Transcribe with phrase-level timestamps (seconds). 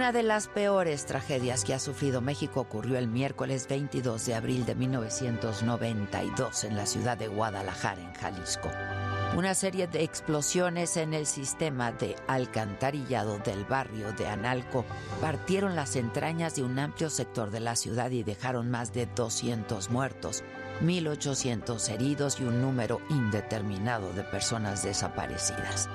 [0.00, 4.64] Una de las peores tragedias que ha sufrido México ocurrió el miércoles 22 de abril
[4.64, 8.70] de 1992 en la ciudad de Guadalajara, en Jalisco.
[9.36, 14.86] Una serie de explosiones en el sistema de alcantarillado del barrio de Analco
[15.20, 19.90] partieron las entrañas de un amplio sector de la ciudad y dejaron más de 200
[19.90, 20.44] muertos,
[20.80, 25.90] 1.800 heridos y un número indeterminado de personas desaparecidas.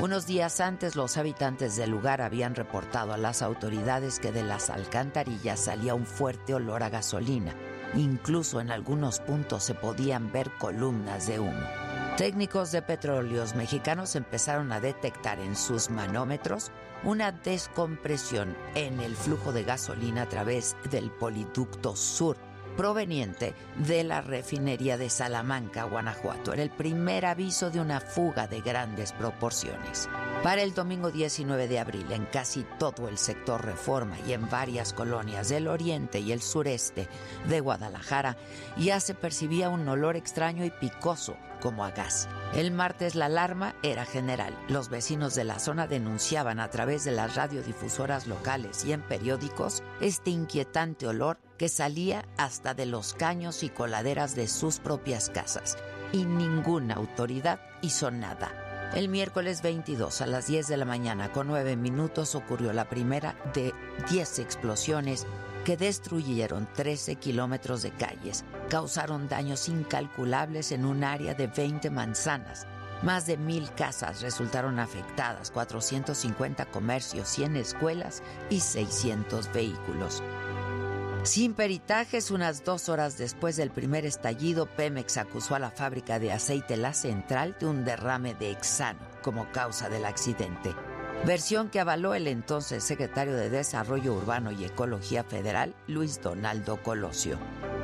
[0.00, 4.70] Unos días antes los habitantes del lugar habían reportado a las autoridades que de las
[4.70, 7.52] alcantarillas salía un fuerte olor a gasolina.
[7.96, 11.66] Incluso en algunos puntos se podían ver columnas de humo.
[12.16, 16.70] Técnicos de petróleos mexicanos empezaron a detectar en sus manómetros
[17.02, 22.36] una descompresión en el flujo de gasolina a través del poliducto sur
[22.78, 23.54] proveniente
[23.88, 26.52] de la refinería de Salamanca, Guanajuato.
[26.52, 30.08] Era el primer aviso de una fuga de grandes proporciones.
[30.44, 34.92] Para el domingo 19 de abril, en casi todo el sector Reforma y en varias
[34.92, 37.08] colonias del oriente y el sureste
[37.48, 38.36] de Guadalajara,
[38.76, 42.28] ya se percibía un olor extraño y picoso como a gas.
[42.54, 44.56] El martes la alarma era general.
[44.68, 49.82] Los vecinos de la zona denunciaban a través de las radiodifusoras locales y en periódicos
[50.00, 55.76] este inquietante olor que salía hasta de los caños y coladeras de sus propias casas.
[56.12, 58.50] Y ninguna autoridad hizo nada.
[58.94, 63.36] El miércoles 22 a las 10 de la mañana con 9 minutos ocurrió la primera
[63.52, 63.74] de
[64.08, 65.26] 10 explosiones
[65.64, 72.66] que destruyeron 13 kilómetros de calles, causaron daños incalculables en un área de 20 manzanas.
[73.02, 80.22] Más de mil casas resultaron afectadas, 450 comercios, 100 escuelas y 600 vehículos.
[81.22, 86.32] Sin peritajes, unas dos horas después del primer estallido, Pemex acusó a la fábrica de
[86.32, 90.74] aceite La Central de un derrame de hexano como causa del accidente.
[91.26, 97.38] Versión que avaló el entonces secretario de Desarrollo Urbano y Ecología Federal, Luis Donaldo Colosio.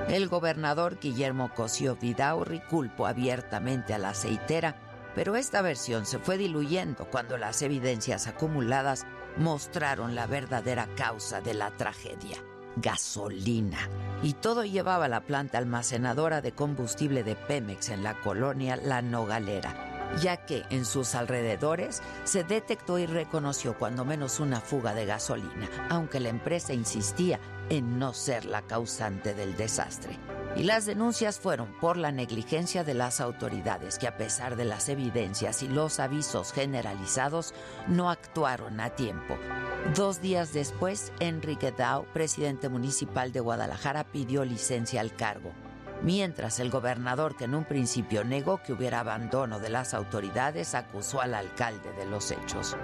[0.09, 4.77] El gobernador Guillermo Cosío Vidaurri culpó abiertamente a la aceitera,
[5.15, 9.05] pero esta versión se fue diluyendo cuando las evidencias acumuladas
[9.37, 12.39] mostraron la verdadera causa de la tragedia
[12.77, 13.89] gasolina.
[14.23, 19.03] Y todo llevaba a la planta almacenadora de combustible de Pemex en la colonia La
[19.03, 25.06] Nogalera, ya que en sus alrededores se detectó y reconoció cuando menos una fuga de
[25.06, 30.19] gasolina, aunque la empresa insistía en no ser la causante del desastre.
[30.56, 34.88] Y las denuncias fueron por la negligencia de las autoridades que a pesar de las
[34.88, 37.54] evidencias y los avisos generalizados
[37.88, 39.37] no actuaron a tiempo.
[39.97, 45.53] Dos días después, Enrique Dao, presidente municipal de Guadalajara, pidió licencia al cargo,
[46.04, 51.20] mientras el gobernador, que en un principio negó que hubiera abandono de las autoridades, acusó
[51.20, 52.76] al alcalde de los hechos.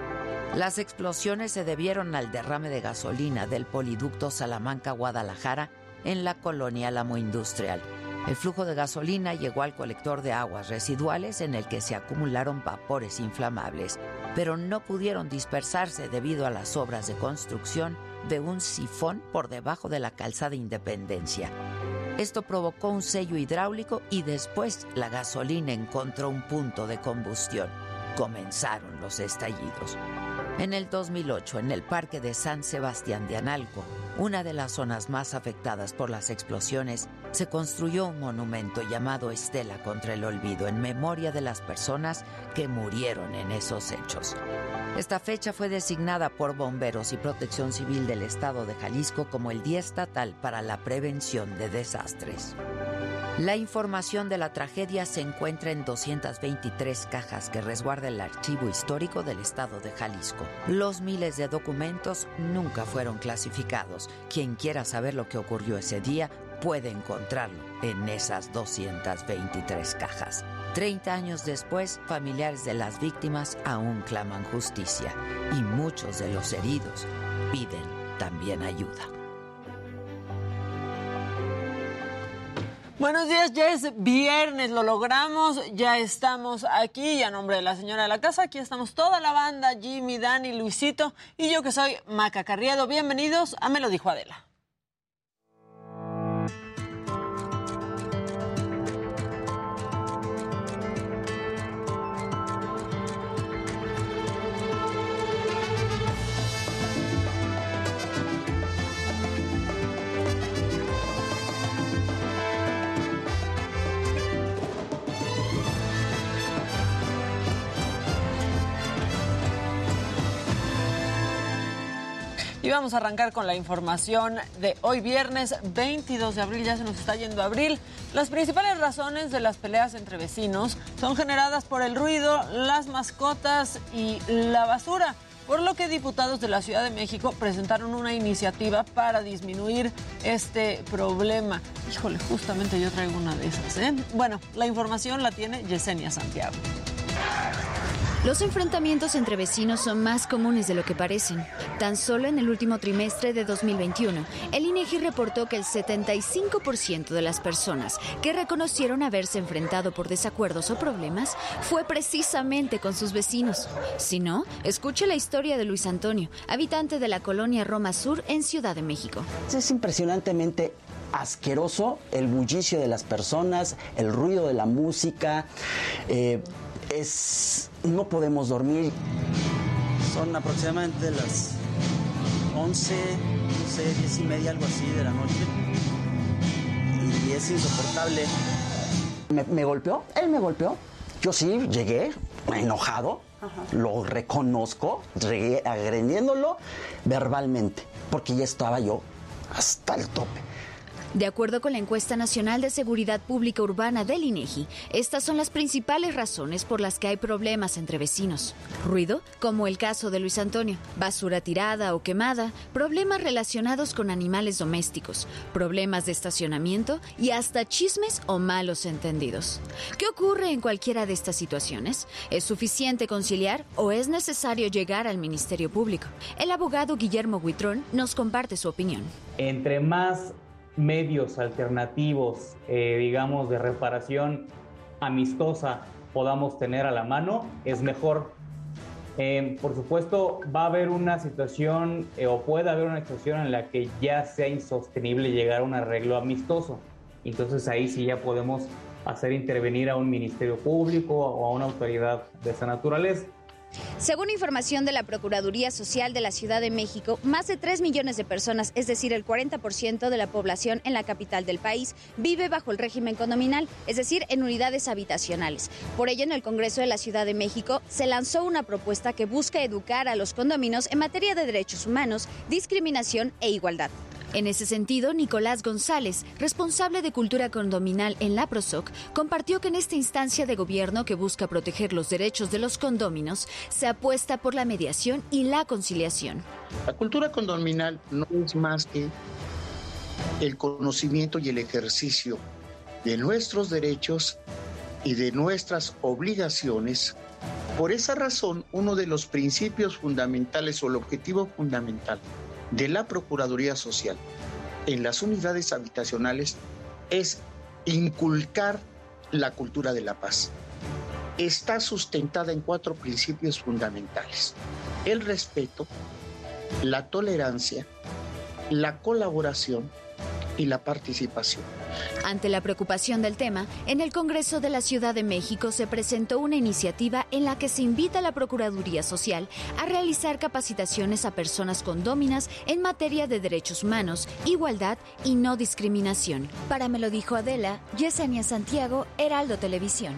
[0.56, 5.70] Las explosiones se debieron al derrame de gasolina del poliducto Salamanca-Guadalajara
[6.04, 7.80] en la colonia Alamo Industrial.
[8.26, 12.62] El flujo de gasolina llegó al colector de aguas residuales en el que se acumularon
[12.64, 13.98] vapores inflamables,
[14.34, 17.96] pero no pudieron dispersarse debido a las obras de construcción
[18.28, 21.50] de un sifón por debajo de la calzada Independencia.
[22.18, 27.68] Esto provocó un sello hidráulico y después la gasolina encontró un punto de combustión.
[28.16, 29.96] Comenzaron los estallidos.
[30.58, 33.84] En el 2008, en el Parque de San Sebastián de Analco,
[34.18, 39.82] una de las zonas más afectadas por las explosiones, se construyó un monumento llamado Estela
[39.82, 42.24] contra el Olvido en memoria de las personas
[42.54, 44.36] que murieron en esos hechos.
[44.96, 49.62] Esta fecha fue designada por bomberos y protección civil del estado de Jalisco como el
[49.62, 52.56] Día Estatal para la Prevención de Desastres.
[53.38, 59.22] La información de la tragedia se encuentra en 223 cajas que resguarda el archivo histórico
[59.22, 60.44] del estado de Jalisco.
[60.66, 64.10] Los miles de documentos nunca fueron clasificados.
[64.28, 66.28] Quien quiera saber lo que ocurrió ese día
[66.60, 70.44] puede encontrarlo en esas 223 cajas.
[70.74, 75.12] Treinta años después, familiares de las víctimas aún claman justicia
[75.52, 77.06] y muchos de los heridos
[77.50, 77.82] piden
[78.18, 79.08] también ayuda.
[83.00, 87.74] Buenos días, ya es viernes, lo logramos, ya estamos aquí y a nombre de la
[87.74, 91.72] señora de la casa, aquí estamos toda la banda, Jimmy, Dani, Luisito y yo que
[91.72, 92.86] soy Maca Carriedo.
[92.86, 94.49] Bienvenidos a Me lo dijo Adela.
[122.80, 126.98] Vamos a arrancar con la información de hoy viernes 22 de abril, ya se nos
[126.98, 127.78] está yendo abril.
[128.14, 133.80] Las principales razones de las peleas entre vecinos son generadas por el ruido, las mascotas
[133.92, 135.14] y la basura.
[135.46, 139.92] Por lo que diputados de la Ciudad de México presentaron una iniciativa para disminuir
[140.24, 141.60] este problema.
[141.92, 143.76] Híjole, justamente yo traigo una de esas.
[143.76, 143.94] ¿eh?
[144.14, 146.54] Bueno, la información la tiene Yesenia Santiago.
[148.22, 151.42] Los enfrentamientos entre vecinos son más comunes de lo que parecen.
[151.78, 157.22] Tan solo en el último trimestre de 2021, el INEGI reportó que el 75% de
[157.22, 163.70] las personas que reconocieron haberse enfrentado por desacuerdos o problemas fue precisamente con sus vecinos.
[163.96, 168.42] Si no, escuche la historia de Luis Antonio, habitante de la colonia Roma Sur en
[168.42, 169.24] Ciudad de México.
[169.50, 170.74] Es impresionantemente
[171.12, 175.46] asqueroso el bullicio de las personas, el ruido de la música.
[176.08, 176.42] Eh,
[176.90, 178.92] es no podemos dormir.
[180.12, 181.52] Son aproximadamente las
[182.56, 185.46] 11, no sé, 10 y media, algo así de la noche.
[187.26, 188.24] Y es insoportable.
[189.28, 190.76] Me, golpeó, él me golpeó.
[191.22, 192.12] Yo sí llegué
[192.52, 193.20] enojado,
[193.72, 195.02] lo reconozco,
[195.64, 196.56] agrediéndolo
[197.04, 199.02] verbalmente, porque ya estaba yo
[199.54, 200.40] hasta el tope.
[201.12, 205.50] De acuerdo con la encuesta nacional de seguridad pública urbana del INEGI, estas son las
[205.50, 208.54] principales razones por las que hay problemas entre vecinos.
[208.86, 214.58] Ruido, como el caso de Luis Antonio, basura tirada o quemada, problemas relacionados con animales
[214.58, 219.60] domésticos, problemas de estacionamiento y hasta chismes o malos entendidos.
[219.98, 222.06] ¿Qué ocurre en cualquiera de estas situaciones?
[222.30, 226.06] ¿Es suficiente conciliar o es necesario llegar al Ministerio Público?
[226.38, 229.02] El abogado Guillermo Huitrón nos comparte su opinión.
[229.38, 230.34] Entre más
[230.80, 234.46] medios alternativos, eh, digamos, de reparación
[235.00, 235.82] amistosa
[236.12, 238.32] podamos tener a la mano, es mejor.
[239.18, 243.52] Eh, por supuesto, va a haber una situación eh, o puede haber una situación en
[243.52, 246.78] la que ya sea insostenible llegar a un arreglo amistoso.
[247.24, 248.66] Entonces ahí sí ya podemos
[249.04, 253.26] hacer intervenir a un ministerio público o a una autoridad de esa naturaleza.
[253.98, 258.16] Según información de la Procuraduría Social de la Ciudad de México, más de 3 millones
[258.16, 262.48] de personas, es decir, el 40% de la población en la capital del país, vive
[262.48, 265.70] bajo el régimen condominal, es decir, en unidades habitacionales.
[265.96, 269.26] Por ello, en el Congreso de la Ciudad de México se lanzó una propuesta que
[269.26, 273.90] busca educar a los condominios en materia de derechos humanos, discriminación e igualdad.
[274.32, 279.74] En ese sentido, Nicolás González, responsable de cultura condominal en la PROSOC, compartió que en
[279.74, 284.54] esta instancia de gobierno que busca proteger los derechos de los condóminos, se apuesta por
[284.54, 286.44] la mediación y la conciliación.
[286.86, 289.08] La cultura condominal no es más que
[290.40, 292.38] el conocimiento y el ejercicio
[293.04, 294.38] de nuestros derechos
[295.02, 297.16] y de nuestras obligaciones.
[297.76, 302.20] Por esa razón, uno de los principios fundamentales o el objetivo fundamental
[302.70, 304.16] de la Procuraduría Social
[304.86, 306.56] en las unidades habitacionales
[307.10, 307.38] es
[307.84, 308.80] inculcar
[309.30, 310.50] la cultura de la paz.
[311.38, 314.54] Está sustentada en cuatro principios fundamentales.
[315.04, 315.86] El respeto,
[316.82, 317.86] la tolerancia,
[318.70, 319.90] la colaboración
[320.56, 321.62] y la participación.
[322.24, 326.38] Ante la preocupación del tema, en el Congreso de la Ciudad de México se presentó
[326.38, 331.30] una iniciativa en la que se invita a la Procuraduría Social a realizar capacitaciones a
[331.32, 336.48] personas condóminas en materia de derechos humanos, igualdad y no discriminación.
[336.68, 340.14] Para me lo dijo Adela, Yesenia Santiago, Heraldo Televisión.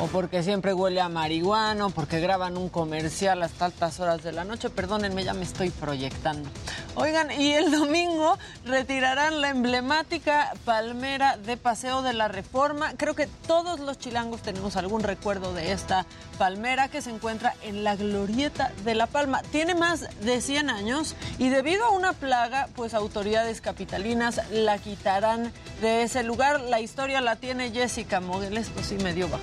[0.00, 4.44] O porque siempre huele a marihuana, porque graban un comercial hasta altas horas de la
[4.44, 4.70] noche.
[4.70, 6.48] Perdónenme, ya me estoy proyectando.
[6.94, 12.92] Oigan, y el domingo retirarán la emblemática palmera de Paseo de la Reforma.
[12.96, 16.06] Creo que todos los chilangos tenemos algún recuerdo de esta
[16.38, 19.42] palmera que se encuentra en la glorieta de La Palma.
[19.50, 25.52] Tiene más de 100 años y debido a una plaga, pues autoridades capitalinas la quitarán
[25.80, 26.60] de ese lugar.
[26.60, 29.42] La historia la tiene Jessica Mogel, esto sí me dio bajo.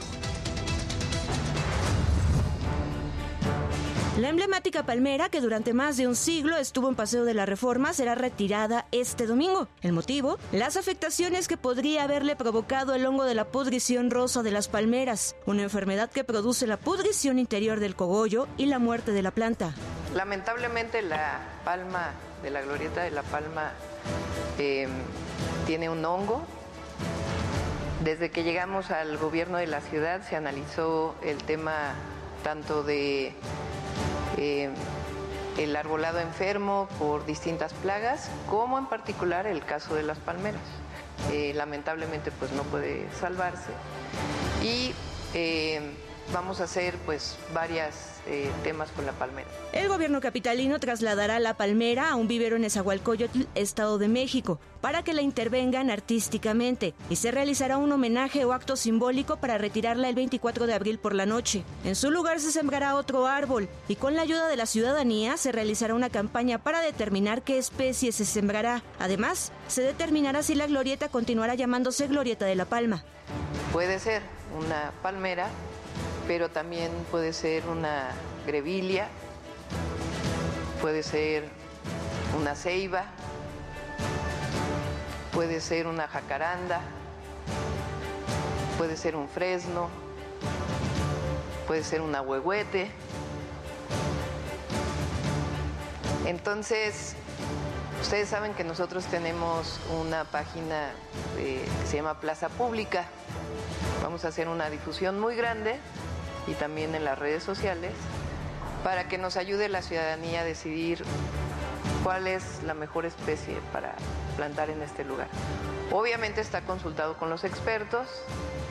[4.18, 7.92] La emblemática palmera, que durante más de un siglo estuvo en Paseo de la Reforma,
[7.92, 9.68] será retirada este domingo.
[9.82, 14.52] El motivo, las afectaciones que podría haberle provocado el hongo de la pudrición rosa de
[14.52, 19.22] las palmeras, una enfermedad que produce la pudrición interior del cogollo y la muerte de
[19.22, 19.74] la planta.
[20.14, 23.74] Lamentablemente la palma de la glorieta de la palma
[24.58, 24.88] eh,
[25.68, 26.42] tiene un hongo.
[28.02, 31.96] Desde que llegamos al gobierno de la ciudad se analizó el tema
[32.46, 33.34] tanto de
[34.38, 34.70] eh,
[35.58, 40.62] el arbolado enfermo por distintas plagas, como en particular el caso de las palmeras.
[41.32, 43.72] Eh, lamentablemente pues no puede salvarse
[44.62, 44.94] y
[45.34, 45.82] eh,
[46.34, 49.48] vamos a hacer pues varias eh, temas con la palmera.
[49.74, 55.04] El gobierno capitalino trasladará la palmera a un vivero en Esahualcoyotl, Estado de México, para
[55.04, 60.16] que la intervengan artísticamente y se realizará un homenaje o acto simbólico para retirarla el
[60.16, 61.64] 24 de abril por la noche.
[61.84, 65.52] En su lugar se sembrará otro árbol y con la ayuda de la ciudadanía se
[65.52, 68.84] realizará una campaña para determinar qué especie se sembrará.
[69.00, 73.04] Además, se determinará si la glorieta continuará llamándose Glorieta de la Palma.
[73.72, 74.22] Puede ser
[74.58, 75.50] una palmera
[76.28, 78.12] pero también puede ser una
[78.46, 79.08] grevilia,
[80.82, 81.48] puede ser
[82.40, 83.06] una ceiba,
[85.32, 86.82] puede ser una jacaranda,
[88.78, 89.90] puede ser un fresno,
[91.68, 92.90] puede ser un ahuehuete.
[96.26, 97.16] Entonces,
[98.02, 100.90] ustedes saben que nosotros tenemos una página
[101.38, 103.06] eh, que se llama Plaza Pública.
[104.02, 105.80] Vamos a hacer una difusión muy grande
[106.48, 107.94] y también en las redes sociales
[108.84, 111.04] para que nos ayude la ciudadanía a decidir
[112.04, 113.96] cuál es la mejor especie para
[114.36, 115.28] plantar en este lugar.
[115.92, 118.08] Obviamente está consultado con los expertos,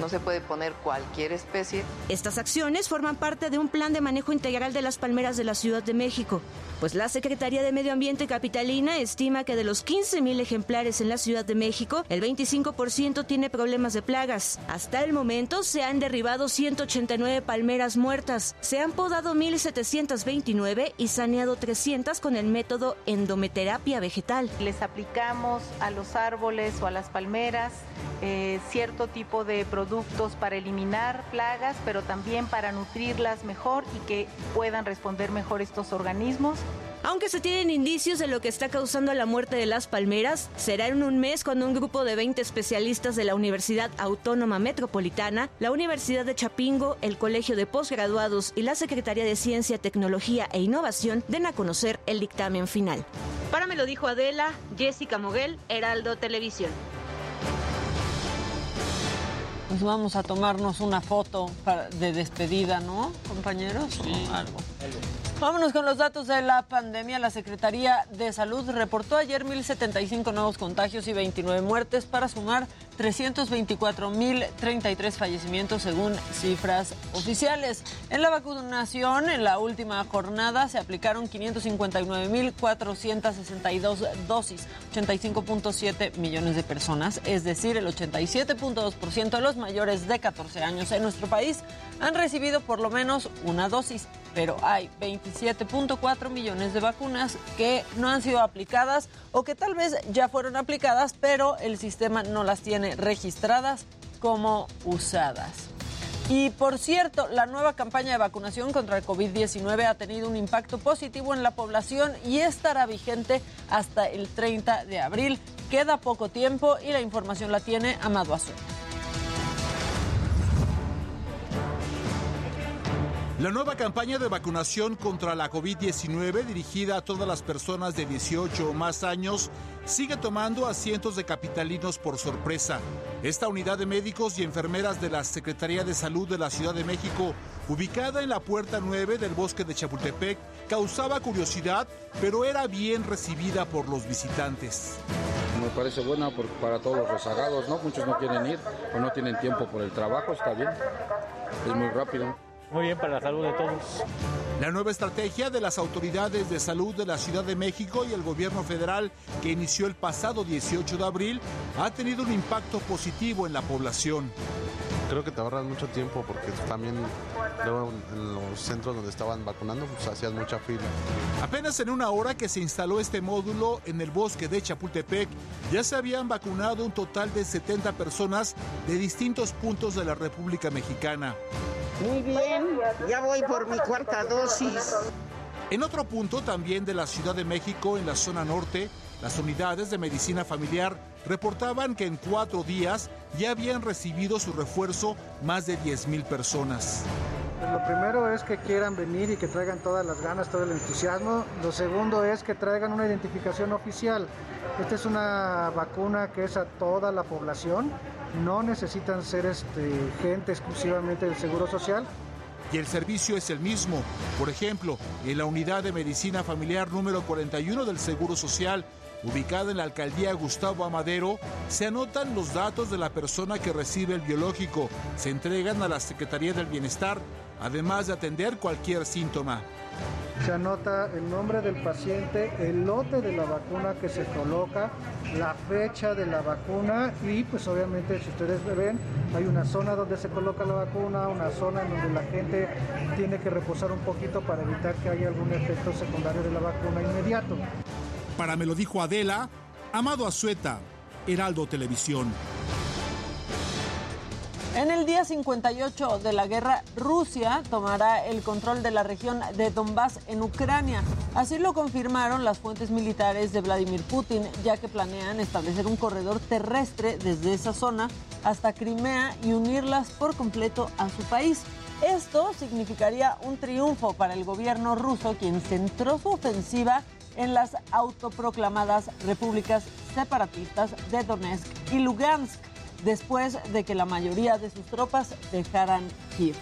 [0.01, 1.85] no se puede poner cualquier especie.
[2.09, 5.55] Estas acciones forman parte de un plan de manejo integral de las palmeras de la
[5.55, 6.41] Ciudad de México,
[6.81, 11.19] pues la Secretaría de Medio Ambiente Capitalina estima que de los 15.000 ejemplares en la
[11.19, 14.59] Ciudad de México, el 25% tiene problemas de plagas.
[14.69, 21.57] Hasta el momento se han derribado 189 palmeras muertas, se han podado 1.729 y saneado
[21.57, 24.51] 300 con el método endometerapia vegetal.
[24.61, 27.73] Les aplicamos a los árboles o a las palmeras
[28.23, 34.29] eh, cierto tipo de productos para eliminar plagas, pero también para nutrirlas mejor y que
[34.55, 36.59] puedan responder mejor estos organismos.
[37.07, 40.87] Aunque se tienen indicios de lo que está causando la muerte de las palmeras, será
[40.87, 45.71] en un mes cuando un grupo de 20 especialistas de la Universidad Autónoma Metropolitana, la
[45.71, 51.23] Universidad de Chapingo, el Colegio de Postgraduados y la Secretaría de Ciencia, Tecnología e Innovación
[51.29, 52.94] den a conocer el dictamen final.
[53.51, 56.71] Para me lo dijo Adela, Jessica Moguel, Heraldo Televisión.
[59.69, 61.51] Pues vamos a tomarnos una foto
[61.99, 63.95] de despedida, ¿no, compañeros?
[64.03, 64.29] Sí.
[64.33, 64.59] algo.
[65.41, 67.19] Vámonos con los datos de la pandemia.
[67.19, 75.13] La Secretaría de Salud reportó ayer 1.075 nuevos contagios y 29 muertes para sumar 324.033
[75.13, 77.83] fallecimientos según cifras oficiales.
[78.11, 87.21] En la vacunación, en la última jornada se aplicaron 559.462 dosis, 85.7 millones de personas,
[87.25, 91.65] es decir, el 87.2% de los mayores de 14 años en nuestro país
[92.01, 98.09] han recibido por lo menos una dosis, pero hay 27.4 millones de vacunas que no
[98.09, 102.61] han sido aplicadas o que tal vez ya fueron aplicadas, pero el sistema no las
[102.61, 103.87] tiene registradas
[104.21, 105.69] como usadas.
[106.29, 110.79] Y por cierto, la nueva campaña de vacunación contra el COVID-19 ha tenido un impacto
[110.79, 115.39] positivo en la población y estará vigente hasta el 30 de abril.
[115.71, 118.55] Queda poco tiempo y la información la tiene Amado Azul.
[123.41, 128.71] La nueva campaña de vacunación contra la COVID-19 dirigida a todas las personas de 18
[128.71, 129.51] o más años
[129.85, 132.79] sigue tomando a cientos de capitalinos por sorpresa.
[133.25, 136.85] Esta unidad de médicos y enfermeras de la Secretaría de Salud de la Ciudad de
[136.85, 137.35] México,
[137.69, 140.39] ubicada en la puerta 9 del bosque de Chapultepec,
[140.69, 141.89] causaba curiosidad,
[142.21, 144.95] pero era bien recibida por los visitantes.
[145.61, 147.79] Me parece buena para todos los rezagados, ¿no?
[147.79, 148.61] Muchos no quieren ir
[148.95, 150.69] o no tienen tiempo por el trabajo, está bien.
[151.67, 152.54] es muy rápido.
[152.71, 154.05] Muy bien para la salud de todos.
[154.61, 158.23] La nueva estrategia de las autoridades de salud de la Ciudad de México y el
[158.23, 159.11] gobierno federal
[159.43, 161.41] que inició el pasado 18 de abril
[161.79, 164.31] ha tenido un impacto positivo en la población.
[165.15, 166.97] Creo que te ahorras mucho tiempo porque también
[167.65, 170.83] luego en los centros donde estaban vacunando pues hacían mucha fila.
[171.41, 175.29] Apenas en una hora que se instaló este módulo en el bosque de Chapultepec,
[175.71, 178.57] ya se habían vacunado un total de 70 personas
[178.89, 181.37] de distintos puntos de la República Mexicana.
[182.05, 184.97] Muy bien, ya voy por mi cuarta dosis.
[185.71, 188.91] En otro punto también de la Ciudad de México, en la zona norte,
[189.23, 195.17] las unidades de medicina familiar reportaban que en cuatro días ya habían recibido su refuerzo
[195.43, 197.05] más de 10 mil personas.
[197.61, 200.73] Pues lo primero es que quieran venir y que traigan todas las ganas, todo el
[200.73, 201.45] entusiasmo.
[201.63, 204.27] Lo segundo es que traigan una identificación oficial.
[204.81, 207.91] Esta es una vacuna que es a toda la población.
[208.45, 209.91] No necesitan ser este,
[210.21, 212.05] gente exclusivamente del Seguro Social.
[212.73, 214.03] Y el servicio es el mismo.
[214.39, 218.85] Por ejemplo, en la unidad de medicina familiar número 41 del Seguro Social,
[219.25, 221.39] ubicada en la alcaldía Gustavo Amadero,
[221.69, 226.01] se anotan los datos de la persona que recibe el biológico, se entregan a la
[226.01, 227.19] Secretaría del Bienestar,
[227.61, 229.63] además de atender cualquier síntoma.
[230.45, 234.91] Se anota el nombre del paciente, el lote de la vacuna que se coloca,
[235.39, 238.99] la fecha de la vacuna y pues obviamente si ustedes ven
[239.35, 242.69] hay una zona donde se coloca la vacuna, una zona en donde la gente
[243.17, 247.01] tiene que reposar un poquito para evitar que haya algún efecto secundario de la vacuna
[247.01, 247.57] inmediato.
[248.37, 249.49] Para me lo dijo Adela,
[249.93, 250.81] Amado Azueta,
[251.27, 252.33] Heraldo Televisión.
[254.75, 259.71] En el día 58 de la guerra, Rusia tomará el control de la región de
[259.71, 261.01] Donbass en Ucrania.
[261.37, 266.41] Así lo confirmaron las fuentes militares de Vladimir Putin, ya que planean establecer un corredor
[266.41, 268.09] terrestre desde esa zona
[268.43, 271.63] hasta Crimea y unirlas por completo a su país.
[272.05, 277.05] Esto significaría un triunfo para el gobierno ruso, quien centró su ofensiva
[277.37, 282.61] en las autoproclamadas repúblicas separatistas de Donetsk y Lugansk
[283.05, 286.03] después de que la mayoría de sus tropas dejaran
[286.37, 286.57] Kiev.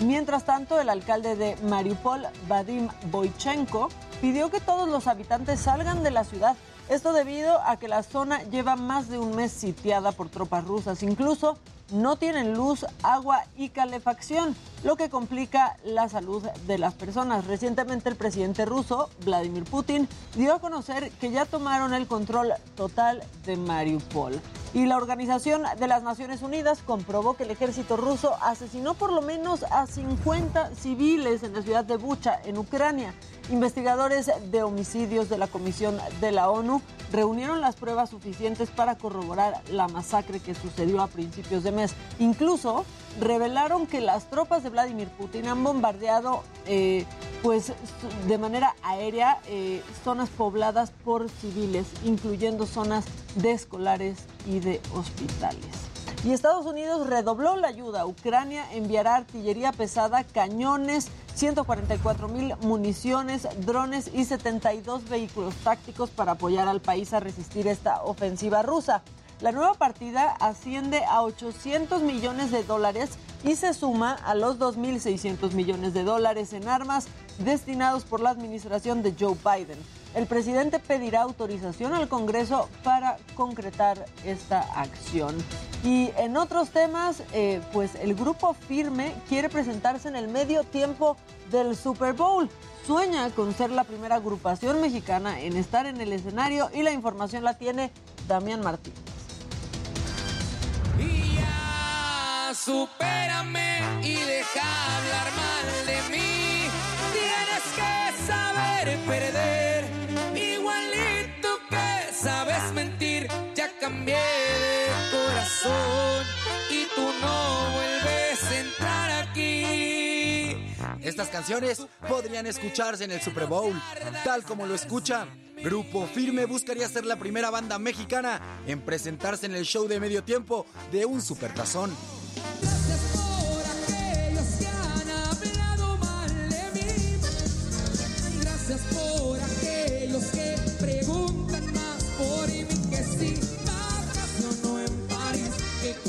[0.00, 3.88] Mientras tanto, el alcalde de Mariupol, Vadim Boychenko,
[4.20, 6.54] pidió que todos los habitantes salgan de la ciudad.
[6.90, 11.02] Esto debido a que la zona lleva más de un mes sitiada por tropas rusas.
[11.02, 11.56] Incluso
[11.90, 17.46] no tienen luz, agua y calefacción, lo que complica la salud de las personas.
[17.46, 23.22] Recientemente el presidente ruso, Vladimir Putin, dio a conocer que ya tomaron el control total
[23.44, 24.40] de Mariupol.
[24.74, 29.22] Y la Organización de las Naciones Unidas comprobó que el ejército ruso asesinó por lo
[29.22, 33.14] menos a 50 civiles en la ciudad de Bucha, en Ucrania.
[33.48, 39.62] Investigadores de homicidios de la Comisión de la ONU reunieron las pruebas suficientes para corroborar
[39.70, 41.94] la masacre que sucedió a principios de mes.
[42.18, 42.84] Incluso
[43.20, 47.04] revelaron que las tropas de Vladimir Putin han bombardeado eh,
[47.42, 47.72] pues,
[48.26, 53.04] de manera aérea eh, zonas pobladas por civiles, incluyendo zonas
[53.36, 55.86] de escolares y de hospitales.
[56.24, 58.04] Y Estados Unidos redobló la ayuda.
[58.04, 66.66] Ucrania enviará artillería pesada, cañones, 144 mil municiones, drones y 72 vehículos tácticos para apoyar
[66.66, 69.02] al país a resistir esta ofensiva rusa.
[69.42, 73.10] La nueva partida asciende a 800 millones de dólares
[73.44, 77.06] y se suma a los 2.600 millones de dólares en armas
[77.38, 79.78] destinados por la administración de Joe Biden.
[80.14, 85.36] El presidente pedirá autorización al Congreso para concretar esta acción.
[85.84, 91.18] Y en otros temas, eh, pues el grupo Firme quiere presentarse en el medio tiempo
[91.50, 92.48] del Super Bowl.
[92.86, 97.44] Sueña con ser la primera agrupación mexicana en estar en el escenario y la información
[97.44, 97.92] la tiene
[98.26, 99.15] Damián Martínez.
[102.66, 106.68] Supérame y deja hablar mal de mí.
[107.12, 109.84] Tienes que saber perder,
[110.34, 113.28] igualito que sabes mentir.
[113.54, 116.24] Ya cambié de corazón
[116.68, 120.74] y tú no vuelves a entrar aquí.
[121.02, 123.80] Estas canciones podrían escucharse en el Super Bowl,
[124.24, 125.45] tal como lo escuchan.
[125.62, 130.22] Grupo Firme buscaría ser la primera banda mexicana en presentarse en el show de medio
[130.22, 131.90] tiempo de un supertazón.
[138.92, 139.05] por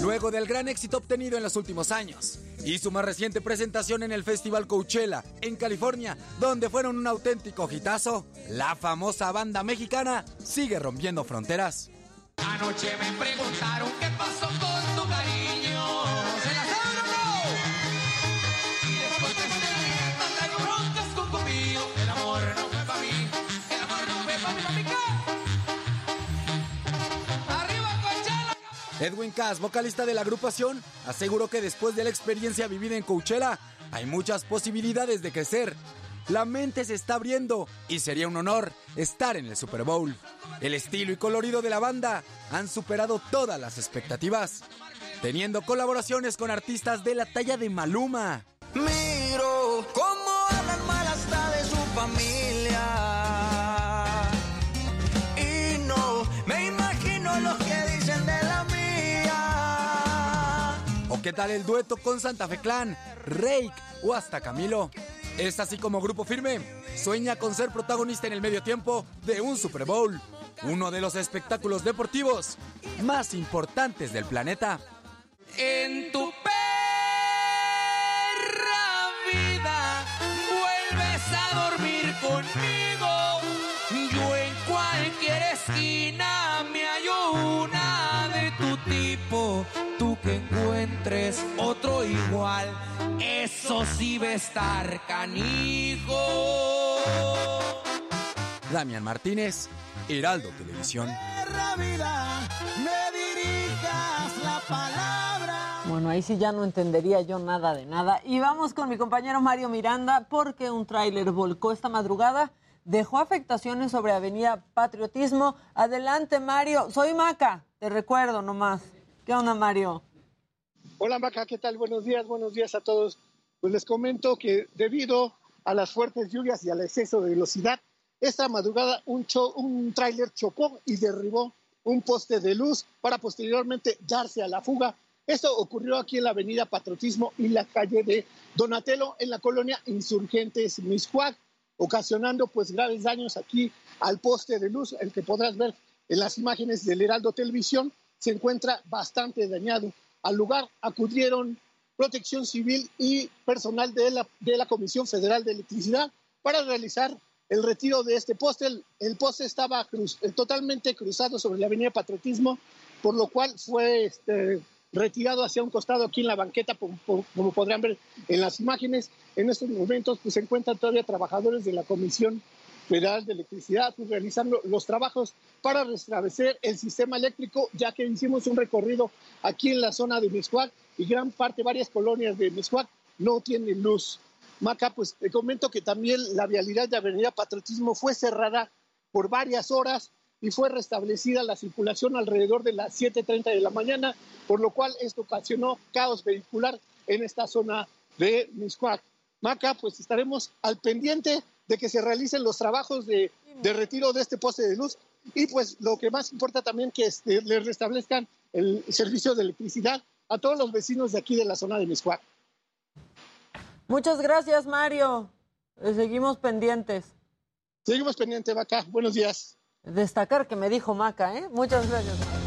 [0.08, 4.14] Luego del gran éxito obtenido en los últimos años y su más reciente presentación en
[4.14, 10.80] el Festival Coachella en California, donde fueron un auténtico hitazo, la famosa banda mexicana sigue
[10.80, 11.90] rompiendo fronteras.
[12.38, 16.04] Anoche me preguntaron qué pasó con tu cariño.
[16.42, 16.64] ¿Se la
[29.00, 33.60] Edwin Cass, vocalista de la agrupación, aseguró que después de la experiencia vivida en Coachella,
[33.92, 35.76] hay muchas posibilidades de crecer.
[36.30, 40.16] La mente se está abriendo y sería un honor estar en el Super Bowl.
[40.62, 44.64] El estilo y colorido de la banda han superado todas las expectativas,
[45.22, 48.46] teniendo colaboraciones con artistas de la talla de Maluma.
[48.74, 52.47] Miro cómo hablan mal hasta de su familia.
[61.28, 64.90] Qué tal el dueto con Santa Fe Clan, Rake o hasta Camilo?
[65.38, 66.62] Es así como Grupo Firme
[66.96, 70.22] sueña con ser protagonista en el medio tiempo de un Super Bowl,
[70.64, 72.58] uno de los espectáculos deportivos
[73.04, 74.80] más importantes del planeta.
[75.58, 76.56] En tu perra
[79.30, 80.06] vida
[80.50, 82.97] vuelves a dormir conmigo.
[91.08, 92.68] Encuentres otro igual,
[93.20, 96.18] eso sí va a estar canijo.
[98.72, 99.70] Damián Martínez,
[100.10, 101.08] Heraldo Televisión.
[101.78, 102.40] Vida,
[102.78, 105.82] me dirijas la palabra.
[105.86, 108.20] Bueno, ahí sí ya no entendería yo nada de nada.
[108.26, 112.52] Y vamos con mi compañero Mario Miranda, porque un tráiler volcó esta madrugada,
[112.84, 115.56] dejó afectaciones sobre Avenida Patriotismo.
[115.76, 116.90] Adelante, Mario.
[116.90, 118.82] Soy Maca, te recuerdo nomás.
[119.24, 120.02] ¿Qué onda, Mario?
[121.00, 121.78] Hola Maca, ¿qué tal?
[121.78, 123.20] Buenos días, buenos días a todos.
[123.60, 125.34] Pues les comento que debido
[125.64, 127.80] a las fuertes lluvias y al exceso de velocidad,
[128.20, 133.98] esta madrugada un, cho- un tráiler chocó y derribó un poste de luz para posteriormente
[134.08, 134.96] darse a la fuga.
[135.28, 139.80] Esto ocurrió aquí en la avenida Patriotismo y la calle de Donatello en la colonia
[139.86, 141.38] Insurgentes Miscuac,
[141.78, 145.76] ocasionando pues graves daños aquí al poste de luz, el que podrás ver
[146.10, 149.92] en las imágenes del Heraldo Televisión, se encuentra bastante dañado.
[150.28, 151.58] Al lugar acudieron
[151.96, 156.12] Protección Civil y personal de la, de la Comisión Federal de Electricidad
[156.42, 157.18] para realizar
[157.50, 158.68] el retiro de este poste.
[158.68, 162.60] El, el poste estaba cruz- eh, totalmente cruzado sobre la avenida Patriotismo,
[163.02, 164.62] por lo cual fue este,
[164.92, 167.00] retirado hacia un costado aquí en la banqueta, como,
[167.34, 169.10] como- podrán ver en las imágenes.
[169.38, 172.42] En estos momentos pues, se encuentran todavía trabajadores de la Comisión
[172.88, 178.48] Federal de Electricidad pues, realizando los trabajos para restablecer el sistema eléctrico, ya que hicimos
[178.48, 179.12] un recorrido
[179.44, 183.82] aquí en la zona de Miscuac y gran parte, varias colonias de Miscuac no tienen
[183.84, 184.20] luz.
[184.60, 188.72] Maca, pues te comento que también la vialidad de Avenida Patriotismo fue cerrada
[189.12, 194.16] por varias horas y fue restablecida la circulación alrededor de las 7.30 de la mañana,
[194.48, 199.04] por lo cual esto ocasionó caos vehicular en esta zona de Miscuac.
[199.42, 204.22] Maca, pues estaremos al pendiente de que se realicen los trabajos de, de retiro de
[204.22, 204.98] este poste de luz
[205.34, 210.02] y pues lo que más importa también que este, le restablezcan el servicio de electricidad
[210.30, 212.22] a todos los vecinos de aquí de la zona de Miscuac.
[213.88, 215.30] Muchas gracias, Mario.
[215.82, 217.06] Eh, Seguimos pendientes.
[217.86, 218.86] Seguimos pendientes, Maca.
[218.90, 219.58] Buenos días.
[219.84, 221.48] Destacar que me dijo Maca, ¿eh?
[221.50, 222.47] Muchas gracias.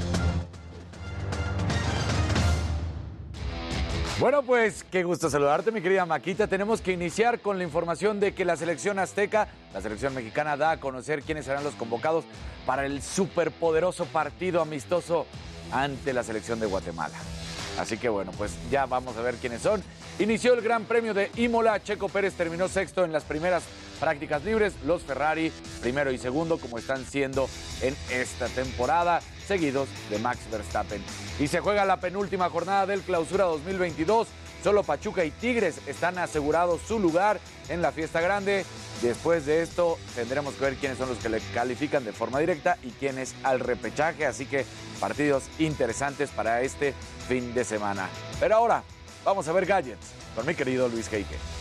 [4.21, 6.47] Bueno, pues qué gusto saludarte, mi querida Maquita.
[6.47, 10.73] Tenemos que iniciar con la información de que la selección azteca, la selección mexicana, da
[10.73, 12.27] a conocer quiénes serán los convocados
[12.67, 15.25] para el superpoderoso partido amistoso
[15.73, 17.15] ante la selección de Guatemala.
[17.79, 19.83] Así que bueno, pues ya vamos a ver quiénes son.
[20.19, 21.83] Inició el Gran Premio de Imola.
[21.83, 23.63] Checo Pérez terminó sexto en las primeras
[24.01, 24.75] prácticas libres.
[24.85, 27.49] Los Ferrari, primero y segundo, como están siendo
[27.81, 31.03] en esta temporada, seguidos de Max Verstappen.
[31.41, 34.29] Y se juega la penúltima jornada del Clausura 2022.
[34.63, 38.65] Solo Pachuca y Tigres están asegurados su lugar en la fiesta grande.
[39.03, 42.79] Después de esto tendremos que ver quiénes son los que le califican de forma directa
[42.85, 44.25] y quiénes al repechaje.
[44.25, 44.65] Así que
[45.01, 46.95] partidos interesantes para este
[47.27, 48.09] fin de semana.
[48.39, 48.85] Pero ahora
[49.25, 51.60] vamos a ver gadgets con mi querido Luis Heike.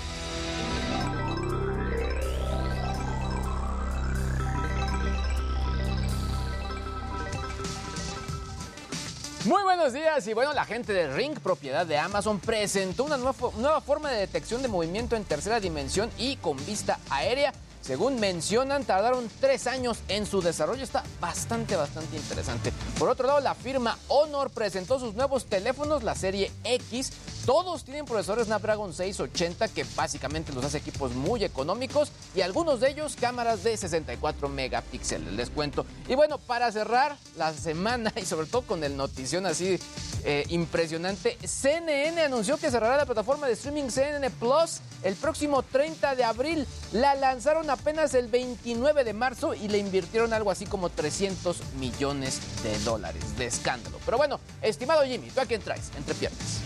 [9.46, 13.34] Muy buenos días y bueno, la gente de Ring, propiedad de Amazon, presentó una nueva,
[13.56, 17.54] nueva forma de detección de movimiento en tercera dimensión y con vista aérea.
[17.82, 20.84] Según mencionan, tardaron tres años en su desarrollo.
[20.84, 22.72] Está bastante, bastante interesante.
[22.98, 27.12] Por otro lado, la firma Honor presentó sus nuevos teléfonos, la serie X.
[27.46, 32.90] Todos tienen procesadores Snapdragon 680 que básicamente los hace equipos muy económicos y algunos de
[32.90, 35.86] ellos cámaras de 64 megapíxeles, les cuento.
[36.08, 39.80] Y bueno, para cerrar la semana y sobre todo con el notición así
[40.26, 46.16] eh, impresionante, CNN anunció que cerrará la plataforma de streaming CNN Plus el próximo 30
[46.16, 46.68] de abril.
[46.92, 52.40] La lanzaron apenas el 29 de marzo y le invirtieron algo así como 300 millones
[52.64, 53.98] de dólares de escándalo.
[54.06, 56.60] Pero bueno, estimado Jimmy, ¿tú a quién traes entre piernas?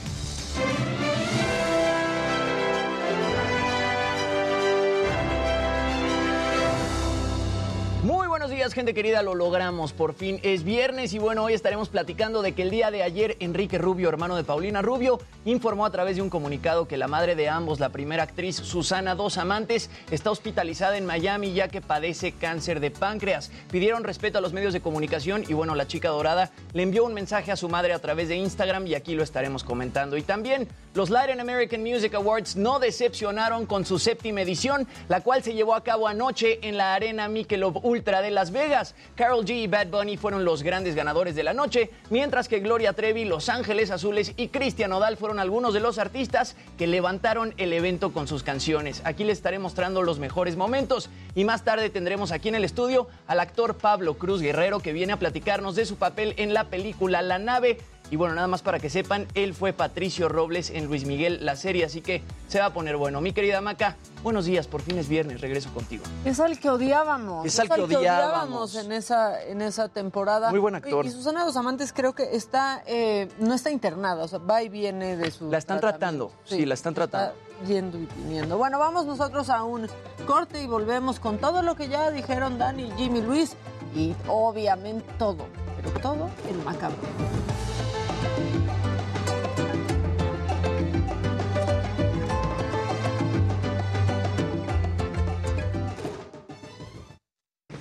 [8.04, 9.94] Muy buenos días, gente querida, lo logramos.
[9.94, 13.38] Por fin es viernes y bueno, hoy estaremos platicando de que el día de ayer
[13.40, 17.36] Enrique Rubio, hermano de Paulina Rubio, informó a través de un comunicado que la madre
[17.36, 22.34] de ambos, la primera actriz Susana Dos Amantes, está hospitalizada en Miami ya que padece
[22.34, 23.52] cáncer de páncreas.
[23.72, 27.14] Pidieron respeto a los medios de comunicación y bueno, la chica dorada le envió un
[27.14, 30.18] mensaje a su madre a través de Instagram y aquí lo estaremos comentando.
[30.18, 35.42] Y también los Latin American Music Awards no decepcionaron con su séptima edición, la cual
[35.42, 38.96] se llevó a cabo anoche en la Arena Michelob Ultra de Las Vegas.
[39.16, 42.94] Carol G y Bad Bunny fueron los grandes ganadores de la noche, mientras que Gloria
[42.94, 47.72] Trevi, Los Ángeles Azules y Cristian Odal fueron algunos de los artistas que levantaron el
[47.72, 49.04] evento con sus canciones.
[49.06, 53.08] Aquí les estaré mostrando los mejores momentos y más tarde tendremos aquí en el estudio
[53.28, 57.22] al actor Pablo Cruz Guerrero que viene a platicarnos de su papel en la película
[57.22, 57.78] La Nave.
[58.14, 61.56] Y bueno, nada más para que sepan, él fue Patricio Robles en Luis Miguel, la
[61.56, 63.22] serie, así que se va a poner bueno.
[63.22, 66.04] Mi querida Maca, buenos días, por fin es viernes, regreso contigo.
[66.24, 67.44] Es al que odiábamos.
[67.44, 68.76] Es al que odiábamos.
[68.76, 70.52] en esa, en esa temporada.
[70.52, 71.04] Muy buen actor.
[71.04, 74.62] Y, y Susana Dos Amantes creo que está, eh, no está internada, o sea, va
[74.62, 75.50] y viene de su.
[75.50, 77.34] La están tratando, sí, la están tratando.
[77.34, 78.60] Está yendo y viniendo.
[78.60, 79.90] Bueno, vamos nosotros a un
[80.28, 83.56] corte y volvemos con todo lo que ya dijeron Dani, Jimmy, Luis
[83.96, 85.48] y obviamente todo,
[85.78, 86.98] pero todo en macabro.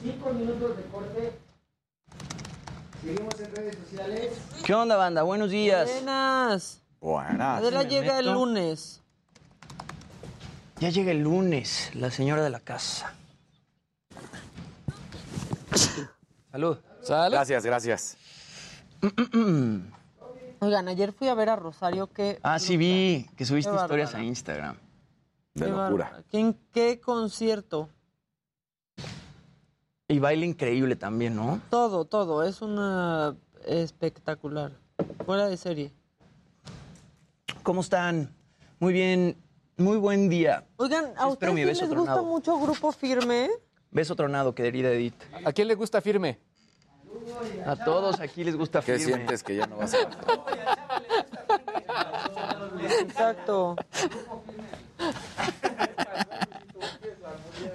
[0.03, 1.33] Cinco minutos de corte.
[3.01, 4.33] Seguimos en redes sociales.
[4.65, 5.23] ¿Qué onda, banda?
[5.23, 5.89] Buenos días.
[5.93, 6.83] Buenas.
[7.01, 7.61] Buenas.
[7.61, 9.01] Adela me llega el lunes.
[10.81, 13.15] Ya llega el lunes, la señora de la casa.
[16.51, 16.79] Salud.
[17.09, 18.17] Gracias, gracias.
[20.61, 22.39] Oigan, ayer fui a ver a Rosario que...
[22.43, 24.77] Ah, sí vi que subiste historias a Instagram.
[25.55, 26.05] De Qué locura.
[26.05, 26.25] bárbara.
[26.31, 27.89] ¿Qué, en qué concierto?
[30.09, 31.61] Y baile increíble también, ¿no?
[31.71, 32.43] Todo, todo.
[32.43, 34.73] Es una espectacular.
[35.25, 35.93] Fuera de serie.
[37.63, 38.35] ¿Cómo están?
[38.79, 39.37] Muy bien,
[39.77, 40.67] muy buen día.
[40.77, 42.25] Oigan, ¿a ustedes sí les gusta tronado.
[42.25, 43.49] mucho Grupo Firme?
[43.91, 45.15] Beso tronado, querida Edith.
[45.45, 46.41] ¿A quién le gusta firme?
[47.65, 49.15] A todos aquí les gusta ¿Qué firme.
[49.15, 49.99] sientes que ya no vas a
[53.01, 53.77] Exacto.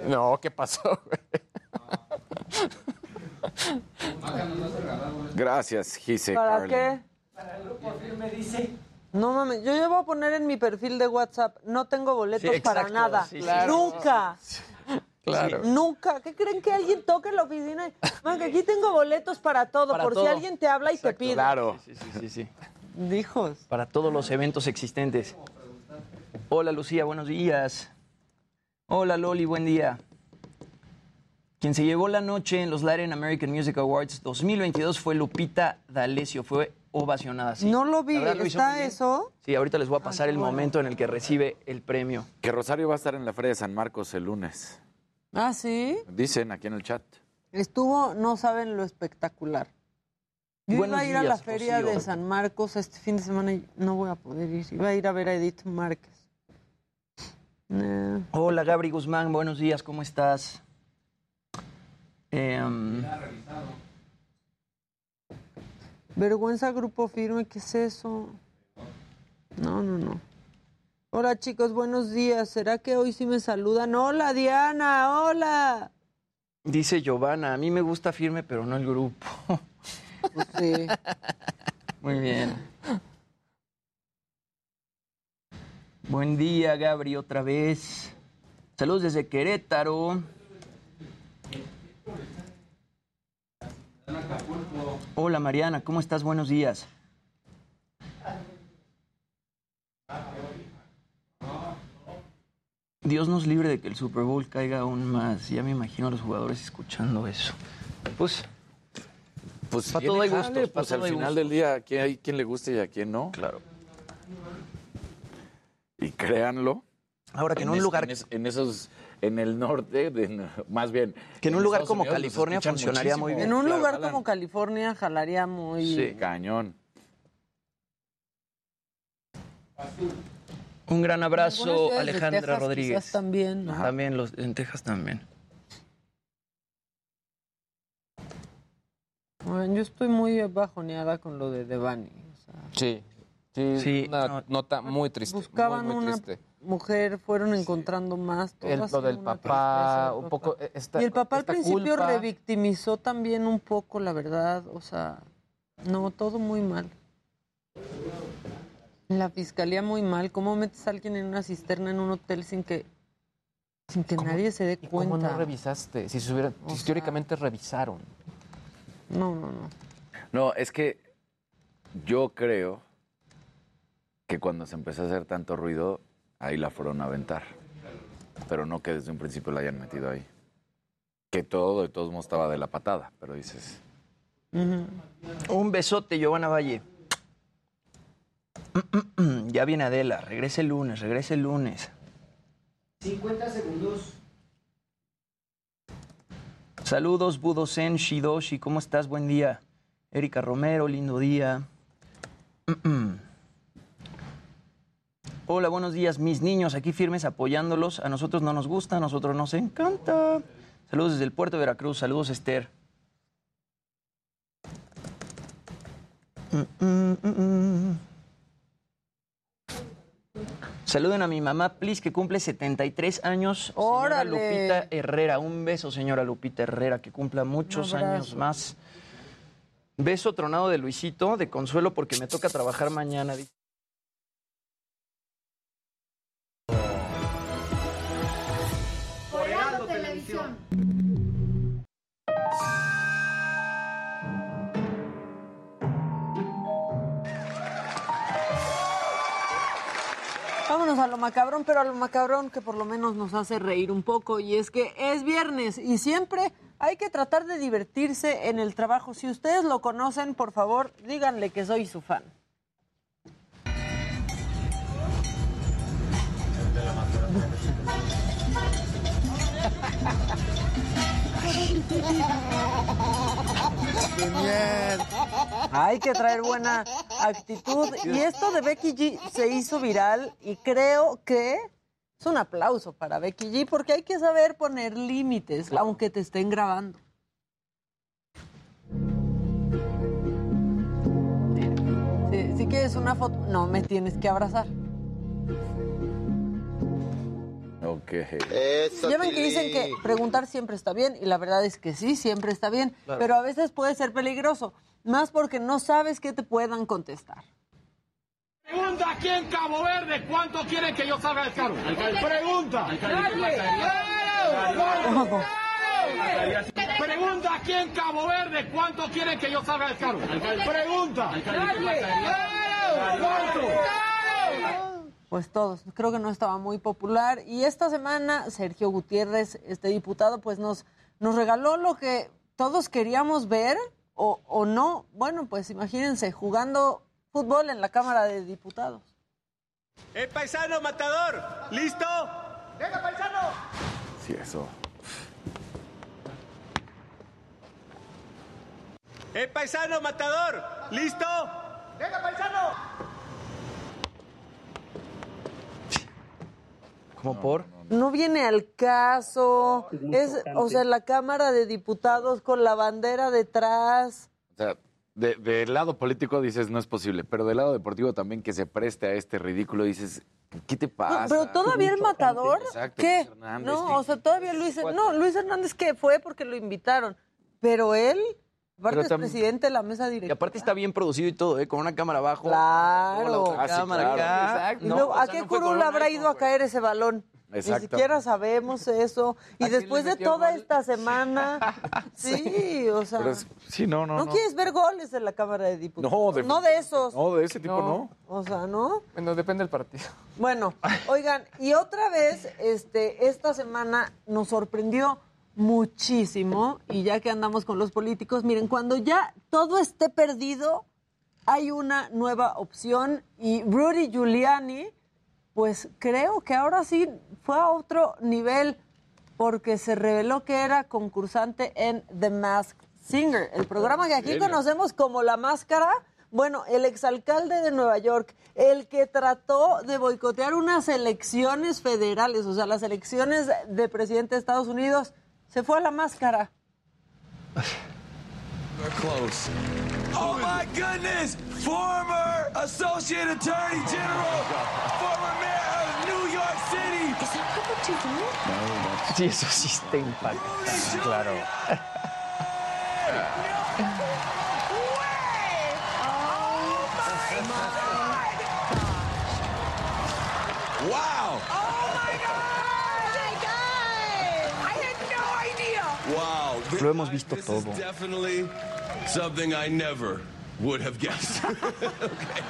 [0.06, 1.00] No, ¿qué pasó?
[5.38, 6.34] Gracias, Gise.
[6.34, 6.68] ¿Para Carlin.
[6.70, 7.00] qué?
[9.12, 12.54] No mames, yo ya voy a poner en mi perfil de WhatsApp, no tengo boletos
[12.54, 13.24] Sí, para exacto, nada.
[13.26, 13.38] sí.
[13.40, 13.72] Claro.
[13.72, 14.36] Nunca.
[15.24, 15.60] Claro.
[15.62, 16.20] Nunca.
[16.22, 17.90] ¿Qué creen que alguien toque en la oficina?
[18.24, 20.24] Man, que aquí tengo boletos para todo, Para por todo.
[20.24, 21.34] si alguien te habla y te pide.
[21.34, 21.76] Claro.
[21.84, 22.48] Sí, sí, sí, sí.
[22.94, 23.58] Dijos.
[23.68, 25.36] Para todos los eventos existentes.
[26.48, 27.90] Hola Lucía, buenos días.
[28.86, 29.98] Hola Loli, buen día.
[31.60, 36.44] Quien se llevó la noche en los Latin American Music Awards 2022 fue Lupita D'Alessio.
[36.44, 37.56] Fue ovacionada.
[37.56, 37.68] sí.
[37.68, 38.16] No lo vi.
[38.18, 39.32] Verdad, lo ¿Está eso?
[39.44, 40.52] Sí, ahorita les voy a pasar el bueno.
[40.52, 42.24] momento en el que recibe el premio.
[42.40, 44.80] Que Rosario va a estar en la Feria de San Marcos el lunes.
[45.32, 45.98] Ah, sí.
[46.08, 47.02] Dicen aquí en el chat.
[47.50, 49.66] Estuvo, no saben lo espectacular.
[50.68, 51.94] Yo Buenos iba a ir a la feria Rocío.
[51.94, 54.66] de San Marcos este fin de semana y no voy a poder ir.
[54.70, 56.12] Iba a ir a ver a Edith Márquez.
[57.68, 58.20] Nah.
[58.32, 60.62] Hola Gabri Guzmán, buenos días, ¿cómo estás?
[62.30, 63.02] Em,
[66.14, 68.28] Vergüenza Grupo Firme, ¿qué es eso?
[69.56, 70.20] No, no, no.
[71.10, 72.50] Hola chicos, buenos días.
[72.50, 73.94] ¿Será que hoy sí me saludan?
[73.94, 75.90] Hola Diana, hola.
[76.64, 79.26] dice Giovanna, a mí me gusta firme, pero no el grupo.
[80.34, 80.86] Pues sí.
[82.02, 82.54] Muy bien.
[86.08, 88.12] Buen día, Gabri, otra vez.
[88.76, 90.22] Saludos desde Querétaro.
[95.14, 96.22] Hola, Mariana, ¿cómo estás?
[96.22, 96.86] Buenos días.
[103.02, 105.48] Dios nos libre de que el Super Bowl caiga aún más.
[105.48, 107.54] Ya me imagino a los jugadores escuchando eso.
[108.16, 108.44] Pues,
[109.70, 112.44] Pues Pa' tiene todo hay pa' pues al final del día aquí hay quien le
[112.44, 113.30] guste y a quien no.
[113.32, 113.60] claro.
[115.98, 116.82] Y créanlo.
[117.32, 118.88] Ahora que en un es- lugar en, es- en esos,
[119.20, 121.14] en el norte, de, más bien.
[121.40, 123.46] Que en un lugar como California funcionaría muy bien.
[123.46, 125.94] En un lugar como California jalaría muy.
[125.94, 126.74] Sí, cañón.
[130.88, 133.12] Un gran abrazo, Alejandra Texas, Rodríguez.
[133.12, 133.74] También, ¿no?
[133.74, 135.20] también los, en Texas también.
[139.44, 142.10] Bueno, yo estoy muy bajoneada con lo de Devani.
[142.72, 143.02] Sí,
[143.54, 145.36] sí, sí, una nota muy triste.
[145.36, 145.90] Buscaban.
[145.90, 146.16] Una
[146.60, 148.54] mujer, fueron encontrando más.
[148.54, 152.06] todo El- lo del papá, un poco, eh, esta- y el papá al principio culpa.
[152.06, 154.64] revictimizó también un poco, la verdad.
[154.72, 155.18] O sea,
[155.84, 156.88] no, todo muy mal.
[159.08, 160.30] La fiscalía muy mal.
[160.30, 162.84] ¿Cómo metes a alguien en una cisterna en un hotel sin que,
[163.88, 165.16] sin que nadie se dé ¿Y cuenta?
[165.16, 166.08] ¿Cómo no revisaste?
[166.08, 167.98] Si, se hubiera- si sea- teóricamente revisaron.
[169.08, 169.70] No, no, no.
[170.32, 170.98] No, es que
[172.04, 172.82] yo creo
[174.26, 176.00] que cuando se empezó a hacer tanto ruido,
[176.38, 177.42] ahí la fueron a aventar.
[178.48, 180.24] Pero no que desde un principio la hayan metido ahí.
[181.30, 183.80] Que todo, de todos modos, estaba de la patada, pero dices...
[184.52, 186.82] Un besote, Giovanna Valle.
[189.48, 191.90] Ya viene Adela, regrese el lunes, regrese el lunes.
[193.00, 194.12] 50 segundos.
[196.84, 199.08] Saludos, Budosen Shidoshi, ¿cómo estás?
[199.08, 199.60] Buen día.
[200.12, 201.66] Erika Romero, lindo día.
[205.50, 208.00] Hola, buenos días, mis niños, aquí firmes apoyándolos.
[208.00, 210.42] A nosotros no nos gusta, a nosotros nos encanta.
[210.90, 212.68] Saludos desde el puerto de Veracruz, saludos Esther.
[216.52, 217.98] Mm, mm, mm, mm.
[220.84, 223.72] Saluden a mi mamá, please, que cumple 73 años.
[223.74, 224.30] Señora ¡Órale!
[224.30, 225.38] Lupita Herrera.
[225.38, 228.76] Un beso, señora Lupita Herrera, que cumpla muchos años más.
[229.96, 233.34] Beso tronado de Luisito, de consuelo, porque me toca trabajar mañana.
[251.00, 254.02] A lo macabrón, pero a lo macabrón que por lo menos nos hace reír un
[254.02, 254.40] poco.
[254.40, 259.14] Y es que es viernes y siempre hay que tratar de divertirse en el trabajo.
[259.14, 262.22] Si ustedes lo conocen, por favor, díganle que soy su fan.
[275.72, 276.84] Hay que traer buena
[277.20, 277.94] actitud.
[278.04, 281.58] Y esto de Becky G se hizo viral y creo que
[282.18, 286.50] es un aplauso para Becky G porque hay que saber poner límites, aunque te estén
[286.50, 286.98] grabando.
[292.30, 294.66] Si, si quieres una foto, no me tienes que abrazar.
[297.90, 298.12] Ok.
[299.08, 302.16] Ya ven que dicen que preguntar siempre está bien y la verdad es que sí,
[302.16, 303.18] siempre está bien, Claro.
[303.18, 304.72] pero a veces puede ser peligroso,
[305.04, 307.44] más porque no sabes qué te puedan contestar.
[308.62, 311.74] Pregunta aquí en Cabo Verde cuánto quieren que yo salga del carro.
[311.74, 312.86] Pregunta.
[316.98, 320.18] Pregunta aquí en Cabo Verde cuánto quieren que yo salga del carro.
[320.18, 321.32] Pregunta.
[325.28, 327.40] Pues todos, creo que no estaba muy popular.
[327.46, 330.86] Y esta semana Sergio Gutiérrez, este diputado, pues nos,
[331.18, 333.76] nos regaló lo que todos queríamos ver
[334.14, 335.04] o, o no.
[335.12, 339.02] Bueno, pues imagínense, jugando fútbol en la Cámara de Diputados.
[340.14, 341.42] ¡Eh, paisano matador!
[341.72, 342.06] ¿Listo?
[342.78, 343.38] ¡Venga, paisano!
[344.24, 344.66] Sí, eso.
[349.34, 350.64] ¡Eh, paisano matador!
[350.90, 351.26] ¿Listo?
[351.98, 352.87] ¡Venga, paisano!
[357.22, 357.64] ¿Cómo por?
[357.90, 359.88] No viene al caso.
[360.12, 364.30] Es o sea, la Cámara de Diputados con la bandera detrás.
[364.54, 364.76] O sea,
[365.14, 368.66] de- del lado político dices no es posible, pero del lado deportivo también que se
[368.66, 370.22] preste a este ridículo dices,
[370.66, 371.26] ¿qué te No, pasa?
[371.28, 373.16] pero todavía el matador, Exacto, ¿qué?
[373.24, 373.92] Luis Hernández, no, ¿qué?
[373.94, 377.16] o sea, todavía Luis, no, Luis Hernández que fue porque lo invitaron,
[377.60, 378.20] pero él,
[378.78, 380.34] aparte es presidente de la mesa Y directiva.
[380.34, 381.66] aparte está bien producido y todo, ¿eh?
[381.68, 382.44] Con una cámara abajo.
[382.48, 383.28] Claro.
[383.28, 384.22] luego la otra cámara claro.
[384.22, 384.52] acá.
[384.72, 384.84] Exacto.
[384.84, 387.24] Y No, ¿a qué curul con habrá ido a caer ese balón?
[387.50, 387.80] Ni Exacto.
[387.88, 389.34] siquiera sabemos eso.
[389.58, 390.60] Y ¿A quién después de toda gol?
[390.60, 391.58] esta semana,
[392.14, 394.30] sí, o sea, Pero es- sí, no, no, ¿no, no.
[394.32, 396.12] quieres ver goles en la Cámara de Diputados?
[396.12, 397.14] No, de- no de esos.
[397.14, 398.10] No, de ese tipo no.
[398.26, 399.02] O sea, ¿no?
[399.14, 400.04] Bueno, depende del partido.
[400.36, 400.74] Bueno,
[401.08, 405.18] oigan, y otra vez, este, esta semana nos sorprendió
[405.58, 410.86] muchísimo, y ya que andamos con los políticos, miren, cuando ya todo esté perdido,
[411.46, 414.88] hay una nueva opción, y Rudy Giuliani,
[415.54, 417.08] pues creo que ahora sí
[417.42, 418.78] fue a otro nivel,
[419.36, 424.92] porque se reveló que era concursante en The Masked Singer, el programa que aquí conocemos
[424.92, 425.90] como La Máscara.
[426.30, 432.54] Bueno, el exalcalde de Nueva York, el que trató de boicotear unas elecciones federales, o
[432.54, 435.14] sea, las elecciones de presidente de Estados Unidos,
[435.48, 436.50] se fue a la máscara.
[438.78, 439.50] We're close.
[440.14, 441.36] Oh my goodness!
[441.64, 444.44] Former Associate Attorney General,
[445.00, 447.10] former Mayor of New York City.
[447.20, 449.16] Is that Papa Duvall?
[449.16, 450.98] Sí, eso sí está impactante.
[451.02, 451.32] Claro.
[466.80, 467.64] Lo hemos visto todo.
[469.06, 470.20] Something I never
[470.60, 471.44] would have guessed.
[471.44, 472.42] okay.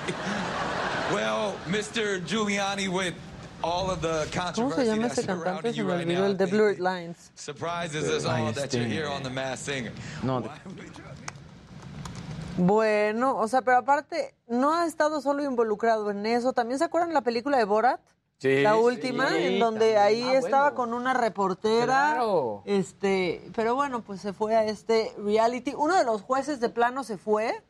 [1.12, 2.20] Well, Mr.
[2.26, 3.14] Giuliani, with
[3.62, 5.42] all of the ¿Cómo se controversy that's ese cantante?
[5.42, 7.30] surrounding Se you right now, think Blurred Lines.
[7.34, 9.92] surprises us all that you're este- here on The Masked Singer.
[10.22, 10.42] No,
[12.56, 16.52] Bueno, o sea, pero aparte, no ha estado solo involucrado en eso.
[16.52, 18.00] ¿También se acuerdan la película de Borat?
[18.39, 19.99] Sí, la última, sí, en donde también.
[19.99, 20.76] ahí Ah, estaba bueno.
[20.76, 22.12] con una reportera.
[22.14, 22.62] Claro.
[22.66, 25.74] Este, pero bueno, pues se fue a este reality.
[25.76, 27.62] Uno de los jueces de plano se fue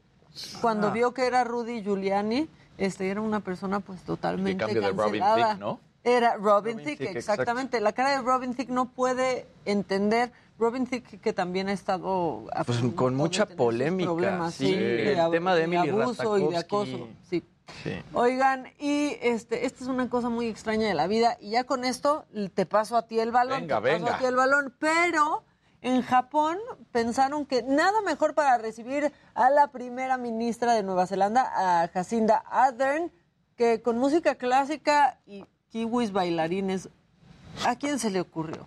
[0.60, 0.90] cuando Ah.
[0.90, 2.48] vio que era Rudy Giuliani.
[2.76, 5.48] Este era una persona pues totalmente cambio de Robin cancelada.
[5.52, 5.80] Thicke, ¿no?
[6.04, 7.80] Era Robin, Robin Thicke, Thicke, exactamente.
[7.80, 10.30] La cara de Robin Thicke no puede entender.
[10.58, 14.50] Robin Thicke que también ha estado Pues con mucha polémica.
[14.50, 17.08] sí, de el tema de Emily abuso y de acoso.
[17.30, 17.42] Sí.
[17.82, 17.92] Sí.
[18.12, 21.84] Oigan, y este, esta es una cosa muy extraña de la vida, y ya con
[21.84, 24.16] esto te paso a ti el balón, Venga, te paso venga.
[24.16, 25.44] a ti el balón, pero
[25.80, 26.58] en Japón
[26.90, 32.38] pensaron que nada mejor para recibir a la primera ministra de Nueva Zelanda, a Jacinda
[32.50, 33.12] Ardern,
[33.56, 36.88] que con música clásica y kiwis bailarines,
[37.66, 38.66] ¿a quién se le ocurrió?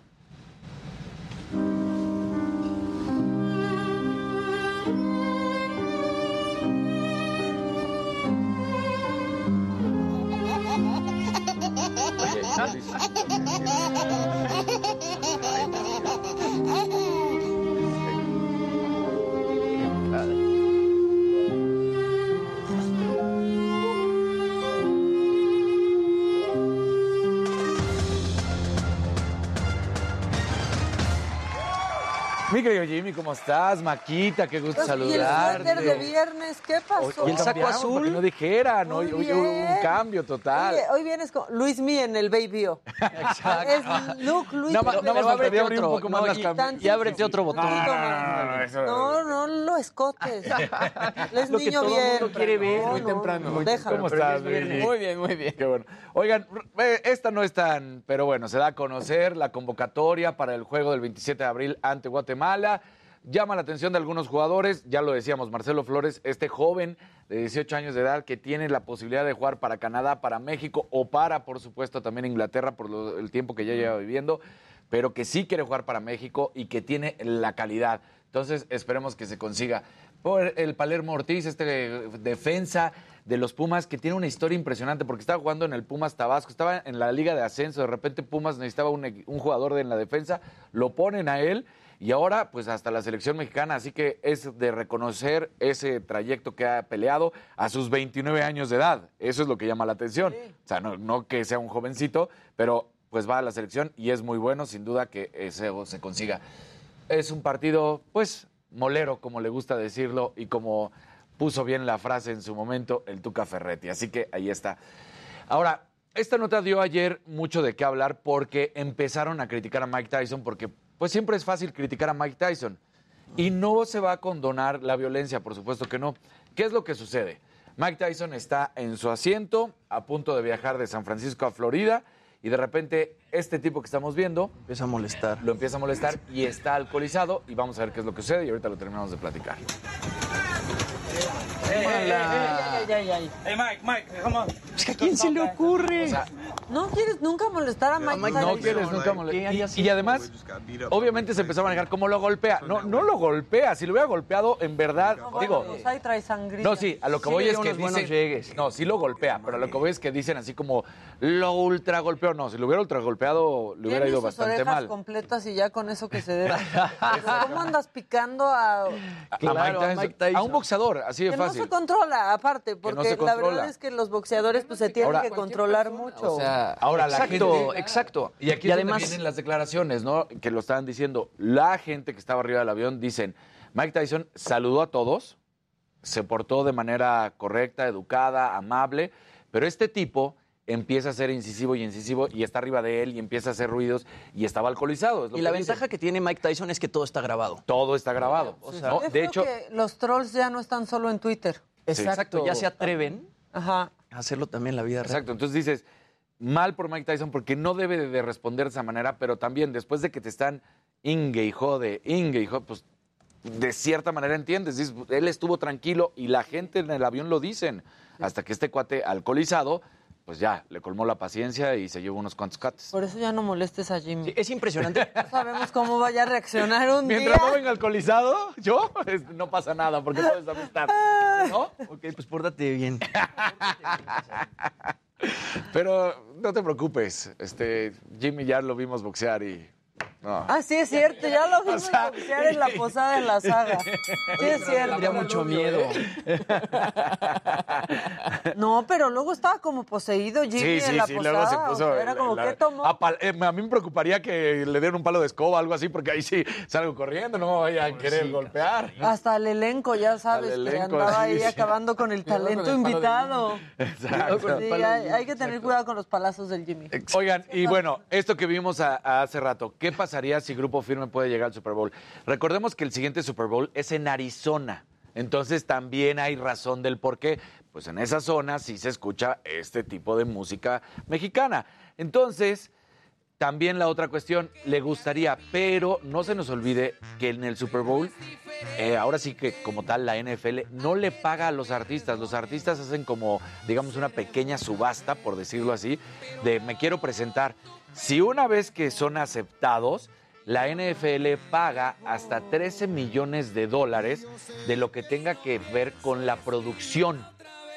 [12.42, 12.68] Ha?
[32.52, 33.80] Mi querido Jimmy, ¿cómo estás?
[33.82, 35.64] Maquita, qué gusto Y el saludarte.
[35.64, 37.06] suéter de viernes, ¿qué pasó?
[37.24, 39.78] Hoy- hoy cambiamos Para que no dijeran, hoy, Muy hoy hubo un bien.
[39.80, 40.74] cambio total.
[40.74, 42.82] Oye, hoy vienes con Luis Mi en el Baby O.
[43.00, 47.44] Es Luke Luis faltaría ábrete abrir un poco más no, y cam- y ábrete otro
[47.44, 47.64] botón.
[47.64, 50.44] No, no, no, No, no lo escotes.
[51.32, 52.08] Es Lo que niño todo bien.
[52.20, 52.82] mundo quiere ver.
[52.82, 53.44] No, Muy no, temprano.
[53.46, 53.96] no, Muy déjalo.
[53.96, 54.42] ¿Cómo estás.
[54.42, 54.82] Luigi?
[54.82, 55.54] Muy bien, muy bien.
[55.56, 55.86] Qué bueno.
[56.12, 56.46] Oigan,
[56.78, 60.64] eh, esta no es tan, pero bueno, se da a conocer la convocatoria para el
[60.64, 62.41] juego del 27 de abril ante Guatemala.
[63.24, 66.96] Llama la atención de algunos jugadores, ya lo decíamos, Marcelo Flores, este joven
[67.28, 70.88] de 18 años de edad que tiene la posibilidad de jugar para Canadá, para México
[70.90, 74.40] o para, por supuesto, también Inglaterra por el tiempo que ya lleva viviendo,
[74.90, 78.00] pero que sí quiere jugar para México y que tiene la calidad.
[78.26, 79.84] Entonces, esperemos que se consiga.
[80.20, 81.64] Por el Palermo Ortiz, este
[82.18, 82.92] defensa
[83.24, 86.50] de los Pumas, que tiene una historia impresionante, porque estaba jugando en el Pumas Tabasco,
[86.50, 89.96] estaba en la Liga de Ascenso, de repente Pumas necesitaba un, un jugador en la
[89.96, 90.40] defensa,
[90.72, 91.66] lo ponen a él
[92.02, 96.66] y ahora pues hasta la selección mexicana, así que es de reconocer ese trayecto que
[96.66, 100.34] ha peleado a sus 29 años de edad, eso es lo que llama la atención,
[100.34, 104.10] o sea, no, no que sea un jovencito, pero pues va a la selección y
[104.10, 106.40] es muy bueno, sin duda que ese se consiga.
[107.08, 110.90] Es un partido pues molero, como le gusta decirlo, y como
[111.38, 114.76] puso bien la frase en su momento el Tuca Ferretti, así que ahí está.
[115.46, 115.84] Ahora,
[116.14, 120.42] esta nota dio ayer mucho de qué hablar porque empezaron a criticar a Mike Tyson
[120.42, 120.68] porque
[121.02, 122.78] pues siempre es fácil criticar a Mike Tyson
[123.36, 126.14] y no se va a condonar la violencia, por supuesto que no.
[126.54, 127.40] ¿Qué es lo que sucede?
[127.76, 132.04] Mike Tyson está en su asiento a punto de viajar de San Francisco a Florida
[132.40, 135.42] y de repente este tipo que estamos viendo Empieza a molestar.
[135.42, 138.22] lo empieza a molestar y está alcoholizado y vamos a ver qué es lo que
[138.22, 139.56] sucede y ahorita lo terminamos de platicar.
[141.68, 142.10] Ay,
[143.10, 143.30] ay.
[143.44, 144.46] Hey, Mike, Mike, come on.
[144.76, 146.04] Es que a quién se le ocurre.
[146.04, 146.26] O sea,
[146.72, 148.58] No quieres nunca molestar a Mike, no Tyson?
[148.60, 149.52] quieres nunca molestar.
[149.52, 150.30] ¿Qué Y, y además,
[150.90, 152.60] obviamente se empezó a manejar cómo lo golpea.
[152.66, 153.74] No, no lo golpea.
[153.74, 155.64] Si lo hubiera golpeado, en verdad, No, digo.
[155.66, 156.62] pues ahí trae sangría.
[156.64, 158.56] No, sí, a lo que Sí voy es que dicen, llegues.
[158.56, 160.84] no, sí lo golpea, pero a lo que voy es que dicen así como
[161.20, 162.34] lo ultra golpeó.
[162.34, 164.88] No, si lo hubiera ultra golpeado, le hubiera ido sus bastante orejas mal.
[164.88, 166.54] completas y ya con eso que se debe.
[167.48, 168.84] ¿Cómo andas picando a...?
[168.84, 170.36] A- Claro, a, a Mike Tyson, Mike Tyson.
[170.36, 171.62] a un boxeador, así de Que no fácil.
[171.62, 173.66] se controla, aparte, porque no se la verdad controla.
[173.66, 176.34] es que los boxeadores pues se tienen Ahora- que controlar mucho.
[176.34, 177.44] O sea, Ahora la gente,
[177.76, 178.32] exacto.
[178.40, 180.28] Y aquí Y es además- donde vienen las declaraciones, ¿no?
[180.28, 181.30] Que lo estaban diciendo.
[181.38, 183.34] La gente que estaba arriba del avión dicen,
[183.74, 185.36] Mike Tyson saludó a todos,
[186.02, 189.12] se portó de manera correcta, educada, amable,
[189.50, 190.36] pero este tipo
[190.66, 193.68] empieza a ser incisivo y incisivo y está arriba de él y empieza a hacer
[193.68, 195.26] ruidos y estaba alcoholizado.
[195.26, 195.66] es lo Y la dicen.
[195.66, 197.62] ventaja que tiene Mike Tyson es que todo está grabado.
[197.66, 198.56] Todo está grabado.
[198.60, 199.02] O sea, ¿no?
[199.02, 201.60] Yo De hecho, que los trolls ya no están solo en Twitter.
[201.86, 203.90] Exacto, ya se atreven Ajá.
[204.10, 205.10] a hacerlo también en la vida real.
[205.10, 205.84] Exacto, entonces dices,
[206.42, 209.72] mal por Mike Tyson porque no debe de- de responder de esa manera, pero también
[209.72, 210.60] después de que te están
[211.02, 212.84] ingue y jode, ingue y jode, pues
[213.44, 217.40] de cierta manera entiendes, dices, él estuvo tranquilo y la gente en el avión lo
[217.40, 217.82] dicen,
[218.20, 219.82] hasta que este cuate alcoholizado,
[220.24, 222.90] pues ya, le colmó la paciencia y se llevó unos cuantos cates.
[222.92, 224.32] Por eso ya no molestes a Jimmy.
[224.36, 225.10] es impresionante.
[225.16, 227.46] No sabemos cómo vaya a reaccionar un Mientras día.
[227.48, 230.88] no venga alcoholizado, yo, es- no pasa nada, porque todo es amistad,
[231.50, 231.62] ¿no?
[231.88, 233.00] Ok, pues pórtate bien.
[235.72, 239.68] Pero no te preocupes, este, Jimmy ya lo vimos boxear y...
[240.22, 240.44] no.
[240.48, 243.78] Ah, sí es cierto, ya lo vimos boxear en la posada de la saga.
[243.80, 244.90] Sí es cierto.
[244.92, 245.80] Tendría mucho miedo.
[248.56, 251.32] No, pero luego estaba como poseído Jimmy Sí, en la sí, posada.
[251.32, 251.76] luego se o puso.
[251.94, 252.84] sea, era como, la- ¿qué tomó?
[252.84, 255.60] a, pal- eh, a mí me preocuparía que le dieran un palo de escoba o
[255.60, 258.92] algo así, porque ahí sí salgo corriendo, no me vayan a querer golpear.
[259.00, 261.44] Hasta el elenco, ya sabes, que andaba sí, ahí sí.
[261.44, 263.58] acabando con el con talento el invitado.
[263.78, 264.58] Exacto.
[264.58, 266.88] Sí, hay, hay que tener cuidado con los palazos del Jimmy.
[267.14, 271.06] Oigan, y bueno, esto que vimos a- a hace rato, ¿qué pasaría si Grupo Firme
[271.06, 271.90] puede llegar al Super Bowl?
[272.26, 274.84] Recordemos que el siguiente Super Bowl es en Arizona.
[275.14, 277.40] Entonces también hay razón del por qué.
[277.72, 281.64] Pues en esa zona sí se escucha este tipo de música mexicana.
[281.96, 282.70] Entonces,
[283.38, 287.80] también la otra cuestión, le gustaría, pero no se nos olvide que en el Super
[287.80, 288.10] Bowl,
[288.76, 292.18] eh, ahora sí que como tal la NFL no le paga a los artistas.
[292.18, 295.98] Los artistas hacen como, digamos, una pequeña subasta, por decirlo así,
[296.44, 297.54] de me quiero presentar.
[297.94, 300.10] Si una vez que son aceptados,
[300.44, 304.26] la NFL paga hasta 13 millones de dólares
[304.66, 307.24] de lo que tenga que ver con la producción.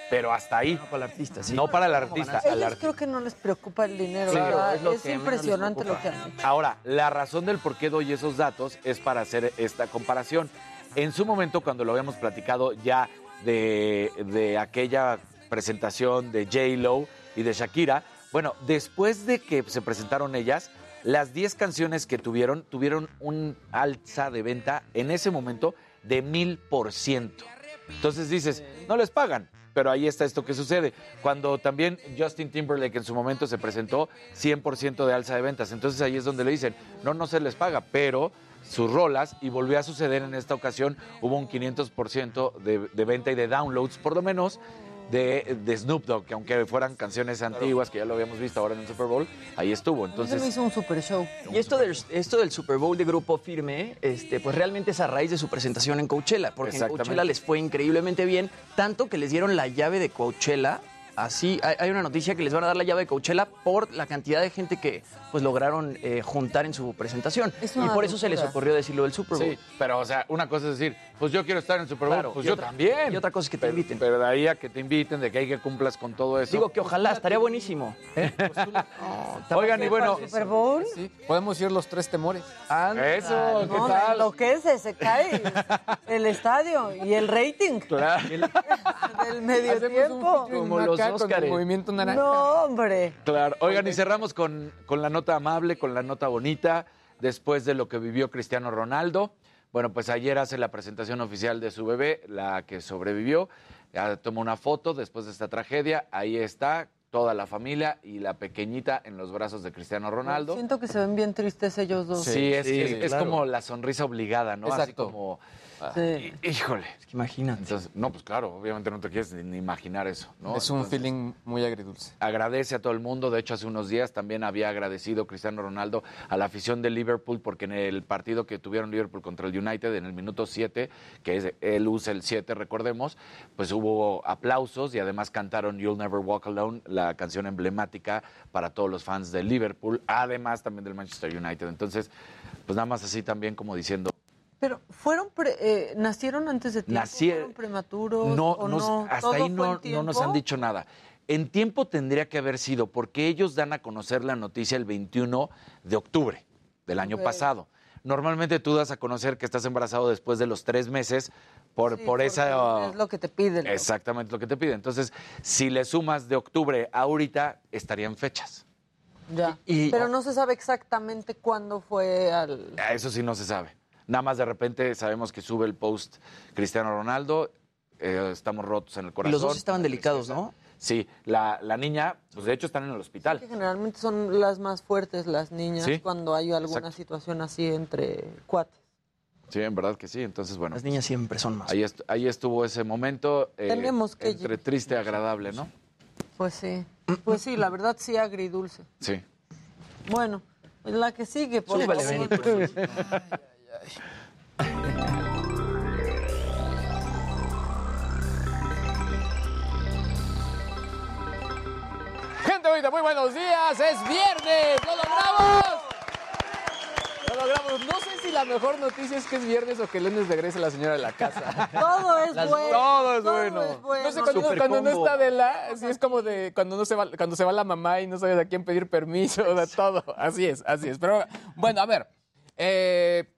[0.09, 0.75] Pero hasta ahí.
[0.75, 1.53] No para el artista, sí.
[1.53, 2.41] No para el artista.
[2.45, 4.75] Ellos creo que no les preocupa el dinero, Sí, ¿verdad?
[4.75, 6.45] es lo Es, que menos les impresionante lo que han hecho.
[6.47, 10.49] Ahora, la razón del por qué doy esos datos es para hacer esta comparación.
[10.95, 13.09] En su momento, cuando lo habíamos platicado ya
[13.43, 15.17] de, de aquella
[15.49, 18.03] presentación de J-Lo y de Shakira,
[18.35, 20.69] bueno, después de que se presentaron ellas,
[21.03, 25.73] las 10 canciones que tuvieron tuvieron un alza de venta en ese momento
[26.03, 27.45] de mil por ciento.
[27.87, 29.49] Entonces dices, no les pagan.
[29.73, 30.91] Pero ahí está esto que sucede.
[31.21, 35.71] Cuando también Justin Timberlake en su momento se presentó, 100% de alza de ventas.
[35.71, 36.75] Entonces ahí es donde le dicen,
[37.05, 38.33] no, no se les paga, pero
[38.69, 43.31] sus rolas, y volvió a suceder en esta ocasión, hubo un 500% de, de venta
[43.31, 44.59] y de downloads, por lo menos,
[45.11, 48.75] de, de Snoop Dogg, que aunque fueran canciones antiguas, que ya lo habíamos visto ahora
[48.75, 50.03] en el Super Bowl, ahí estuvo.
[50.03, 51.27] Se me Entonces, hizo un super show.
[51.51, 55.07] Y esto del, esto del Super Bowl de Grupo Firme, este, pues realmente es a
[55.07, 56.87] raíz de su presentación en Coachella, porque en.
[56.87, 60.81] Coachella les fue increíblemente bien, tanto que les dieron la llave de Coachella.
[61.15, 63.91] Así, hay, hay una noticia que les van a dar la llave de Coachella por
[63.93, 67.53] la cantidad de gente que pues lograron eh, juntar en su presentación.
[67.61, 69.47] Es Y por eso se les ocurrió decirlo del Super Bowl.
[69.49, 72.07] Sí, pero o sea, una cosa es decir, pues yo quiero estar en el Super
[72.07, 73.13] Bowl, Claro, pues yo otra- también.
[73.13, 73.99] y otra cosa es que te Pero- inviten.
[73.99, 76.51] Pero de ahí a que te inviten, de que hay que cumplas con todo eso.
[76.51, 77.95] Digo que ojalá, estaría buenísimo.
[79.55, 80.85] Oigan, y bueno, Super Bowl.
[80.93, 82.43] Sí, podemos ir los tres temores.
[82.69, 84.13] eso, ¿qué No, tal?
[84.13, 85.41] enloquece, se cae
[86.07, 88.27] el estadio y el rating Claro.
[88.29, 90.47] del medio Hacemos tiempo.
[90.51, 92.21] Como los con el movimiento naranja.
[92.21, 93.13] No, hombre.
[93.23, 93.55] Claro.
[93.59, 96.85] Oigan, y cerramos con, con la nota amable, con la nota bonita,
[97.19, 99.31] después de lo que vivió Cristiano Ronaldo.
[99.71, 103.49] Bueno, pues ayer hace la presentación oficial de su bebé, la que sobrevivió.
[103.93, 106.07] Ya toma una foto después de esta tragedia.
[106.11, 110.53] Ahí está toda la familia y la pequeñita en los brazos de Cristiano Ronaldo.
[110.55, 112.25] Siento que se ven bien tristes ellos dos.
[112.25, 113.25] Sí, es, Sí, es- es claro.
[113.29, 114.67] como la sonrisa obligada, ¿no?
[114.67, 115.05] Así Exacto.
[115.05, 115.39] como,
[115.93, 116.33] Sí.
[116.43, 116.85] híjole.
[116.99, 117.61] Es que imagínate.
[117.63, 120.55] Entonces, no, pues claro, obviamente no te quieres ni, ni imaginar eso, ¿no?
[120.55, 122.13] Es un Entonces, feeling muy agridulce.
[122.19, 123.29] agradece a todo el mundo.
[123.31, 127.39] De hecho, hace unos días también había agradecido Cristiano Ronaldo a la afición de Liverpool
[127.41, 130.89] porque en el partido que tuvieron Liverpool contra el United en el minuto 7,
[131.23, 133.17] que es él usa el 7, recordemos,
[133.55, 138.89] pues hubo aplausos y además cantaron You'll Never Walk Alone, la canción emblemática para todos
[138.89, 141.67] los fans de Liverpool, además también del Manchester United.
[141.67, 142.09] Entonces,
[142.65, 144.09] pues nada más así también como diciendo,
[144.65, 149.01] Pero fueron, pre- eh, nacieron antes de tiempo, Nacie- fueron prematuros No, o no, no,
[149.03, 150.87] hasta ¿Todo ahí no, no nos han dicho nada.
[151.27, 155.51] En tiempo tendría que haber sido, porque ellos dan a conocer la noticia el 21
[155.83, 156.43] de octubre
[156.87, 157.67] del año pasado.
[158.03, 161.31] Normalmente tú das a conocer que estás embarazado después de los tres meses
[161.75, 162.89] por, Sí, por esa...
[162.89, 163.67] Es lo que te piden.
[163.67, 164.73] Exactamente lo que te piden.
[164.75, 165.13] Entonces,
[165.43, 168.65] si le sumas de octubre a ahorita, estarían fechas.
[169.35, 169.57] Ya.
[169.65, 172.73] Y- Pero no se sabe exactamente cuándo fue al...
[172.91, 173.75] Eso sí no se sabe.
[174.07, 176.17] Nada más de repente sabemos que sube el post
[176.53, 177.51] Cristiano Ronaldo,
[177.99, 179.31] eh, estamos rotos en el Y corazón.
[179.31, 180.53] los dos estaban delicados, ¿no?
[180.77, 183.39] Sí, la, la niña, pues de hecho están en el hospital.
[183.39, 186.97] Que generalmente son las más fuertes las niñas Sí, cuando hay alguna exacto.
[186.97, 188.79] situación así entre cuates.
[189.49, 190.21] Sí, en verdad que sí.
[190.21, 190.75] Entonces, bueno.
[190.75, 191.71] Las niñas siempre son más.
[191.71, 193.51] Ahí, est- ahí estuvo ese momento.
[193.57, 195.69] eh, Tenemos que- Entre triste y agradable, ¿no?
[196.37, 196.85] Pues sí,
[197.23, 198.83] pues sí, la verdad sí agridulce.
[198.99, 199.21] Sí.
[200.09, 200.41] Bueno,
[200.83, 201.95] la que sigue, por favor.
[212.65, 212.69] Benito.
[212.69, 213.79] Gente bonita, muy buenos días.
[213.79, 214.79] Es viernes.
[214.85, 215.81] ¡Lo logramos!
[217.29, 217.85] Lo logramos.
[217.85, 220.59] No sé si la mejor noticia es que es viernes o que el lunes regrese
[220.59, 221.69] la señora a la casa.
[221.79, 222.69] Todo es Las- bueno.
[222.69, 223.61] todo es bueno.
[224.03, 227.07] No sé, cuando, no está de la, sí es como de cuando no se va,
[227.15, 230.03] cuando se va la mamá y no sabes a quién pedir permiso, sea, todo.
[230.17, 230.97] Así es, así es.
[230.97, 231.23] Pero
[231.55, 232.07] bueno, a ver.
[232.57, 233.34] Eh,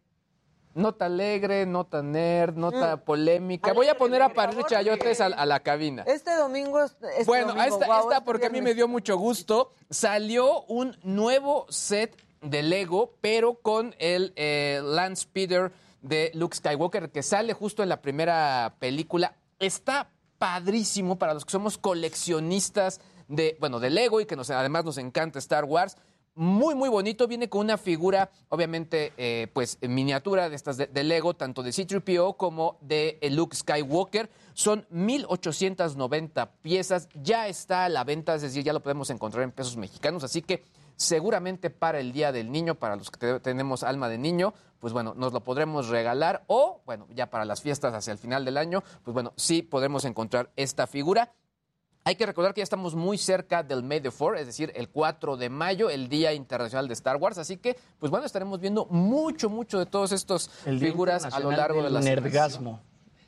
[0.78, 3.73] nota alegre, nota nerd, nota polémica.
[3.73, 6.03] Voy a poner a parir chayotes a, a la cabina.
[6.07, 6.95] Este domingo es.
[7.01, 9.71] este Bueno, domingo, esta, esta este porque a mí me dio mucho gusto.
[9.89, 15.71] Salió un nuevo set de Lego, pero con el eh, Land Speeder
[16.01, 19.36] de Luke Skywalker, que sale justo en la primera película.
[19.59, 24.86] Está padrísimo para los que somos coleccionistas de, bueno, de Lego y que nos, además
[24.86, 25.97] nos encanta Star Wars.
[26.40, 27.28] Muy, muy bonito.
[27.28, 31.72] Viene con una figura, obviamente, eh, pues en miniatura de estas de, Lego, tanto de
[31.74, 34.30] C-3PO como de eh, Luke Skywalker.
[34.54, 37.10] Son 1,890 piezas.
[37.24, 40.24] Ya está a la venta, es decir, ya lo podemos encontrar en pesos mexicanos.
[40.24, 40.64] Así que
[40.96, 44.94] seguramente para el Día del Niño, para los que te- tenemos alma de niño, pues
[44.94, 46.44] bueno, nos lo podremos regalar.
[46.46, 50.06] O, bueno, ya para las fiestas hacia el final del año, pues bueno, sí podremos
[50.06, 51.34] encontrar esta figura.
[52.08, 54.88] Hay que recordar que ya estamos muy cerca del May the 4, es decir, el
[54.88, 57.38] 4 de mayo, el Día Internacional de Star Wars.
[57.38, 61.38] Así que, pues bueno, estaremos viendo mucho, mucho de todas estas El Día figuras a
[61.41, 62.80] lo largo de del las Nerdgasmo.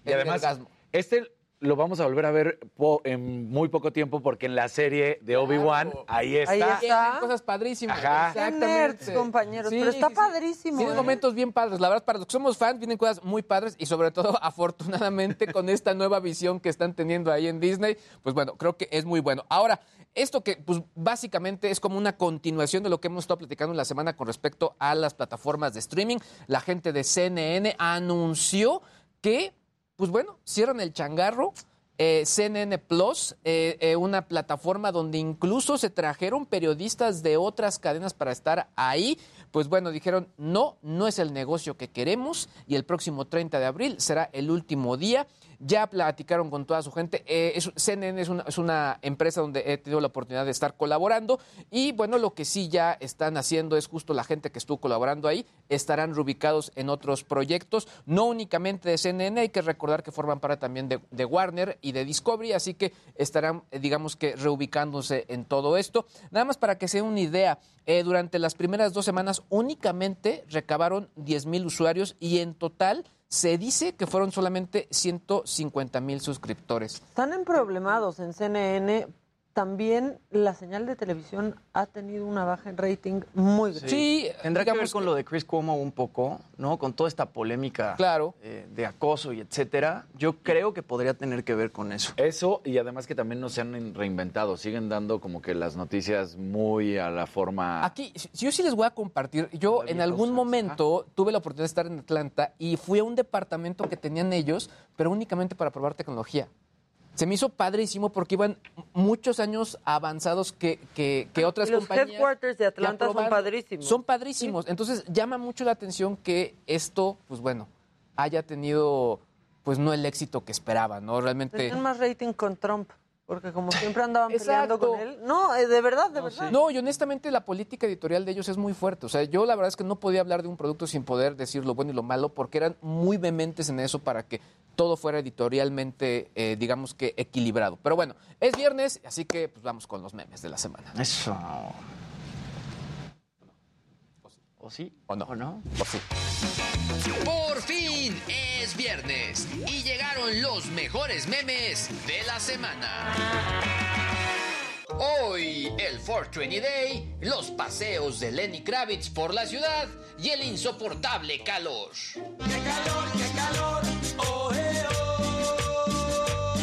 [0.05, 0.61] Y además,
[0.93, 1.29] este
[1.61, 5.19] lo vamos a volver a ver po- en muy poco tiempo porque en la serie
[5.21, 6.51] de Obi-Wan, ahí está.
[6.53, 7.17] Ahí está.
[7.19, 7.97] Cosas padrísimas.
[7.99, 8.29] Ajá.
[8.29, 8.65] Exactamente.
[8.65, 10.15] nerds, compañeros, Sí, pero está sí, sí.
[10.15, 10.77] padrísimo.
[10.77, 10.95] Tiene ¿eh?
[10.95, 11.79] momentos bien padres.
[11.81, 15.51] La verdad, para los que somos fans, vienen cosas muy padres y sobre todo, afortunadamente,
[15.51, 19.03] con esta nueva visión que están teniendo ahí en Disney, pues bueno, creo que es
[19.03, 19.43] muy bueno.
[19.49, 19.81] Ahora,
[20.15, 23.77] esto que pues básicamente es como una continuación de lo que hemos estado platicando en
[23.77, 26.17] la semana con respecto a las plataformas de streaming.
[26.47, 28.81] La gente de CNN anunció
[29.21, 29.53] que,
[29.99, 31.53] pues bueno, cierran el changarro.
[31.97, 38.13] eh, CNN Plus, eh, eh, una plataforma donde incluso se trajeron periodistas de otras cadenas
[38.13, 39.19] para estar ahí.
[39.51, 43.65] Pues bueno, dijeron, no, no es el negocio que queremos y el próximo 30 de
[43.65, 45.27] abril será el último día.
[45.59, 47.23] Ya platicaron con toda su gente.
[47.27, 50.77] Eh, es- CNN es una, es una empresa donde he tenido la oportunidad de estar
[50.77, 51.39] colaborando
[51.69, 55.27] y bueno, lo que sí ya están haciendo es justo la gente que estuvo colaborando
[55.27, 60.39] ahí, estarán reubicados en otros proyectos, no únicamente de CNN, hay que recordar que forman
[60.39, 65.45] parte también de, Warner y de Discovery, así que estarán, eh, digamos que, reubicándose en
[65.45, 66.05] todo esto.
[66.31, 71.09] Nada más para que se una idea, eh, durante las primeras dos semanas únicamente recabaron
[71.15, 76.95] 10 mil usuarios y en total se dice que fueron solamente 150 mil suscriptores.
[76.95, 79.07] Están en problemados en CNN.
[79.53, 83.89] También la señal de televisión ha tenido una baja en rating muy grande.
[83.89, 86.77] Sí, Tendrá que ver con lo de Chris Cuomo un poco, ¿no?
[86.77, 88.35] Con toda esta polémica Claro.
[88.41, 90.05] eh, de acoso y etcétera.
[90.15, 92.13] Yo creo que podría tener que ver con eso.
[92.17, 96.37] Eso y además que también no se han reinventado, siguen dando como que las noticias
[96.37, 97.83] muy a la forma...
[97.83, 99.49] Aquí, yo sí les voy a compartir.
[99.53, 103.15] Yo en algún momento tuve la oportunidad de estar en Atlanta y fui a un
[103.15, 106.47] departamento que tenían ellos, pero únicamente para probar tecnología.
[107.19, 108.57] Se me hizo padrísimo porque iban
[108.93, 112.11] muchos años avanzados que, que, que otras Y los compañías.
[112.11, 113.85] headquarters de Atlanta son padrísimos.
[113.85, 114.65] Son padrísimos.
[114.69, 117.67] Entonces llama mucho la atención que esto, pues bueno,
[118.15, 119.19] haya tenido,
[119.63, 121.19] pues no el éxito que esperaban, ¿no?
[121.19, 121.57] Realmente.
[121.57, 122.89] Tenían más rating con Trump,
[123.29, 125.19] porque como siempre andaban peleando con él.
[125.23, 126.49] No, eh, de verdad, de verdad.
[126.49, 129.05] No, y honestamente la política editorial de ellos es muy fuerte.
[129.05, 131.35] O sea, yo la verdad es que no podía hablar de un producto sin poder
[131.35, 134.41] decir lo bueno y lo malo, porque eran muy vehementes en eso para que
[134.75, 137.77] todo fuera editorialmente, eh, digamos que equilibrado.
[137.83, 140.91] Pero bueno, es viernes, así que pues vamos con los memes de la semana.
[140.99, 141.37] Eso.
[144.61, 144.91] ¿O sí?
[145.07, 145.25] ¿O no?
[145.25, 145.63] ¿O no?
[145.79, 145.99] ¿O sí?
[147.23, 153.13] Por fin es viernes y llegaron los mejores memes de la semana.
[154.97, 159.87] Hoy, el 420 Day, los paseos de Lenny Kravitz por la ciudad
[160.17, 161.91] y el insoportable calor.
[162.13, 163.83] ¡Qué calor, qué calor!
[164.17, 166.53] ¡Oh, eh, oh!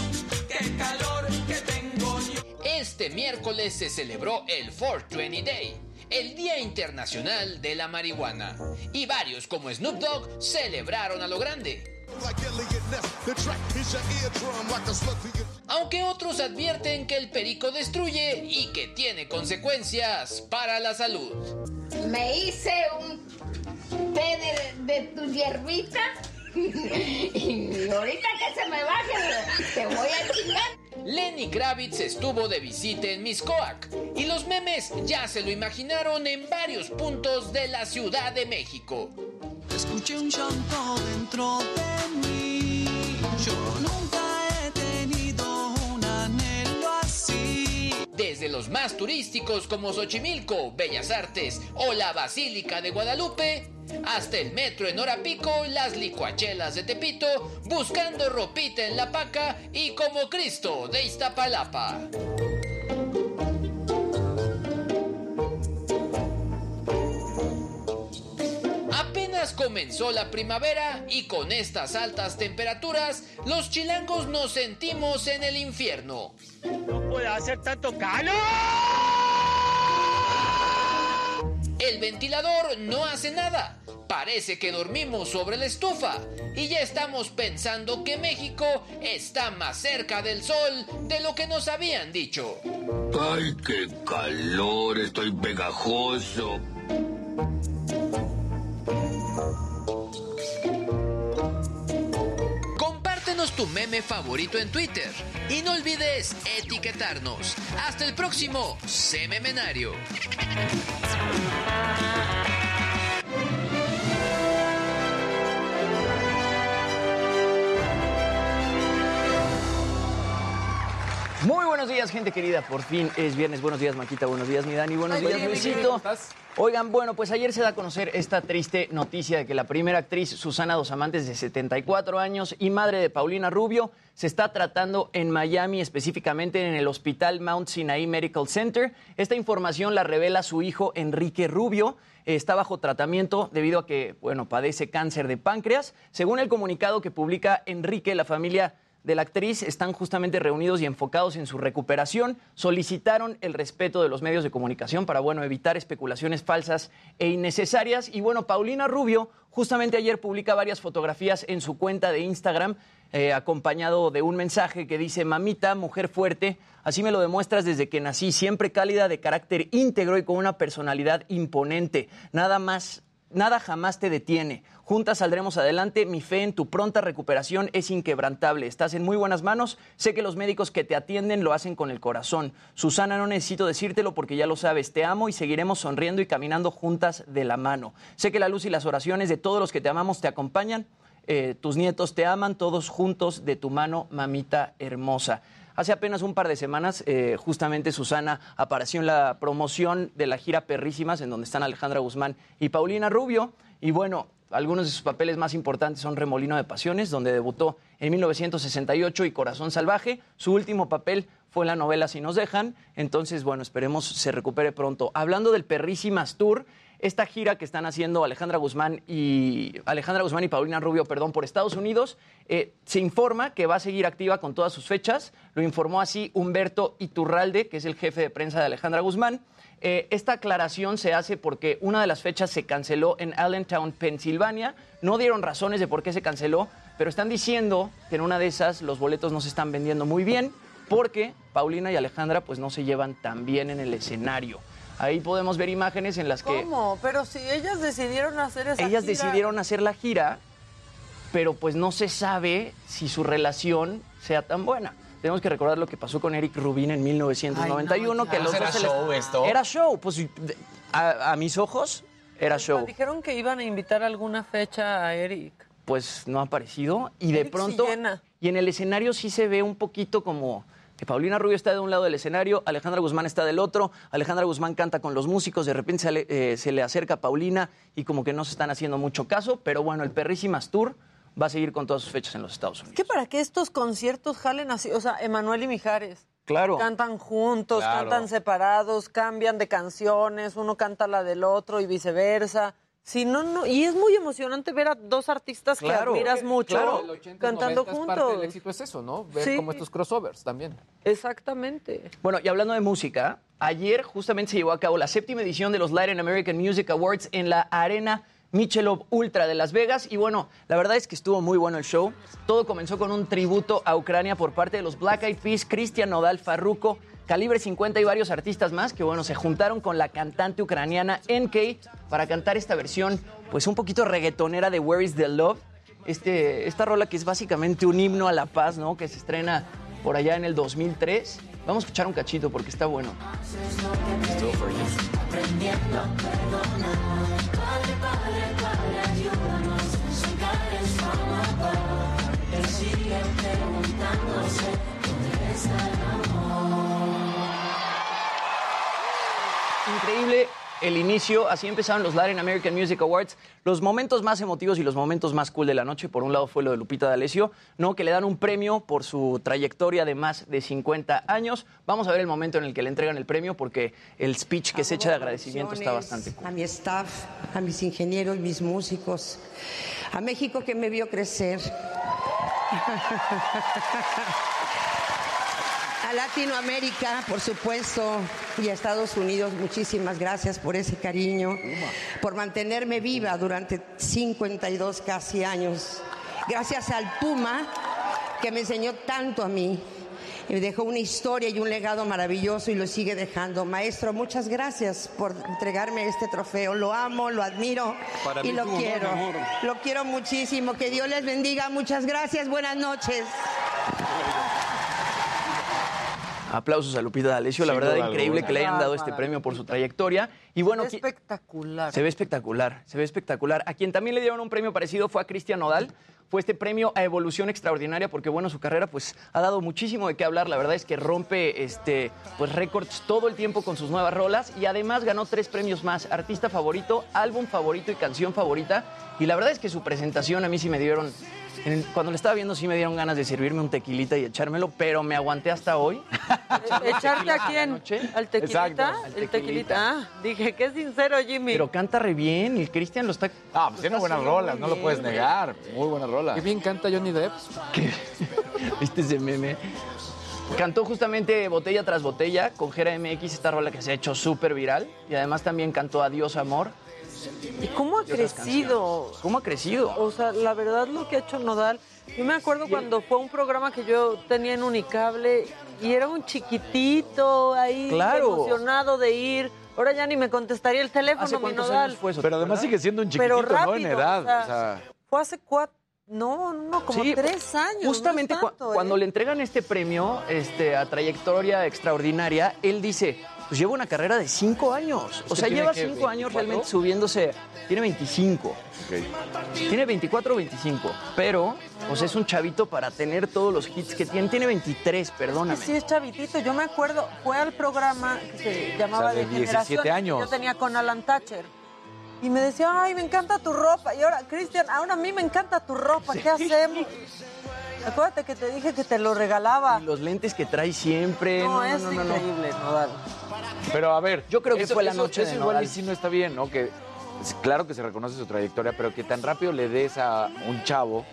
[0.49, 2.43] ¡Qué calor que tengo yo!
[2.63, 8.57] Este miércoles se celebró el 420 Day, el Día Internacional de la Marihuana,
[8.93, 12.05] y varios como Snoop Dogg celebraron a lo grande.
[15.69, 21.33] Aunque otros advierten que el perico destruye y que tiene consecuencias para la salud.
[22.09, 24.39] Me hice un té
[24.87, 26.01] de, de tu hierbita
[26.57, 29.13] y ahorita que se me baje
[29.75, 30.87] te voy a chingar.
[31.05, 36.49] Lenny Kravitz estuvo de visita en Miscoac y los memes ya se lo imaginaron en
[36.49, 39.11] varios puntos de la Ciudad de México.
[39.75, 42.85] Escuché un llanto dentro de mí.
[43.45, 43.53] Yo
[43.83, 47.93] nunca he tenido un anhelo así.
[48.17, 54.53] Desde los más turísticos como Xochimilco, Bellas Artes o la Basílica de Guadalupe, hasta el
[54.53, 57.27] metro en hora pico, las licuachelas de Tepito,
[57.65, 62.01] buscando ropita en la paca y como Cristo de Iztapalapa.
[68.93, 75.57] Apenas comenzó la primavera y con estas altas temperaturas, los chilangos nos sentimos en el
[75.57, 76.35] infierno.
[76.87, 79.26] No puede hacer tanto calor.
[81.79, 83.79] El ventilador no hace nada.
[84.09, 86.19] Parece que dormimos sobre la estufa
[86.55, 88.65] y ya estamos pensando que México
[89.03, 92.61] está más cerca del sol de lo que nos habían dicho.
[93.21, 96.61] Ay, qué calor, estoy pegajoso.
[103.57, 105.11] Tu meme favorito en Twitter
[105.49, 107.55] y no olvides etiquetarnos.
[107.87, 109.93] Hasta el próximo Sememenario.
[121.47, 122.61] Muy buenos días, gente querida.
[122.63, 123.63] Por fin es viernes.
[123.63, 124.27] Buenos días, Maquita.
[124.27, 124.97] Buenos días, mi Dani.
[124.97, 125.81] Buenos días, Luisito.
[125.81, 126.31] ¿cómo estás?
[126.57, 129.99] Oigan, bueno, pues ayer se da a conocer esta triste noticia de que la primera
[129.99, 135.09] actriz, Susana Dos Amantes, de 74 años y madre de Paulina Rubio, se está tratando
[135.13, 138.93] en Miami, específicamente en el Hospital Mount Sinai Medical Center.
[139.17, 141.97] Esta información la revela su hijo Enrique Rubio.
[142.25, 145.95] Está bajo tratamiento debido a que, bueno, padece cáncer de páncreas.
[146.11, 148.75] Según el comunicado que publica Enrique, la familia
[149.07, 152.39] de la actriz están justamente reunidos y enfocados en su recuperación.
[152.57, 156.91] Solicitaron el respeto de los medios de comunicación para, bueno, evitar especulaciones falsas
[157.21, 158.11] e innecesarias.
[158.13, 162.75] Y bueno, Paulina Rubio justamente ayer publica varias fotografías en su cuenta de Instagram,
[163.13, 167.89] eh, acompañado de un mensaje que dice, mamita, mujer fuerte, así me lo demuestras desde
[167.89, 172.09] que nací, siempre cálida, de carácter íntegro y con una personalidad imponente.
[172.33, 174.63] Nada más Nada jamás te detiene.
[174.87, 176.07] Juntas saldremos adelante.
[176.07, 178.69] Mi fe en tu pronta recuperación es inquebrantable.
[178.69, 179.79] Estás en muy buenas manos.
[179.97, 182.53] Sé que los médicos que te atienden lo hacen con el corazón.
[182.75, 184.93] Susana, no necesito decírtelo porque ya lo sabes.
[184.93, 187.95] Te amo y seguiremos sonriendo y caminando juntas de la mano.
[188.15, 190.87] Sé que la luz y las oraciones de todos los que te amamos te acompañan.
[191.27, 195.43] Eh, tus nietos te aman, todos juntos de tu mano, mamita hermosa.
[195.75, 200.39] Hace apenas un par de semanas, eh, justamente Susana apareció en la promoción de la
[200.39, 203.53] gira Perrísimas, en donde están Alejandra Guzmán y Paulina Rubio.
[203.81, 208.13] Y bueno, algunos de sus papeles más importantes son Remolino de Pasiones, donde debutó en
[208.13, 210.21] 1968 y Corazón Salvaje.
[210.37, 212.77] Su último papel fue en la novela Si nos dejan.
[212.95, 215.11] Entonces, bueno, esperemos se recupere pronto.
[215.15, 216.67] Hablando del Perrísimas Tour,
[216.99, 221.45] esta gira que están haciendo Alejandra Guzmán y Alejandra Guzmán y Paulina Rubio, perdón, por
[221.45, 222.17] Estados Unidos,
[222.49, 225.33] eh, se informa que va a seguir activa con todas sus fechas.
[225.55, 229.41] Lo informó así Humberto Iturralde, que es el jefe de prensa de Alejandra Guzmán.
[229.83, 234.75] Eh, esta aclaración se hace porque una de las fechas se canceló en Allentown, Pensilvania.
[235.03, 236.69] No dieron razones de por qué se canceló,
[236.99, 240.25] pero están diciendo que en una de esas los boletos no se están vendiendo muy
[240.25, 240.51] bien
[240.89, 244.61] porque Paulina y Alejandra pues no se llevan tan bien en el escenario.
[244.99, 246.99] Ahí podemos ver imágenes en las que ¿Cómo?
[247.03, 250.39] Pero si ellas decidieron hacer esa ellas gira- decidieron hacer la gira,
[251.33, 254.95] pero pues no se sabe si su relación sea tan buena.
[255.27, 258.55] Tenemos que recordar lo que pasó con Eric Rubin en 1991, Ay, no, que los
[258.55, 259.45] ¿Era dos se les- show esto?
[259.45, 260.25] Era show, pues
[260.93, 262.05] a, a mis ojos
[262.39, 262.87] era show.
[262.87, 265.53] Dijeron que iban a invitar alguna fecha a Eric.
[265.85, 268.23] Pues no ha aparecido y de Eric pronto llena.
[268.41, 270.65] y en el escenario sí se ve un poquito como
[270.97, 274.45] que Paulina Rubio está de un lado del escenario, Alejandra Guzmán está del otro, Alejandra
[274.45, 277.69] Guzmán canta con los músicos, de repente se le, eh, se le acerca a Paulina
[277.97, 280.95] y como que no se están haciendo mucho caso, pero bueno, el Perrísimas Tour
[281.41, 282.97] va a seguir con todas sus fechas en los Estados Unidos.
[282.97, 284.91] ¿Qué para que estos conciertos jalen así?
[284.93, 286.27] O sea, Emanuel y Mijares.
[286.45, 286.79] Claro.
[286.79, 288.09] Cantan juntos, Claro.
[288.09, 292.75] cantan separados, cambian de canciones, uno canta la del otro y viceversa.
[293.03, 296.13] Si no, no, y es muy emocionante ver a dos artistas Claro.
[296.13, 298.45] que admiras mucho Claro, el 80s, cantando 90s, Parte del juntos.
[298.45, 299.25] éxito es eso, ¿no?
[299.27, 299.57] Ver Sí.
[299.57, 300.77] como estos crossovers también.
[301.05, 302.11] Exactamente.
[302.23, 305.79] Bueno, y hablando de música, ayer justamente se llevó a cabo la séptima edición de
[305.79, 308.25] los Latin American Music Awards en la Arena
[308.57, 310.09] Michelob Ultra de Las Vegas.
[310.11, 312.13] Y bueno, la verdad es que estuvo muy bueno el show.
[312.47, 316.11] Todo comenzó con un tributo a Ucrania por parte de los Black Eyed Peas, Cristian
[316.11, 320.63] Nodal, Farruko, Calibre 50 y varios artistas más que bueno, se juntaron con la cantante
[320.63, 325.59] ucraniana NK para cantar esta versión pues un poquito reggaetonera de Where is the Love.
[326.07, 328.97] Este, esta rola que es básicamente un himno a la paz, ¿no?
[328.97, 329.65] Que se estrena
[330.05, 331.41] por allá en el 2003.
[331.67, 333.11] Vamos a escuchar un cachito porque está bueno.
[349.95, 350.47] Increíble
[350.83, 353.39] el inicio, así empezaron los Latin American Music Awards.
[353.65, 356.47] Los momentos más emotivos y los momentos más cool de la noche, por un lado
[356.47, 357.95] fue lo de Lupita D'Alessio, ¿no?
[357.95, 361.65] que le dan un premio por su trayectoria de más de 50 años.
[361.87, 364.73] Vamos a ver el momento en el que le entregan el premio porque el speech
[364.73, 366.47] que se echa de agradecimiento está bastante cool.
[366.47, 369.39] A mi staff, a mis ingenieros, mis músicos,
[370.13, 371.61] a México que me vio crecer.
[376.09, 378.21] A Latinoamérica, por supuesto,
[378.59, 381.59] y a Estados Unidos, muchísimas gracias por ese cariño,
[382.21, 386.03] por mantenerme viva durante 52 casi años.
[386.49, 387.67] Gracias al Puma,
[388.41, 389.83] que me enseñó tanto a mí.
[390.49, 393.65] Dejó una historia y un legado maravilloso y lo sigue dejando.
[393.65, 396.75] Maestro, muchas gracias por entregarme este trofeo.
[396.75, 399.11] Lo amo, lo admiro Para y lo quiero.
[399.11, 399.35] amor.
[399.63, 400.75] Lo quiero muchísimo.
[400.75, 401.69] Que Dios les bendiga.
[401.69, 402.49] Muchas gracias.
[402.49, 403.25] Buenas noches.
[406.53, 408.47] Aplausos a Lupita D'Alessio, la verdad increíble alguna.
[408.47, 410.31] que le hayan dado este premio por su trayectoria.
[410.55, 411.93] Y bueno, qui- Espectacular.
[411.93, 413.63] se ve espectacular, se ve espectacular.
[413.67, 415.89] A quien también le dieron un premio parecido fue a Cristian Nodal.
[416.29, 420.17] Fue este premio a evolución extraordinaria porque bueno, su carrera pues ha dado muchísimo de
[420.17, 420.49] qué hablar.
[420.49, 424.53] La verdad es que rompe este pues récords todo el tiempo con sus nuevas rolas
[424.61, 428.85] y además ganó tres premios más: artista favorito, álbum favorito y canción favorita.
[429.21, 431.13] Y la verdad es que su presentación a mí sí me dieron
[431.65, 434.25] en el- cuando le estaba viendo sí me dieron ganas de servirme un tequilita y
[434.25, 436.01] echármelo, pero me aguanté hasta hoy.
[436.85, 437.73] ¿Echarte a quién?
[438.15, 438.67] ¿Al tequilita?
[438.69, 439.31] Exacto, al El tequilita.
[439.31, 439.91] tequilita.
[439.91, 441.53] Ah, dije, qué sincero, Jimmy.
[441.53, 443.31] Pero canta re bien y el Cristian lo está.
[443.55, 445.55] Ah, pues tiene buenas rolas, no lo puedes negar.
[445.75, 446.35] Muy buenas rolas.
[446.35, 447.33] Qué bien canta Johnny Depp.
[448.81, 449.57] ¿Viste ese meme?
[450.57, 454.55] Cantó justamente botella tras botella con Jera MX, esta rola que se ha hecho súper
[454.55, 454.89] viral.
[455.11, 456.71] Y además también cantó Adiós Amor.
[457.61, 459.13] ¿Y cómo ha crecido?
[459.23, 459.93] ¿Cómo ha crecido?
[459.99, 461.79] O sea, la verdad lo que ha hecho Nodal.
[462.17, 465.47] Yo me acuerdo cuando fue un programa que yo tenía en Unicable
[465.83, 468.35] y era un chiquitito ahí Claro.
[468.35, 469.51] emocionado de ir.
[469.77, 471.99] Ahora ya ni me contestaría el teléfono, mi Nodal.
[472.23, 473.75] Pero además sigue siendo un Pero chiquitito, ¿no?
[473.77, 474.23] En edad.
[474.23, 477.85] o sea, o sea, Fue hace cuatro, no, no, como Sí, tres años.
[477.85, 478.75] Justamente no es cua- tanto, ¿eh?
[478.75, 483.19] cuando le entregan este premio este, a trayectoria extraordinaria, él dice,
[483.49, 485.25] pues lleva una carrera de cinco años.
[485.29, 486.41] O ¿Qué sea, lleva que, cinco años 24?
[486.41, 487.31] realmente subiéndose.
[487.69, 488.57] Tiene 25.
[489.55, 490.93] Tiene 24 o 25.
[491.17, 491.57] Pero,
[491.91, 494.29] o sea, es un chavito para tener todos los hits que tiene.
[494.29, 495.65] Tiene 23, perdóname.
[495.65, 496.39] Sí, es chavitito.
[496.39, 499.97] Yo me acuerdo, fue al programa que se llamaba O sea, de de, 17 Generación,
[499.97, 500.19] años.
[500.19, 501.45] que Yo tenía con Alan Thatcher.
[502.23, 503.95] Y me decía, ay, me encanta tu ropa.
[503.95, 506.15] Y ahora, Cristian, ahora a mí me encanta tu ropa.
[506.15, 506.87] ¿Qué hacemos?
[507.87, 509.79] Acuérdate que te dije que te lo regalaba.
[509.81, 511.45] Los lentes que trae siempre.
[511.45, 512.17] No, No, es no, no, no.
[512.17, 512.91] increíble, Nodal.
[513.73, 515.65] Pero a ver, Yo creo que eso- fue la eso- noche eso de igual Nodal.
[515.65, 516.51] y sí no está bien, ¿no?
[516.51, 516.71] Que
[517.43, 521.05] claro que se reconoce su trayectoria, pero que tan rápido le des a un chavo,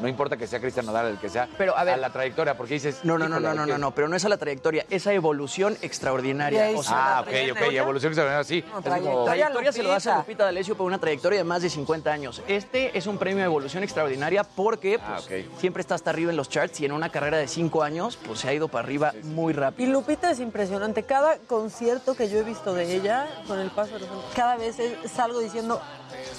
[0.00, 2.74] no importa que sea Cristian Nodal el que sea, Pero, a ver- la trayectoria, porque
[2.74, 5.12] dices, No, no, no, no, no, no, no, pero no es a la trayectoria, esa
[5.12, 6.70] evolución extraordinaria.
[6.76, 7.80] O sea, Ah, ok, ok, trayectoria.
[7.82, 8.64] evolución extraordinaria, sí.
[8.70, 10.44] No, Es trayectoria, como- trayectoria se lo das a Lupita.
[10.44, 12.42] D'Alessio por una trayectoria de más de 50 años.
[12.48, 16.36] Este es un premio de evolución extraordinaria porque Ah, pues, siempre está hasta arriba en
[16.36, 19.12] los charts y en una carrera de 5 años pues se ha ido para arriba
[19.22, 19.88] muy rápido.
[19.88, 21.02] Y Lupita es impresionante.
[21.04, 24.56] Cada concierto que yo he visto de ella, con el paso de los años, cada
[24.56, 25.80] vez es- salgo diciendo,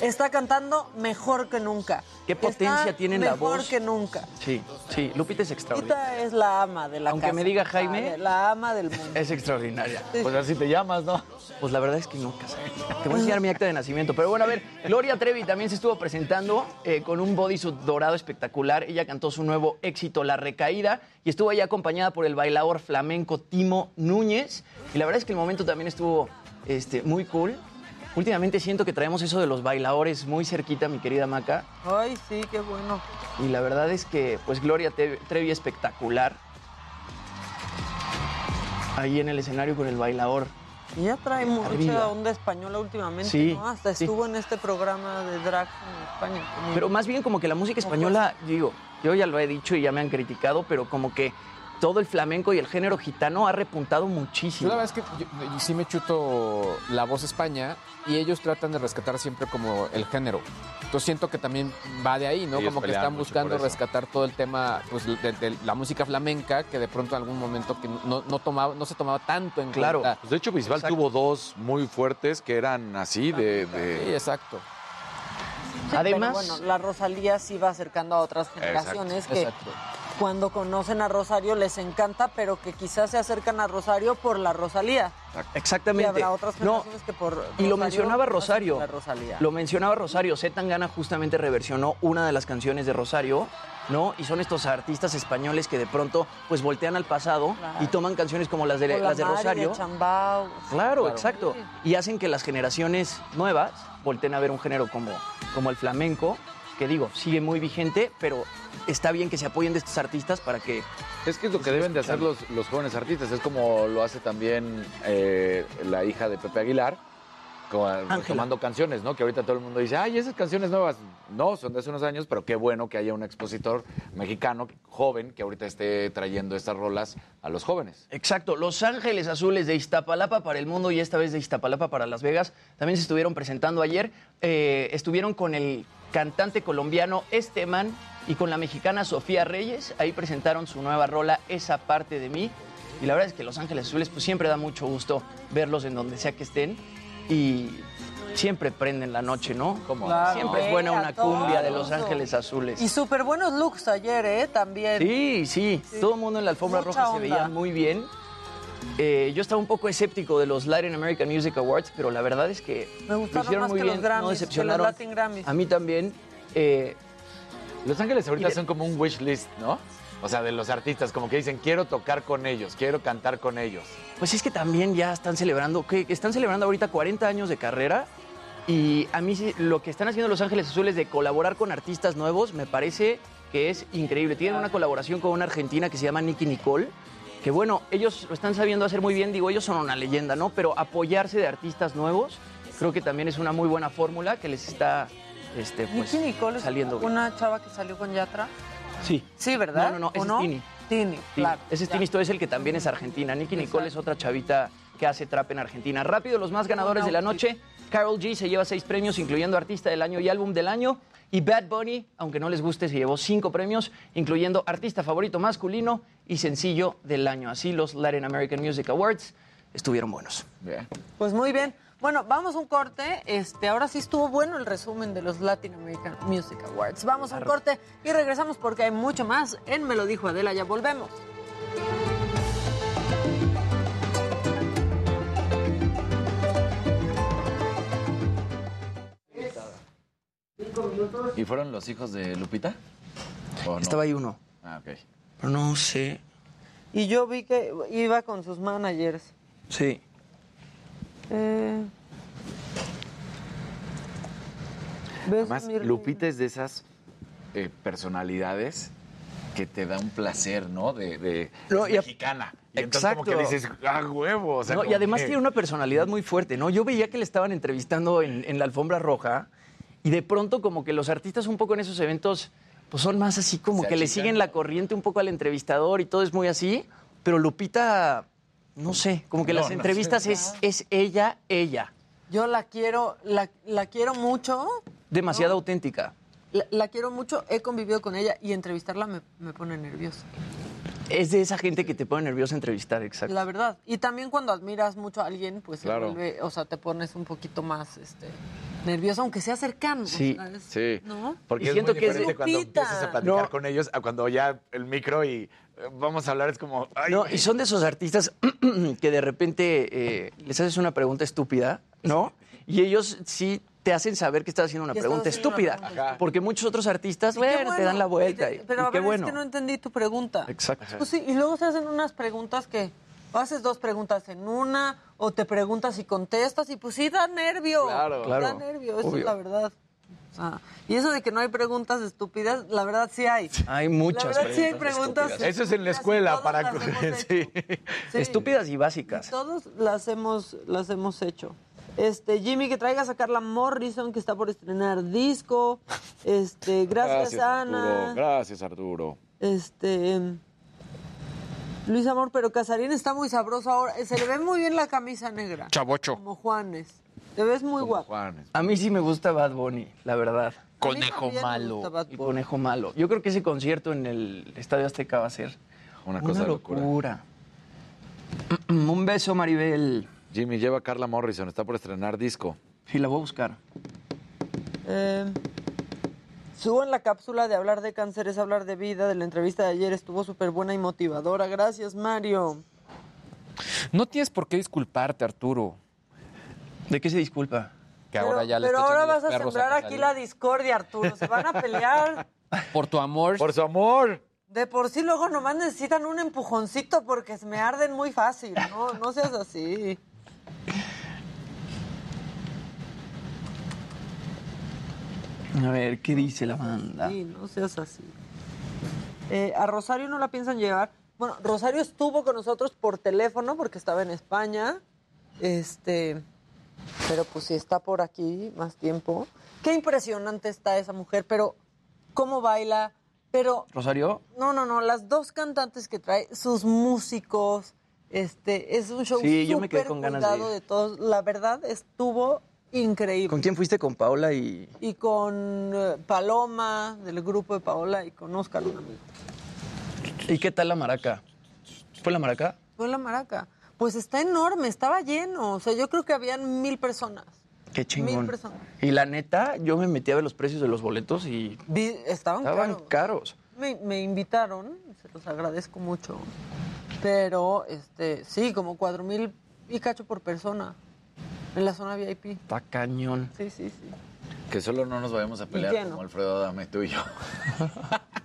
[0.01, 2.03] está cantando mejor que nunca.
[2.27, 3.67] Qué potencia Está tiene en la mejor voz.
[3.69, 4.25] que nunca.
[4.39, 6.03] Sí, sí, Lupita es extraordinaria.
[6.05, 7.33] Lupita es la ama de la Aunque casa.
[7.33, 9.03] me diga Jaime- La ama del mundo.
[9.13, 10.01] Es extraordinaria.
[10.11, 11.21] Pues así te llamas, ¿no?
[11.59, 12.57] Pues la verdad es que no, casa.
[13.03, 14.13] Te voy a enseñar mi acta de nacimiento.
[14.13, 18.15] Pero bueno, a ver, Gloria Trevi también se estuvo presentando eh, con un bodysuit dorado
[18.15, 18.83] espectacular.
[18.83, 23.37] Ella cantó su nuevo éxito, La Recaída, y estuvo ahí acompañada por el bailador flamenco
[23.39, 24.63] Timo Núñez.
[24.93, 26.29] Y la verdad es que el momento también estuvo
[26.67, 27.57] este, muy cool.
[28.15, 31.63] Últimamente siento que traemos eso de los bailadores muy cerquita, mi querida Maca.
[31.83, 33.01] Ay, sí, qué bueno.
[33.39, 36.35] Y la verdad es que, pues, Gloria Trevi espectacular.
[38.97, 40.45] Ahí en el escenario con el bailador.
[40.95, 42.07] Ella trae mucha Arriba.
[42.07, 43.67] onda española últimamente, Sí, ¿no?
[43.67, 44.03] Hasta sí.
[44.03, 46.45] estuvo en este programa de drag en España.
[46.75, 49.81] Pero más bien como que la música española, digo, yo ya lo he dicho y
[49.81, 51.33] ya me han criticado, pero como que
[51.83, 54.69] todo el flamenco y el género gitano ha repuntado muchísimo.
[54.69, 57.75] Yo la verdad es que yo- yo sí me chuto la voz España
[58.07, 60.39] y ellos tratan de rescatar siempre como el género.
[60.81, 61.73] Entonces siento que también
[62.07, 62.59] va de ahí, ¿no?
[62.59, 66.63] Ellos como que están buscando rescatar todo el tema pues, de, de la música flamenca
[66.63, 69.73] que de pronto en algún momento que no, no, tomaba, no se tomaba tanto en
[69.73, 70.17] cuenta.
[70.21, 73.65] Pues de hecho, Bisbal tuvo dos muy fuertes que eran así de.
[73.65, 74.57] de- Sí, exacto.
[75.89, 79.69] Sí, Además- pero bueno, la Rosalía sí va acercando a otras generaciones que Exacto.
[80.19, 84.53] Cuando conocen a Rosario les encanta, pero que quizás se acercan a Rosario por la
[84.53, 85.11] Rosalía.
[85.55, 86.03] Exactamente.
[86.19, 88.73] Y habrá otras No, generaciones que por Y Rosario lo mencionaba Rosario.
[88.75, 89.37] por la Rosalía.
[89.39, 90.37] Lo mencionaba Rosario.
[90.37, 93.47] Z Tangana justamente reversionó una de las canciones de Rosario,
[93.89, 94.13] ¿no?
[94.17, 97.77] Y son estos artistas españoles que de pronto pues voltean al pasado Claro.
[97.83, 99.71] y toman canciones como las de, la las de Mari Rosario.
[99.73, 100.47] Chambao.
[100.69, 101.55] Claro, exacto.
[101.83, 103.71] Y hacen que las generaciones nuevas
[104.03, 105.11] volteen a ver un género como,
[105.55, 106.37] como el flamenco,
[106.77, 108.43] que digo, sigue muy vigente, pero
[108.87, 110.83] está bien que se apoyen de estos artistas para que...
[111.25, 113.31] Es que es lo que deben de hacer los, los jóvenes artistas.
[113.31, 116.97] Es como lo hace también eh, la hija de Pepe Aguilar,
[118.27, 119.15] tomando canciones, ¿no?
[119.15, 120.95] Que ahorita todo el mundo dice, ay, esas canciones nuevas.
[121.35, 125.31] No, son de hace unos años, pero qué bueno que haya un expositor mexicano, joven,
[125.31, 128.07] que ahorita esté trayendo estas rolas a los jóvenes.
[128.11, 132.05] Exacto, Los Ángeles Azules de Iztapalapa para el mundo y esta vez de Iztapalapa para
[132.05, 134.11] Las Vegas también se estuvieron presentando ayer.
[134.41, 137.91] Eh, estuvieron con el cantante colombiano Esteman
[138.27, 139.93] y con la mexicana Sofía Reyes.
[139.97, 142.49] Ahí presentaron su nueva rola, Esa parte de mí.
[143.01, 145.95] Y la verdad es que Los Ángeles Azules pues siempre da mucho gusto verlos en
[145.95, 146.77] donde sea que estén
[147.29, 147.69] y
[148.33, 149.79] siempre prenden la noche, ¿no?
[149.87, 150.33] Como Claro.
[150.33, 151.71] siempre es buena una cumbia de.
[151.71, 152.81] Los Ángeles Azules.
[152.81, 154.47] Y súper buenos looks ayer, ¿eh?
[154.47, 154.99] También.
[154.99, 158.05] Sí, sí, todo el mundo en la alfombra Mucha roja se veía muy bien.
[158.97, 162.49] Eh, yo estaba un poco escéptico de los Latin American Music Awards, pero la verdad
[162.49, 164.39] es que Me lo gustaron hicieron más muy que bien, los Grammys, no que los
[164.39, 164.85] decepcionaron.
[164.85, 165.47] Latin Grammys.
[165.47, 166.13] A mí también.
[166.55, 166.95] eh,
[167.85, 169.77] Los Ángeles ahorita de- son como un wish list, ¿no?
[170.21, 173.57] O sea, de los artistas, como que dicen, quiero tocar con ellos, quiero cantar con
[173.57, 173.83] ellos.
[174.19, 178.05] pues es que también ya están celebrando, que están celebrando ahorita 40 años de carrera.
[178.67, 182.53] Y a mí lo que están haciendo Los Ángeles Azules de colaborar con artistas nuevos
[182.53, 183.19] me parece
[183.51, 184.37] que es increíble.
[184.37, 186.87] Tienen una colaboración con una argentina que se llama Nicky Nicole,
[187.43, 190.49] que bueno, ellos lo están sabiendo hacer muy bien, digo, ellos son una leyenda, ¿no?
[190.51, 192.37] Pero apoyarse de artistas nuevos
[192.79, 195.07] creo que también es una muy buena fórmula que les está
[195.57, 197.11] este, pues, Nicky Nicole es saliendo bien.
[197.11, 198.47] una chava que salió con Yatra.
[199.03, 199.23] Sí.
[199.37, 199.91] Sí, ¿verdad?
[199.91, 200.39] No, no, no, ¿O ese es no?
[200.39, 200.61] Tini.
[200.89, 201.61] Tini, claro.
[201.69, 203.33] ese es Tini Stoll, es el que también es argentina.
[203.35, 206.03] Nicky Nicole es otra chavita que hace trap en Argentina.
[206.03, 207.57] Rápido, los más ganadores de la noche.
[207.89, 210.99] Carol G se lleva seis premios, incluyendo Artista del Año y Álbum del Año.
[211.31, 216.01] Y Bad Bunny, aunque no les guste, se llevó cinco premios, incluyendo Artista Favorito Masculino
[216.27, 217.49] y Sencillo del Año.
[217.49, 219.33] Así los Latin American Music Awards
[219.73, 220.45] estuvieron buenos.
[221.17, 221.73] Pues muy bien.
[222.03, 223.23] Bueno, vamos a un corte.
[223.25, 227.05] Este, ahora sí estuvo bueno el resumen de los Latin American Music Awards.
[227.05, 230.51] Vamos a un corte y regresamos porque hay mucho más en Me lo dijo Adela.
[230.51, 231.09] Ya volvemos.
[241.37, 242.75] ¿Y fueron los hijos de Lupita?
[243.65, 243.79] ¿O no?
[243.79, 244.37] Estaba ahí uno.
[244.61, 244.97] Ah, ok.
[245.37, 246.19] Pero no sé.
[246.91, 249.23] Y yo vi que iba con sus managers.
[249.69, 250.01] Sí.
[251.29, 251.83] Eh,
[255.27, 256.83] ¿Ves Además, mi- Lupita es de esas
[257.53, 258.91] eh, personalidades
[259.55, 260.93] que te da un placer, ¿no?
[260.93, 262.53] De, de No, es y a- mexicana.
[262.75, 263.55] Y entonces como que Exacto.
[263.55, 264.57] dices, ¡ah, huevo!
[264.57, 266.69] O sea, No, y además que- tiene una personalidad muy fuerte, ¿no?
[266.71, 269.47] Yo veía que le estaban entrevistando en, en la alfombra roja
[270.01, 272.51] y de pronto como que los artistas un poco en esos eventos
[272.89, 276.01] pues son más así como Se que le siguen la corriente un poco al entrevistador
[276.01, 276.85] y todo es muy así,
[277.23, 278.25] pero Lupita,
[278.75, 280.31] no sé, como que No, las no entrevistas sé.
[280.33, 281.93] es, es ella, ella,
[282.31, 284.67] Yo la quiero, la, la quiero mucho.
[285.09, 286.13] demasiado auténtica.
[286.51, 290.23] La, la quiero mucho, he convivido con ella y entrevistarla me, me pone nerviosa.
[291.09, 293.33] Es de esa gente que te pone nervioso entrevistar, exacto.
[293.35, 293.77] La verdad.
[293.85, 297.25] Y también cuando admiras mucho a alguien, pues se vuelve, o sea, te pones un
[297.25, 298.29] poquito más este,
[298.85, 300.07] nervioso, aunque sea cercano.
[300.07, 300.63] Sí, ¿sabes?
[300.63, 301.01] sí.
[301.03, 301.35] ¿No?
[301.47, 303.49] Porque Y es siento muy que es diferente cuando empiezas a platicar No.
[303.49, 305.49] con ellos a cuando ya el micro y
[305.93, 306.87] vamos a hablar es como...
[306.95, 308.31] Ay, No, y son de esos artistas
[309.01, 312.33] que de repente eh, les haces una pregunta estúpida, ¿no?
[312.65, 315.75] Y ellos sí te hacen saber que estás haciendo una pregunta haciendo una estúpida.
[315.77, 316.15] pregunta.
[316.17, 318.49] Porque muchos otros artistas, bueno, te dan la vuelta.
[318.51, 319.25] Y te- Pero y a qué ver, bueno.
[319.25, 320.45] es que no entendí tu pregunta.
[320.47, 320.85] Exacto.
[320.97, 322.91] Pues sí, y luego se hacen unas preguntas que
[323.33, 327.27] o haces dos preguntas en una, o te preguntas y contestas, y pues sí da
[327.27, 327.87] nervio.
[327.87, 328.19] Claro.
[328.29, 328.59] Da Claro.
[328.59, 329.19] nervio, eso Obvio.
[329.19, 329.73] es la verdad.
[330.33, 333.49] Sea, y eso de que no hay preguntas estúpidas, la verdad sí hay.
[333.67, 335.41] Hay muchas La verdad sí hay preguntas preguntas.
[335.41, 336.71] Eso es en la escuela para...
[337.27, 337.49] sí.
[338.11, 338.17] Sí.
[338.17, 339.29] Estúpidas y básicas.
[339.29, 341.55] Todos las hemos, las hemos hecho.
[341.97, 345.79] Este, Jimmy, que traigas a Carla Morrison, que está por estrenar disco.
[346.23, 348.09] Este, gracias, Ana.
[348.09, 348.15] Arturo.
[348.15, 349.17] Gracias, Arturo.
[349.39, 350.19] Este.
[351.87, 353.93] Luis Amor, pero Casarín está muy sabroso ahora.
[354.05, 355.67] Se le ve muy bien la camisa negra.
[355.69, 356.15] Chavocho.
[356.15, 357.02] Como Juanes.
[357.35, 358.15] Te ves muy guapo.
[358.15, 360.53] A mí sí me gusta Bad Bunny, la verdad.
[360.79, 361.75] Conejo malo.
[361.75, 362.93] gusta Bad El conejo malo.
[362.95, 365.57] Yo creo que ese concierto en el Estadio Azteca va a ser
[366.05, 366.79] Una una, cosa de locura.
[366.81, 367.23] locura.
[368.69, 370.07] Un beso, Maribel.
[370.33, 372.57] Jimmy lleva a Carla Morrison, está por estrenar disco.
[372.87, 373.55] Sí, la voy a buscar.
[374.87, 375.25] Eh,
[376.57, 379.07] subo en la cápsula de hablar de cáncer es hablar de vida.
[379.07, 381.47] De la entrevista de ayer estuvo súper buena y motivadora.
[381.47, 382.63] Gracias, Mario.
[383.91, 385.75] No tienes por qué disculparte, Arturo.
[386.89, 387.71] ¿De qué se disculpa?
[388.11, 391.15] Que ahora ya le Pero está ahora vas a sembrar aquí la discordia, Arturo.
[391.15, 392.27] Se van a pelear.
[392.73, 393.37] Por tu amor.
[393.37, 394.21] Por su amor.
[394.47, 398.53] De por sí luego nomás necesitan un empujoncito porque se me arden muy fácil.
[398.69, 399.97] No, no seas así.
[405.65, 407.09] A ver, ¿qué dice la banda?
[407.09, 408.03] Sí, no seas así.
[409.31, 410.91] Eh, a Rosario no la piensan llevar.
[411.17, 414.81] Bueno, Rosario estuvo con nosotros por teléfono porque estaba en España.
[415.39, 416.21] Este,
[417.07, 419.27] pero pues si está por aquí más tiempo.
[419.63, 421.55] Qué impresionante está esa mujer, pero
[422.13, 422.93] cómo baila.
[423.31, 424.21] Pero ¿Rosario?
[424.37, 427.73] no, no, no, las dos cantantes que trae, sus músicos,
[428.11, 430.99] este, es un show Sí, yo me quedé con ganas de- de todos.
[430.99, 433.29] La verdad estuvo increíble.
[433.29, 433.79] ¿Con quién fuiste?
[433.79, 434.69] ¿Con Paola y...?
[434.81, 438.99] Y con eh, Paloma, del grupo de Paola, y con Oscar, un amigo.
[440.27, 441.23] ¿Y qué tal la maraca?
[442.03, 442.55] ¿Fue la maraca?
[442.77, 443.47] Fue la maraca.
[443.83, 445.55] Pues está enorme, estaba lleno.
[445.55, 447.25] O sea, yo creo que habían mil personas.
[447.73, 448.15] Qué chingón.
[448.15, 448.57] Mil personas.
[448.81, 451.97] Y la neta, yo me metí a ver los precios de los boletos y Vi-
[452.07, 452.87] estaban, estaban caros.
[452.87, 453.35] caros.
[453.57, 456.17] Me, me invitaron, se los agradezco mucho.
[457.01, 459.33] Pero, este, sí, como cuatro mil
[459.67, 460.75] y cacho por persona
[461.57, 462.23] en la zona VIP.
[462.27, 463.31] Está cañón.
[463.35, 463.89] Sí, sí, sí.
[464.49, 466.99] Que solo no nos vayamos a pelear como Alfredo Adame, tú y yo.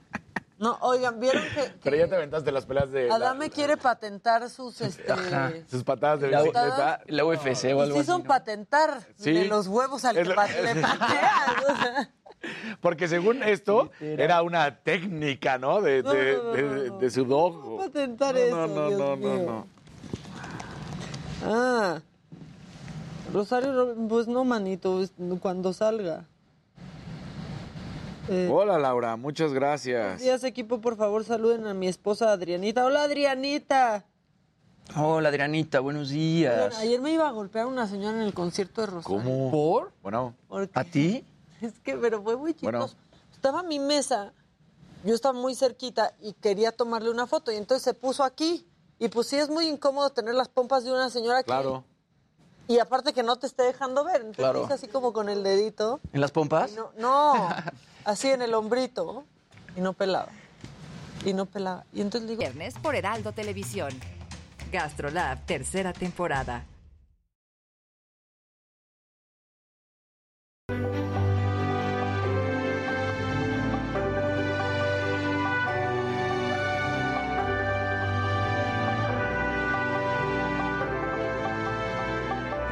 [0.58, 3.06] No, oigan, vieron que, Pero ya te aventaste las peleas de...
[3.06, 7.00] la- Adame quiere patentar sus, este, Ajá, sus patadas de La, bicicleta.
[7.06, 8.06] la UFC o algo sí así.
[8.06, 9.32] son patentar Sí.
[9.32, 12.08] de los huevos al Es que le pateas.
[12.80, 15.80] Porque según esto, era una técnica, ¿no?
[15.80, 16.98] De, No, de, no, no, de- no, no.
[16.98, 17.78] de su dog.
[17.78, 19.42] patentar No, eso, no, no, Dios no, no, mío.
[19.46, 19.66] no.
[21.44, 22.00] Ah,
[23.32, 25.02] Rosario, Ro- pues no, manito,
[25.40, 26.24] cuando salga.
[28.28, 30.20] Eh, Hola, Laura, muchas buenos gracias.
[30.20, 32.84] días, equipo, por favor, saluden a mi esposa Adrianita.
[32.84, 34.04] Hola, Adrianita.
[34.96, 36.76] Hola, Adrianita, buenos días.
[36.78, 39.18] ayer me iba a golpear una señora en el concierto de Rosario.
[39.18, 39.50] ¿Cómo?
[39.50, 39.92] ¿Por?
[40.02, 40.34] Bueno,
[40.74, 41.24] ¿A ti?
[41.60, 42.70] Es que, pero fue muy chistoso.
[42.70, 42.88] Bueno.
[43.34, 44.32] Estaba mi mesa,
[45.04, 48.64] yo estaba muy cerquita y quería tomarle una foto y entonces se puso aquí.
[49.00, 51.46] Y pues sí es muy incómodo tener las pompas de una señora aquí.
[51.46, 51.84] claro.
[52.68, 54.16] Y aparte que no te esté dejando ver.
[54.16, 54.68] Entonces Claro.
[54.70, 56.00] así como con el dedito.
[56.12, 56.72] ¿En las pompas?
[56.76, 57.48] No, no,
[58.08, 59.24] así en el hombrito.
[59.76, 60.30] Y no pelaba.
[61.24, 61.84] Y no pelaba.
[61.92, 63.90] Y entonces digo, Viernes por Heraldo Televisión.
[64.72, 66.64] Gastrolab, tercera temporada.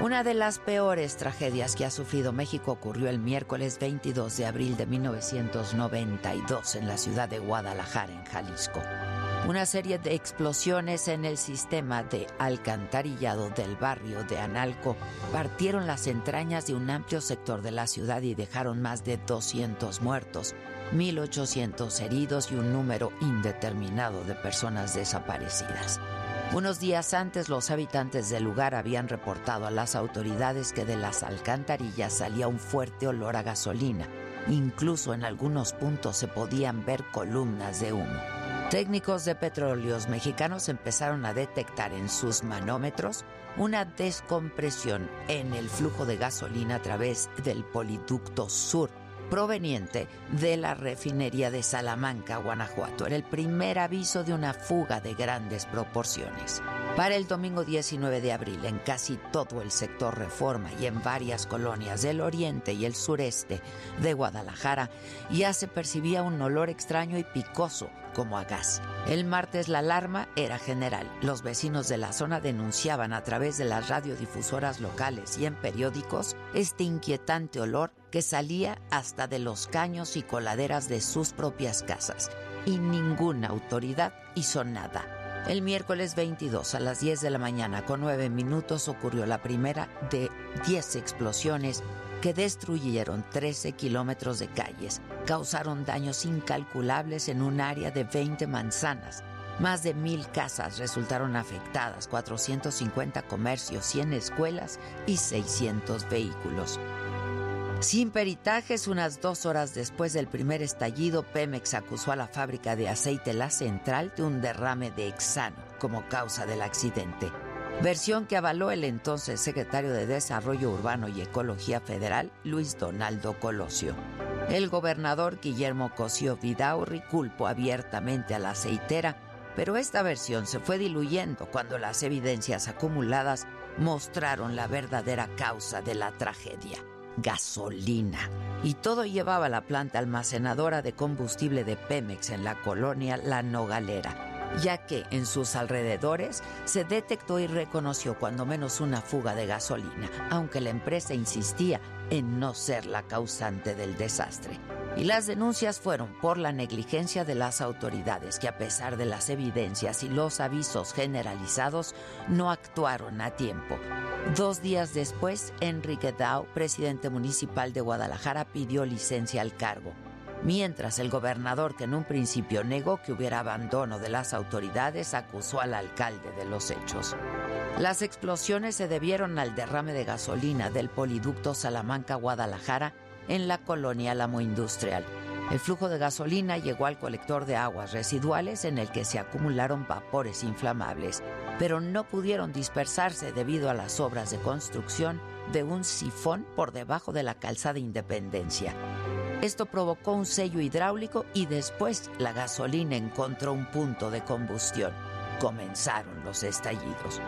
[0.06, 4.76] Una de las peores tragedias que ha sufrido México ocurrió el miércoles 22 de abril
[4.76, 8.80] de 1992 en la ciudad de Guadalajara, en Jalisco.
[9.48, 14.96] Una serie de explosiones en el sistema de alcantarillado del barrio de Analco
[15.32, 20.02] partieron las entrañas de un amplio sector de la ciudad y dejaron más de 200
[20.02, 20.54] muertos,
[20.94, 25.98] 1.800 heridos y un número indeterminado de personas desaparecidas.
[26.52, 31.22] Unos días antes los habitantes del lugar habían reportado a las autoridades que de las
[31.22, 34.06] alcantarillas salía un fuerte olor a gasolina.
[34.48, 38.20] Incluso en algunos puntos se podían ver columnas de humo.
[38.70, 43.24] Técnicos de petróleos mexicanos empezaron a detectar en sus manómetros
[43.56, 48.90] una descompresión en el flujo de gasolina a través del poliducto sur
[49.30, 50.08] proveniente
[50.40, 53.06] de la refinería de Salamanca, Guanajuato.
[53.06, 56.62] Era el primer aviso de una fuga de grandes proporciones.
[56.96, 61.46] Para el domingo 19 de abril, en casi todo el sector Reforma y en varias
[61.46, 63.60] colonias del oriente y el sureste
[64.00, 64.90] de Guadalajara,
[65.30, 68.80] ya se percibía un olor extraño y picoso, como a gas.
[69.06, 71.06] El martes la alarma era general.
[71.20, 76.34] Los vecinos de la zona denunciaban a través de las radiodifusoras locales y en periódicos
[76.54, 82.30] este inquietante olor que salía hasta de los caños y coladeras de sus propias casas.
[82.64, 85.44] Y ninguna autoridad hizo nada.
[85.46, 89.88] El miércoles 22 a las 10 de la mañana con 9 minutos ocurrió la primera
[90.10, 90.30] de
[90.66, 91.84] 10 explosiones
[92.26, 99.22] que destruyeron 13 kilómetros de calles, causaron daños incalculables en un área de 20 manzanas
[99.60, 106.80] Más de mil casas resultaron afectadas, 450 comercios, 100 escuelas y 600 vehículos.
[107.78, 112.88] Sin peritajes, unas dos horas después del primer estallido, Pemex acusó a la fábrica de
[112.88, 117.30] aceite La Central de un derrame de hexano como causa del accidente.
[117.82, 123.94] Versión que avaló el entonces secretario de Desarrollo Urbano y Ecología Federal, Luis Donaldo Colosio.
[124.48, 129.16] El gobernador Guillermo Cosío Vidaurri culpó abiertamente a la aceitera
[129.56, 133.46] pero esta versión se fue diluyendo cuando las evidencias acumuladas
[133.78, 136.78] mostraron la verdadera causa de la tragedia,
[137.16, 138.30] gasolina.
[138.62, 143.42] Y todo llevaba a la planta almacenadora de combustible de Pemex en la colonia La
[143.42, 149.46] Nogalera, ya que en sus alrededores se detectó y reconoció cuando menos una fuga de
[149.46, 154.58] gasolina, aunque la empresa insistía en no ser la causante del desastre.
[154.96, 159.28] Y las denuncias fueron por la negligencia de las autoridades que a pesar de las
[159.28, 161.94] evidencias y los avisos generalizados
[162.28, 163.76] no actuaron a tiempo.
[164.34, 169.92] Dos días después, Enrique Dao, presidente municipal de Guadalajara, pidió licencia al cargo.
[170.42, 175.60] Mientras el gobernador, que en un principio negó que hubiera abandono de las autoridades, acusó
[175.60, 177.16] al alcalde de los hechos.
[177.78, 182.94] Las explosiones se debieron al derrame de gasolina del poliducto Salamanca-Guadalajara
[183.28, 185.04] en la colonia Lamo Industrial.
[185.50, 189.86] El flujo de gasolina llegó al colector de aguas residuales en el que se acumularon
[189.86, 191.22] vapores inflamables,
[191.58, 195.20] pero no pudieron dispersarse debido a las obras de construcción
[195.52, 198.74] de un sifón por debajo de la calzada Independencia.
[199.42, 204.92] Esto provocó un sello hidráulico y después la gasolina encontró un punto de combustión.
[205.40, 207.20] Comenzaron los estallidos.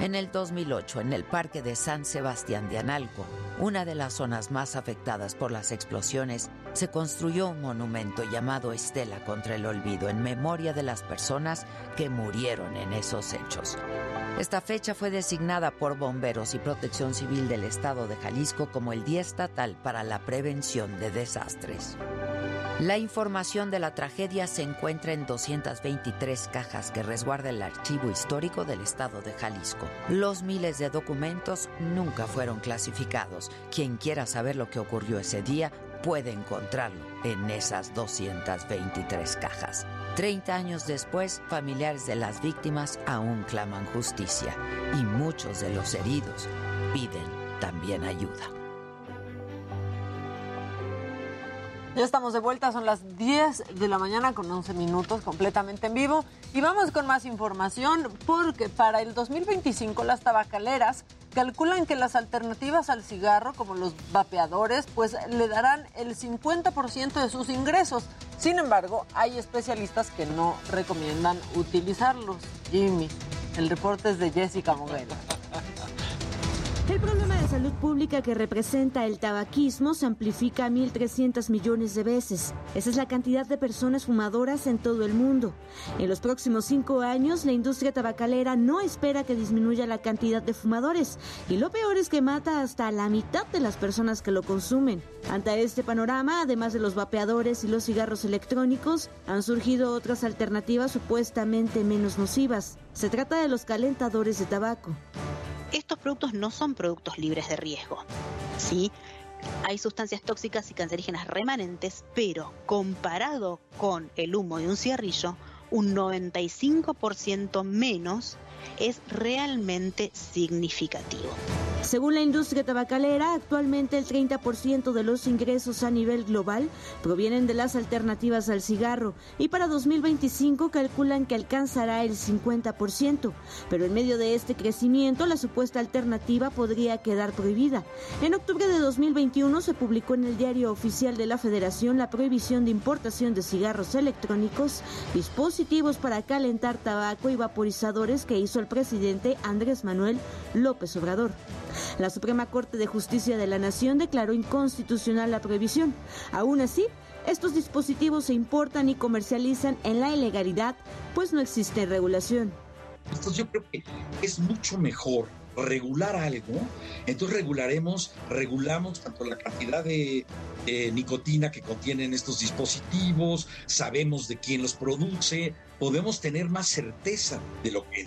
[0.00, 3.24] En el 2008, en el Parque de San Sebastián de Analco,
[3.60, 9.24] una de las zonas más afectadas por las explosiones, se construyó un monumento llamado Estela
[9.24, 13.78] contra el Olvido en memoria de las personas que murieron en esos hechos.
[14.38, 19.04] Esta fecha fue designada por bomberos y protección civil del estado de Jalisco como el
[19.04, 21.96] Día Estatal para la Prevención de Desastres.
[22.80, 28.64] La información de la tragedia se encuentra en 223 cajas que resguarda el archivo histórico
[28.64, 29.88] del estado de Jalisco.
[30.08, 33.52] Los miles de documentos nunca fueron clasificados.
[33.72, 35.70] Quien quiera saber lo que ocurrió ese día
[36.04, 39.86] puede encontrarlo en esas 223 cajas.
[40.14, 44.54] Treinta años después, familiares de las víctimas aún claman justicia
[44.92, 46.46] y muchos de los heridos
[46.92, 47.24] piden
[47.58, 48.63] también ayuda.
[51.96, 55.94] Ya estamos de vuelta, son las 10 de la mañana con 11 minutos completamente en
[55.94, 61.04] vivo y vamos con más información porque para el 2025 las tabacaleras
[61.34, 67.30] calculan que las alternativas al cigarro como los vapeadores pues le darán el 50% de
[67.30, 68.02] sus ingresos.
[68.38, 72.38] Sin embargo, hay especialistas que no recomiendan utilizarlos.
[72.72, 73.08] Jimmy,
[73.56, 75.06] el reporte es de Jessica Moguel.
[76.94, 82.04] El problema de salud pública que representa el tabaquismo se amplifica a 1.300 millones de
[82.04, 82.54] veces.
[82.76, 85.52] Esa es la cantidad de personas fumadoras en todo el mundo.
[85.98, 90.54] En los próximos cinco años, la industria tabacalera no espera que disminuya la cantidad de
[90.54, 91.18] fumadores.
[91.48, 95.02] Y lo peor es que mata hasta la mitad de las personas que lo consumen.
[95.32, 100.92] Ante este panorama, además de los vapeadores y los cigarros electrónicos, han surgido otras alternativas
[100.92, 102.78] supuestamente menos nocivas.
[102.92, 104.94] Se trata de los calentadores de tabaco
[105.78, 108.04] estos productos no son productos libres de riesgo.
[108.58, 108.92] ¿sí?
[109.64, 115.36] Hay sustancias tóxicas y cancerígenas remanentes, pero comparado con el humo de un cigarrillo,
[115.70, 118.38] un 95% menos
[118.78, 121.30] es realmente significativo.
[121.82, 126.70] Según la industria tabacalera, actualmente el 30% de los ingresos a nivel global
[127.02, 133.32] provienen de las alternativas al cigarro y para 2025 calculan que alcanzará el 50%.
[133.68, 137.84] Pero en medio de este crecimiento, la supuesta alternativa podría quedar prohibida.
[138.22, 142.64] En octubre de 2021 se publicó en el diario oficial de la Federación la prohibición
[142.64, 144.80] de importación de cigarros electrónicos,
[145.12, 150.18] dispositivos para calentar tabaco y vaporizadores que hizo el presidente Andrés Manuel
[150.54, 151.32] López Obrador.
[151.98, 155.94] La Suprema Corte de Justicia de la Nación declaró inconstitucional la prohibición.
[156.32, 156.86] Aún así,
[157.26, 160.76] estos dispositivos se importan y comercializan en la ilegalidad,
[161.14, 162.52] pues no existe regulación.
[163.06, 163.82] Entonces yo creo que
[164.22, 166.60] es mucho mejor regular algo,
[167.06, 170.26] entonces regularemos, regulamos tanto la cantidad de
[170.92, 177.72] nicotina que contienen estos dispositivos, sabemos de quién los produce, podemos tener más certeza de
[177.72, 178.06] lo que...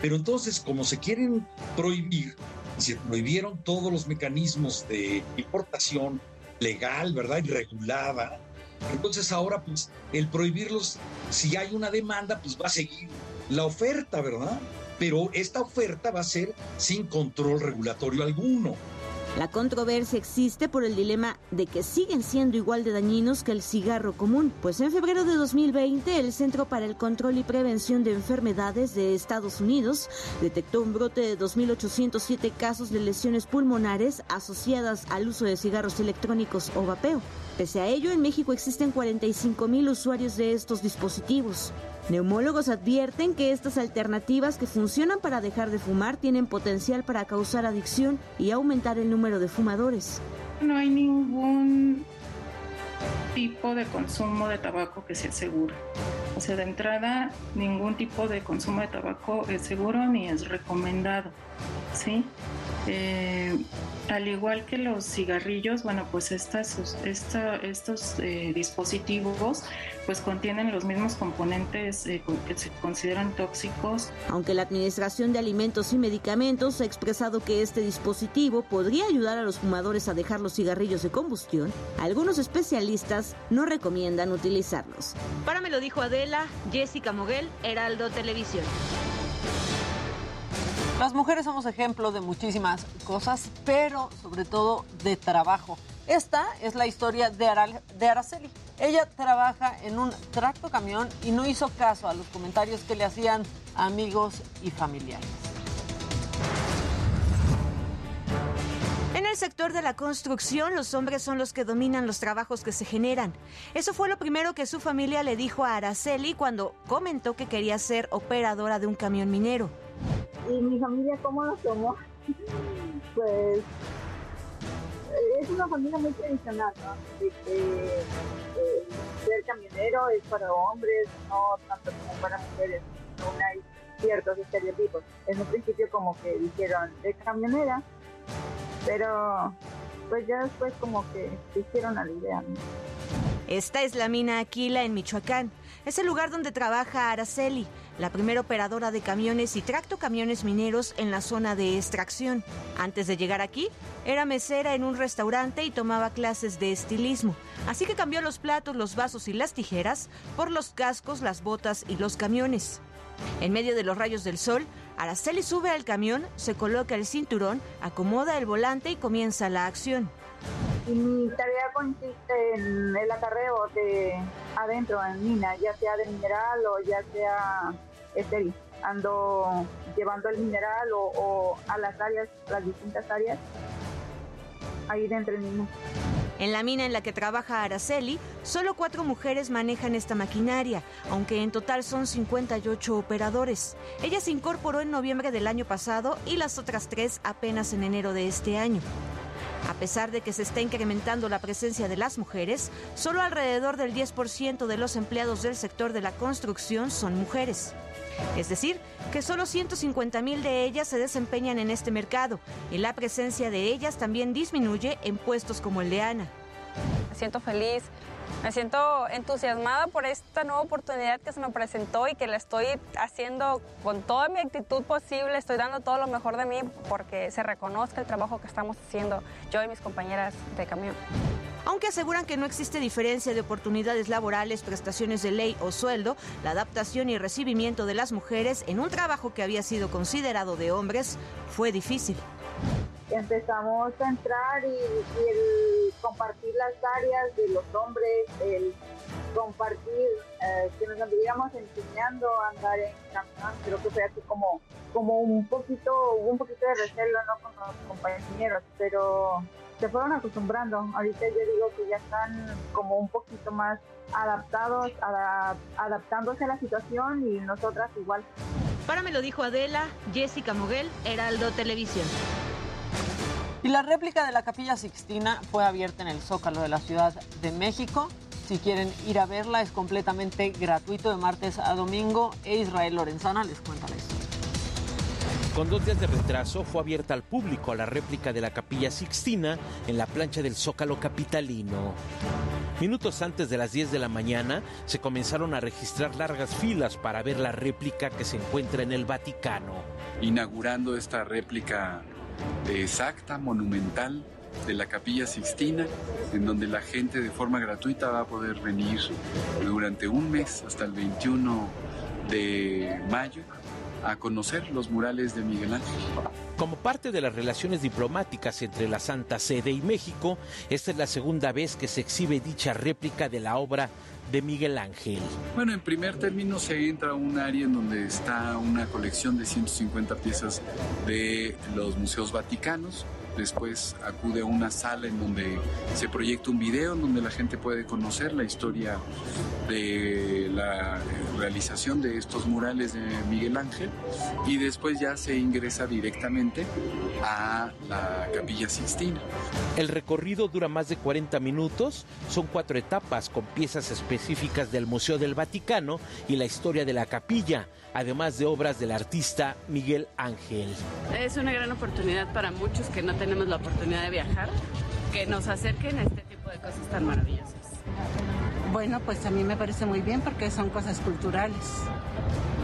[0.00, 2.34] Pero entonces, como se quieren prohibir,
[2.78, 6.20] se prohibieron todos los mecanismos de importación
[6.58, 7.38] legal, ¿verdad?
[7.44, 8.40] Y regulada.
[8.92, 10.98] Entonces ahora, pues, el prohibirlos,
[11.30, 13.08] si hay una demanda, pues va a seguir
[13.48, 14.58] la oferta, ¿verdad?
[14.98, 18.74] Pero esta oferta va a ser sin control regulatorio alguno.
[19.38, 23.62] La controversia existe por el dilema de que siguen siendo igual de dañinos que el
[23.62, 28.12] cigarro común, pues en febrero de 2020 el Centro para el Control y Prevención de
[28.12, 30.10] Enfermedades de Estados Unidos
[30.42, 36.70] detectó un brote de 2.807 casos de lesiones pulmonares asociadas al uso de cigarros electrónicos
[36.76, 37.22] o vapeo.
[37.56, 41.72] Pese a ello, en México existen 45.000 usuarios de estos dispositivos.
[42.08, 47.66] Neumólogos advierten que estas alternativas que funcionan para dejar de fumar tienen potencial para causar
[47.66, 50.20] adicción y aumentar el número de fumadores.
[50.62, 52.04] No hay ningún
[53.34, 55.74] tipo de consumo de tabaco que sea seguro.
[56.36, 61.30] O sea, de entrada, ningún tipo de consumo de tabaco es seguro ni es recomendado.
[61.94, 62.24] ¿Sí?
[62.86, 63.56] Eh,
[64.08, 69.62] al igual que los cigarrillos, bueno, pues estas, esta, estos eh, dispositivos
[70.04, 74.10] pues contienen los mismos componentes eh, que se consideran tóxicos.
[74.28, 79.42] Aunque la Administración de Alimentos y Medicamentos ha expresado que este dispositivo podría ayudar a
[79.42, 85.14] los fumadores a dejar los cigarrillos de combustión, algunos especialistas no recomiendan utilizarlos.
[85.46, 88.64] Para me lo dijo Adela, Jessica Moguel, Heraldo Televisión.
[91.02, 95.76] Las mujeres somos ejemplo de muchísimas cosas, pero sobre todo de trabajo.
[96.06, 97.48] Esta es la historia de,
[98.08, 98.48] Araceli.
[98.78, 103.02] Ella trabaja en un tracto camión y no hizo caso a los comentarios que le
[103.02, 103.42] hacían
[103.74, 105.26] amigos y familiares.
[109.14, 112.70] En el sector de la construcción, los hombres son los que dominan los trabajos que
[112.70, 113.32] se generan.
[113.74, 117.76] Eso fue lo primero que su familia le dijo a Araceli cuando comentó que quería
[117.80, 119.81] ser operadora de un camión minero.
[120.48, 121.96] ¿Y mi familia cómo lo tomó?
[123.14, 123.60] pues
[125.40, 126.94] es una familia muy tradicional, ¿no?
[127.20, 128.86] De que eh,
[129.24, 132.82] ser camionero es para hombres, no tanto como para mujeres.
[133.24, 133.60] Aún hay
[134.00, 135.02] ciertos estereotipos.
[135.26, 137.82] En un principio como que dijeron de camionera,
[138.86, 139.54] pero
[140.08, 142.42] pues ya después como que se hicieron a la idea.
[143.48, 145.50] Esta es la mina Aquila en Michoacán.
[145.84, 147.66] Es el lugar donde trabaja Araceli,
[147.98, 152.44] la primera operadora de camiones y tracto camiones mineros en la zona de extracción.
[152.78, 153.68] Antes de llegar aquí,
[154.04, 157.34] era mesera en un restaurante y tomaba clases de estilismo.
[157.66, 161.84] Así que cambió los platos, los vasos y las tijeras por los cascos, las botas
[161.88, 162.80] y los camiones.
[163.40, 164.64] En medio de los rayos del sol,
[164.96, 170.08] Araceli sube al camión, se coloca el cinturón, acomoda el volante y comienza la acción.
[170.86, 174.14] Y mi tarea consiste en el acarreo de
[174.56, 177.72] adentro en mina, ya sea de mineral o ya sea
[178.14, 178.52] estéril.
[178.82, 179.64] Ando
[179.96, 183.38] llevando el mineral o, a las áreas, las distintas áreas,
[184.88, 185.68] ahí dentro en mina.
[186.40, 191.40] En la mina en la que trabaja Araceli, solo cuatro mujeres manejan esta maquinaria, aunque
[191.40, 193.76] en total son 58 operadores.
[194.02, 198.12] Ella se incorporó en noviembre del año pasado y las otras tres apenas en enero
[198.12, 198.80] de este año.
[199.68, 203.94] A pesar de que se está incrementando la presencia de las mujeres, solo alrededor del
[203.94, 207.72] 10% de los empleados del sector de la construcción son mujeres.
[208.36, 208.78] Es decir,
[209.12, 212.40] que solo 150 mil de ellas se desempeñan en este mercado
[212.70, 216.28] y la presencia de ellas también disminuye en puestos como el de Ana.
[217.08, 217.82] Me siento feliz,
[218.42, 222.66] me siento entusiasmada por esta nueva oportunidad que se me presentó y que la estoy
[222.98, 227.42] haciendo con toda mi actitud posible, estoy dando todo lo mejor de mí porque se
[227.42, 230.94] reconozca el trabajo que estamos haciendo yo y mis compañeras de camión.
[231.64, 236.50] Aunque aseguran que no existe diferencia de oportunidades laborales, prestaciones de ley o sueldo, la
[236.50, 241.18] adaptación y recibimiento de las mujeres en un trabajo que había sido considerado de hombres
[241.48, 242.16] fue difícil
[243.14, 248.74] empezamos a entrar y, el compartir las áreas de los hombres, el
[249.34, 250.08] compartir,
[250.42, 254.60] eh, que nos anduviéramos enseñando a andar en camión, creo que fue así como,
[254.92, 257.42] como un poquito, un poquito de recelo ¿no?
[257.42, 259.42] con los compañeros, pero
[259.78, 260.88] se fueron acostumbrando.
[260.94, 263.78] Ahorita yo digo que ya están como un poquito más
[264.14, 264.92] adaptados,
[265.76, 268.22] adaptándose a la situación y nosotras igual.
[268.86, 272.06] Para me lo dijo Adela, Jessica Moguel, Heraldo Televisión.
[273.62, 277.14] Y la réplica de la Capilla Sixtina fue abierta en el Zócalo de la Ciudad
[277.42, 278.08] de México.
[278.48, 282.34] Si quieren ir a verla, es completamente gratuito de martes a domingo.
[282.44, 284.26] E Israel Lorenzana les cuenta la historia.
[285.54, 289.58] Con dos días de retraso fue abierta al público la réplica de la Capilla Sixtina
[289.86, 291.92] en la plancha del Zócalo Capitalino.
[292.80, 297.22] Minutos antes de las 10 de la mañana se comenzaron a registrar largas filas para
[297.22, 299.74] ver la réplica que se encuentra en el Vaticano.
[300.22, 302.02] Inaugurando esta réplica
[302.68, 304.24] exacta, monumental,
[304.66, 305.86] de la Capilla Sixtina,
[306.32, 309.00] en donde la gente de forma gratuita va a poder venir
[309.64, 311.68] durante un mes hasta el 21
[312.28, 313.42] de mayo
[314.04, 315.94] a conocer los murales de Miguel Ángel.
[316.56, 320.38] Como parte de las relaciones diplomáticas entre la Santa Sede y México,
[320.70, 323.90] esta es la segunda vez que se exhibe dicha réplica de la obra
[324.32, 325.20] de Miguel Ángel.
[325.54, 329.44] Bueno, en primer término se entra a un área en donde está una colección de
[329.44, 330.62] 150 piezas
[331.06, 333.04] de los museos vaticanos.
[333.36, 335.58] Después acude a una sala en donde
[335.94, 338.98] se proyecta un video en donde la gente puede conocer la historia
[339.68, 340.98] de la
[341.38, 343.00] realización de estos murales de
[343.30, 343.90] Miguel Ángel
[344.46, 346.66] y después ya se ingresa directamente
[347.22, 349.20] a la capilla Sixtina.
[349.76, 355.18] El recorrido dura más de 40 minutos, son cuatro etapas con piezas específicas del Museo
[355.18, 360.74] del Vaticano y la historia de la capilla, además de obras del artista Miguel Ángel.
[361.18, 364.48] Es una gran oportunidad para muchos que no tenemos la oportunidad de viajar,
[365.12, 367.54] que nos acerquen a este tipo de cosas tan maravillosas.
[368.72, 371.58] Bueno, pues a mí me parece muy bien porque son cosas culturales.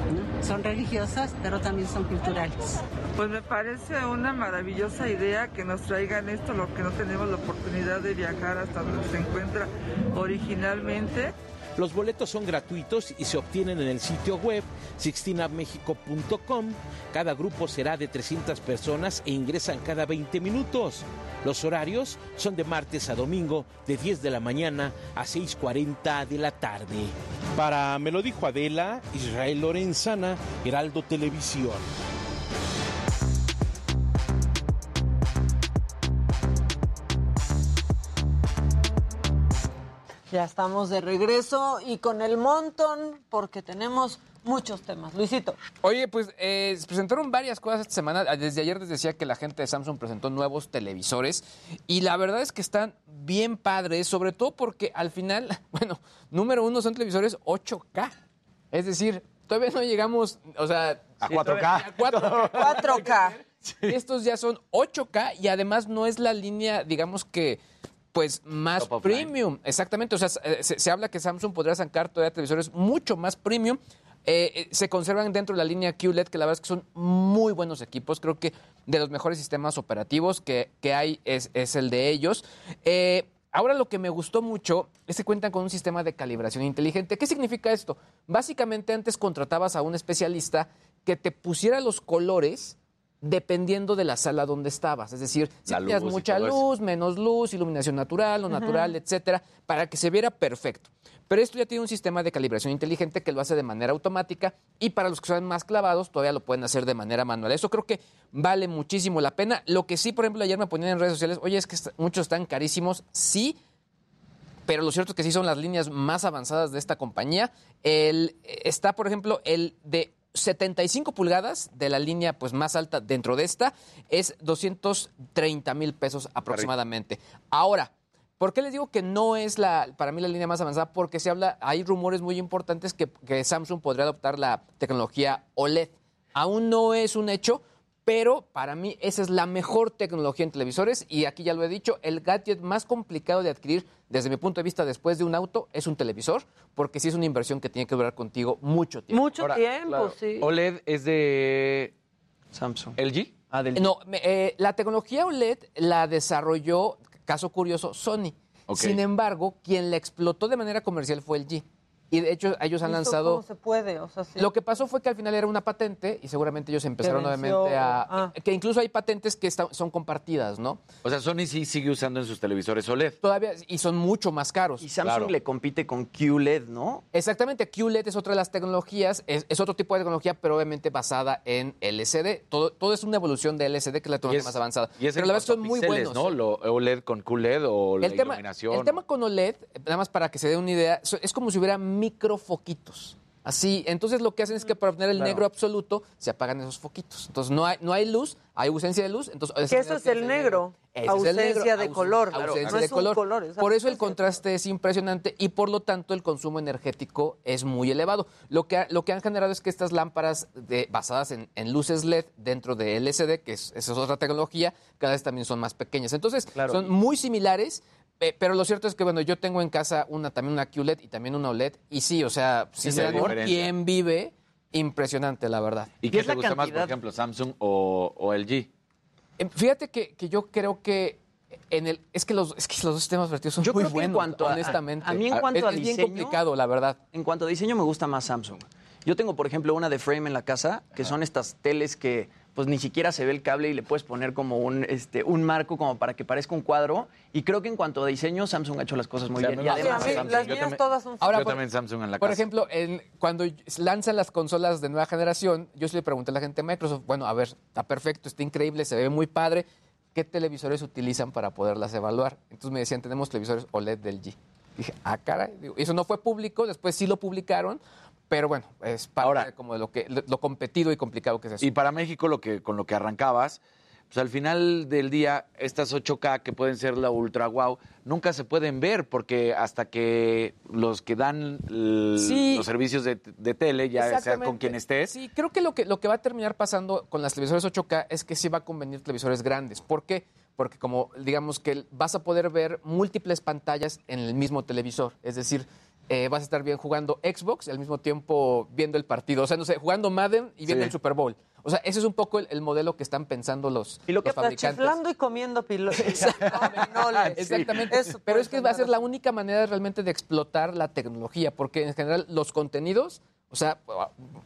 [0.08, 0.42] ¿no?
[0.42, 2.80] Son religiosas, pero también son culturales.
[3.16, 7.36] Pues me parece una maravillosa idea que nos traigan esto, lo que no tenemos la
[7.36, 9.66] oportunidad de viajar hasta donde se encuentra
[10.14, 11.34] originalmente.
[11.78, 14.64] Los boletos son gratuitos y se obtienen en el sitio web
[14.96, 16.72] sixtinamexico.com.
[17.12, 21.04] Cada grupo será de 300 personas e ingresan cada 20 minutos.
[21.44, 26.38] Los horarios son de martes a domingo, de 10 de la mañana a 6.40 de
[26.38, 27.06] la tarde.
[27.56, 32.17] Para Me lo dijo Adela, Israel Lorenzana, Heraldo Televisión.
[40.30, 45.14] Ya estamos de regreso y con el montón porque tenemos muchos temas.
[45.14, 45.54] Luisito.
[45.80, 48.24] Oye, pues eh, se presentaron varias cosas esta semana.
[48.36, 51.44] Desde ayer les decía que la gente de Samsung presentó nuevos televisores
[51.86, 55.98] y la verdad es que están bien padres, sobre todo porque al final, bueno,
[56.30, 58.10] número uno son televisores 8K.
[58.70, 61.00] Es decir, todavía no llegamos, o sea...
[61.20, 61.44] A sí, 4K.
[61.44, 62.82] todavía- a 4K.
[63.02, 63.46] 4K.
[63.80, 67.58] Estos ya son 8K y además no es la línea, digamos que,
[68.18, 69.58] pues más Top premium.
[69.62, 70.14] Exactamente.
[70.14, 73.78] O sea, se, se- habla que Samsung podría sacar todavía televisores mucho más premium.
[74.24, 76.84] Eh, eh, se conservan dentro de la línea QLED, que la verdad es que son
[76.94, 78.18] muy buenos equipos.
[78.20, 78.52] Creo que
[78.86, 82.44] de los mejores sistemas operativos que, que hay es, es el de ellos.
[82.84, 86.62] Eh, Ahora lo que me gustó mucho es que cuentan con un sistema de calibración
[86.64, 87.16] inteligente.
[87.16, 87.96] ¿Qué significa esto?
[88.26, 90.68] Básicamente antes contratabas a un especialista
[91.04, 92.76] que te pusiera los colores
[93.20, 95.12] dependiendo de la sala donde estabas.
[95.12, 96.46] Es decir, si La tenías mucha eso.
[96.46, 100.90] luz, menos luz, iluminación natural, no natural, etcétera, para que se viera perfecto.
[101.26, 104.54] Pero esto ya tiene un sistema de calibración inteligente que lo hace de manera automática
[104.78, 107.52] y para los que son más clavados todavía lo pueden hacer de manera manual.
[107.52, 108.00] Eso creo que
[108.32, 109.62] vale muchísimo la pena.
[109.66, 112.22] Lo que sí, por ejemplo, ayer me ponían en redes sociales, oye, es que muchos
[112.22, 113.04] están carísimos.
[113.12, 113.58] Sí,
[114.64, 117.52] pero lo cierto es que sí son las líneas más avanzadas de esta compañía.
[117.82, 123.36] El, está, por ejemplo, el de 75 pulgadas de la línea pues más alta dentro
[123.36, 123.74] de esta
[124.08, 127.18] es 230 mil pesos aproximadamente.
[127.50, 127.92] Ahora,
[128.38, 130.92] ¿por qué les digo que no es la para mí la línea más avanzada?
[130.92, 135.90] Porque se habla, hay rumores muy importantes que, que Samsung podría adoptar la tecnología OLED.
[136.34, 137.62] Aún no es un hecho,
[138.08, 141.68] pero para mí esa es la mejor tecnología en televisores y aquí ya lo he
[141.68, 145.34] dicho, el gadget más complicado de adquirir desde mi punto de vista después de un
[145.34, 146.42] auto es un televisor,
[146.74, 149.22] porque sí es una inversión que tiene que durar contigo mucho tiempo.
[149.22, 150.38] Mucho tiempo, Claro, sí.
[150.40, 151.92] OLED es de
[152.50, 152.94] Samsung.
[152.98, 153.34] LG.
[153.50, 158.32] Ah, del No, eh, la tecnología OLED la desarrolló, caso curioso, Sony.
[158.74, 161.62] Sin embargo, quien la explotó de manera comercial fue el G.
[162.10, 163.30] Y de hecho, ellos han ¿Esto lanzado...
[163.36, 164.00] ¿Cómo se puede?
[164.00, 164.40] O sea, sí.
[164.40, 167.76] Lo que pasó fue que al final era una patente y seguramente ellos empezaron nuevamente
[167.76, 168.06] a...
[168.08, 168.32] ah.
[168.42, 170.78] Que incluso hay patentes que están- son compartidas, ¿no?
[171.02, 173.14] O sea, Sony sí sigue usando en sus televisores OLED.
[173.20, 174.82] Todavía, y son mucho más caros.
[174.82, 177.04] Y Samsung le compite con QLED, ¿no?
[177.12, 180.90] Exactamente, QLED es otra de las tecnologías, es, es otro tipo de tecnología, pero obviamente
[180.90, 182.42] basada en LCD.
[182.48, 184.88] Todo, todo es una evolución de LCD, que es la tecnología es- más avanzada.
[184.98, 186.14] Y es pero la verdad son a muy buenos.
[186.14, 186.30] ¿no?
[186.30, 188.74] Lo OLED con QLED o la El tema, iluminación.
[188.76, 191.58] el tema con OLED, nada más para que se dé una idea, es como si
[191.58, 193.16] hubiera microfoquitos.
[193.44, 195.30] Así, entonces lo que hacen es que para obtener el Claro.
[195.30, 197.28] negro absoluto se apagan esos foquitos.
[197.28, 199.30] Entonces no hay, no hay luz, hay ausencia de luz.
[199.32, 200.74] Entonces, Que eso es el negro.
[200.92, 202.34] Ese es el negro, Ausencia de ausen- color.
[202.34, 203.44] ausencia no de es un color.
[203.44, 207.38] es Por eso el ausencia contraste es impresionante y por lo tanto el consumo energético
[207.44, 208.26] es muy elevado.
[208.48, 212.04] Lo que, lo que han generado es que estas lámparas de- basadas en, en luces
[212.04, 215.72] LED dentro de LCD, que es, esa es otra tecnología, cada vez también son más
[215.72, 216.12] pequeñas.
[216.12, 217.82] Entonces son muy similares.
[218.20, 221.00] Eh, Pero lo cierto es que, bueno, yo tengo en casa una también una QLED
[221.00, 221.74] y también una OLED.
[221.90, 223.56] Y sí, o sea, si Sí, se hay dan por diferencia.
[223.64, 224.32] quién vive,
[224.72, 225.88] impresionante, la verdad.
[226.00, 228.52] ¿Y qué te gusta más, por ejemplo, Samsung o, o LG?
[229.38, 231.20] Eh, Fíjate que, que yo creo que
[231.70, 233.94] En el, es, que los, es que los dos sistemas operativos son Yo muy creo
[233.94, 235.04] que en cuanto a- honestamente.
[235.08, 236.98] a mí en cuanto es, a es bien diseño- complicado, la verdad.
[237.12, 238.58] En cuanto a diseño, me gusta más Samsung.
[239.06, 242.28] Yo tengo, por ejemplo, una de frame en la casa, que son estas teles que
[242.58, 245.44] pues ni siquiera se ve el cable y le puedes poner como un, este, un
[245.44, 247.06] marco como para que parezca un cuadro.
[247.32, 249.62] Y creo que en cuanto a diseño, Samsung ha hecho las cosas muy bien.
[249.64, 252.18] Y además, las Yo mías también- todas son Ahora, yo por- también Samsung en la
[252.18, 252.42] Por casa.
[252.42, 253.44] ejemplo, en- cuando
[253.76, 257.02] lanzan las consolas de nueva generación, yo sí le pregunté a la gente de Microsoft,
[257.06, 259.64] bueno, a ver, está perfecto, está increíble, se ve muy padre,
[260.12, 262.38] ¿qué televisores utilizan para poderlas evaluar?
[262.50, 264.34] Entonces me decían, tenemos televisores OLED del G.
[264.76, 267.80] Dije, ah, caray, Digo, eso no fue público, después sí lo publicaron,
[268.28, 271.48] pero bueno, es parte Ahora- de como de lo, que, lo, competido y complicado que
[271.48, 271.66] es eso.
[271.66, 273.60] Y para México, lo que, con lo que arrancabas,
[274.06, 278.42] pues al final del día, estas 8K que pueden ser la ultra wow, nunca se
[278.44, 281.58] pueden ver porque hasta que los que dan
[282.18, 282.54] Sí.
[282.56, 285.84] los servicios de, de tele, ya sea con quien estés, Sí, creo que lo, que
[285.84, 288.64] lo que va a terminar pasando con las televisores 8K es que sí va a
[288.64, 289.82] convenir televisores grandes.
[289.82, 290.26] ¿Por qué?
[290.56, 295.12] Porque como digamos que vas a poder ver múltiples pantallas en el mismo televisor.
[295.22, 295.66] Es decir,
[296.08, 299.42] eh, vas a estar bien jugando Xbox y al mismo tiempo viendo el partido.
[299.42, 300.86] O sea, no sé, jugando Madden y viendo Sí.
[300.86, 301.36] el Super Bowl.
[301.64, 304.22] O sea, ese es un poco el, el modelo que están pensando los, Y lo
[304.22, 304.78] que los fabricantes.
[304.78, 306.00] chiflando y comiendo pilotos.
[307.36, 307.98] Exactamente.
[308.24, 311.86] Pero es que va a ser la única manera realmente de explotar la tecnología, porque
[311.86, 313.78] en general los contenidos, o sea,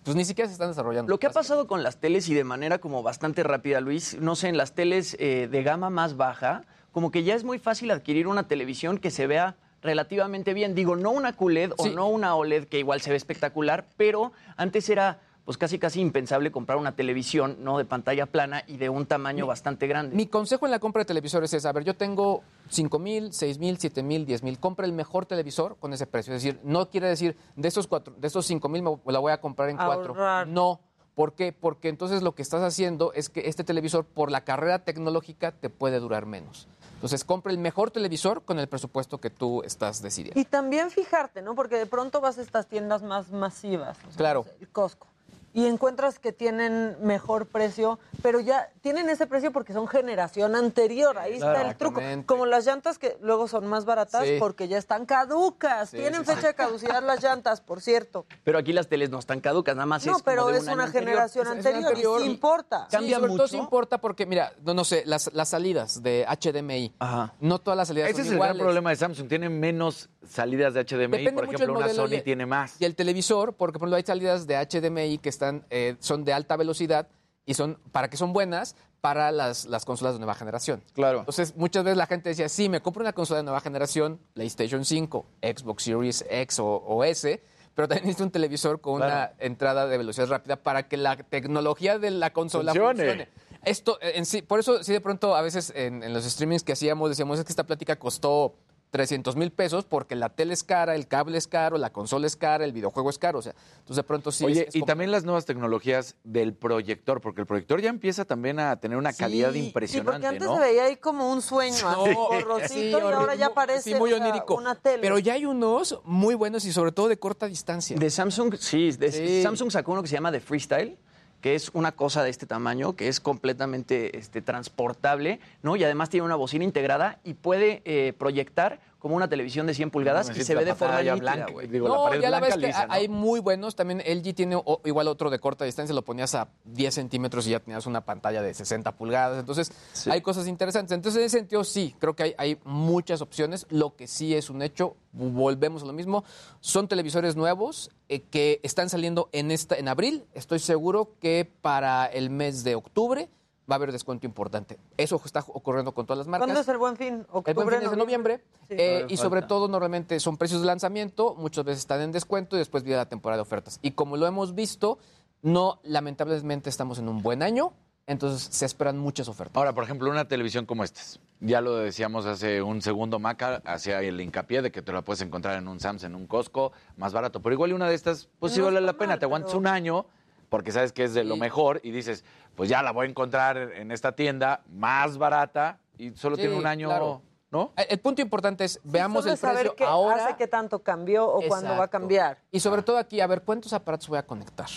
[0.04, 1.10] pues ni siquiera se están desarrollando.
[1.10, 4.34] Lo que ha pasado con las teles y de manera como bastante rápida, Luis, no
[4.36, 6.62] sé, en las teles eh, de gama más baja,
[6.92, 10.74] como que ya es muy fácil adquirir una televisión que se vea relativamente bien.
[10.74, 14.88] Digo, no una QLED o no una OLED que igual se ve espectacular, pero antes
[14.88, 19.06] era pues casi casi impensable comprar una televisión no de pantalla plana y de un
[19.06, 20.14] tamaño bastante grande.
[20.14, 23.58] Mi consejo en la compra de televisores es, a ver, yo tengo 5 mil, 6
[23.58, 26.32] mil, 7 mil, 10 mil, compra el mejor televisor con ese precio.
[26.32, 29.32] Es decir, no quiere decir, de estos, cuatro, de estos 5 mil me la voy
[29.32, 30.14] a comprar en cuatro.
[30.14, 30.46] Ahorrar.
[30.46, 30.80] No.
[31.14, 31.52] ¿Por qué?
[31.52, 35.68] Porque entonces lo que estás haciendo es que este televisor, por la carrera tecnológica, te
[35.68, 36.68] puede durar menos.
[37.02, 40.38] Entonces, compra el mejor televisor con el presupuesto que tú estás decidiendo.
[40.40, 41.56] Y también fijarte, ¿no?
[41.56, 43.98] Porque de pronto vas a estas tiendas más masivas.
[43.98, 44.46] o sea, Claro.
[44.60, 45.08] el Costco.
[45.54, 51.18] Y encuentras que tienen mejor precio, pero ya tienen ese precio porque son generación anterior.
[51.18, 52.00] Ahí está el truco.
[52.26, 54.36] Como las llantas que luego son más baratas Sí.
[54.38, 55.90] porque ya están caducas.
[55.90, 56.46] Sí, tienen sí, fecha sí.
[56.48, 58.24] de caducidad las llantas, por cierto.
[58.44, 60.64] Pero aquí las teles no están caducas, nada más No, es como pero de es
[60.66, 61.10] un una anterior.
[61.10, 62.20] generación anterior, anterior.
[62.20, 62.88] y sí importa.
[62.90, 63.64] Cambia sobre todo sí mucho.
[63.64, 67.34] importa porque, mira, no, no sé, las, las salidas de HDMI, Ajá.
[67.40, 69.28] no todas las salidas ese son es el gran problema de Samsung.
[69.28, 72.80] Tiene menos salidas de HDMI, Depende por mucho ejemplo, una Sony y- tiene más.
[72.80, 76.32] Y el televisor, porque por ejemplo hay salidas de HDMI que están, eh, son de
[76.32, 77.08] alta velocidad
[77.44, 80.82] y son, para que son buenas para las, las consolas de nueva generación.
[80.92, 81.20] Claro.
[81.20, 84.84] Entonces, muchas veces la gente decía, sí, me compro una consola de nueva generación, PlayStation
[84.84, 87.42] 5, Xbox Series X o, o S,
[87.74, 89.12] pero también necesito un televisor con Claro.
[89.14, 93.04] una entrada de velocidad rápida para que la tecnología de la consola Funcione.
[93.04, 93.28] funcione.
[93.64, 96.62] Esto, eh, en sí, por eso, sí, de pronto, a veces en, en los streamings
[96.64, 98.54] que hacíamos, decíamos, es que esta plática costó
[98.92, 102.36] 300 mil pesos porque la tele es cara, el cable es caro, la consola es
[102.36, 103.38] cara, el videojuego es caro.
[103.38, 104.44] O sea, entonces de pronto sí.
[104.44, 107.88] Oye, es- es y como- también las nuevas tecnologías del proyector, porque el proyector ya
[107.88, 110.54] empieza también a tener una calidad Sí, sí, Sí, impresionante, porque antes ¿no?
[110.56, 114.12] se veía ahí como un sueño, así, borrosito, Sí, y ahora ya parece sí, muy
[114.12, 114.56] onírico.
[114.56, 114.98] una tele.
[115.00, 117.96] Pero ya hay unos muy buenos y sobre todo de corta distancia.
[117.98, 119.42] De Samsung, sí, de- Sí.
[119.42, 120.98] Samsung sacó uno que se llama The Freestyle,
[121.42, 125.76] que es una cosa de este tamaño, que es completamente este, transportable, ¿no?
[125.76, 129.90] Y además tiene una bocina integrada y puede eh, proyectar como una televisión de 100
[129.90, 132.38] pulgadas No, y se la ve de forma nítida, blanca, la no, pared ya la
[132.38, 132.92] ves que lisa, ¿no?
[132.92, 133.74] hay muy buenos.
[133.74, 137.50] También LG tiene o- igual otro de corta distancia, lo ponías a 10 centímetros y
[137.50, 139.40] ya tenías una pantalla de 60 pulgadas.
[139.40, 140.08] Entonces, Sí.
[140.08, 140.94] hay cosas interesantes.
[140.94, 143.66] Entonces, en ese sentido, sí, creo que hay, hay muchas opciones.
[143.70, 146.22] Lo que sí es un hecho, volvemos a lo mismo,
[146.60, 150.24] son televisores nuevos eh, que están saliendo en, esta, en abril.
[150.32, 153.28] Estoy seguro que para el mes de octubre
[153.72, 154.78] va a haber descuento importante.
[154.96, 156.46] Eso está ocurriendo con todas las marcas.
[156.46, 157.26] ¿Cuándo es el buen fin?
[157.30, 158.44] ¿Octubre, El buen fin es de noviembre.
[158.68, 158.74] Sí.
[158.78, 162.58] eh, y sobre todo, normalmente son precios de lanzamiento, muchas veces están en descuento y
[162.58, 163.78] después viene la temporada de ofertas.
[163.82, 164.98] Y como lo hemos visto,
[165.42, 167.72] no, lamentablemente estamos en un buen año,
[168.06, 169.56] entonces se esperan muchas ofertas.
[169.56, 171.00] Ahora, por ejemplo, una televisión como esta.
[171.40, 175.20] Ya lo decíamos hace un segundo, Maca, hacía el hincapié de que te la puedes
[175.22, 177.40] encontrar en un Samsung, en un Costco, más barato.
[177.40, 179.08] Pero igual una de estas, pues sí No vale está la pena.
[179.12, 180.06] mal, Te aguantas pero- un año
[180.52, 181.40] porque sabes que es de lo Sí.
[181.40, 182.24] mejor y dices,
[182.56, 186.58] pues ya la voy a encontrar en esta tienda más barata y solo Sí, tiene
[186.58, 187.22] un año, claro.
[187.50, 187.72] ¿no?
[187.74, 190.26] Eh, El punto importante es, veamos Solo el saber precio qué ahora.
[190.26, 192.36] hace qué tanto cambió o cuándo va a cambiar.
[192.50, 194.68] Y sobre todo aquí, a ver, ¿cuántos aparatos voy a conectar?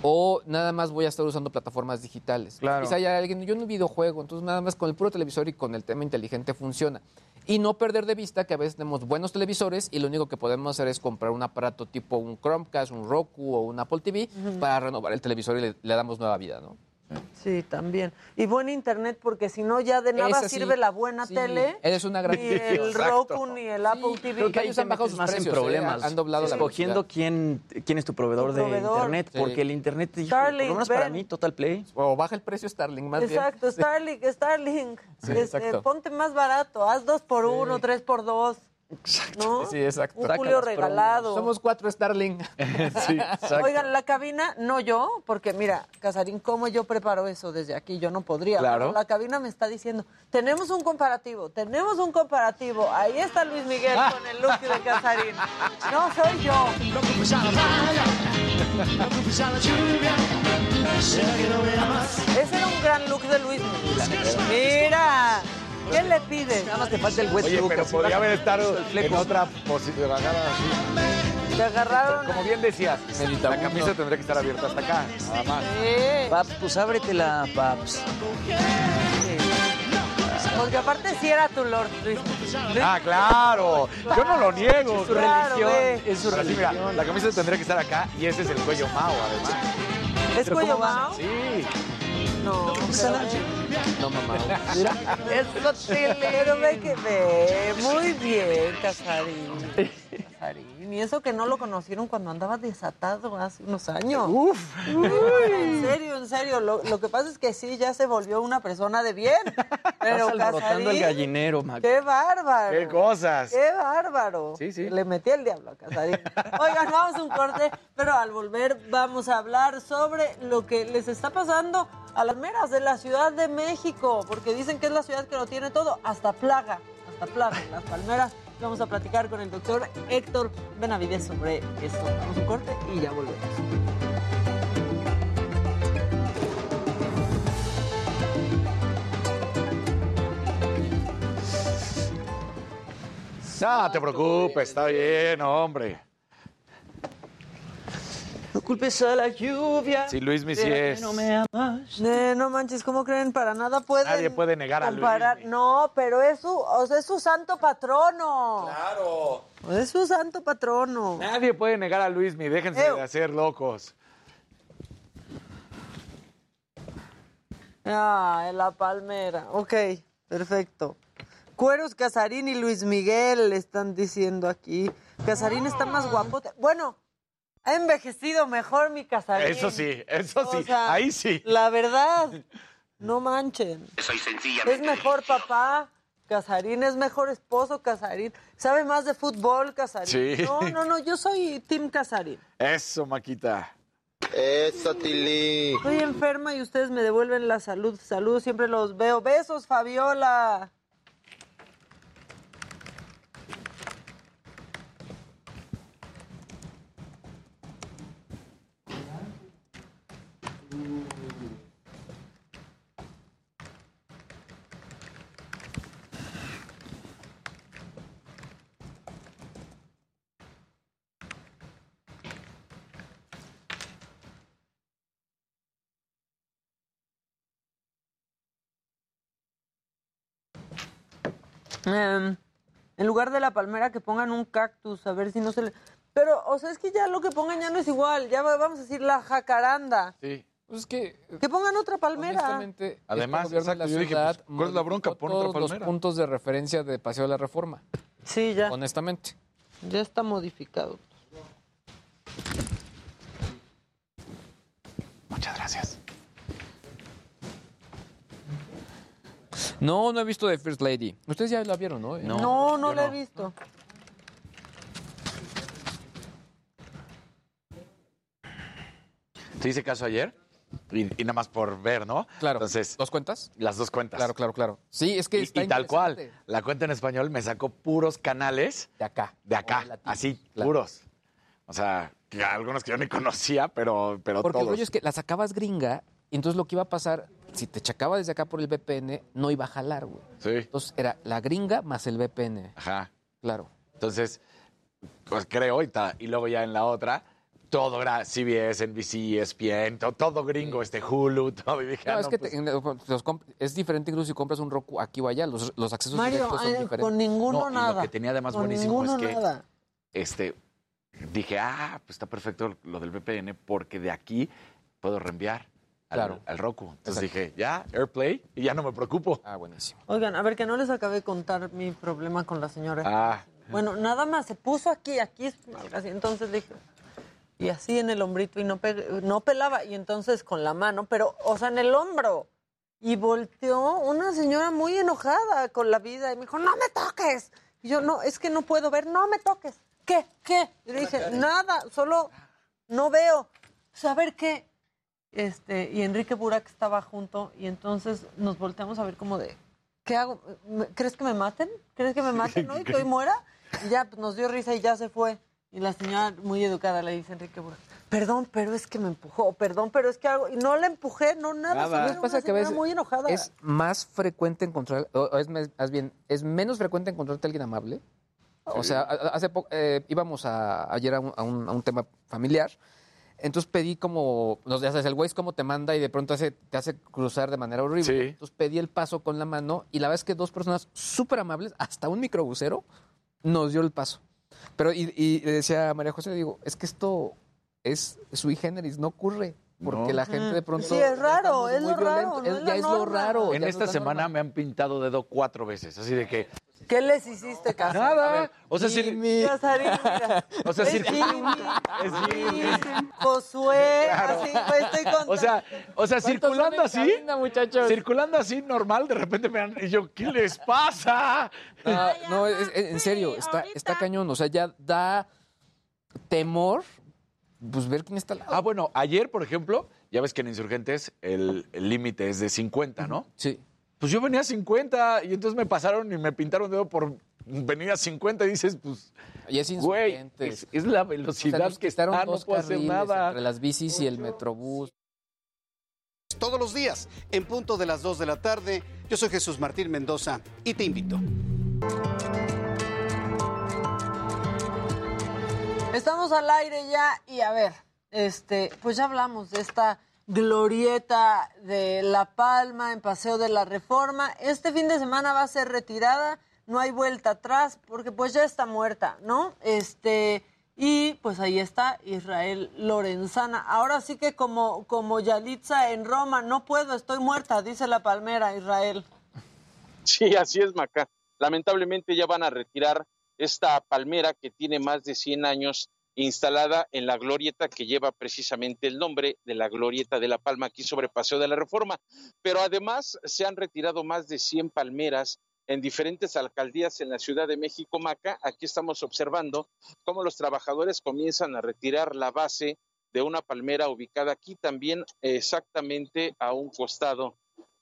[0.00, 2.58] O nada más voy a estar usando plataformas digitales.
[2.60, 2.84] Claro.
[2.84, 5.74] Quizá haya alguien, yo no videojuego, entonces nada más con el puro televisor y con
[5.74, 7.00] el tema inteligente funciona.
[7.46, 10.36] Y no perder de vista que a veces tenemos buenos televisores y lo único que
[10.36, 14.28] podemos hacer es comprar un aparato tipo un Chromecast, un Roku o un Apple TV
[14.58, 16.76] para renovar el televisor y le, le damos nueva vida, ¿no?
[17.42, 18.12] Sí, también.
[18.34, 21.34] Y buen internet, porque si no, ya de nada Esa sí, sirve la buena sí.
[21.34, 21.78] tele.
[21.82, 23.26] Es una gran- Ni el Exacto.
[23.36, 24.34] Roku, ni el Apple TV.
[24.40, 25.62] Creo que ellos han bajado sus más precios, en ¿eh?
[25.62, 26.02] problemas.
[26.02, 28.92] Han doblado la Escogiendo quién, quién es tu proveedor, Tu proveedor.
[28.94, 29.38] de internet, Sí.
[29.38, 31.86] porque el internet, hijo, por Starlink, lo menos para mí, Total Play.
[31.94, 33.32] O baja el precio Starlink, más bien.
[33.34, 35.00] Exacto, Starlink, Starlink.
[35.22, 35.78] Sí, Es- exacto.
[35.78, 38.56] eh, ponte más barato, haz dos por uno, tres por dos.
[39.38, 39.66] ¿No?
[39.66, 40.20] Sí, exacto.
[40.20, 41.34] Un Julio regalado.
[41.34, 42.40] Somos cuatro Starlink.
[43.06, 43.64] sí, exacto.
[43.64, 47.98] Oigan, la cabina, no yo, porque mira, Casarín, ¿cómo yo preparo eso desde aquí?
[47.98, 48.58] Yo no podría.
[48.58, 48.92] Claro.
[48.92, 52.88] La cabina me está diciendo, tenemos un comparativo, tenemos un comparativo.
[52.92, 55.34] Ahí está Luis Miguel con el look de Casarín.
[55.90, 56.66] No soy yo.
[62.40, 64.36] Ese era un gran look de Luis Miguel.
[64.48, 65.42] Mira,
[65.90, 66.64] ¿qué le pides?
[66.66, 70.10] Nada más te falta el wet Oye, pero así podría haber estado en otra posición.
[70.12, 71.56] así.
[71.56, 72.26] Te agarraron.
[72.26, 72.98] Como bien decías,
[73.42, 75.64] la camisa tendría que estar abierta hasta acá, nada más.
[75.64, 76.30] Sí.
[76.30, 78.00] Paps, pues ábretela, Paps.
[80.56, 82.18] Porque aparte sí era tu Lord Luis.
[82.82, 83.88] Ah, claro.
[84.16, 85.00] Yo no lo niego.
[85.02, 85.72] Es su Claro, religión.
[85.72, 86.02] ve.
[86.12, 86.96] Es su Pero sí, mira, religión.
[86.96, 89.52] la camisa tendría que estar acá y ese es el cuello Mao, además.
[90.36, 90.94] ¿Es Pero cuello ¿cómo va?
[90.94, 91.14] Mao?
[91.14, 91.66] Sí.
[92.44, 92.74] No,
[94.00, 94.36] No, mamá.
[94.76, 94.92] Mira,
[95.32, 95.72] eso
[96.20, 97.74] Pero ve que ve.
[97.82, 99.50] Muy bien, Casarín.
[100.38, 100.75] Casarín.
[100.90, 104.26] Y eso que no lo conocieron cuando andaba desatado hace unos años.
[104.28, 104.58] Uf.
[104.94, 106.60] Uy, en serio, en serio.
[106.60, 109.36] Lo, lo que pasa es que sí, ya se volvió una persona de bien.
[110.00, 111.82] Pero alborotando el Casarín, gallinero, Mac.
[111.82, 112.78] ¡Qué bárbaro!
[112.78, 113.50] ¡Qué cosas!
[113.50, 114.54] ¡Qué bárbaro!
[114.56, 114.88] Sí, sí.
[114.88, 116.20] Le metí el diablo a Casarín.
[116.60, 121.08] Oigan, vamos a un corte, pero al volver vamos a hablar sobre lo que les
[121.08, 125.02] está pasando a las meras de la Ciudad de México, porque dicen que es la
[125.02, 126.78] ciudad que lo tiene todo, hasta plaga,
[127.12, 128.32] hasta plaga, las palmeras.
[128.60, 130.50] Vamos a platicar con el doctor Héctor
[130.80, 132.02] Benavides sobre esto.
[132.04, 133.36] Vamos un corte y ya volvemos.
[143.60, 146.05] No, te preocupes, está bien, hombre.
[148.56, 150.08] No culpes a la lluvia.
[150.08, 151.02] Sí, Luis Missy ¿Será que es.
[151.02, 152.00] no me amas?
[152.00, 153.30] Eh, no manches, ¿cómo creen?
[153.30, 154.90] Para nada pueden Nadie puede negar a.
[154.90, 155.44] Luismi.
[155.44, 158.64] No, pero es su, o sea, es su santo patrono.
[158.64, 159.44] Claro.
[159.78, 161.18] Es su santo patrono.
[161.20, 162.96] Nadie puede negar a Luismi, déjense Ew.
[162.96, 163.94] de hacer locos.
[167.84, 169.48] Ah, en la palmera.
[169.52, 169.74] Ok,
[170.28, 170.96] perfecto.
[171.56, 174.90] Cueros Casarín y Luis Miguel le están diciendo aquí.
[175.26, 176.40] Casarín está más guapo.
[176.56, 176.96] Bueno,
[177.66, 179.48] ha envejecido mejor mi Casarín.
[179.48, 181.42] Eso sí, eso O sí, sea, ahí sí.
[181.44, 182.30] La verdad,
[182.98, 183.86] no manchen.
[183.98, 184.72] Soy sencillamente.
[184.72, 185.90] Es mejor papá,
[186.28, 188.32] Casarín, es mejor esposo, Casarín.
[188.56, 190.36] Sabe más de fútbol, Casarín.
[190.36, 190.42] Sí.
[190.44, 192.38] No, no, no, yo soy Team Casarín.
[192.56, 193.74] Eso, Maquita.
[194.32, 195.74] Eso, Tili.
[195.74, 197.98] Estoy enferma y ustedes me devuelven la salud.
[198.00, 199.20] Salud, siempre los veo.
[199.20, 200.70] Besos, Fabiola.
[231.86, 232.36] Em,
[232.98, 235.72] en lugar de la palmera que pongan un cactus, a ver si no se le...
[236.12, 238.28] Pero, o sea, es que ya lo que pongan ya no es igual.
[238.28, 240.14] Ya va- vamos a decir la jacaranda.
[240.20, 240.44] Sí.
[240.66, 242.40] Pues es que, Que pongan otra palmera.
[242.40, 245.14] honestamente, Además, este gobierno de exacto, yo dije, ciudad pues, ¿cuál es la bronca?
[245.14, 245.86] Pon otra todos los palmera.
[245.86, 247.82] puntos de referencia de Paseo de la Reforma,
[248.24, 248.72] Sí, ya.
[248.72, 249.36] honestamente.
[249.88, 250.98] Ya está modificado.
[255.28, 255.98] Muchas gracias.
[259.86, 261.16] No, no he visto de First Lady.
[261.28, 262.18] Ustedes ya la vieron, ¿no?
[262.18, 263.52] No, no, lo he visto.
[269.60, 270.34] Te hice caso ayer
[270.92, 272.26] y, y nada más por ver, ¿no?
[272.38, 272.58] Claro.
[272.58, 273.50] Entonces, ¿Dos cuentas?
[273.56, 274.18] las dos cuentas.
[274.18, 274.78] Claro, claro, claro.
[274.90, 276.30] Sí, es que Y, está y tal cual.
[276.46, 279.34] La cuenta en español me sacó puros canales De acá.
[279.44, 280.68] de acá, así, Claro.
[280.68, 281.02] puros.
[281.66, 284.72] O sea, que algunos que yo ni conocía, pero, pero Porque el todos.
[284.72, 287.80] rollo es que la sacabas gringa y entonces lo que iba a pasar, si te
[287.80, 290.22] chacaba desde acá por el VPN, no iba a jalar, güey.
[290.38, 292.72] Sí, Entonces era la gringa más el VPN.
[292.76, 293.10] ajá.
[293.40, 293.68] Claro.
[293.94, 294.40] Entonces,
[295.24, 297.24] pues creo, y, ta- y luego ya en la otra,
[297.70, 301.82] todo era CBS, NBC, ESPN, to- todo gringo, este Hulu, todo.
[301.82, 303.24] Y dije, No, ah, es no, que pues, te- los
[303.58, 305.46] es diferente incluso si compras un Roku aquí o allá.
[305.46, 307.00] Los, los accesos Mario, directos son eh, diferentes.
[307.00, 308.02] con ninguno No, y lo nada.
[308.02, 309.64] que tenía de más con buenísimo es ninguno que- nada.
[310.12, 310.54] este,
[311.32, 314.48] dije, ah, pues está perfecto lo del VPN porque de aquí
[315.00, 315.68] puedo reenviar.
[316.08, 316.40] Al, Claro.
[316.46, 316.84] al Roku.
[316.90, 317.38] Entonces Exacto.
[317.40, 319.40] dije, ya, AirPlay, y ya no me preocupo.
[319.44, 320.00] Ah, buenísimo.
[320.06, 323.02] Oigan, a ver, que no les acabé de contar mi problema con la señora.
[323.04, 325.52] Ah, Bueno, nada más, se puso aquí, aquí,
[325.92, 326.72] así, entonces dije,
[327.58, 331.06] y así en el hombrito, y no, pe- no pelaba, y entonces con la mano,
[331.06, 332.46] pero, o sea, en el hombro.
[333.00, 337.50] Y volteó una señora muy enojada con la vida, y me dijo, no me toques.
[337.82, 339.80] Y yo, no, es que no puedo ver, no me toques.
[340.04, 340.24] ¿Qué?
[340.44, 340.70] ¿Qué?
[340.84, 342.30] Y le dije, nada, solo
[342.88, 343.48] no veo.
[343.92, 344.64] ¿Saber qué?
[345.36, 349.54] Este, y Enrique Burak estaba junto, y entonces nos volteamos a ver como de,
[350.04, 350.40] ¿qué hago?
[350.66, 351.68] ¿Me- ¿Crees que me maten?
[351.94, 352.84] ¿Crees que me maten hoy?
[352.84, 353.34] ¿Que hoy muera?
[353.84, 355.38] Y ya pues, nos dio risa y ya se fue.
[355.72, 359.08] Y la señora, muy educada, le dice a Enrique Burak, perdón, pero es que me
[359.08, 360.48] empujó, perdón, pero es que algo...
[360.48, 361.74] Y no la empujé, no nada.
[361.86, 362.20] Nada.
[362.22, 363.28] pasa que muy enojada.
[363.28, 367.62] Es más frecuente encontrar, o o es más bien, es menos frecuente encontrarte a alguien
[367.62, 368.00] amable.
[368.64, 372.06] O sea, hace poco eh, íbamos a, ayer a un, a un- a un tema
[372.26, 372.70] familiar.
[373.38, 376.32] Entonces pedí como, no ya sabes, el güey es como te manda y de pronto
[376.34, 378.28] hace, te hace cruzar de manera horrible.
[378.30, 381.40] Entonces pedí el paso con la mano y la verdad es que dos personas súper
[381.40, 382.84] amables, hasta un microbusero,
[383.42, 384.20] nos dio el paso.
[384.74, 387.34] Pero, y, y le decía a María José, le digo, es que esto
[387.84, 389.54] es sui generis, no ocurre.
[389.84, 390.12] Porque No.
[390.14, 390.86] la gente de pronto.
[390.88, 393.52] Sí, es raro, es lo raro, no Es- es ya es lo raro.
[393.52, 396.48] en esta semana me han pintado dedo cuatro veces, así de que...
[396.86, 397.98] ¿Qué les hiciste, caso?
[397.98, 398.50] Nada.
[398.68, 400.46] O sea, si- Casarín, mira.
[400.64, 401.42] O sea, Es si- Jimmy,
[402.04, 402.62] Es Jimmy.
[403.20, 404.40] Josué, Claro.
[404.42, 405.32] así, pues estoy contando.
[405.32, 405.64] O sea,
[405.94, 407.88] o sea, ¿Cuántos circulando así, cabina, muchachos?
[407.88, 411.50] circulando así normal, de repente me dan, y yo, ¿qué les pasa?
[412.28, 414.28] No, es- es- en serio, está, está cañón.
[414.30, 415.26] O sea, ya da
[416.28, 416.84] temor
[417.72, 418.54] pues ver quién está al lado.
[418.54, 423.06] Ah, bueno, ayer, por ejemplo, ya ves que en Insurgentes el límite es de 50,
[423.06, 423.26] ¿no?
[423.34, 423.60] Sí.
[423.98, 427.16] Pues yo venía a 50 y entonces me pasaron y me pintaron dedo por
[427.46, 429.12] venir a 50 y dices, pues,
[429.48, 432.60] Y es güey, es, es la O sea, velocidad nos que está, no dos puedo
[432.60, 433.28] hacer nada.
[433.28, 434.92] entre las bicis y el metrobús.
[436.38, 439.90] Todos los días, en punto de las 2 de la tarde, yo soy Jesús Martín
[439.90, 441.18] Mendoza y te invito.
[445.94, 447.72] Estamos al aire ya y a ver,
[448.10, 454.30] este, pues ya hablamos de esta glorieta de La Palma en Paseo de la Reforma.
[454.40, 458.44] Este fin de semana va a ser retirada, no hay vuelta atrás porque pues ya
[458.44, 459.54] está muerta, ¿no?
[459.62, 460.42] Este,
[460.76, 463.60] y pues ahí está Israel Lorenzana.
[463.60, 468.56] Ahora sí que como como Yalitza en Roma, no puedo, estoy muerta, dice la palmera
[468.56, 469.04] Israel.
[470.04, 471.08] Sí, así es, Maca.
[471.38, 473.06] Lamentablemente ya van a retirar
[473.38, 478.86] esta palmera que tiene más de 100 años instalada en la glorieta que lleva precisamente
[478.86, 481.98] el nombre de la glorieta de La Palma aquí sobre Paseo de la Reforma.
[482.42, 485.38] Pero además se han retirado más de 100 palmeras
[485.68, 488.38] en diferentes alcaldías en la Ciudad de México, Maca.
[488.42, 489.68] Aquí estamos observando
[490.04, 492.78] cómo los trabajadores comienzan a retirar la base
[493.12, 497.36] de una palmera ubicada aquí también exactamente a un costado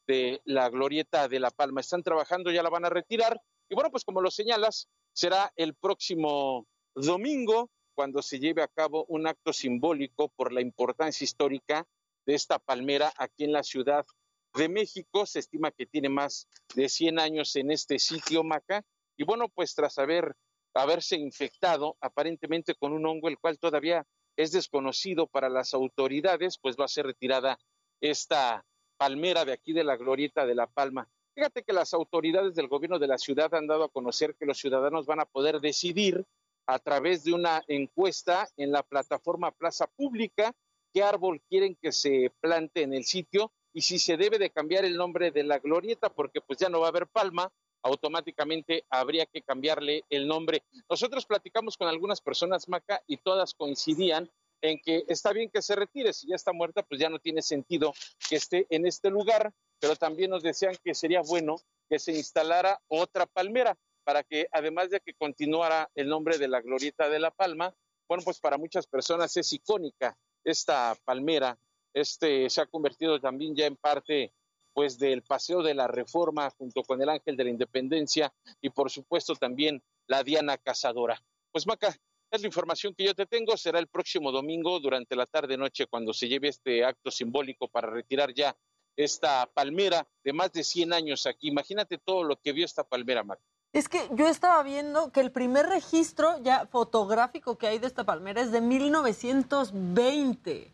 [0.06, 1.80] de la glorieta de La Palma.
[1.80, 3.40] Están trabajando, ya la van a retirar.
[3.68, 9.04] Y bueno, pues como lo señalas, será el próximo domingo cuando se lleve a cabo
[9.08, 11.86] un acto simbólico por la importancia histórica
[12.26, 14.06] de esta palmera aquí en la Ciudad
[14.54, 15.26] de México.
[15.26, 18.84] Se estima que tiene más de 100 años en este sitio, Maca.
[19.16, 20.34] Y bueno, pues tras haber,
[20.74, 24.06] haberse infectado aparentemente con un hongo, el cual todavía
[24.36, 27.58] es desconocido para las autoridades, pues va a ser retirada
[28.00, 28.64] esta
[28.96, 31.08] palmera de aquí de la glorieta de La Palma.
[31.34, 34.58] Fíjate que las autoridades del gobierno de la ciudad han dado a conocer que los
[34.58, 36.24] ciudadanos van a poder decidir
[36.66, 40.54] a través de una encuesta en la plataforma Plaza Pública
[40.94, 44.84] qué árbol quieren que se plante en el sitio y si se debe de cambiar
[44.84, 49.26] el nombre de la glorieta porque pues ya no va a haber palma, automáticamente habría
[49.26, 50.62] que cambiarle el nombre.
[50.88, 54.30] Nosotros platicamos con algunas personas, Maca, y todas coincidían
[54.62, 57.42] en que está bien que se retire, si ya está muerta, pues ya no tiene
[57.42, 57.92] sentido
[58.30, 61.56] que esté en este lugar, pero también nos decían que sería bueno
[61.90, 66.60] que se instalara otra palmera para que además de que continuara el nombre de la
[66.60, 67.74] glorieta de la palma,
[68.08, 71.58] bueno, pues para muchas personas es icónica esta palmera,
[71.94, 74.32] este se ha convertido también ya en parte
[74.74, 78.90] pues del paseo de la reforma junto con el ángel de la independencia y por
[78.90, 81.22] supuesto también la Diana Cazadora.
[81.52, 81.96] Pues Maca,
[82.30, 83.56] es la información que yo te tengo.
[83.56, 88.34] Será el próximo domingo durante la tarde-noche cuando se lleve este acto simbólico para retirar
[88.34, 88.56] ya
[88.96, 91.48] esta palmera de más de 100 años aquí.
[91.48, 93.38] Imagínate todo lo que vio esta palmera, Mar.
[93.74, 98.04] Es que yo estaba viendo que el primer registro ya fotográfico que hay de esta
[98.04, 100.70] palmera es de 1920.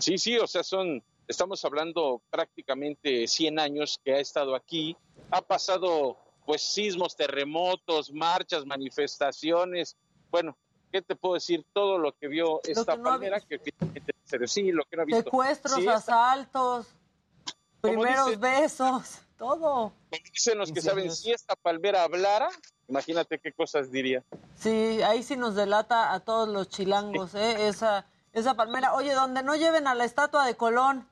[0.00, 4.96] Sí, sí, o sea, son, estamos hablando prácticamente 100 años que ha estado aquí.
[5.30, 9.96] Ha pasado, pues, sismos, terremotos, marchas, manifestaciones.
[10.32, 10.56] Bueno,
[10.90, 11.64] ¿qué te puedo decir?
[11.72, 14.12] Todo lo que vio esta que no palmera, que finalmente.
[14.48, 15.22] Sí, lo que no he visto.
[15.22, 16.88] Secuestros, Sí, asaltos,
[17.80, 19.92] primeros dice- besos, todo.
[20.32, 22.48] dicen los que saben, si esta palmera hablara,
[22.88, 24.24] imagínate qué cosas diría.
[24.56, 27.68] Sí, ahí sí nos delata a todos los chilangos, ¿eh?
[27.68, 28.94] Esa, esa palmera.
[28.94, 31.08] Oye, donde no lleven a la estatua de Colón.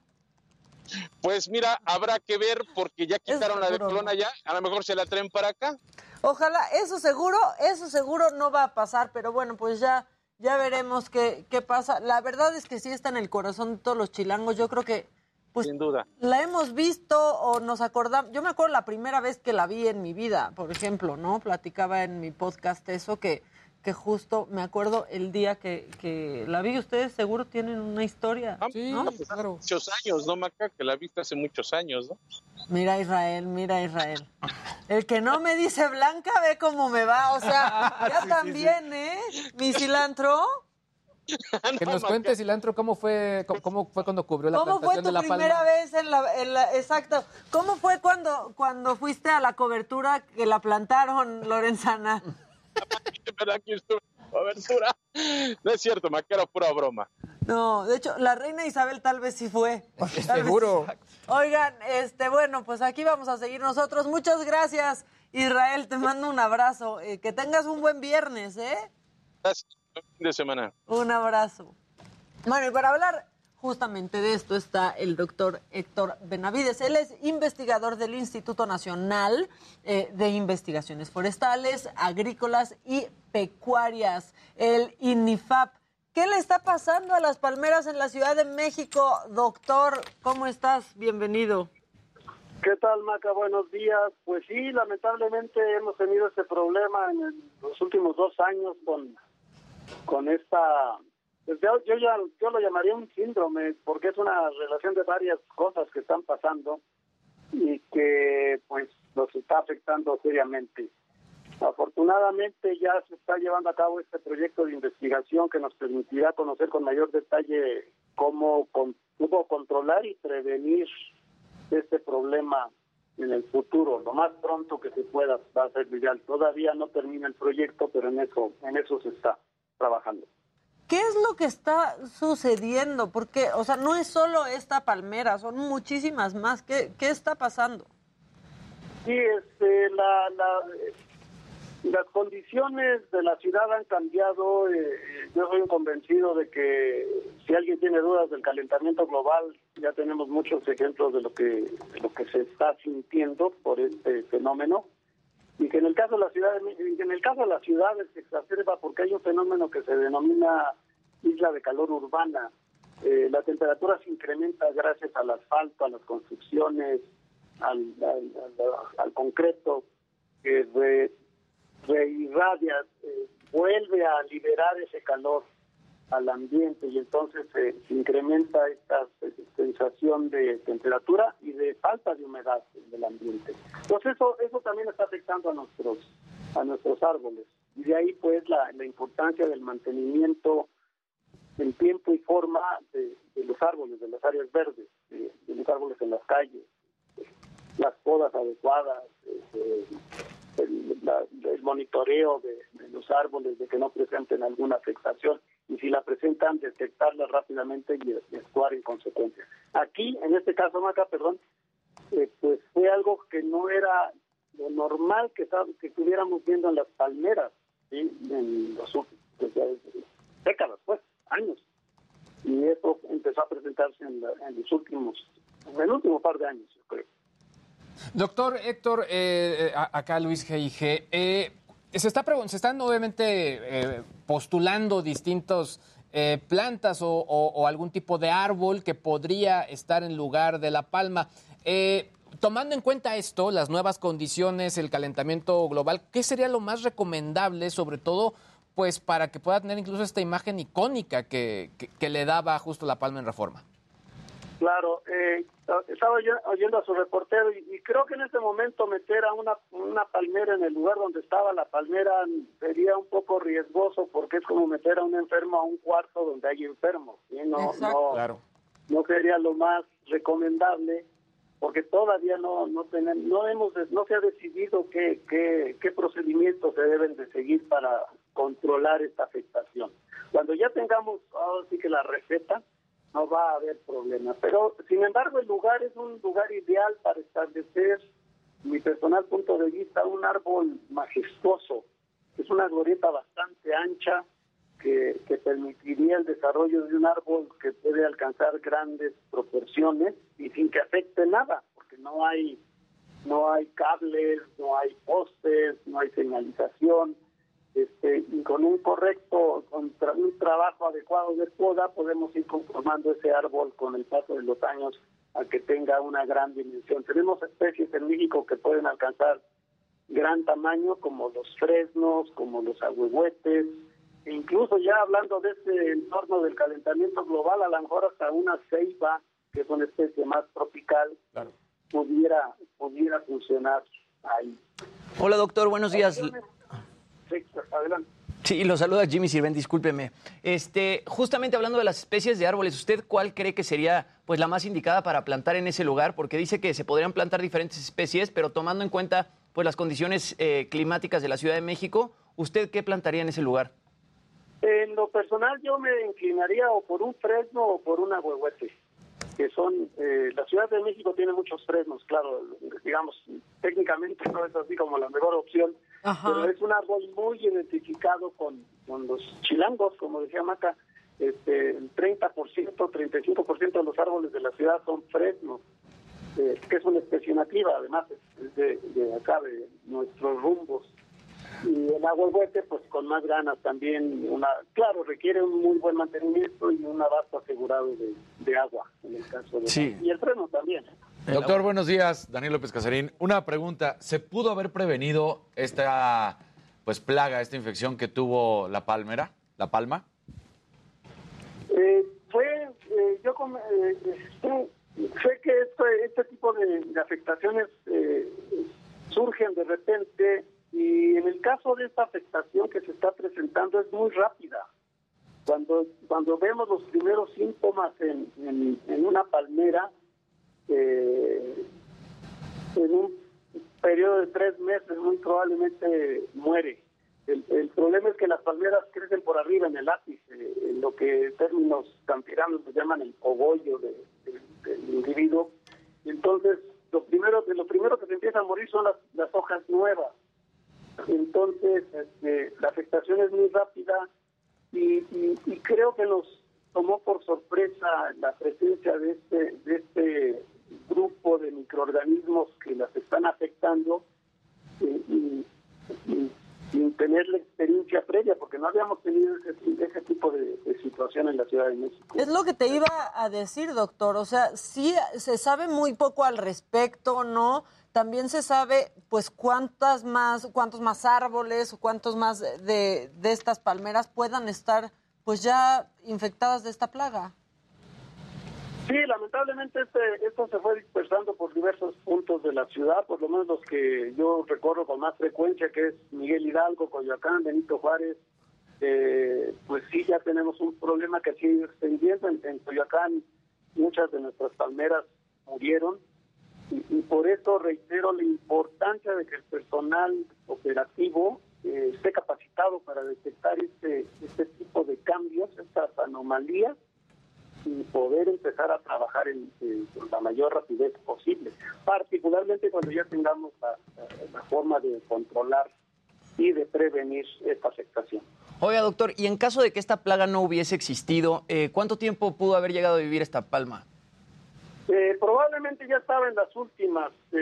[1.21, 4.85] Pues mira, habrá que ver porque ya quitaron la de Colón allá, a lo mejor
[4.85, 5.79] se la traen para acá.
[6.23, 10.07] Ojalá, eso seguro, eso seguro no va a pasar, pero bueno, pues ya,
[10.39, 12.01] ya veremos qué, qué pasa.
[12.01, 14.57] La verdad es que sí está en el corazón de todos los chilangos.
[14.57, 15.09] Yo creo que
[15.53, 16.07] pues Sin duda.
[16.21, 18.33] la hemos visto o nos acordamos.
[18.33, 21.41] Yo me acuerdo la primera vez que la vi en mi vida, por ejemplo, ¿no?
[21.41, 23.43] Platicaba en mi podcast eso que,
[23.83, 26.79] que justo me acuerdo el día que, que la vi.
[26.79, 28.59] Ustedes seguro tienen una historia.
[28.73, 29.05] Sí, ¿no?
[29.05, 30.69] Muchos años, ¿no, Maca?
[30.71, 32.17] Que la viste hace muchos años, ¿no?
[32.69, 34.27] Mira Israel, mira Israel.
[34.89, 37.35] El que no me dice blanca ve cómo me va.
[37.35, 39.19] O sea, ya también, ¿eh?
[39.59, 40.41] Mi cilantro.
[41.79, 45.05] Que nos cuente, Cilantro, cómo fue, cómo, cómo fue cuando cubrió la ¿Cómo fue plantación
[45.05, 45.71] tu de La primera Palma.
[45.73, 47.25] vez en la, en la- Exacto.
[47.51, 52.23] ¿Cómo fue cuando, cuando fuiste a la cobertura que la plantaron, Lorenzana?
[54.31, 54.97] Cobertura.
[55.63, 57.11] No es cierto, Maca, era pura broma.
[57.47, 59.83] No, de hecho, la reina Isabel tal vez sí fue.
[59.99, 60.87] Tal vez- Seguro.
[61.29, 64.07] Oigan, este, bueno, pues aquí vamos a seguir nosotros.
[64.07, 65.87] Muchas gracias, Israel.
[65.89, 67.01] Te mando un abrazo.
[67.01, 68.91] Eh, que tengas un buen viernes, ¿eh?
[69.43, 69.67] Gracias.
[69.95, 70.73] Fin de semana.
[70.87, 71.75] Un abrazo.
[72.47, 73.27] Bueno, y para hablar
[73.63, 76.81] justamente de esto está el doctor Héctor Benavides.
[76.81, 79.49] Él es investigador del Instituto Nacional
[79.85, 85.73] eh, de Investigaciones Forestales, Agrícolas y Pecuarias, el INIFAP.
[86.13, 90.01] ¿Qué le está pasando a las palmeras en la Ciudad de México, doctor?
[90.23, 90.99] ¿Cómo estás?
[90.99, 91.69] Bienvenido.
[92.63, 93.33] ¿Qué tal, Maca?
[93.33, 94.13] Buenos días.
[94.25, 99.17] Pues sí, lamentablemente hemos tenido este problema en los últimos dos años con,
[100.05, 100.99] con esta...
[101.47, 105.39] pues yo, yo, ya, yo lo llamaría un síndrome porque es una relación de varias
[105.55, 106.81] cosas que están pasando
[107.53, 110.89] y que pues nos está afectando seriamente.
[111.61, 116.69] Afortunadamente ya se está llevando a cabo este proyecto de investigación que nos permitirá conocer
[116.69, 120.89] con mayor detalle cómo, con- cómo controlar y prevenir
[121.71, 122.69] este problema
[123.19, 126.21] en el futuro, lo más pronto que se pueda va a ser ideal.
[126.27, 129.39] Todavía no termina el proyecto, pero en eso, en eso se está
[129.83, 130.25] trabajando.
[130.89, 133.11] ¿Qué es lo que está sucediendo?
[133.11, 136.63] Porque, o sea, no es solo esta palmera, son muchísimas más.
[136.63, 137.85] ¿Qué, qué está pasando?
[139.05, 140.61] Sí, este, la, la,
[141.85, 144.73] las condiciones de la ciudad han cambiado.
[144.73, 147.09] eh, yo soy un convencido de que
[147.47, 149.45] si alguien tiene dudas del calentamiento global,
[149.81, 154.23] ya tenemos muchos ejemplos de lo que, de lo que se está sintiendo por este
[154.25, 154.85] fenómeno.
[155.59, 158.21] Y que en el caso de la ciudad, en el caso de las ciudades se
[158.21, 160.73] exacerba porque hay un fenómeno que se denomina
[161.23, 162.51] isla de calor urbana.
[163.05, 167.01] Eh, la temperatura se incrementa gracias al asfalto, a las construcciones,
[167.61, 169.85] al concreto,
[170.43, 171.13] que re-
[171.87, 175.45] reirradia, eh, vuelve a liberar ese calor
[176.13, 179.07] al ambiente y entonces se incrementa esta
[179.57, 183.53] sensación de temperatura y de falta de humedad en el ambiente.
[183.83, 185.99] Entonces eso, eso también está afectando a nuestros,
[186.55, 187.47] a nuestros árboles.
[187.77, 190.69] Y de ahí pues la, la importancia del mantenimiento
[191.59, 192.61] en tiempo y forma
[192.93, 196.63] de, de los árboles, de las áreas verdes, de, los árboles en las calles,
[197.79, 199.03] las podas adecuadas,
[200.59, 205.41] el, la- el monitoreo de, de los árboles, de que no presenten alguna afectación
[205.75, 209.47] y si la presentan, detectarla rápidamente y, y actuar en consecuencia.
[209.73, 211.39] Aquí, en este caso, Maca, perdón,
[212.13, 214.13] eh, pues fue algo que no era
[214.59, 215.49] lo normal que,
[215.81, 217.53] que estuviéramos viendo en las palmeras,
[217.91, 217.99] ¿sí?
[218.31, 219.79] en los últimos desde
[220.45, 221.01] décadas, pues,
[221.31, 221.59] años.
[222.45, 225.27] Y eso empezó a presentarse en, la- en los últimos,
[225.73, 227.05] en el último par de años, yo creo.
[228.15, 231.53] Doctor Héctor, eh, eh, acá Luis G.I.G., eh,
[231.99, 235.81] se, está se están obviamente eh, postulando distintos
[236.13, 241.29] eh, plantas o, algún tipo de árbol que podría estar en lugar de la palma.
[241.65, 242.11] Eh,
[242.41, 247.71] tomando en cuenta esto, las nuevas condiciones, el calentamiento global, ¿qué sería lo más recomendable,
[247.71, 248.35] sobre todo,
[248.75, 252.97] pues para que pueda tener incluso esta imagen icónica que- que le daba justo la
[252.99, 253.65] palma en reforma?
[254.63, 255.45] Claro, eh,
[255.89, 259.33] estaba oy- oyendo a su reportero y, y creo que en este momento meter a
[259.35, 262.13] una, una palmera en el lugar donde estaba la palmera
[262.61, 266.49] sería un poco riesgoso porque es como meter a un enfermo a un cuarto donde
[266.49, 267.17] hay enfermos.
[267.29, 267.41] ¿sí?
[267.45, 268.39] No, no, Claro.
[268.89, 271.07] no sería lo más recomendable
[271.59, 276.73] porque todavía no no tenemos, no hemos no se ha decidido qué, qué, qué procedimientos
[276.77, 279.91] se deben de seguir para controlar esta afectación.
[280.31, 282.63] Cuando ya tengamos ahora sí que la receta,
[283.15, 284.35] no va a haber problema.
[284.41, 288.01] Pero, sin embargo, el lugar es un lugar ideal para establecer,
[288.65, 291.85] mi personal punto de vista, un árbol majestuoso.
[292.39, 294.25] Es una glorieta bastante ancha
[294.81, 300.71] que, que permitiría el desarrollo de un árbol que puede alcanzar grandes proporciones y sin
[300.71, 302.59] que afecte nada, porque no hay
[303.25, 307.17] no hay cables, no hay postes, no hay señalización.
[307.75, 313.13] Este, y con un correcto, con tra- un trabajo adecuado de poda, podemos ir conformando
[313.13, 315.01] ese árbol con el paso de los años
[315.35, 317.03] a que tenga una gran dimensión.
[317.05, 319.41] Tenemos especies en México que pueden alcanzar
[320.09, 323.67] gran tamaño, como los fresnos, como los ahuehuetes,
[324.27, 328.59] e incluso ya hablando de este entorno del calentamiento global, a lo mejor hasta una
[328.69, 329.23] ceiba,
[329.53, 331.17] que es una especie más tropical,
[331.91, 333.83] pudiera, pudiera funcionar
[334.25, 334.59] ahí.
[335.19, 336.21] Hola, doctor, buenos días.
[337.33, 338.09] Sí, adelante.
[338.45, 340.11] Sí, lo saluda Jimmy Sirven, discúlpeme.
[340.43, 344.49] Este, justamente hablando de las especies de árboles, ¿usted cuál cree que sería pues la
[344.49, 346.17] más indicada para plantar en ese lugar?
[346.17, 350.35] Porque dice que se podrían plantar diferentes especies, pero tomando en cuenta pues las condiciones
[350.39, 353.71] eh, climáticas de la Ciudad de México, ¿usted qué plantaría en ese lugar?
[354.63, 358.73] En lo personal yo me inclinaría o por un fresno o por un ahuehuete,
[359.37, 362.43] que son, eh, la Ciudad de México tiene muchos fresnos, claro,
[362.85, 363.23] digamos,
[363.61, 368.65] técnicamente no es así como la mejor opción, pero es un árbol muy identificado con,
[368.87, 370.77] con los chilangos, como decía Maca,
[371.19, 372.19] este, el 30%,
[372.75, 375.61] 35% de los árboles de la ciudad son fresnos,
[376.39, 380.93] eh, que es una especie nativa, además, es- de, de acá, de nuestros rumbos
[381.65, 386.73] y el ahuehuete pues con más ganas también una claro requiere un muy buen mantenimiento
[386.73, 389.97] y un abasto asegurado de, de agua en el caso de Sí.
[390.03, 390.91] y el freno también ¿eh?
[391.27, 392.31] Doctor, buenos días.
[392.33, 393.13] Daniel López Casarín.
[393.21, 393.97] Una pregunta.
[394.01, 396.39] ¿Se pudo haber prevenido esta
[396.85, 400.05] pues plaga, esta infección que tuvo la palmera, la palma?
[401.71, 403.37] Eh, fue eh, yo
[403.71, 404.69] eh,
[405.23, 408.29] sé que este, este tipo de, de afectaciones eh,
[409.11, 413.93] surgen de repente y en el caso de esta afectación que se está presentando es
[413.93, 414.67] muy rápida
[415.47, 419.91] cuando cuando vemos los primeros síntomas en, en, en una palmera
[420.69, 421.65] eh,
[422.77, 423.15] en un
[423.81, 426.79] periodo de tres meses muy probablemente muere.
[427.27, 430.35] El, el problema es que las palmeras crecen por arriba en el ápice,
[430.69, 434.41] en lo que términos campiranos se llaman el cogollo de- de-
[434.77, 435.51] del individuo.
[436.05, 436.59] Entonces,
[436.91, 440.13] lo primero, lo primero que se empieza a morir son las, las hojas nuevas.
[441.09, 444.09] Entonces, este, la afectación es muy rápida
[444.73, 447.87] y, y- y creo que nos tomó por sorpresa
[448.19, 450.43] la presencia de este, de este
[450.89, 454.05] grupo de microorganismos que las están afectando
[454.81, 455.45] eh, y,
[456.71, 461.29] sin tener la experiencia previa, porque no habíamos tenido ese, ese tipo de, de situación
[461.29, 462.17] en la Ciudad de México.
[462.19, 464.17] Es lo que te iba a decir, doctor.
[464.17, 467.65] O sea, sí se sabe muy poco al respecto, ¿no?
[467.93, 473.61] También se sabe, pues, cuántas más, cuántos más árboles o cuántos más de, de estas
[473.61, 474.93] palmeras puedan estar,
[475.25, 477.35] pues, ya infectadas de esta plaga.
[478.87, 483.29] Sí, lamentablemente este, esto se fue dispersando por diversos puntos de la ciudad, por lo
[483.29, 488.17] menos los que yo recorro con más frecuencia, que es Miguel Hidalgo, Coyoacán, Benito Juárez.
[488.81, 492.29] Eh, pues sí, ya tenemos un problema que ido extendiendo.
[492.29, 493.23] En, en Coyoacán
[493.77, 495.05] muchas de nuestras palmeras
[495.47, 495.99] murieron
[496.71, 502.81] y, y por eso reitero la importancia de que el personal operativo eh, esté capacitado
[502.81, 506.77] para detectar este, este tipo de cambios, estas anomalías
[507.65, 511.51] y poder empezar a trabajar en, en- con la mayor rapidez posible,
[511.85, 513.77] particularmente cuando ya tengamos la,
[514.33, 515.71] la- forma de controlar
[516.39, 518.23] y de prevenir esta afectación.
[518.61, 522.37] Oiga, doctor, y en caso de que esta plaga no hubiese existido, eh, ¿cuánto tiempo
[522.37, 523.85] pudo haber llegado a vivir esta palma?
[524.89, 527.37] Eh, probablemente ya estaba en las últimas eh,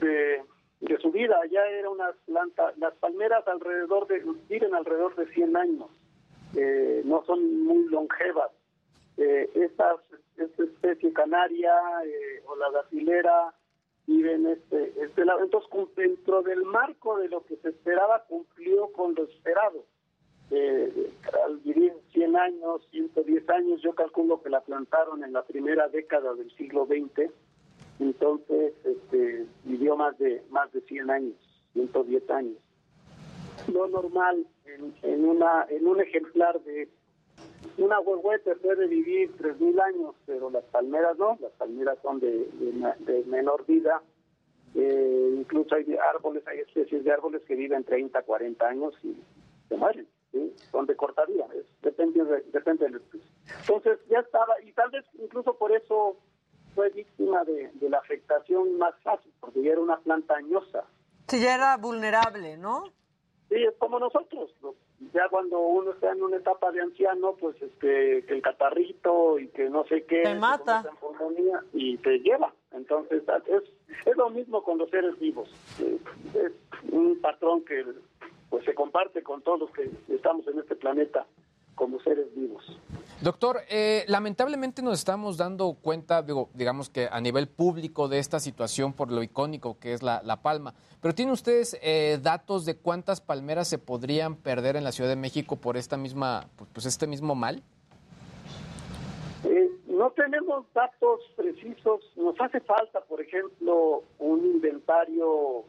[0.00, 0.42] de,
[0.80, 5.56] de su vida, ya era una planta, las palmeras alrededor de, viven alrededor de 100
[5.56, 5.86] años,
[6.56, 8.50] eh, no son muy longevas.
[9.20, 9.96] Eh, esta
[10.38, 11.74] especie canaria
[12.06, 13.54] eh, o la dacilera
[14.06, 15.42] viven este, este lado.
[15.44, 19.84] Entonces, dentro del marco de lo que se esperaba, cumplió con lo esperado.
[20.50, 21.12] Eh,
[21.44, 26.34] al vivir 100 años, 110 años, yo calculo que la plantaron en la primera década
[26.34, 27.30] del siglo XX,
[28.00, 31.36] entonces este, vivió más de más de 100 años,
[31.74, 32.56] 110 años.
[33.70, 36.88] Lo normal en, en una en un ejemplar de
[37.78, 42.94] una huehuete puede vivir 3.000 años, pero las palmeras no, las palmeras son de, de
[43.12, 44.02] de menor vida.
[44.74, 49.16] Eh, incluso hay de árboles, hay especies de árboles que viven 30, 40 años y
[49.68, 50.06] se mueren.
[50.32, 50.54] ¿sí?
[50.72, 53.02] donde cortaría, es- depende, de- depende del.
[53.62, 56.16] Entonces ya estaba, y tal vez incluso por eso
[56.76, 60.84] fue víctima de, de la afectación más fácil, porque ya era una planta añosa.
[61.26, 62.84] Si ya era vulnerable, ¿no?
[63.48, 64.54] Sí, es como nosotros.
[64.62, 64.74] ¿no?
[65.14, 69.48] Ya cuando uno está en una etapa de anciano, pues este, que el catarrito y
[69.48, 70.22] que no sé qué.
[70.22, 70.84] Te mata.
[71.72, 72.52] Y te lleva.
[72.72, 73.62] Entonces, es,
[74.06, 75.48] es lo mismo con los seres vivos.
[75.80, 75.98] Eh,
[76.34, 76.52] Es
[76.92, 77.84] un patrón que
[78.50, 81.26] pues se comparte con todos los que estamos en este planeta
[81.74, 82.78] como seres vivos.
[83.22, 88.40] Doctor, eh, lamentablemente nos estamos dando cuenta, digo, digamos que a nivel público de esta
[88.40, 90.72] situación por lo icónico que es la, palma,
[91.02, 95.16] pero ¿tienen ustedes eh, datos de cuántas palmeras se podrían perder en la Ciudad de
[95.16, 97.62] México por esta misma, pues este mismo mal?
[99.44, 102.00] Eh, no tenemos datos precisos.
[102.16, 105.64] Nos hace falta, por ejemplo, un inventario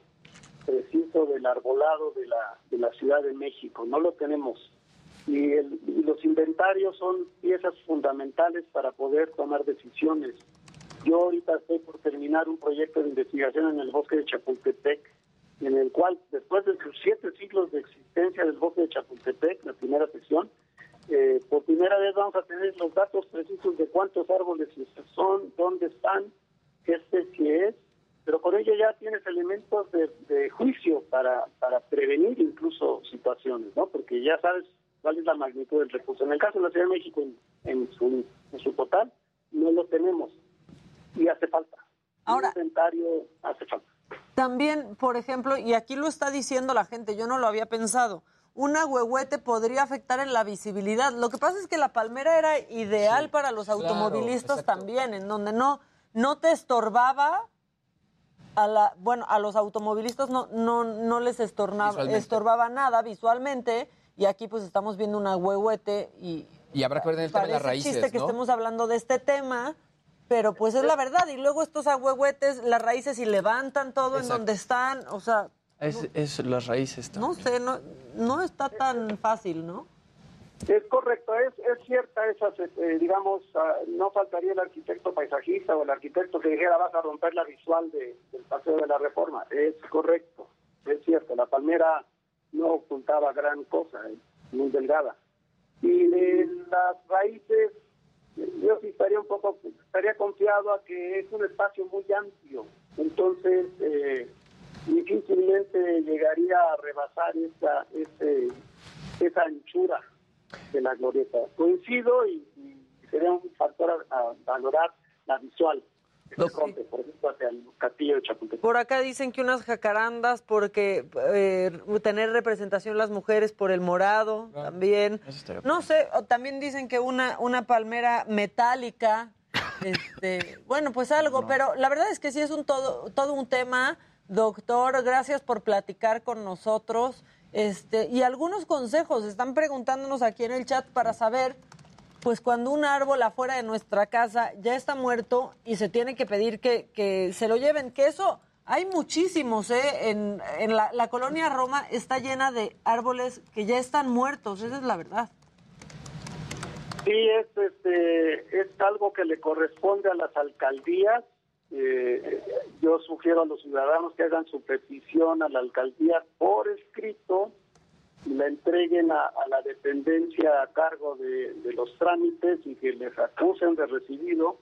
[0.65, 3.83] preciso del arbolado de la, de la Ciudad de México.
[3.85, 4.57] No lo tenemos.
[5.27, 10.35] Y, el- los inventarios son piezas fundamentales para poder tomar decisiones.
[11.05, 14.99] Yo ahorita estoy por terminar un proyecto de investigación en el bosque de Chapultepec,
[15.61, 19.73] en el cual, después de sus siete siglos de existencia del bosque de Chapultepec, la
[19.73, 20.49] primera sección,
[21.09, 24.69] eh, por primera vez vamos a tener los datos precisos de cuántos árboles
[25.13, 26.25] son, dónde están,
[26.85, 27.75] qué especie es,
[28.23, 33.87] pero con ello ya tienes elementos de, de juicio para, para prevenir incluso situaciones, ¿no?
[33.87, 34.65] Porque ya sabes
[35.01, 36.23] cuál es la magnitud del recurso.
[36.23, 39.11] En el caso de la Ciudad de México, en, en su, en su total,
[39.51, 40.31] no lo tenemos
[41.15, 41.77] y hace falta.
[42.25, 43.87] Ahora, inventario hace falta.
[44.35, 48.23] También, por ejemplo, y aquí lo está diciendo la gente, yo no lo había pensado,
[48.53, 51.13] un agüehuete podría afectar en la visibilidad.
[51.13, 55.53] Lo que pasa es que la palmera era ideal para los automovilistas también, en donde
[55.53, 55.79] no,
[56.13, 57.47] no te estorbaba
[58.55, 62.19] a la, bueno, a los automovilistas no, no, no les estornaba, Visualmente.
[62.19, 67.17] estorbaba nada visualmente, y aquí pues estamos viendo un agüehuete y Y habrá que ver
[67.19, 68.25] en el tema de las Parece raíces, chiste que ¿no?
[68.25, 69.75] estemos hablando de este tema,
[70.27, 71.27] pero pues es la verdad.
[71.27, 75.05] Y luego estos agüehuetes, las raíces y levantan todo en donde están.
[75.09, 77.15] O sea, Es, es las raíces.
[77.17, 77.79] no sé, no,
[78.15, 79.87] no está tan fácil, ¿no?
[80.67, 85.81] Es correcto, es, es cierta esa, eh, digamos, ah, no faltaría el arquitecto paisajista o
[85.81, 89.43] el arquitecto que dijera vas a romper la visual de- del paseo de la reforma.
[89.49, 90.45] Es correcto,
[90.85, 92.05] es cierto, la palmera
[92.51, 94.17] no ocultaba gran cosa, es
[94.53, 95.15] muy delgada.
[95.81, 97.71] Y de las raíces,
[98.37, 102.65] eh, yo sí estaría un poco, estaría confiado a que es un espacio muy amplio,
[102.97, 104.29] entonces eh,
[104.87, 108.47] difícilmente llegaría a rebasar esa, ese,
[109.19, 110.01] esa anchura
[110.73, 111.39] de la glorieta.
[111.55, 112.47] Coincido y,
[113.09, 114.93] sería un factor a valorar
[115.25, 115.83] la visual.
[116.35, 118.61] Por ejemplo, hacia el castillo de Chapultepec.
[118.61, 121.71] Por acá dicen que unas jacarandas, porque eh,
[122.01, 125.21] tener representación las mujeres por el morado también.
[125.63, 129.31] No sé, o también dicen que una, una palmera metálica,
[129.83, 133.47] este, bueno, pues algo, pero la verdad es que sí es un todo, todo un
[133.47, 133.97] tema.
[134.27, 137.25] Doctor, gracias por platicar con nosotros.
[137.51, 141.57] Este, y algunos consejos, están preguntándonos aquí en el chat para saber,
[142.21, 146.25] pues cuando un árbol afuera de nuestra casa ya está muerto y se tiene que
[146.25, 150.09] pedir que, que se lo lleven, que eso hay muchísimos, ¿eh?
[150.09, 154.77] En, en la, la colonia Roma está llena de árboles que ya están muertos, esa
[154.77, 155.29] es la verdad.
[157.03, 161.23] Sí, es, este, es algo que le corresponde a las alcaldías.
[161.71, 162.43] Eh,
[162.81, 167.51] yo sugiero a los ciudadanos que hagan su petición a la alcaldía por escrito
[168.25, 173.17] la entreguen a, a la dependencia a cargo de, de los trámites y que les
[173.17, 174.57] acusen de recibido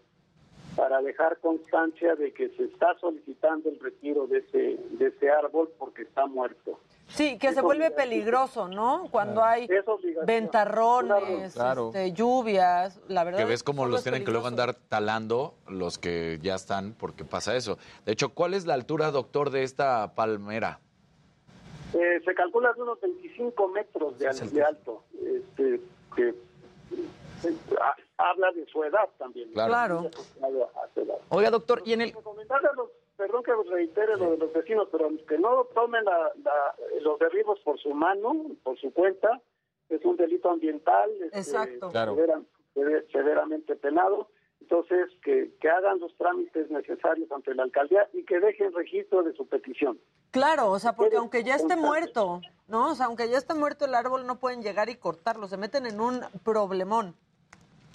[0.76, 5.70] para dejar constancia de que se está solicitando el retiro de ese, de ese árbol
[5.78, 6.80] porque está muerto.
[7.08, 9.08] Sí, que se vuelve peligroso, ¿no?
[9.12, 9.68] Cuando hay
[10.26, 11.88] ventarrones, Claro.
[11.88, 13.40] este, lluvias, la verdad.
[13.40, 17.56] Que ves cómo los tienen que luego andar talando los que ya están porque pasa
[17.56, 17.78] eso.
[18.06, 20.80] De hecho, ¿cuál es la altura, doctor, de esta palmera?
[21.94, 25.82] Eh, se calcula de unos 25 metros de, al- de alto, este,
[26.16, 29.52] que eh, ha- habla de su edad también.
[29.54, 30.10] Claro.
[31.30, 32.12] Oiga, doctor, y en el...
[32.76, 37.20] Los- perdón que reitere lo de los vecinos, pero que no tomen la- la- los
[37.20, 38.34] derribos por su mano,
[38.64, 39.42] por su cuenta,
[39.90, 41.90] es un delito ambiental, este, Exacto.
[41.90, 42.16] Claro.
[42.16, 42.42] severa-
[42.76, 44.30] sever- severamente penado.
[44.62, 49.34] Entonces, que, que hagan los trámites necesarios ante la alcaldía y que dejen registro de
[49.34, 50.00] su petición.
[50.32, 52.92] Claro, o sea, porque aunque ya esté muerto, ¿no?
[52.92, 55.86] O sea, aunque ya esté muerto el árbol, no pueden llegar y cortarlo, se meten
[55.86, 57.16] en un problemón.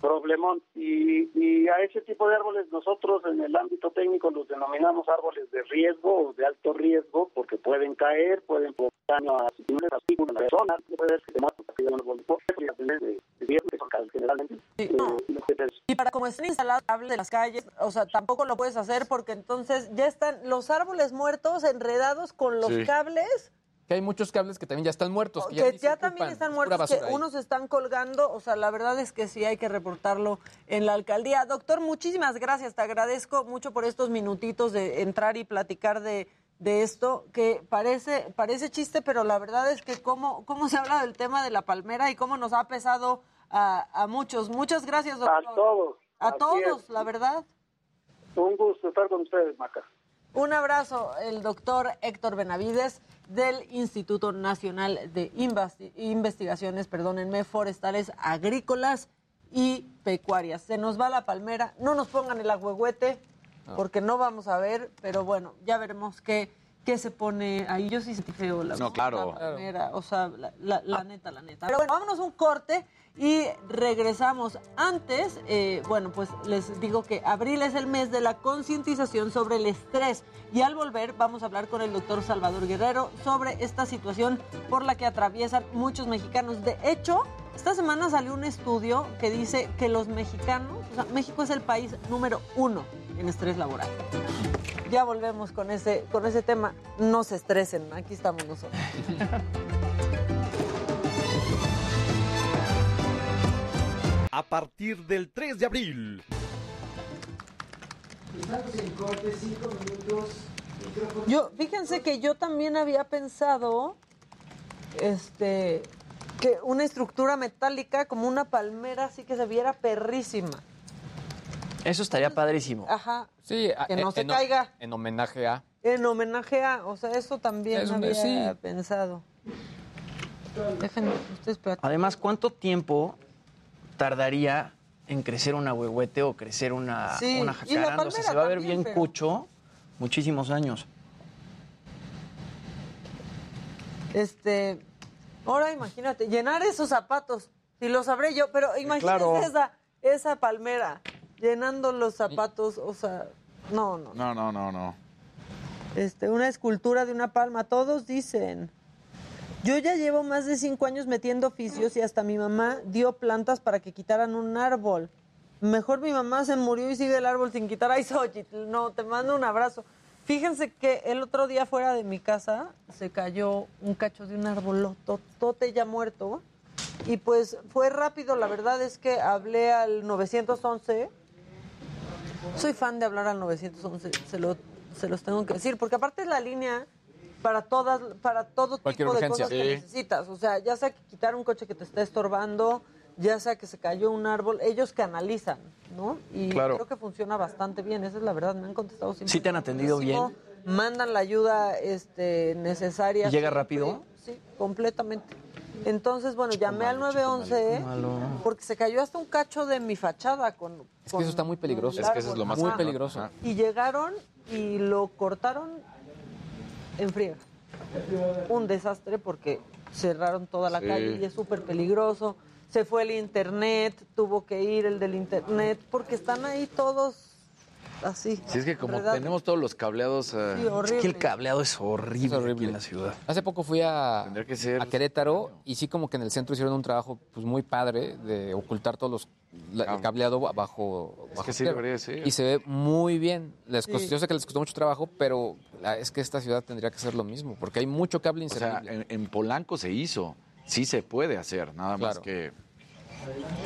[0.09, 0.62] Problemón.
[0.74, 5.51] Y, y a ese tipo de árboles nosotros en el ámbito técnico los denominamos árboles
[5.51, 9.52] de riesgo o de alto riesgo porque pueden caer, pueden provocar daño a las
[10.35, 12.06] personas, puede ser que se no los
[12.59, 12.85] y las de,
[13.40, 14.55] de riesgo que son generalmente.
[14.78, 14.89] eh,
[15.89, 19.02] Y para como están instalados cables de las calles, o sea, tampoco lo puedes hacer
[19.09, 22.85] porque entonces ya están los árboles muertos enredados con los Sí.
[22.86, 23.52] cables
[23.86, 25.47] Que hay muchos cables que también ya están muertos.
[25.48, 27.12] Que ya, que ya también están es muertos, que ahí.
[27.12, 30.94] unos están colgando, o sea, la verdad es que sí hay que reportarlo en la
[30.94, 31.44] alcaldía.
[31.44, 36.28] Doctor, muchísimas gracias, te agradezco mucho por estos minutitos de entrar y platicar de,
[36.59, 41.02] de esto, que parece, parece chiste, pero la verdad es que cómo, cómo se habla
[41.02, 44.48] del tema de la palmera y cómo nos ha pesado a, a muchos.
[44.48, 45.47] Muchas gracias, doctor.
[45.47, 45.97] A todos.
[46.20, 46.89] A todos, es.
[46.89, 47.44] la verdad.
[48.35, 49.85] Un gusto estar con ustedes, Maca.
[50.32, 55.32] Un abrazo, el doctor Héctor Benavides del Instituto Nacional de
[55.96, 59.09] Investigaciones, perdónenme, Forestales, Agrícolas
[59.51, 60.62] y Pecuarias.
[60.62, 63.18] Se nos va la palmera, no nos pongan el agüehuete
[63.76, 66.52] porque no vamos a ver, pero bueno, ya veremos qué,
[66.84, 67.88] qué se pone ahí.
[67.88, 69.28] Yo sí sentí feo la, No, claro.
[69.32, 71.66] la palmera, o sea, la, la- la neta, la neta.
[71.66, 72.84] Pero bueno, vámonos a un corte
[73.16, 74.58] y regresamos.
[74.76, 79.56] Antes, eh, bueno, pues les digo que abril es el mes de la concientización sobre
[79.56, 83.86] el estrés y al volver vamos a hablar con el doctor Salvador Guerrero sobre esta
[83.86, 86.64] situación por la que atraviesan muchos mexicanos.
[86.64, 87.22] De hecho,
[87.54, 91.60] esta semana salió un estudio que dice que los mexicanos, o sea, México es el
[91.60, 92.84] país número uno
[93.16, 93.88] en estrés laboral.
[94.90, 96.74] Ya volvemos con ese, con ese tema.
[96.98, 98.80] No se estresen, aquí estamos nosotros.
[104.36, 106.24] A partir del 3 de abril.
[111.28, 113.97] Yo, fíjense que yo también había pensado,
[115.01, 115.82] este,
[116.40, 120.51] que una estructura metálica como una palmera así que se viera perrísima.
[121.85, 122.86] Eso estaría padrísimo.
[122.89, 123.28] Ajá.
[123.44, 124.73] Sí, Que no en- se en- caiga.
[124.81, 125.62] En homenaje a.
[125.85, 128.59] En homenaje a, o sea, eso también Es un- había sí.
[128.61, 129.23] pensado.
[130.81, 131.61] Déjenme, ustedes.
[131.82, 133.16] Además, ¿cuánto tiempo
[133.96, 134.72] tardaría
[135.06, 138.04] en crecer un ahuehuete o crecer una, Sí, una jacaranda?
[138.04, 139.48] O sea, se va a ver también, bien pero- cucho
[139.98, 140.86] muchísimos años.
[144.12, 144.78] Este,
[145.44, 147.50] ahora imagínate, llenar esos zapatos,
[147.80, 149.38] si lo sabré yo, pero imagínate claro.
[149.42, 149.72] esa,
[150.02, 151.00] esa palmera
[151.40, 153.26] llenando los zapatos, o sea,
[153.72, 154.14] no, no.
[154.14, 154.94] No, no, no, no.
[155.96, 158.70] Este, una escultura de una palma, todos dicen.
[159.64, 163.60] Yo ya llevo más de cinco años metiendo oficios y hasta mi mamá dio plantas
[163.60, 165.08] para que quitaran un árbol.
[165.62, 167.90] Mejor mi mamá se murió y sigue el árbol sin quitar.
[167.90, 169.82] Ay, Xochitl, no, te mando un abrazo.
[170.26, 174.46] Fíjense que el otro día fuera de mi casa se cayó un cacho de un
[174.46, 174.94] árbol
[175.38, 176.42] tote ya muerto.
[177.06, 181.08] Y pues fue rápido, la verdad es que hablé al 911.
[182.58, 184.58] Soy fan de hablar al 911, se, lo,
[184.94, 186.86] se los tengo que decir, porque aparte es la línea
[187.44, 189.44] para todas, para todo Cualquier tipo de urgencia.
[189.44, 189.74] cosas que Sí.
[189.76, 190.28] necesitas.
[190.28, 192.82] O sea, ya sea que quitar un coche que te está estorbando,
[193.18, 195.58] ya sea que se cayó un árbol, ellos canalizan,
[195.94, 196.16] ¿no?
[196.32, 196.76] Y Claro.
[196.76, 199.30] creo que funciona bastante bien, esa es la verdad, me han contestado siempre.
[199.30, 200.32] ¿Sí te han atendido muchísimo,
[200.64, 203.28] Mandan la ayuda este, necesaria.
[203.28, 204.02] ¿Y llega siempre, rápido?
[204.24, 205.36] Sí, completamente.
[205.84, 208.08] Entonces, bueno, llamé al 911 Malo.
[208.42, 210.88] porque se cayó hasta un cacho de mi fachada con...
[211.04, 212.00] Es que eso está muy peligroso.
[212.00, 213.28] Es que eso es lo más Muy peligroso.
[213.42, 214.14] Y llegaron
[214.50, 215.82] y lo cortaron
[216.98, 217.36] en friega.
[218.48, 219.60] Un desastre porque
[219.92, 220.86] cerraron toda la Sí.
[220.86, 222.36] calle y es súper peligroso.
[222.68, 227.34] Se fue el internet, tuvo que ir el del internet porque están ahí todos
[228.05, 228.36] así.
[228.47, 230.35] Sí, es que como tenemos todos los cableados...
[230.35, 230.97] eh, Sí, horrible.
[230.97, 233.14] Es que el cableado es horrible, aquí en la ciudad.
[233.26, 236.52] Hace poco fui a, que ser- a Querétaro y sí como que en el centro
[236.55, 239.28] hicieron un trabajo pues muy padre de ocultar todos los
[239.72, 242.26] la- el cableado ba- bajo, bajo que sí debería ser.
[242.26, 243.55] Y se ve muy bien.
[243.66, 244.09] Les costó- Sí.
[244.09, 246.97] Yo sé que les costó mucho trabajo, pero la- es que esta ciudad tendría que
[246.97, 249.06] hacer lo mismo, porque hay mucho cable O sea, inservible.
[249.09, 250.35] en, en Polanco se hizo.
[250.66, 252.47] Sí se puede hacer, nada más que...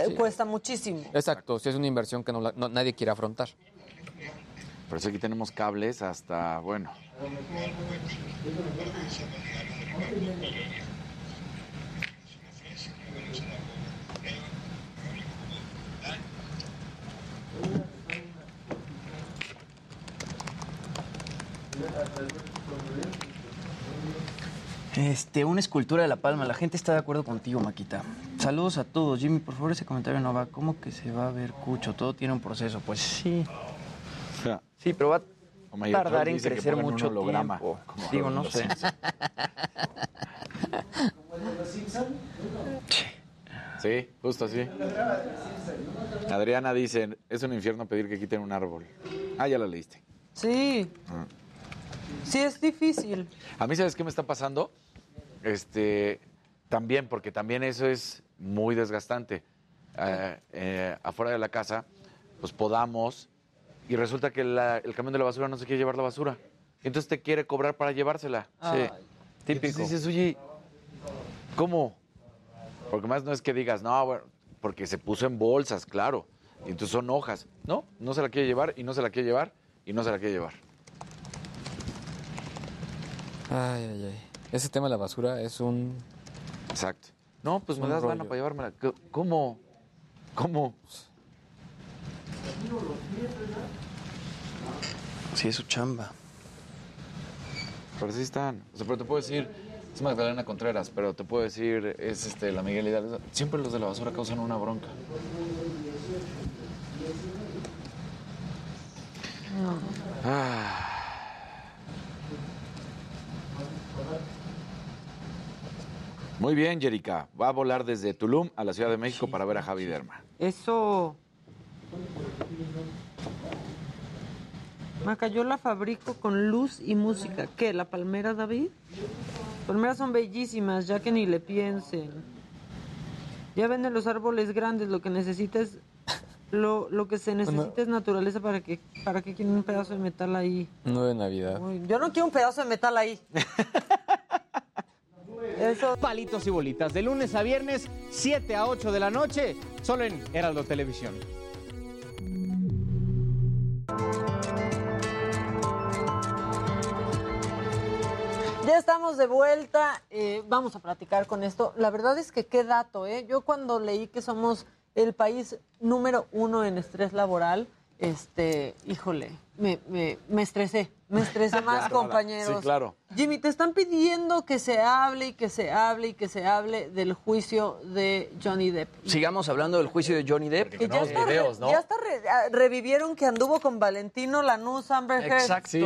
[0.00, 1.00] Eh, Cuesta muchísimo.
[1.12, 3.48] Exacto, si es una inversión que no la- no- nadie quiere afrontar.
[4.88, 6.90] Por eso aquí tenemos cables hasta, bueno...
[24.96, 26.44] Este, una escultura de la palma.
[26.44, 28.02] La gente está de acuerdo contigo, Maquita.
[28.38, 29.20] Saludos a todos.
[29.20, 30.46] Jimmy, por favor, ese comentario no va.
[30.46, 31.94] ¿Cómo que se va a ver cucho?
[31.94, 32.80] Todo tiene un proceso.
[32.84, 33.44] Pues sí.
[34.78, 37.78] Sí, pero va a tardar en crecer mucho tiempo.
[38.10, 38.66] Digo, no sé.
[41.64, 42.06] Simpson.
[43.80, 44.68] Sí, justo así.
[46.30, 48.86] Adriana dice, es un infierno pedir que quiten un árbol.
[49.38, 50.02] Ah, ya la leíste.
[50.32, 50.90] Sí.
[51.08, 51.26] Ah.
[52.24, 53.28] Sí, es difícil.
[53.58, 54.70] A mí, ¿sabes qué me está pasando?
[55.42, 56.20] Este,
[56.68, 59.42] también, porque también eso es muy desgastante.
[59.96, 61.84] Eh, eh, afuera de la casa,
[62.40, 63.28] pues podamos,
[63.88, 66.36] y resulta que la- el camión de la basura no se quiere llevar la basura.
[66.82, 68.48] Entonces te quiere cobrar para llevársela.
[68.60, 68.88] Ay,
[69.44, 69.78] típico.
[69.82, 70.36] dices, oye,
[71.56, 71.96] ¿cómo?
[72.90, 74.22] Porque más no es que digas, no, bueno,
[74.60, 76.26] porque se puso en bolsas, claro.
[76.66, 77.46] Y entonces son hojas.
[77.66, 79.52] No, no se la quiere llevar, y no se la quiere llevar,
[79.84, 80.52] y no se la quiere llevar.
[83.50, 84.20] Ay, ay, ay.
[84.52, 85.96] Ese tema de la basura es un...
[86.70, 87.08] Exacto.
[87.42, 88.72] No, pues me das lana para llevármela.
[88.72, 89.58] ¿Qué- ¿Cómo?
[90.34, 90.74] ¿Cómo?
[95.34, 96.10] Sí, es su chamba.
[98.00, 98.62] Pero sí están.
[98.74, 99.48] O sea, pero te puedo decir,
[99.94, 103.18] es Magdalena Contreras, pero te puedo decir, es este, la Miguel Hidalgo.
[103.32, 104.88] Siempre los de la basura causan una bronca.
[110.24, 110.88] Ah.
[116.38, 117.28] Muy bien, Jerica.
[117.40, 120.22] Va a volar desde Tulum a la Ciudad de México para ver a Javi Derma.
[120.38, 121.16] Eso.
[125.04, 127.46] Maca, yo la fabrico con luz y música.
[127.56, 127.72] ¿Qué?
[127.72, 128.68] ¿La palmera, David?
[129.66, 132.10] Palmeras son bellísimas, ya que ni le piensen.
[133.54, 135.78] Ya venden los árboles grandes, lo que necesita es.
[136.50, 139.98] Lo, lo que se necesita es naturaleza para que para que quieren un pedazo de
[139.98, 140.66] metal ahí.
[140.84, 141.60] No de Navidad.
[141.60, 143.20] Uy, yo no quiero un pedazo de metal ahí.
[145.58, 145.96] Eso.
[146.00, 150.22] Palitos y bolitas, de lunes a viernes, 7 a 8 de la noche, solo en
[150.32, 151.12] Heraldo Televisión.
[158.68, 161.72] Ya estamos de vuelta, eh, vamos a platicar con esto.
[161.78, 163.24] La verdad es que qué dato, ¿eh?
[163.26, 167.66] Yo cuando leí que somos el país número uno en estrés laboral,
[167.98, 172.56] este, híjole, me, me, me estresé, me estresé más, Claro, compañeros.
[172.58, 172.94] Sí, claro.
[173.16, 176.90] Jimmy, te están pidiendo que se hable y que se hable y que se hable
[176.90, 178.90] del juicio de Johnny Depp.
[179.06, 180.76] Sigamos hablando del juicio de Johnny Depp.
[180.76, 185.24] Que ya hasta, re- ya hasta re- ah, revivieron que anduvo con Valentino Lanús, Amber
[185.24, 185.40] Heard.
[185.40, 185.78] Exacto.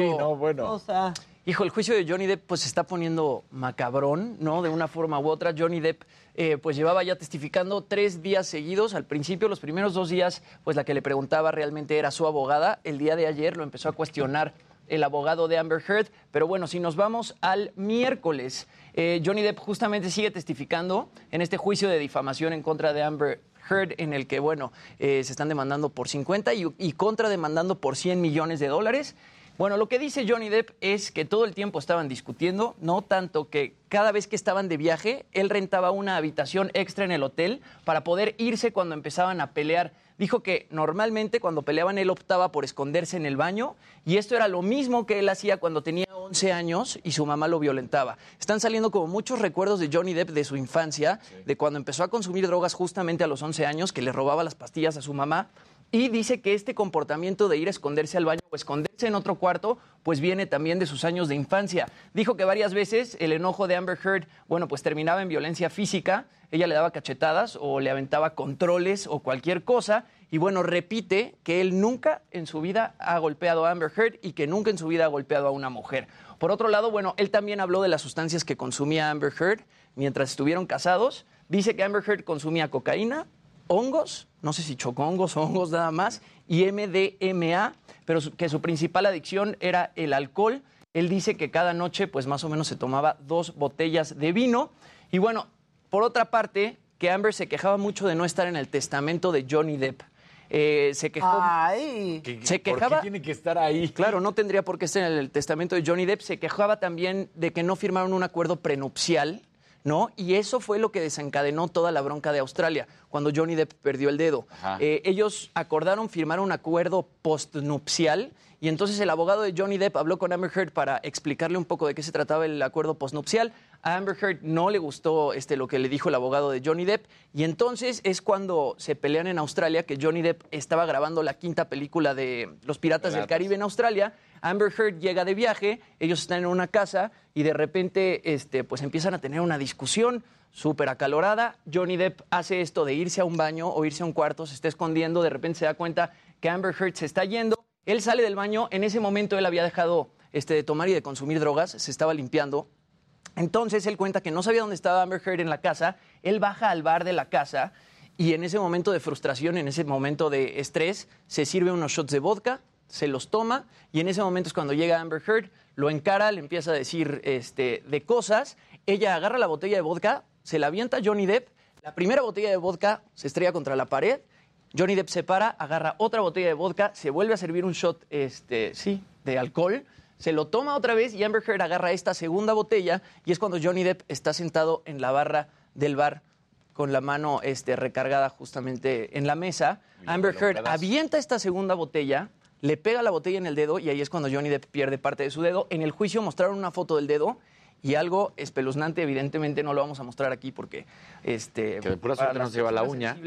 [0.67, 4.63] O sea, Hijo, el juicio de Johnny Depp pues se está poniendo macabrón, ¿no?
[4.63, 5.53] De una forma u otra.
[5.59, 6.05] Johnny Depp
[6.37, 8.95] eh, pues llevaba ya testificando tres días seguidos.
[8.95, 12.79] Al principio, los primeros dos días, pues la que le preguntaba realmente era su abogada.
[12.85, 14.55] El día de ayer lo empezó a cuestionar
[14.87, 16.11] el abogado de Amber Heard.
[16.31, 21.57] Pero bueno, si nos vamos al miércoles, eh, Johnny Depp justamente sigue testificando en este
[21.57, 24.71] juicio de difamación en contra de Amber Heard, en el que, bueno,
[25.01, 29.17] eh, se están demandando por 50 y, y contrademandando por 100 millones de dólares.
[29.59, 33.51] Bueno, lo que dice Johnny Depp es que todo el tiempo estaban discutiendo, no tanto
[33.51, 37.61] que cada vez que estaban de viaje, él rentaba una habitación extra en el hotel
[37.85, 39.93] para poder irse cuando empezaban a pelear.
[40.17, 43.77] Dijo que normalmente cuando peleaban él optaba por esconderse en el baño
[44.07, 47.47] y esto era lo mismo que él hacía cuando tenía 11 años y su mamá
[47.47, 48.17] lo violentaba.
[48.41, 52.09] Están saliendo como muchos recuerdos de Johnny Depp de su infancia, de cuando empezó a
[52.09, 55.49] consumir drogas justamente a los 11 años, que le robaba las pastillas a su mamá.
[55.95, 59.35] Y dice que este comportamiento de ir a esconderse al baño o esconderse en otro
[59.35, 61.87] cuarto, pues viene también de sus años de infancia.
[62.15, 66.29] Dijo que varias veces el enojo de Amber Heard, bueno, pues terminaba en violencia física.
[66.51, 70.07] Ella le daba cachetadas o le aventaba controles o cualquier cosa.
[70.31, 74.33] Y bueno, repite que él nunca en su vida ha golpeado a Amber Heard y
[74.33, 76.09] que nunca en su vida ha golpeado a una mujer.
[76.39, 79.61] Por otro lado, bueno, él también habló de las sustancias que consumía Amber Heard
[79.95, 81.27] mientras estuvieron casados.
[81.51, 83.27] Dice que Amber Heard consumía cocaína,
[83.67, 87.75] hongos, no sé si chocongos o hongos nada más, y MDMA,
[88.05, 90.63] pero su- que su principal adicción era el alcohol.
[90.95, 94.71] Él dice que cada noche, pues más o menos se tomaba dos botellas de vino.
[95.11, 95.47] Y bueno,
[95.89, 99.47] por otra parte, que Amber se quejaba mucho de no estar en el testamento de
[99.51, 100.03] Johnny Depp.
[100.55, 101.39] Eh, se quejó.
[101.41, 102.21] Ay.
[102.25, 103.01] Se ¿Por qué quejaba.
[103.01, 103.89] tiene que estar ahí?
[103.89, 106.21] Claro, no tendría por qué estar en el testamento de Johnny Depp.
[106.21, 109.41] Se quejaba también de que no firmaron un acuerdo prenupcial,
[109.85, 110.11] ¿no?
[110.17, 114.09] Y eso fue lo que desencadenó toda la bronca de Australia, cuando Johnny Depp perdió
[114.09, 114.47] el dedo.
[114.79, 118.33] Eh, ellos acordaron firmar un acuerdo postnupcial.
[118.61, 121.89] Y entonces el abogado de Johnny Depp habló con Amber Heard para explicarle un poco
[121.89, 123.53] de qué se trataba el acuerdo postnupcial.
[123.83, 126.85] A Amber Heard no le gustó este, lo que le dijo el abogado de Johnny
[126.85, 127.07] Depp.
[127.35, 131.69] Y entonces es cuando se pelean en Australia, que Johnny Depp estaba grabando la quinta
[131.69, 133.27] película de Los Piratas del.
[133.27, 134.15] Caribe en Australia.
[134.43, 138.83] Amber Heard llega de viaje, ellos están en una casa y de repente este, pues
[138.83, 141.57] empiezan a tener una discusión súper acalorada.
[141.73, 144.55] Johnny Depp hace esto de irse a un baño o irse a un cuarto, se
[144.55, 147.65] está escondiendo, de repente se da cuenta que Amber Heard se está yendo.
[147.87, 151.03] Él sale del baño, en ese momento él había dejado este, de tomar y de
[151.03, 152.69] consumir drogas, se estaba limpiando.
[153.37, 156.71] Entonces él cuenta que no sabía dónde estaba Amber Heard en la casa él baja
[156.71, 157.73] al bar de la casa
[158.17, 162.13] y en ese momento de frustración, en ese momento de estrés, se sirve unos shots
[162.13, 162.61] de vodka,
[162.93, 166.41] se los toma y en ese momento es cuando llega Amber Heard, lo encara, le
[166.41, 170.99] empieza a decir este, de cosas, ella agarra la botella de vodka, se la avienta
[170.99, 171.49] a Johnny Depp,
[171.83, 174.21] la primera botella de vodka se estrella contra la pared,
[174.77, 178.05] Johnny Depp se para, agarra otra botella de vodka, se vuelve a servir un shot,
[178.11, 179.87] este, sí, de alcohol,
[180.19, 183.57] se lo toma otra vez y Amber Heard agarra esta segunda botella y es cuando
[183.61, 186.21] Johnny Depp está sentado en la barra del bar
[186.75, 189.81] con la mano este, recargada justamente en la mesa.
[190.05, 192.29] Amber Heard avienta esta segunda botella,
[192.63, 195.25] le pega la botella en el dedo y ahí es cuando Johnny Depp pierde parte
[195.25, 195.67] de su dedo.
[195.69, 197.37] En el juicio mostraron una foto del dedo
[197.83, 200.87] y algo espeluznante, evidentemente no lo vamos a mostrar aquí porque...
[201.25, 203.19] Este, Que de pura suerte no se lleva la uña,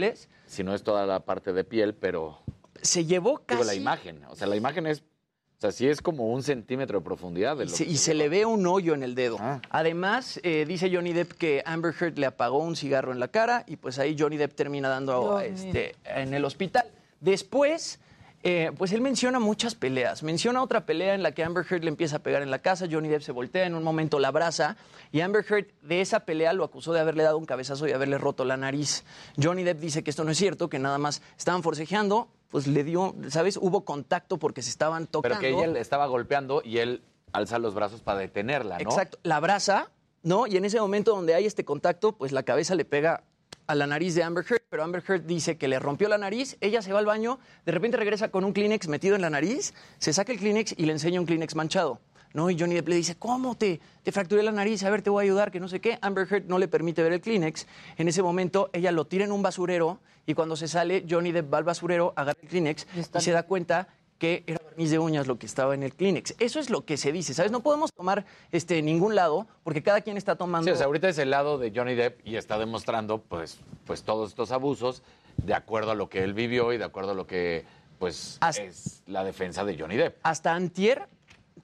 [0.48, 2.40] si no es toda la parte de piel, pero
[2.82, 3.60] Se llevó casi...
[3.62, 4.24] digo, la imagen.
[4.30, 7.58] O sea, la imagen es, o sea, sí es como un centímetro de profundidad.
[7.58, 9.38] De Y lo se, que y se le ve un hoyo en el dedo.
[9.70, 13.66] Además, eh, dice Johnny Depp que Amber Heard le apagó un cigarro en la cara
[13.68, 16.86] y pues ahí Johnny Depp termina dando este, en el hospital.
[17.20, 18.00] Después,
[18.48, 20.22] eh, pues él menciona muchas peleas.
[20.22, 22.86] Menciona otra pelea en la que Amber Heard le empieza a pegar en la casa,
[22.90, 24.78] Johnny Depp se voltea, en un momento la abraza
[25.12, 28.20] y Amber Heard de esa pelea lo acusó de haberle dado un cabezazo y haberle
[28.20, 29.04] roto la nariz.
[29.42, 32.84] Johnny Depp dice que esto no es cierto, que nada más estaban forcejeando, pues le
[32.84, 33.58] dio, ¿sabes?
[33.58, 35.40] Hubo contacto porque se estaban tocando.
[35.40, 37.02] Pero que ella le estaba golpeando y él
[37.34, 38.84] alza los brazos para detenerla, ¿no?
[38.84, 39.90] Exacto, la abraza,
[40.22, 40.46] ¿no?
[40.46, 43.24] Y en ese momento donde hay este contacto, pues la cabeza le pega
[43.68, 46.58] a la nariz de Amber Heard, pero Amber Heard dice que le rompió la nariz,
[46.62, 49.74] ella se va al baño, de repente regresa con un Kleenex metido en la nariz,
[49.98, 52.00] se saca el Kleenex y le enseña un Kleenex manchado.
[52.34, 52.50] ¿No?
[52.50, 54.84] Y Johnny Depp le dice, ¿cómo te, te fracturé la nariz?
[54.84, 55.98] A ver, te voy a ayudar, que no sé qué.
[56.02, 57.66] Amber Heard no le permite ver el Kleenex.
[57.96, 61.54] En ese momento, ella lo tira en un basurero y cuando se sale, Johnny Depp
[61.54, 63.88] va al basurero, agarra el Kleenex y se da cuenta
[64.18, 66.36] que era barniz de uñas lo que estaba en el Kleenex.
[66.40, 67.52] Eso es lo que se dice, ¿sabes?
[67.52, 70.66] No podemos tomar este, ningún lado porque cada quien está tomando...
[70.66, 74.04] Sí, o sea, ahorita es el lado de Johnny Depp y está demostrando, pues, pues
[74.04, 75.04] todos estos abusos
[75.38, 77.66] de acuerdo a lo que él vivió y de acuerdo a lo que,
[78.00, 80.18] pues, es la defensa de Johnny Depp.
[80.24, 81.08] Hasta antier,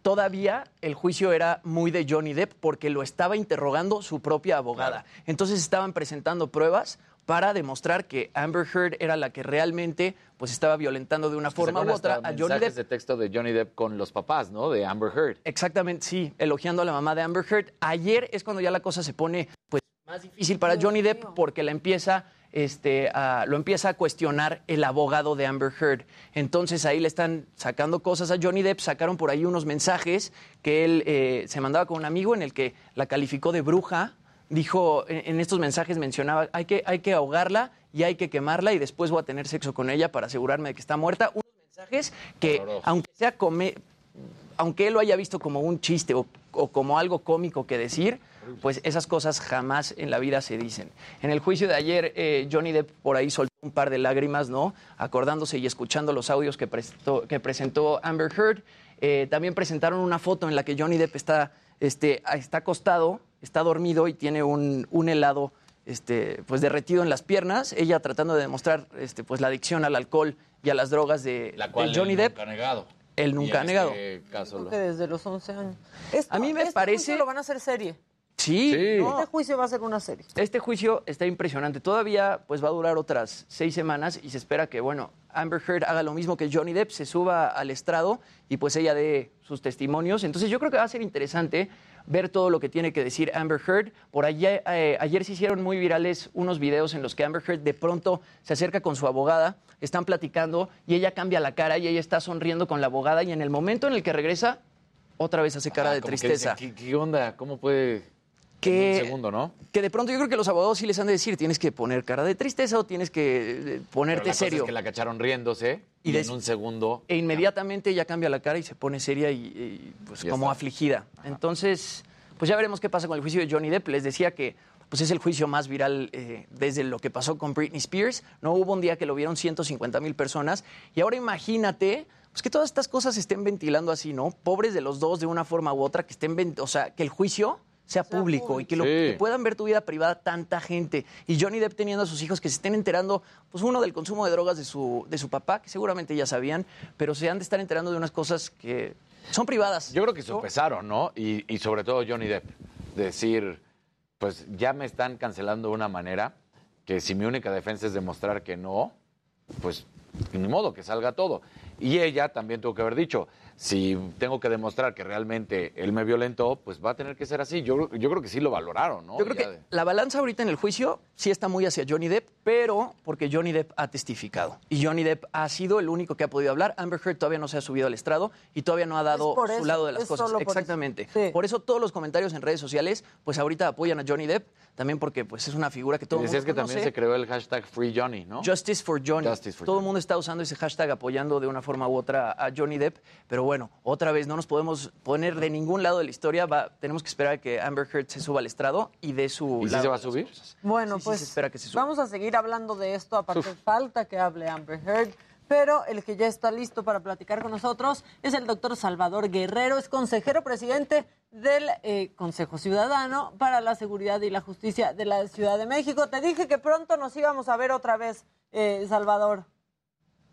[0.02, 5.06] todavía el juicio era muy de Johnny Depp porque lo estaba interrogando su propia abogada.
[5.26, 10.76] Entonces estaban presentando pruebas para demostrar que Amber Heard era la que realmente pues estaba
[10.76, 12.76] violentando de una forma u otra a Johnny mensajes Depp.
[12.76, 14.69] de texto de Johnny Depp con los papás, ¿no?
[14.72, 15.38] De Amber Heard.
[15.43, 17.73] Exactamente, sí, elogiando a la mamá de Amber Heard.
[17.80, 21.61] Ayer es cuando ya la cosa se pone pues más difícil para Johnny Depp porque
[21.64, 26.06] la empieza este, a- lo empieza a cuestionar el abogado de Amber Heard.
[26.34, 30.84] Entonces ahí le están sacando cosas a Johnny Depp, sacaron por ahí unos mensajes que
[30.84, 34.15] él eh, se mandaba con un amigo en el que la calificó de bruja.
[34.52, 38.80] Dijo, en, estos mensajes mencionaba, hay que, hay que ahogarla y hay que quemarla y
[38.80, 41.32] después voy a tener sexo con ella para asegurarme de que está muerta.
[41.34, 42.11] Unos mensajes
[42.41, 43.76] que, aunque sea come,
[44.57, 48.19] aunque él lo haya visto como un chiste o, o como algo cómico que decir,
[48.61, 50.90] pues esas cosas jamás en la vida se dicen.
[51.22, 54.49] En el juicio de ayer, eh, Johnny Depp por ahí soltó un par de lágrimas,
[54.49, 54.73] ¿no?
[54.98, 58.64] Acordándose y escuchando los audios que, prestó- que presentó Amber Heard.
[58.99, 63.62] Eh, también presentaron una foto en la que Johnny Depp está, este, está acostado, está
[63.64, 65.52] dormido y tiene un, un helado
[65.86, 67.74] este, pues derretido en las piernas.
[67.74, 71.54] Ella tratando de demostrar este, pues, la adicción al alcohol y a las drogas de,
[71.58, 72.32] La cual de Johnny él Depp.
[72.38, 72.86] nunca ha negado.
[73.16, 73.92] Él Y nunca ha negado.
[73.94, 75.76] este caso lo- Que desde los 11 años.
[76.14, 77.96] Esto- A mí me este parece- lo van a hacer serie.
[78.38, 79.20] Sí, no.
[79.20, 80.26] Este juicio va a ser una serie.
[80.36, 81.80] Este juicio está impresionante.
[81.80, 85.84] Todavía pues va a durar otras seis semanas y se espera que, bueno, Amber Heard
[85.84, 89.62] haga lo mismo que Johnny Depp, se suba al estrado y pues ella dé sus
[89.62, 90.24] testimonios.
[90.24, 91.70] Entonces yo creo que va a ser interesante
[92.08, 93.91] ver todo lo que tiene que decir Amber Heard.
[94.10, 97.60] Por allá, eh, ayer se hicieron muy virales unos videos en los que Amber Heard
[97.60, 101.88] de pronto se acerca con su abogada, están platicando y ella cambia la cara y
[101.88, 104.62] ella está sonriendo con la abogada y en el momento en el que regresa,
[105.18, 106.56] otra vez hace cara Ah, de que tristeza.
[106.56, 107.36] dicen, ¿qué, qué onda?
[107.38, 108.10] ¿Cómo puede...?
[108.62, 109.52] Que- segundo, ¿no?
[109.72, 111.72] que de pronto yo creo que los abogados sí les han de decir, tienes que
[111.72, 114.60] poner cara de tristeza o tienes que eh, Pero ponerte cosa serio.
[114.64, 117.04] es que la cacharon riéndose y, Y des- en un segundo...
[117.08, 120.46] E inmediatamente ella cambia la cara y se pone seria y, y, pues Ya como
[120.48, 120.52] está.
[120.54, 121.06] afligida.
[121.24, 122.04] Entonces,
[122.38, 123.88] pues ya veremos qué pasa con el juicio de Johnny Depp.
[123.88, 124.56] Les decía que
[124.90, 128.24] pues es el juicio más viral eh, desde lo que pasó con Britney Spears.
[128.42, 130.66] No hubo un día que lo vieron 150 mil personas.
[130.96, 134.32] Y ahora imagínate pues que todas estas cosas se estén ventilando así, ¿no?
[134.44, 137.10] Pobres de los dos de una forma u otra, que estén, o sea, que el
[137.10, 137.60] juicio
[137.92, 141.06] sea público y que, lo, que puedan ver tu vida privada tanta gente.
[141.28, 144.24] Y Johnny Depp teniendo a sus hijos que se estén enterando, pues uno del consumo
[144.26, 146.66] de drogas de su, de su papá, que seguramente ya sabían,
[146.96, 148.96] pero se han de estar enterando de unas cosas que
[149.30, 149.92] son privadas.
[149.92, 151.12] Yo creo que sopesaron, ¿no?
[151.18, 152.46] Y, y sobre todo Johnny Depp.
[152.96, 153.60] Decir,
[154.18, 156.34] pues ya me están cancelando de una manera
[156.86, 158.94] que si mi única defensa es demostrar que no,
[159.62, 159.86] pues
[160.32, 161.42] ni modo, que salga todo.
[161.78, 163.28] Y ella también tuvo que haber dicho,
[163.62, 167.42] si tengo que demostrar que realmente él me violentó, pues va a tener que ser
[167.42, 167.62] así.
[167.62, 169.20] Yo, yo creo que sí lo valoraron, ¿no?
[169.20, 171.86] Yo creo Ya que de- la balanza ahorita en el juicio sí está muy hacia
[171.88, 174.58] Johnny Depp, pero porque Johnny Depp ha testificado.
[174.70, 176.74] Y Johnny Depp ha sido el único que ha podido hablar.
[176.76, 179.36] Amber Heard todavía no se ha subido al estrado y todavía no ha dado Es
[179.36, 180.26] por su eso, lado de las es cosas.
[180.26, 180.60] solo por eso.
[180.60, 181.08] Exactamente.
[181.14, 181.30] Sí.
[181.32, 184.98] Por eso todos los comentarios en redes sociales, pues ahorita apoyan a Johnny Depp, también
[184.98, 187.28] porque pues es una figura que todo el decías mundo que también se creó el
[187.28, 188.42] hashtag Free Johnny, ¿no?
[188.44, 189.28] Justice for Johnny.
[189.28, 192.32] Justice for Todo el mundo está usando ese hashtag apoyando de una forma u otra
[192.32, 192.98] a Johnny Depp,
[193.28, 193.51] pero bueno,
[193.84, 197.10] otra vez no nos podemos poner de ningún lado de la historia, va, tenemos que
[197.10, 199.88] esperar a que Amber Heard se suba al estrado y dé su ¿Y lado se
[199.90, 200.30] va a de subir?
[200.61, 201.84] Bueno, Sí, sí, pues se espera que se suba.
[201.84, 205.10] vamos a seguir hablando de esto, aparte falta que hable Amber Heard,
[205.48, 209.78] pero el que ya está listo para platicar con nosotros es el doctor Salvador Guerrero,
[209.78, 215.28] es consejero presidente del eh, Consejo Ciudadano para la Seguridad y la Justicia de la
[215.28, 216.07] Ciudad de México.
[216.07, 218.23] Te dije que pronto nos íbamos a ver otra vez,
[218.53, 219.45] eh, Salvador.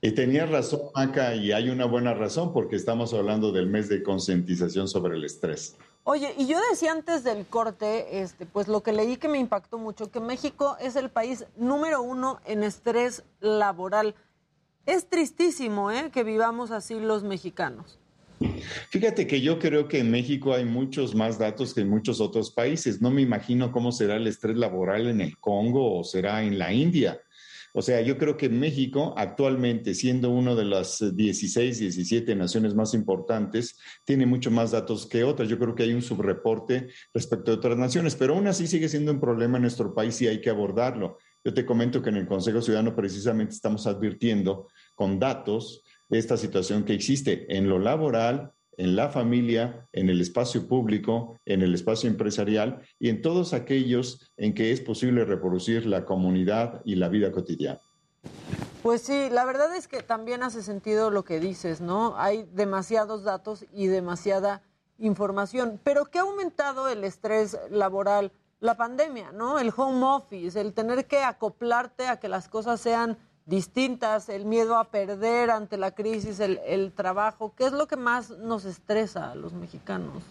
[0.01, 4.03] Y tenía razón, Maca, y hay una buena razón porque estamos hablando del mes de
[4.03, 5.77] concientización sobre el estrés.
[6.05, 9.77] Oye, y yo decía antes del corte, este, pues lo que leí que me impactó
[9.77, 14.15] mucho, que México es el país número uno en estrés laboral.
[14.87, 16.11] Es tristísimo, ¿eh?
[16.13, 17.99] Que vivamos así los mexicanos.
[18.91, 22.51] Fíjate que yo creo que en México hay muchos más datos que en muchos otros
[22.53, 23.03] países.
[23.03, 26.73] No me imagino cómo será el estrés laboral en el Congo o será en la
[26.73, 27.21] India.
[27.75, 32.75] O sea, yo creo que México actualmente, siendo una de las eh, 16, 17 naciones
[32.75, 35.49] más importantes, tiene mucho más datos que otras.
[35.49, 39.13] Yo creo que hay un subreporte respecto a otras naciones, pero aún así sigue siendo
[39.13, 41.19] un problema en nuestro país y hay que abordarlo.
[41.45, 46.85] Yo te comento que en el Consejo Ciudadano precisamente estamos advirtiendo con datos esta situación
[46.85, 52.09] que existe en lo laboral, en la familia, en el espacio público, en el espacio
[52.09, 57.31] empresarial y en todos aquellos en que es posible reproducir la comunidad y la vida
[57.31, 57.81] cotidiana.
[58.83, 62.17] Pues sí, la verdad es que también hace sentido lo que dices, ¿no?
[62.17, 64.63] Hay demasiados datos y demasiada
[64.99, 65.81] información.
[65.83, 68.33] Pero ¿qué ha aumentado el estrés laboral?
[68.61, 69.59] La pandemia, ¿no?
[69.59, 73.19] El home office, el tener que acoplarte a que las cosas sean
[73.49, 77.55] distintas, el miedo a perder ante la crisis, el, trabajo.
[77.57, 80.23] ¿Qué es lo que más nos estresa a los mexicanos,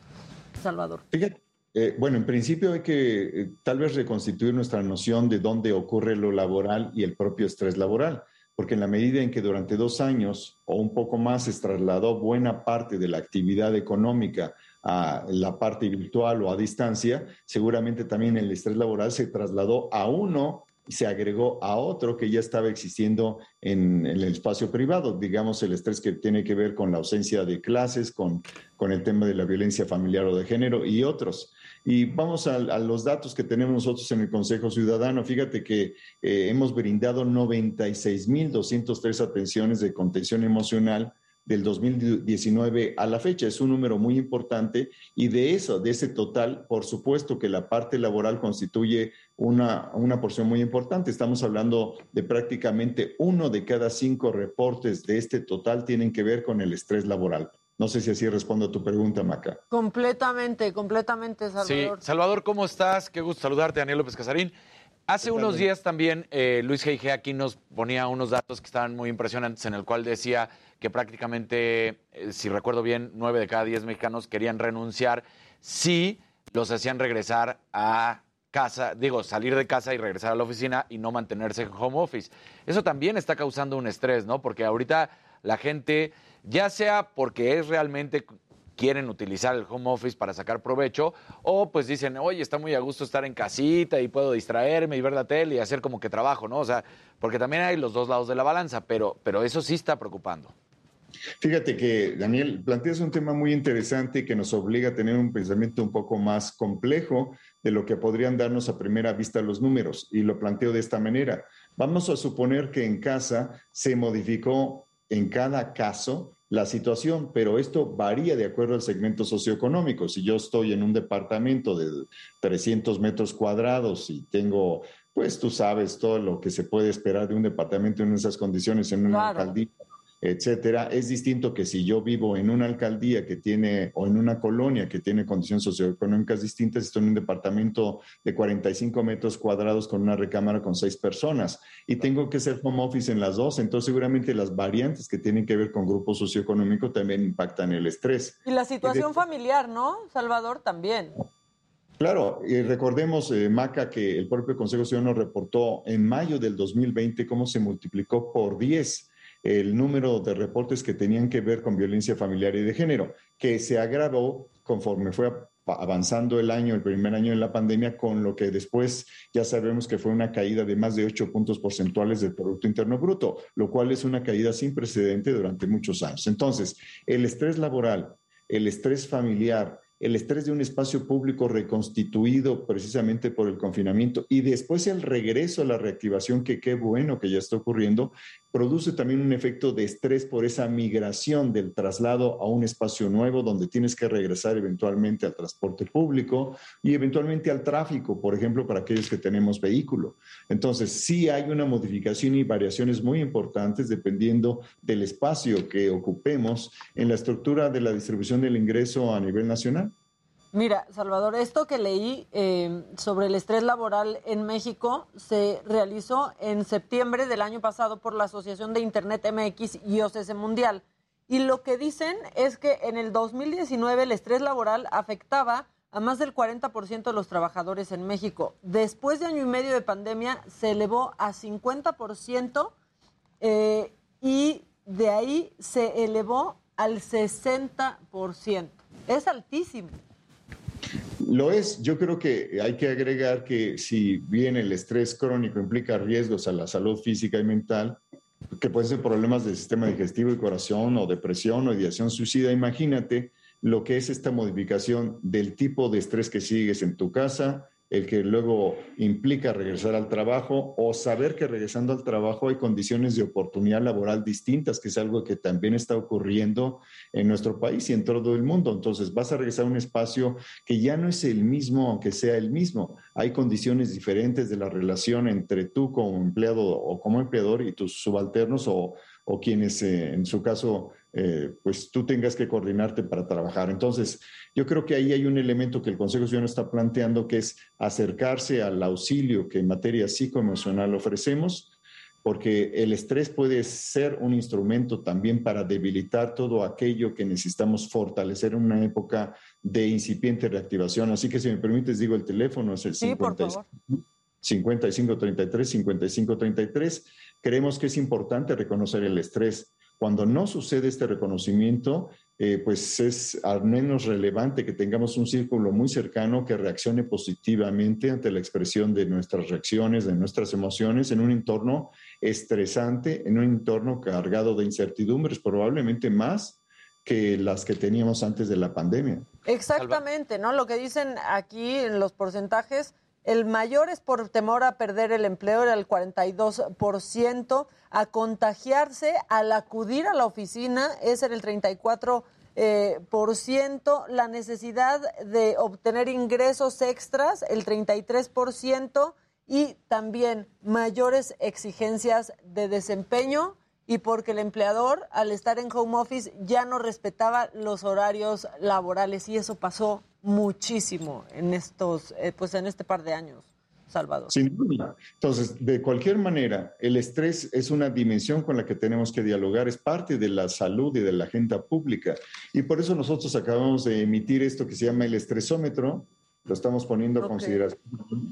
[0.62, 1.02] Salvador?
[1.10, 1.42] Fíjate,
[1.74, 6.16] eh, bueno, en principio hay que eh, tal vez reconstituir nuestra noción de dónde ocurre
[6.16, 8.24] lo laboral y el propio estrés laboral,
[8.56, 12.20] porque en la medida en que durante dos años o un poco más se trasladó
[12.20, 14.54] buena parte de la actividad económica
[14.84, 20.08] a la parte virtual o a distancia, seguramente también el estrés laboral se trasladó a
[20.08, 25.74] uno se agregó a otro que ya estaba existiendo en, el espacio privado, digamos el
[25.74, 28.42] estrés que tiene que ver con la ausencia de clases, con,
[28.76, 31.54] con el tema de la violencia familiar o de género y otros.
[31.84, 35.24] Y vamos a, a los datos que tenemos nosotros en el Consejo Ciudadano.
[35.24, 41.14] Fíjate que eh, hemos brindado 96.203 atenciones de contención emocional
[41.48, 43.48] del 2019 a la fecha.
[43.48, 47.70] Es un número muy importante y de eso, de ese total, por supuesto que la
[47.70, 51.10] parte laboral constituye una, una porción muy importante.
[51.10, 56.44] Estamos hablando de prácticamente uno de cada cinco reportes de este total tienen que ver
[56.44, 57.50] con el estrés laboral.
[57.80, 59.60] No sé si así respondo a tu pregunta, Maca.
[59.70, 62.02] Completamente, completamente, Sí, Salvador.
[62.02, 63.12] Salvador, ¿cómo estás?
[63.12, 64.52] Qué gusto saludarte, Daniel López Casarín.
[65.10, 67.14] Hace unos días también eh, Luis G.G.
[67.14, 70.50] aquí nos ponía unos datos que estaban muy impresionantes, en el cual decía
[70.82, 75.24] que prácticamente, eh, si recuerdo bien, nueve de cada diez mexicanos querían renunciar
[75.62, 76.20] si
[76.52, 80.98] los hacían regresar a casa, digo, salir de casa y regresar a la oficina y
[80.98, 82.30] no mantenerse en home office.
[82.66, 84.42] Eso también está causando un estrés, ¿no?
[84.42, 85.10] Porque ahorita
[85.42, 86.12] la gente,
[86.44, 88.26] ya sea porque es realmente
[88.78, 91.14] quieren utilizar el home office para sacar provecho,
[91.44, 95.02] o pues dicen, oye, está muy a gusto estar en casita y puedo distraerme y
[95.02, 96.60] ver la tele y hacer como que trabajo, ¿no?
[96.60, 96.86] O sea,
[97.20, 100.54] porque también hay los dos lados de la balanza, pero, pero eso sí está preocupando.
[101.40, 105.82] Fíjate que, Daniel, planteas un tema muy interesante que nos obliga a tener un pensamiento
[105.82, 110.08] un poco más complejo de lo que podrían darnos a primera vista los números.
[110.12, 111.44] Y lo planteo de esta manera.
[111.76, 117.86] Vamos a suponer que en casa se modificó en cada caso la situación, pero esto
[117.96, 120.08] varía de acuerdo al segmento socioeconómico.
[120.08, 122.06] Si yo estoy en un departamento de
[122.42, 124.82] 300 metros cuadrados y tengo,
[125.14, 128.92] pues tú sabes todo lo que se puede esperar de un departamento en esas condiciones
[128.94, 129.40] en una Claro.
[129.40, 129.68] alcaldía,
[130.20, 134.40] etcétera, es distinto que si yo vivo en una alcaldía que tiene o en una
[134.40, 140.02] colonia que tiene condiciones socioeconómicas distintas, estoy en un departamento de 45 metros cuadrados con
[140.02, 143.86] una recámara con seis personas y tengo que hacer home office en las dos, entonces
[143.86, 148.40] seguramente las variantes que tienen que ver con grupo socioeconómico también impactan el estrés.
[148.46, 150.62] Y la situación familiar, ¿no, Salvador?
[150.64, 151.14] También.
[151.98, 157.26] Claro, y recordemos, eh, Maca, que el propio Consejo Ciudadano reportó en mayo del 2020
[157.26, 159.07] cómo se multiplicó por 10
[159.44, 163.60] el número de reportes que tenían que ver con violencia familiar y de género, que
[163.60, 165.32] se agravó conforme fue
[165.66, 169.88] avanzando el año, el primer año de la pandemia, con lo que después ya sabemos
[169.88, 173.70] que fue una caída de más de 8 puntos porcentuales del Producto Interno Bruto, lo
[173.70, 176.26] cual es una caída sin precedente durante muchos años.
[176.28, 178.16] Entonces, el estrés laboral,
[178.48, 184.42] el estrés familiar, el estrés de un espacio público reconstituido precisamente por el confinamiento y
[184.42, 188.12] después el regreso a la reactivación, que qué bueno que ya está ocurriendo,
[188.58, 193.44] produce también un efecto de estrés por esa migración del traslado a un espacio nuevo
[193.44, 198.80] donde tienes que regresar eventualmente al transporte público y eventualmente al tráfico, por ejemplo, para
[198.80, 200.16] aquellos que tenemos vehículo.
[200.50, 207.10] Entonces, sí hay una modificación y variaciones muy importantes dependiendo del espacio que ocupemos en
[207.10, 209.92] la estructura de la distribución del ingreso a nivel nacional.
[210.54, 216.64] Mira, Salvador, esto que leí eh, sobre el estrés laboral en México se realizó en
[216.64, 220.84] septiembre del año pasado por la Asociación de Internet MX y OCS Mundial.
[221.28, 226.18] Y lo que dicen es que en el 2019 el estrés laboral afectaba a más
[226.18, 228.56] del 40% de los trabajadores en México.
[228.62, 232.72] Después de año y medio de pandemia se elevó a 50%
[233.42, 238.70] eh, y de ahí se elevó al 60%.
[239.08, 239.90] Es altísimo.
[241.30, 241.82] Lo es.
[241.82, 246.54] Yo creo que hay que agregar que si bien el estrés crónico implica riesgos a
[246.54, 247.98] la salud física y mental,
[248.62, 253.34] que pueden ser problemas del sistema digestivo y corazón o depresión o ideación suicida, imagínate
[253.62, 258.06] lo que es esta modificación del tipo de estrés que sigues en tu casa, el
[258.06, 263.24] que luego implica regresar al trabajo o saber que regresando al trabajo hay condiciones de
[263.24, 266.82] oportunidad laboral distintas, que es algo que también está ocurriendo
[267.14, 268.72] en nuestro país y en todo el mundo.
[268.74, 270.36] Entonces vas a regresar a un espacio
[270.66, 272.98] que ya no es el mismo, aunque sea el mismo.
[273.16, 278.02] Hay condiciones diferentes de la relación entre tú como empleado o como empleador y tus
[278.02, 278.96] subalternos o,
[279.30, 283.70] o quienes eh, en su caso eh, pues tú tengas que coordinarte para trabajar.
[283.70, 284.22] Entonces,
[284.56, 287.58] yo creo que ahí hay un elemento que el Consejo Ciudadano está planteando, que es
[287.78, 291.72] acercarse al auxilio que en materia psicoemocional ofrecemos,
[292.24, 298.54] porque el estrés puede ser un instrumento también para debilitar todo aquello que necesitamos fortalecer
[298.54, 301.12] en una época de incipiente reactivación.
[301.12, 303.68] Así que si me permites, digo el teléfono, es el sí, 55,
[304.40, 307.06] 5533, 5533.
[307.42, 313.44] Creemos que es importante reconocer el estrés cuando no sucede este reconocimiento, eh, pues es
[313.44, 318.94] al menos relevante que tengamos un círculo muy cercano que reaccione positivamente ante la expresión
[318.94, 321.90] de nuestras reacciones, de nuestras emociones, en un entorno
[322.22, 326.62] estresante, en un entorno cargado de incertidumbres, probablemente más
[327.04, 329.24] que las que teníamos antes de la pandemia.
[329.46, 330.52] Exactamente, ¿no?
[330.52, 332.94] Lo que dicen aquí en los porcentajes
[333.28, 337.68] el mayor es por temor a perder el empleo, era el 42%.
[337.90, 342.24] A contagiarse al acudir a la oficina, ese era el 34%.
[342.56, 349.14] Eh, por ciento, la necesidad de obtener ingresos extras, el 33%,
[349.46, 356.34] y también mayores exigencias de desempeño y porque el empleador, al estar en home office,
[356.40, 362.68] ya no respetaba los horarios laborales y eso pasó muchísimo en estos, eh, pues en
[362.68, 363.44] este par de años.
[363.88, 364.30] Salvador.
[364.30, 364.98] Sin duda.
[365.14, 369.70] Entonces, de cualquier manera, el estrés es una dimensión con la que tenemos que dialogar,
[369.70, 372.16] es parte de la salud y de la agenda pública.
[372.52, 376.06] Y por eso nosotros acabamos de emitir esto que se llama el estresómetro,
[376.44, 377.80] lo estamos poniendo a consideración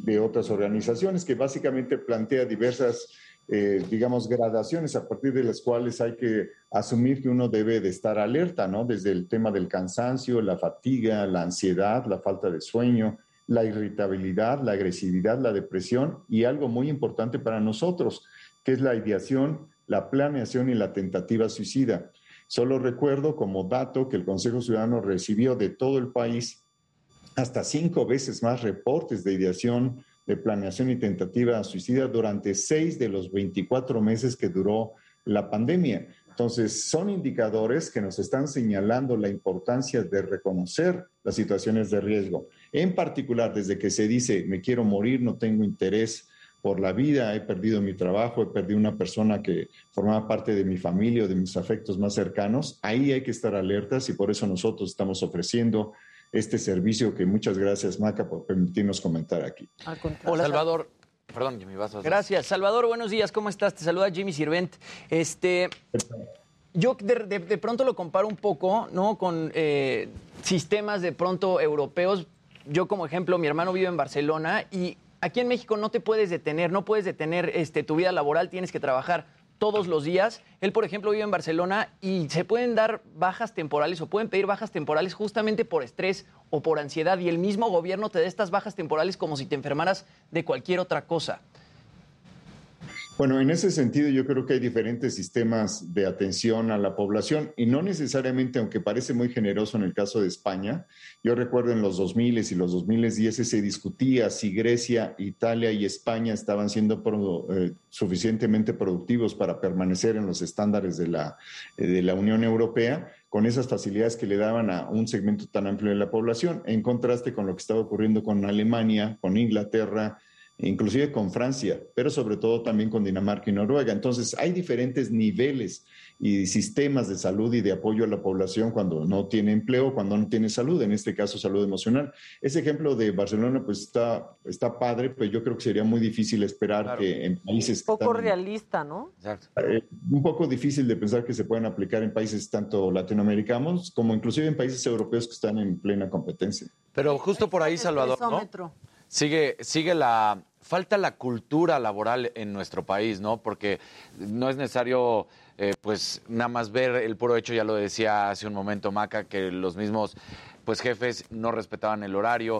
[0.03, 3.09] de otras organizaciones, que básicamente plantea diversas
[3.47, 7.89] eh, digamos, gradaciones a partir de las cuales hay que asumir que uno debe de
[7.89, 8.85] estar alerta, ¿no?
[8.85, 14.63] Desde el tema del cansancio, la fatiga, la ansiedad, la falta de sueño, la irritabilidad,
[14.63, 18.25] la agresividad, la depresión y algo muy importante para nosotros,
[18.63, 22.11] que es la ideación, la planeación y la tentativa suicida.
[22.47, 26.63] Solo recuerdo como dato que el Consejo Ciudadano recibió de todo el país
[27.35, 33.09] hasta cinco veces más reportes de ideación de planeación y tentativa suicida durante seis de
[33.09, 36.07] los 24 meses que duró la pandemia.
[36.29, 42.49] Entonces, son indicadores que nos están señalando la importancia de reconocer las situaciones de riesgo.
[42.71, 46.27] En particular, desde que se dice, me quiero morir, no tengo interés
[46.61, 50.65] por la vida, he perdido mi trabajo, he perdido una persona que formaba parte de
[50.65, 54.31] mi familia o de mis afectos más cercanos, ahí hay que estar alertas y por
[54.31, 55.93] eso nosotros estamos ofreciendo
[56.35, 59.69] este servicio que muchas gracias, Maca, por permitirnos comentar aquí.
[60.25, 60.89] Hola, Salvador.
[61.33, 62.01] Perdón, Jimmy, vas a...
[62.01, 62.45] Gracias.
[62.45, 63.73] Salvador, buenos días, ¿cómo estás?
[63.73, 64.75] Te saluda Jimmy Sirvent.
[65.09, 65.69] Este,
[66.73, 69.17] yo de, pronto lo comparo un poco, ¿no?
[69.17, 70.09] Con eh,
[70.43, 72.27] sistemas de pronto europeos.
[72.65, 76.29] Yo, como ejemplo, mi hermano vive en Barcelona y aquí en México no te puedes
[76.29, 79.27] detener, no puedes detener este, tu vida laboral, tienes que trabajar
[79.57, 80.41] todos los días.
[80.61, 84.45] Él, por ejemplo, vive en Barcelona y se pueden dar bajas temporales o pueden pedir
[84.45, 88.51] bajas temporales justamente por estrés o por ansiedad y el mismo gobierno te da estas
[88.51, 91.41] bajas temporales como si te enfermaras de cualquier otra cosa.
[93.17, 97.53] Bueno, en ese sentido yo creo que hay diferentes sistemas de atención a la población
[97.55, 100.85] y no necesariamente, aunque parece muy generoso en el caso de España,
[101.23, 106.33] yo recuerdo en los 2000 y los 2010 se discutía si Grecia, Italia y España
[106.33, 107.01] estaban siendo
[107.51, 111.07] eh, suficientemente productivos para permanecer en los estándares eh,
[111.77, 115.91] de la Unión Europea con esas facilidades que le daban a un segmento tan amplio
[115.91, 120.19] de la población, en contraste con lo que estaba ocurriendo con Alemania, con Inglaterra,
[120.57, 123.91] inclusive con Francia, pero sobre todo también con Dinamarca y Noruega.
[123.91, 125.85] Entonces, hay diferentes niveles
[126.17, 130.17] y sistemas de salud y de apoyo a la población cuando no tiene empleo, cuando
[130.17, 132.13] no tiene salud, en este caso salud emocional.
[132.41, 136.41] Ese ejemplo de Barcelona pues está, está padre, pero yo creo que sería muy difícil
[136.43, 137.81] esperar que en países...
[137.81, 139.11] Un poco realista, ¿no?
[139.17, 139.47] Exacto.
[139.61, 144.13] Eh, un poco difícil de pensar que se puedan aplicar en países tanto latinoamericanos como
[144.13, 146.67] inclusive en países europeos que están en plena competencia.
[146.93, 148.71] Pero justo por ahí, Salvador, ¿no?
[149.07, 150.41] Sigue, sigue la.
[150.61, 153.37] Falta la cultura laboral en nuestro país, ¿no?
[153.37, 153.79] Porque
[154.17, 155.27] no es necesario,
[155.59, 159.25] eh, pues, nada más ver el puro hecho, ya lo decía hace un momento Maca,
[159.25, 160.17] que los mismos
[160.65, 162.59] pues jefes no respetaban el horario,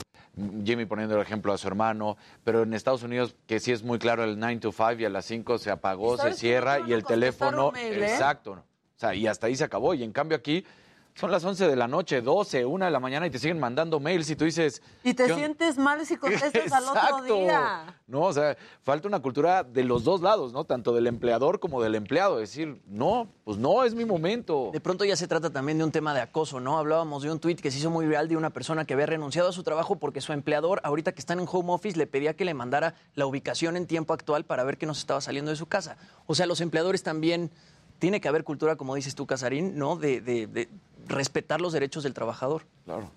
[0.64, 4.00] Jimmy poniendo el ejemplo a su hermano, pero en Estados Unidos que sí es muy
[4.00, 7.04] claro el 9 to 5 y a las 5 se apagó, se cierra y el
[7.04, 8.06] teléfono, ¿eh?
[8.06, 10.64] exacto, o sea, y hasta ahí se acabó y en cambio aquí
[11.16, 14.02] son las 11 de la noche, 12, 1 de la mañana y te siguen mandando
[14.02, 14.82] mails y tú dices...
[15.02, 18.02] Y te sientes mal si contestas al otro día.
[18.06, 20.66] No, o sea, falta una cultura de los dos lados, ¿no?
[20.66, 22.38] Tanto del empleador como del empleado.
[22.38, 24.72] Decir, no, pues no, es mi momento.
[24.74, 26.78] De pronto ya se trata también de un tema de acoso, ¿no?
[26.78, 29.48] Hablábamos de un tuit que se hizo muy viral de una persona que había renunciado
[29.48, 32.44] a su trabajo porque su empleador, ahorita que están en home office, le pedía que
[32.44, 35.68] le mandara la ubicación en tiempo actual para ver qué nos estaba saliendo de su
[35.68, 35.96] casa.
[36.28, 37.52] O sea, los empleadores también...
[37.98, 39.96] Tiene que haber cultura, como dices tú, Casarín, ¿no?
[39.96, 40.68] de, de, de
[41.08, 42.64] respetar los derechos del trabajador.
[42.86, 43.12] Claro.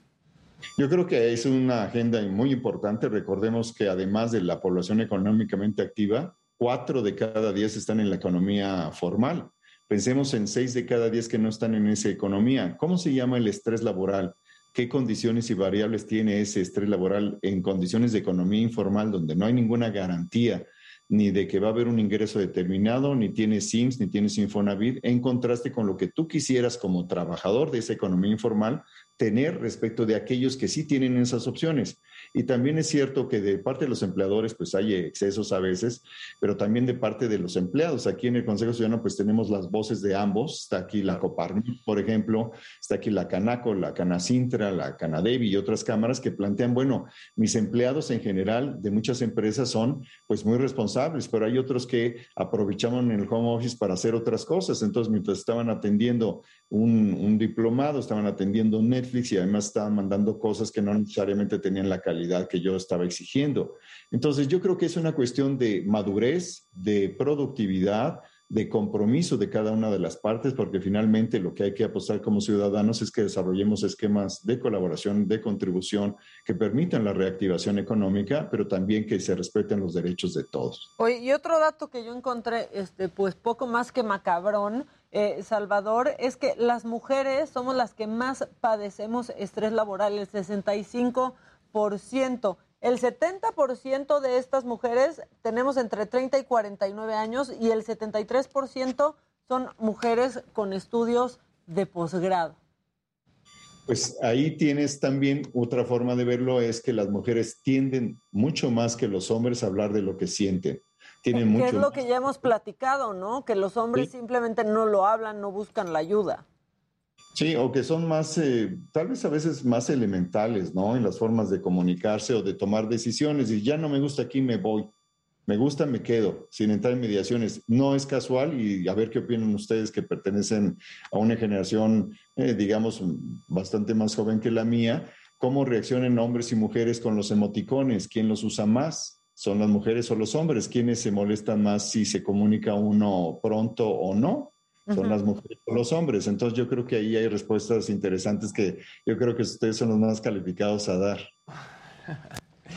[0.76, 3.08] Yo creo que es una agenda muy importante.
[3.08, 8.16] Recordemos que además de la población económicamente activa, cuatro de cada diez están en la
[8.16, 9.48] economía formal.
[9.86, 12.76] Pensemos en seis de cada diez que no están en esa economía.
[12.76, 14.34] ¿Cómo se llama el estrés laboral?
[14.74, 19.46] ¿Qué condiciones y variables tiene ese estrés laboral en condiciones de economía informal donde no
[19.46, 20.66] hay ninguna garantía
[21.08, 24.98] ni de que va a haber un ingreso determinado, ni tienes SIMS, ni tienes Infonavit,
[25.02, 28.82] en contraste con lo que tú quisieras como trabajador de esa economía informal
[29.16, 32.00] tener respecto de aquellos que sí tienen esas opciones.
[32.34, 36.02] Y también es cierto que de parte de los empleadores pues hay excesos a veces,
[36.40, 38.06] pero también de parte de los empleados.
[38.06, 40.62] Aquí en el Consejo Ciudadano pues tenemos las voces de ambos.
[40.62, 45.56] Está aquí la Coparnit, por ejemplo, está aquí la Canaco, la Canacintra, la Canadevi y
[45.56, 50.58] otras cámaras que plantean, bueno, mis empleados en general de muchas empresas son pues muy
[50.58, 54.82] responsables, pero hay otros que aprovechaban el home office para hacer otras cosas.
[54.82, 60.82] Entonces, mientras estaban atendiendo un, diplomado, estaban atendiendo Netflix y además estaban mandando cosas que
[60.82, 63.76] no necesariamente tenían la calidad que yo estaba exigiendo.
[64.10, 69.72] Entonces, yo creo que es una cuestión de madurez, de productividad, de compromiso de cada
[69.72, 73.22] una de las partes, porque finalmente lo que hay que apostar como ciudadanos es que
[73.22, 79.34] desarrollemos esquemas de colaboración, de contribución, que permitan la reactivación económica, pero también que se
[79.34, 80.94] respeten los derechos de todos.
[80.98, 86.14] Oye, y otro dato que yo encontré, este, pues poco más que macabrón, eh, Salvador,
[86.18, 92.56] es que las mujeres somos las que más padecemos estrés laboral, el 65%.
[92.80, 99.14] El 70% de estas mujeres tenemos entre 30 y 49 años y el 73%
[99.48, 102.54] son mujeres con estudios de posgrado.
[103.86, 108.96] Pues ahí tienes también otra forma de verlo, es que las mujeres tienden mucho más
[108.96, 110.82] que los hombres a hablar de lo que sienten.
[111.22, 113.44] Tienen que mucho es lo que ya hemos platicado, ¿no?
[113.44, 116.46] Que los hombres simplemente no lo hablan, no buscan la ayuda.
[117.34, 120.96] Sí, o que son más, eh, tal vez a veces más elementales, ¿no?
[120.96, 123.50] En las formas de comunicarse o de tomar decisiones.
[123.50, 124.88] Y ya no me gusta aquí, me voy.
[125.46, 127.62] Me gusta, me quedo, sin entrar en mediaciones.
[127.68, 130.76] No es casual y a ver qué opinan ustedes que pertenecen
[131.10, 133.02] a una generación, eh, digamos,
[133.48, 135.10] bastante más joven que la mía.
[135.38, 138.08] ¿Cómo reaccionan hombres y mujeres con los emoticones?
[138.08, 139.17] ¿Quién los usa más?
[139.38, 140.66] ¿Son las mujeres o los hombres?
[140.66, 144.52] ¿Quiénes se molestan más si se comunica uno pronto o no?
[144.92, 146.26] son las mujeres o los hombres.
[146.26, 149.98] Entonces yo creo que ahí hay respuestas interesantes que yo creo que ustedes son los
[149.98, 151.20] más calificados a dar.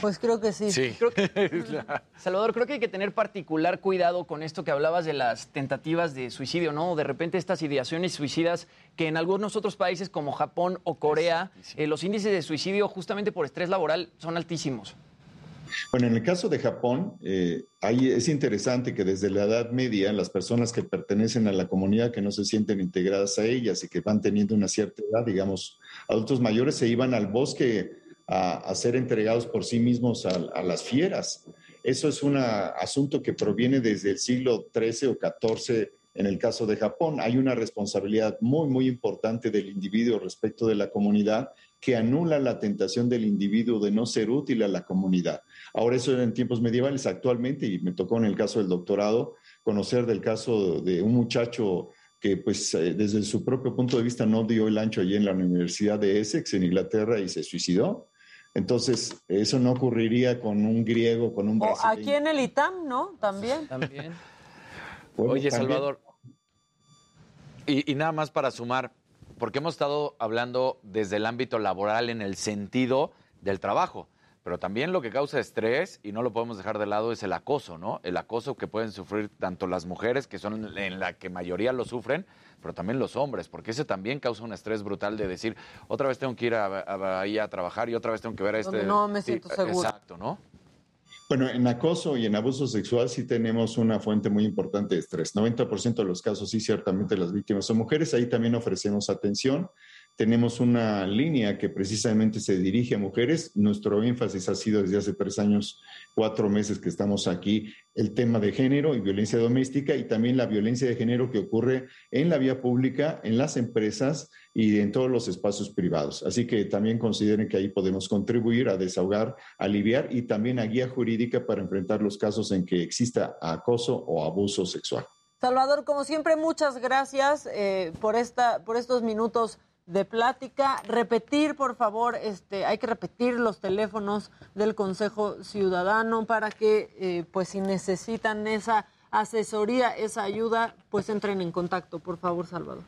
[0.02, 0.70] Pues creo que sí.
[1.00, 1.32] Creo que-
[2.18, 6.14] Salvador, creo que hay que tener particular cuidado con esto que hablabas de las tentativas
[6.14, 6.96] de suicidio, ¿no?
[6.96, 11.88] De repente estas ideaciones suicidas que en algunos otros países como Japón o Corea, eh,
[11.88, 14.96] los índices de suicidio justamente por estrés laboral son altísimos.
[15.92, 20.14] Bueno, en el caso de Japón, eh, ahí es interesante que desde la Edad Media
[20.14, 23.88] las personas que pertenecen a la comunidad, que no se sienten integradas a ellas y
[23.88, 27.92] que van teniendo una cierta edad, digamos, adultos mayores, se iban al bosque
[28.28, 31.46] a, ser entregados por sí mismos a, a las fieras.
[31.84, 36.66] Eso es un asunto que proviene desde el siglo XIII o XIV en el caso
[36.66, 37.20] de Japón.
[37.20, 41.52] Hay una responsabilidad muy, muy importante del individuo respecto de la comunidad
[41.82, 45.42] que anula la tentación del individuo de no ser útil a la comunidad.
[45.74, 49.34] Ahora eso era en tiempos medievales, actualmente, y me tocó en el caso del doctorado,
[49.64, 54.28] conocer del caso de un muchacho que pues eh, desde su propio punto de vista
[54.28, 58.10] no dio el ancho allí en la Universidad de Essex, en Inglaterra, y se suicidó.
[58.54, 62.00] Entonces, eso no ocurriría con un griego, con un O brasileño.
[62.00, 63.18] aquí en el ITAM, ¿no?
[63.20, 63.68] También.
[63.68, 64.12] También.
[65.18, 66.00] Bueno, Oye, también- Salvador,
[67.66, 68.92] y, y nada más para sumar,
[69.42, 73.12] porque hemos estado hablando desde el ámbito laboral en el sentido
[73.42, 74.08] del trabajo,
[74.44, 77.34] pero también lo que causa estrés, y no lo podemos dejar de lado, es el
[77.34, 78.02] acoso, ¿no?
[78.04, 81.86] El acoso que pueden sufrir tanto las mujeres, que son en la que mayoría lo
[81.86, 82.28] sufren,
[82.62, 86.20] pero también los hombres, porque ese también causa un estrés brutal de decir, otra vez
[86.20, 88.60] tengo que ir a, a- ahí a trabajar y otra vez tengo que ver a
[88.60, 88.84] este...
[88.84, 89.88] No me Sí, siento seguro.
[89.88, 90.38] Exacto, ¿no?
[91.32, 95.34] Bueno, en acoso y en abuso sexual sí tenemos una fuente muy importante de estrés.
[95.34, 98.14] 90% de los casos sí, ciertamente las víctimas son mujeres.
[98.14, 99.70] Ahí también ofrecemos atención.
[100.16, 103.56] Tenemos una línea que precisamente se dirige a mujeres.
[103.56, 105.82] Nuestro énfasis ha sido desde hace tres años,
[106.14, 110.46] cuatro meses que estamos aquí, el tema de género y violencia doméstica y también la
[110.46, 115.10] violencia de género que ocurre en la vía pública, en las empresas y en todos
[115.10, 116.24] los espacios privados.
[116.24, 120.90] Así que también consideren que ahí podemos contribuir a desahogar, aliviar y también a guía
[120.90, 125.06] jurídica para enfrentar los casos en que exista acoso o abuso sexual.
[125.40, 129.58] Salvador, como siempre, muchas gracias eh, por, esta, por estos minutos
[129.92, 130.82] de plática.
[130.88, 137.26] Repetir, por favor, este, hay que repetir los teléfonos del Consejo Ciudadano para que, eh,
[137.32, 142.84] pues, si necesitan esa asesoría, esa ayuda, pues entren en contacto, por favor, Salvador.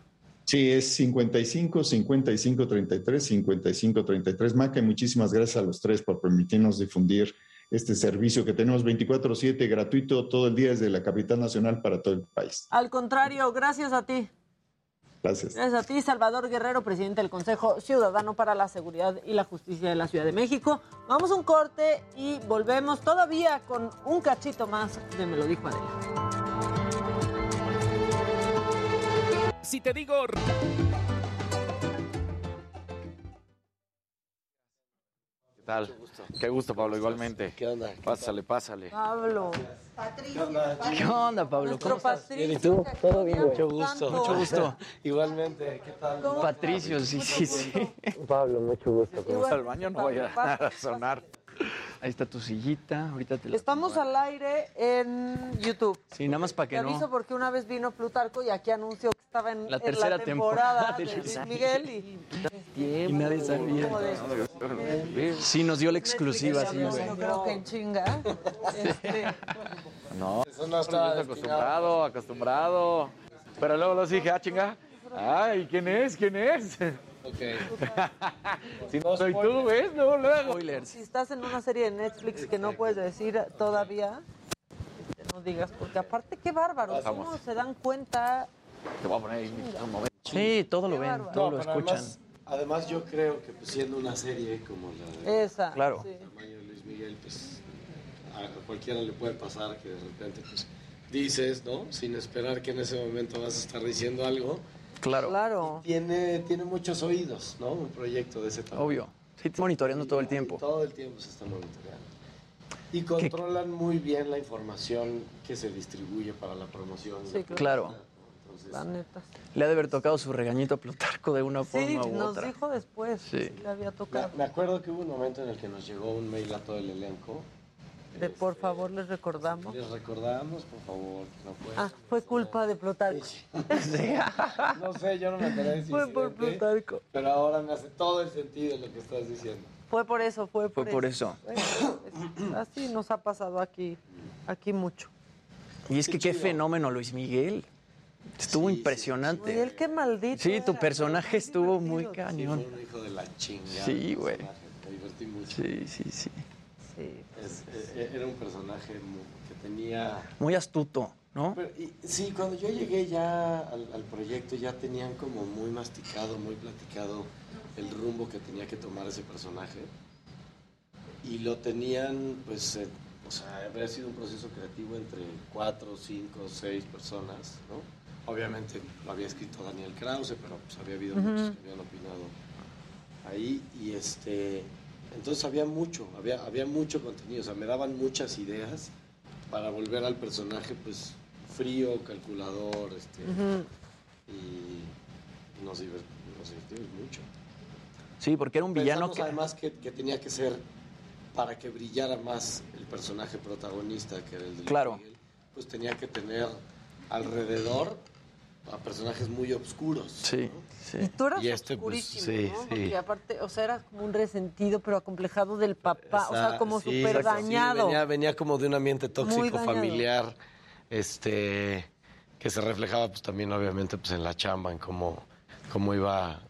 [0.46, 4.56] Sí, es 55 55 33 55 33.
[4.56, 7.34] Maca, muchísimas gracias a los tres por permitirnos difundir
[7.72, 12.14] este servicio que tenemos 24/7 gratuito todo el día desde la capital nacional para todo
[12.14, 12.68] el país.
[12.70, 14.30] Al contrario, gracias a ti.
[15.24, 15.56] Gracias.
[15.56, 19.88] Gracias a ti, Salvador Guerrero, presidente del Consejo Ciudadano para la Seguridad y la Justicia
[19.88, 20.82] de la Ciudad de México.
[21.08, 25.66] Vamos a un corte y volvemos todavía con un cachito más de Me lo dijo
[25.66, 27.14] Adela.
[29.62, 30.14] Si te digo...
[35.64, 35.96] ¿Qué tal?
[36.42, 37.54] Qué gusto, Pablo, igualmente.
[37.56, 37.94] ¿Qué onda?
[38.04, 38.90] Pásale, pásale.
[38.90, 39.50] Pablo.
[40.98, 41.80] ¿Qué onda, Pablo?
[41.80, 42.28] ¿Cómo estás?
[42.28, 42.84] Bien, ¿y tú?
[43.02, 44.12] Todo bien, Mucho gusto.
[44.12, 44.76] Mucho gusto.
[45.04, 46.22] Igualmente, ¿qué tal?
[46.42, 47.72] Patricio, sí, sí, sí.
[48.28, 49.24] Pablo, mucho gusto.
[49.26, 51.24] Vamos al baño, no vaya a sonar.
[52.04, 53.56] Ahí está tu sillita, ahorita te la...
[53.56, 55.98] Estamos al aire en YouTube.
[56.12, 56.90] Sí, nada más para Te que no...
[56.90, 60.18] aviso porque una vez vino Plutarco y aquí anunció que estaba en La en tercera
[60.18, 62.20] la temporada temporada de Luis Miguel y...
[62.76, 63.88] Y nadie sabía.
[63.88, 67.06] ¿Cómo de- Sí, nos dio la exclusiva, sí, güey.
[67.08, 68.04] Yo creo que en chinga.
[68.84, 69.26] Este,
[70.20, 73.10] No, Eso no estaba acostumbrado, acostumbrado.
[73.62, 74.76] Pero luego los dije, ah, chinga.
[75.16, 76.18] Ay, ¿quién es?
[76.18, 76.78] ¿Quién es?
[77.24, 77.40] Ok.
[78.92, 79.94] si no soy tú, ¿ves?
[79.96, 80.86] Luego, luego.
[80.86, 84.22] si estás en una serie de Netflix que no puedes decir todavía,
[85.34, 87.26] no digas, porque aparte qué bárbaro, Vamos.
[87.26, 88.48] ¿cómo se dan cuenta?
[89.02, 90.14] Te voy a poner ahí un momento.
[90.26, 91.98] Sí, todo lo ven, todo lo escuchan.
[91.98, 95.72] Además, además yo creo que pues, siendo una serie como la de Esa.
[95.72, 96.02] Claro.
[96.04, 96.16] sí.
[96.20, 97.62] tamaño de Luis Miguel, pues
[98.36, 100.68] a cualquiera le puede pasar que de repente pues
[101.12, 101.86] dices, ¿no?
[101.92, 104.60] Sin esperar que en ese momento vas a estar diciendo algo.
[105.02, 105.30] Claro.
[105.30, 105.82] Claro.
[105.84, 107.74] Tiene, tiene muchos oídos, ¿no?
[107.74, 108.86] Un proyecto de ese tamaño.
[108.86, 109.08] Obvio.
[109.42, 110.58] Sí, monitoreando todo el tiempo.
[110.60, 112.04] Todo el tiempo se está monitoreando.
[112.94, 117.20] Y controlan muy bien la información que se distribuye para la promoción.
[117.32, 117.94] Sí, Claro.
[118.46, 119.22] Entonces, La neta.
[119.56, 122.30] Le ha de haber tocado su regañito a Plutarco de una Sí, forma u nos
[122.38, 122.48] otra.
[122.48, 123.20] dijo después.
[123.22, 123.40] Sí.
[123.40, 123.52] Sí.
[123.64, 124.30] le había tocado.
[124.30, 126.60] me, me acuerdo que hubo un momento en el que nos llegó un mail a
[126.60, 127.42] todo el elenco.
[128.20, 129.74] De por favor, les recordamos.
[129.76, 131.78] Les recordamos, por favor, no puede.
[131.78, 133.26] Ah, fue culpa de Plutarco.
[134.82, 137.02] No sé, yo no me enteré si Fue por Plutarco.
[137.12, 139.62] Pero ahora me hace todo el sentido lo que estás diciendo.
[139.90, 141.36] Fue por eso, fue por Fue por eso.
[142.56, 143.98] Así nos ha pasado aquí,
[144.48, 145.10] aquí mucho.
[145.90, 147.66] Y es que qué fenómeno, Luis Miguel.
[148.40, 149.52] Estuvo impresionante.
[149.52, 150.42] Miguel, qué maldito.
[150.42, 150.80] Sí, tu era.
[150.80, 152.64] personaje estuvo muy Sí, cañón.
[152.64, 153.86] fue un hijo de la chingada.
[153.86, 154.38] Sí, güey.
[154.38, 155.56] personaje, Me divertí mucho.
[155.56, 156.30] Sí, sí, sí.
[156.96, 157.23] Sí.
[157.44, 157.64] Es-
[157.96, 158.94] eh, era un personaje
[159.48, 160.22] que tenía...
[160.40, 161.54] Muy astuto, ¿no?
[161.56, 166.38] Pero, y- sí, cuando yo llegué ya al, al proyecto ya tenían como muy masticado,
[166.38, 167.26] muy platicado
[167.78, 169.80] el rumbo que tenía que tomar ese personaje.
[171.24, 172.88] Y, lo tenían, pues, eh,
[173.28, 175.20] o sea, habría sido un proceso creativo entre
[175.54, 177.82] cuatro, cinco, seis personas, ¿no?
[178.32, 182.24] Obviamente lo había escrito Daniel Krause, pero pues había habido muchos que habían opinado
[183.30, 184.64] ahí y este,
[185.16, 188.90] entonces había mucho, había, había mucho contenido, o sea, me daban muchas ideas
[189.52, 191.14] para volver al personaje, pues,
[191.56, 193.64] frío, calculador, este, Ujú.
[194.28, 197.22] y nos, divert- nos divertimos mucho.
[198.20, 199.22] Sí, porque era un villano Pensamos que...
[199.24, 200.58] además que, que tenía que ser
[201.36, 204.98] para que brillara más el personaje protagonista que era el de Luis Claro.
[204.98, 205.14] Miguel,
[205.54, 206.48] pues tenía que tener
[207.10, 207.98] alrededor
[208.72, 210.12] a personajes muy oscuros.
[210.12, 210.50] Sí,
[210.82, 210.98] sí.
[211.02, 212.62] Y tú eras Y este, pues, oscurísimo, sí, ¿no?
[212.64, 212.68] sí.
[212.70, 216.80] Porque aparte, o sea, eras como un resentido, pero acomplejado del papá, o sea, como
[216.80, 217.86] súper dañado.
[217.88, 220.34] venía, venía como de un ambiente tóxico, familiar,
[220.90, 221.86] este,
[222.40, 225.24] que se reflejaba pues también obviamente pues en la chamba, en cómo,
[225.72, 226.42] cómo iba,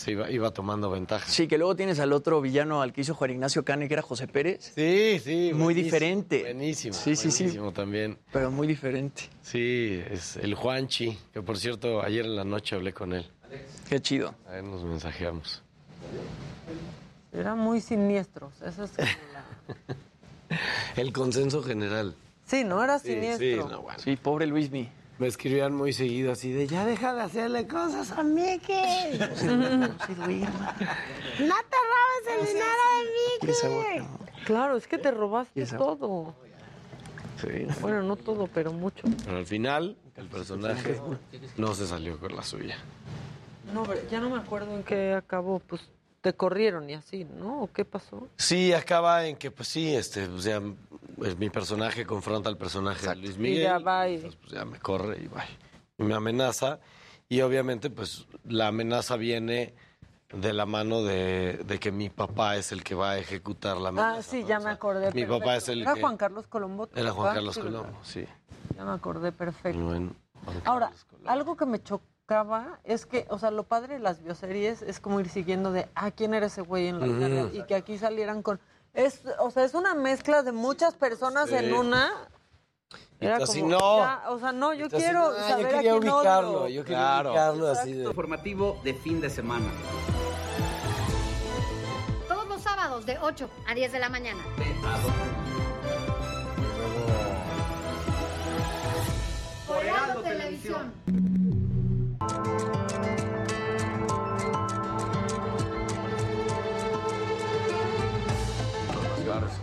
[0.00, 1.28] se iba, iba tomando ventaja.
[1.28, 4.02] Sí, que luego tienes al otro villano al que hizo Juan Ignacio Cane, que era
[4.02, 4.72] José Pérez.
[4.74, 5.50] Sí, sí.
[5.52, 6.40] Muy buenísimo, diferente.
[6.40, 6.94] Buenísimo.
[6.94, 7.42] Sí, sí, sí.
[7.44, 8.18] buenísimo también.
[8.32, 9.24] Pero muy diferente.
[9.42, 13.30] Sí, es el Juanchi, que por cierto ayer en la noche hablé con él.
[13.90, 14.34] Qué chido.
[14.48, 15.62] Ahí nos mensajeamos.
[17.32, 19.44] Eran muy siniestros, eso es la...
[20.96, 22.14] El consenso general.
[22.46, 22.82] Sí, ¿no?
[22.82, 23.68] Era Sí, siniestro.
[23.68, 23.98] sí, no, bueno.
[24.00, 24.88] Sí, pobre Luismi.
[25.20, 29.18] Me escribían muy seguido así de ya deja de hacerle cosas a Mickey.
[29.18, 30.16] No te
[31.90, 34.08] robes el dinero de Mickey.
[34.46, 36.34] Claro, es que te robaste todo.
[37.38, 37.66] Sí.
[37.82, 39.02] Bueno, no todo, pero mucho.
[39.26, 40.98] Pero al final el personaje
[41.58, 42.78] no se salió con la suya.
[43.74, 45.82] No, pero ya no me acuerdo en qué acabó, pues
[46.20, 47.62] te corrieron y así, ¿no?
[47.62, 48.28] ¿O qué pasó?
[48.36, 50.60] Sí, acaba en que pues sí, este, o sea,
[51.16, 53.58] pues, mi personaje confronta al personaje de Luis Miguel.
[53.58, 55.44] Y ya va y- Entonces, pues, ya me corre y va.
[55.98, 56.78] Y me amenaza.
[57.28, 59.74] Y obviamente, pues, la amenaza viene
[60.32, 63.88] de la mano de, de que mi papá es el que va a ejecutar la
[63.88, 64.18] amenaza.
[64.18, 65.10] Ah, sí, ya me acordé.
[65.12, 66.88] mi papá es el Era que- Juan Carlos Colombo.
[66.94, 67.34] Era Juan?
[67.34, 67.58] Carlos.
[67.58, 68.24] Colombo, sí.
[68.76, 69.80] Ya me acordé, perfecto.
[69.80, 70.14] Bueno,
[70.64, 70.90] Ahora,
[71.26, 71.82] algo que me
[72.84, 76.10] es que, o sea, lo padre de las bioseries es como ir siguiendo de, ah,
[76.10, 77.50] ¿quién era ese güey en la vida real?
[77.52, 78.60] Y que aquí salieran con...
[78.94, 81.56] Es, o sea, es una mezcla de muchas personas Sí.
[81.56, 82.10] en una.
[83.20, 83.98] Era así, como, no.
[83.98, 86.68] ya, o sea, no, yo Entonces, quiero ah, yo saber a quería quién ubicarlo, odio.
[86.68, 87.30] yo quería Claro.
[87.30, 89.66] ubicarlo así de- Informativo de fin de semana.
[92.28, 94.42] Todos los sábados de 8 a 10 de la mañana.
[99.66, 100.92] Por Televisión.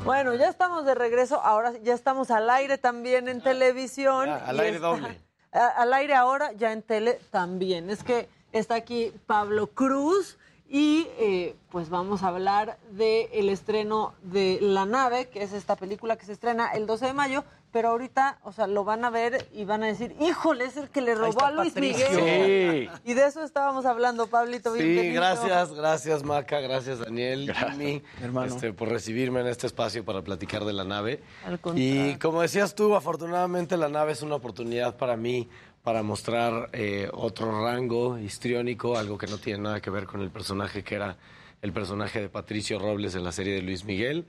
[0.04, 4.28] Bueno, ya estamos de regreso, ahora ya estamos al aire también en televisión.
[4.28, 5.22] Ya, al y aire está- doble.
[5.52, 7.90] a- al aire ahora, ya en tele también.
[7.90, 10.38] Es que está aquí Pablo Cruz
[10.70, 15.76] y eh, pues vamos a hablar del el estreno de La Nave, que es esta
[15.76, 17.44] película que se estrena el 12 de mayo,
[17.78, 20.90] pero ahorita, o sea, lo van a ver y van a decir, híjole, es el
[20.90, 22.10] que le robó a Luis Patricio.
[22.10, 22.90] Miguel.
[22.92, 23.12] Sí.
[23.12, 24.76] Y de eso estábamos hablando, Pablito.
[24.76, 25.22] Sí, bienvenido.
[25.22, 28.48] gracias, gracias Maca, gracias Daniel, Jimmy, hermano.
[28.48, 31.22] este, por recibirme en este espacio para platicar de la nave.
[31.46, 31.60] Al.
[31.76, 35.48] Y como decías tú, afortunadamente la nave es una oportunidad para mí
[35.84, 40.32] para mostrar eh, otro rango histriónico, algo que no tiene nada que ver con el
[40.32, 41.16] personaje que era
[41.62, 44.26] el personaje de Patricio Robles en la serie de Luis Miguel,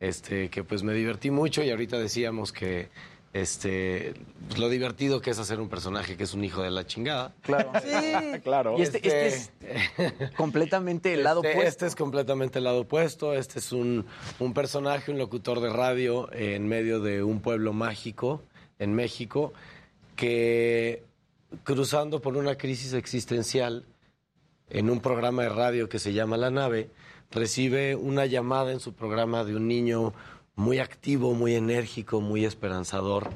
[0.00, 2.88] este, que pues me divertí mucho y ahorita decíamos que
[3.32, 4.14] este,
[4.48, 7.32] pues, lo divertido que es hacer un personaje que es un hijo de la chingada.
[7.42, 7.70] Claro.
[7.80, 8.40] Sí.
[8.44, 8.76] claro.
[8.78, 9.52] Y este, este es
[10.36, 11.68] completamente el lado Este- opuesto.
[11.68, 13.34] Este es completamente el lado opuesto.
[13.34, 14.04] Este es un,
[14.40, 18.42] un personaje, un locutor de radio en medio de un pueblo mágico
[18.78, 19.52] en México
[20.16, 21.04] que
[21.64, 23.84] cruzando por una crisis existencial
[24.68, 26.90] en un programa de radio que se llama La Nave,
[27.30, 30.12] recibe una llamada en su programa de un niño
[30.56, 33.30] muy activo, muy enérgico, muy esperanzador,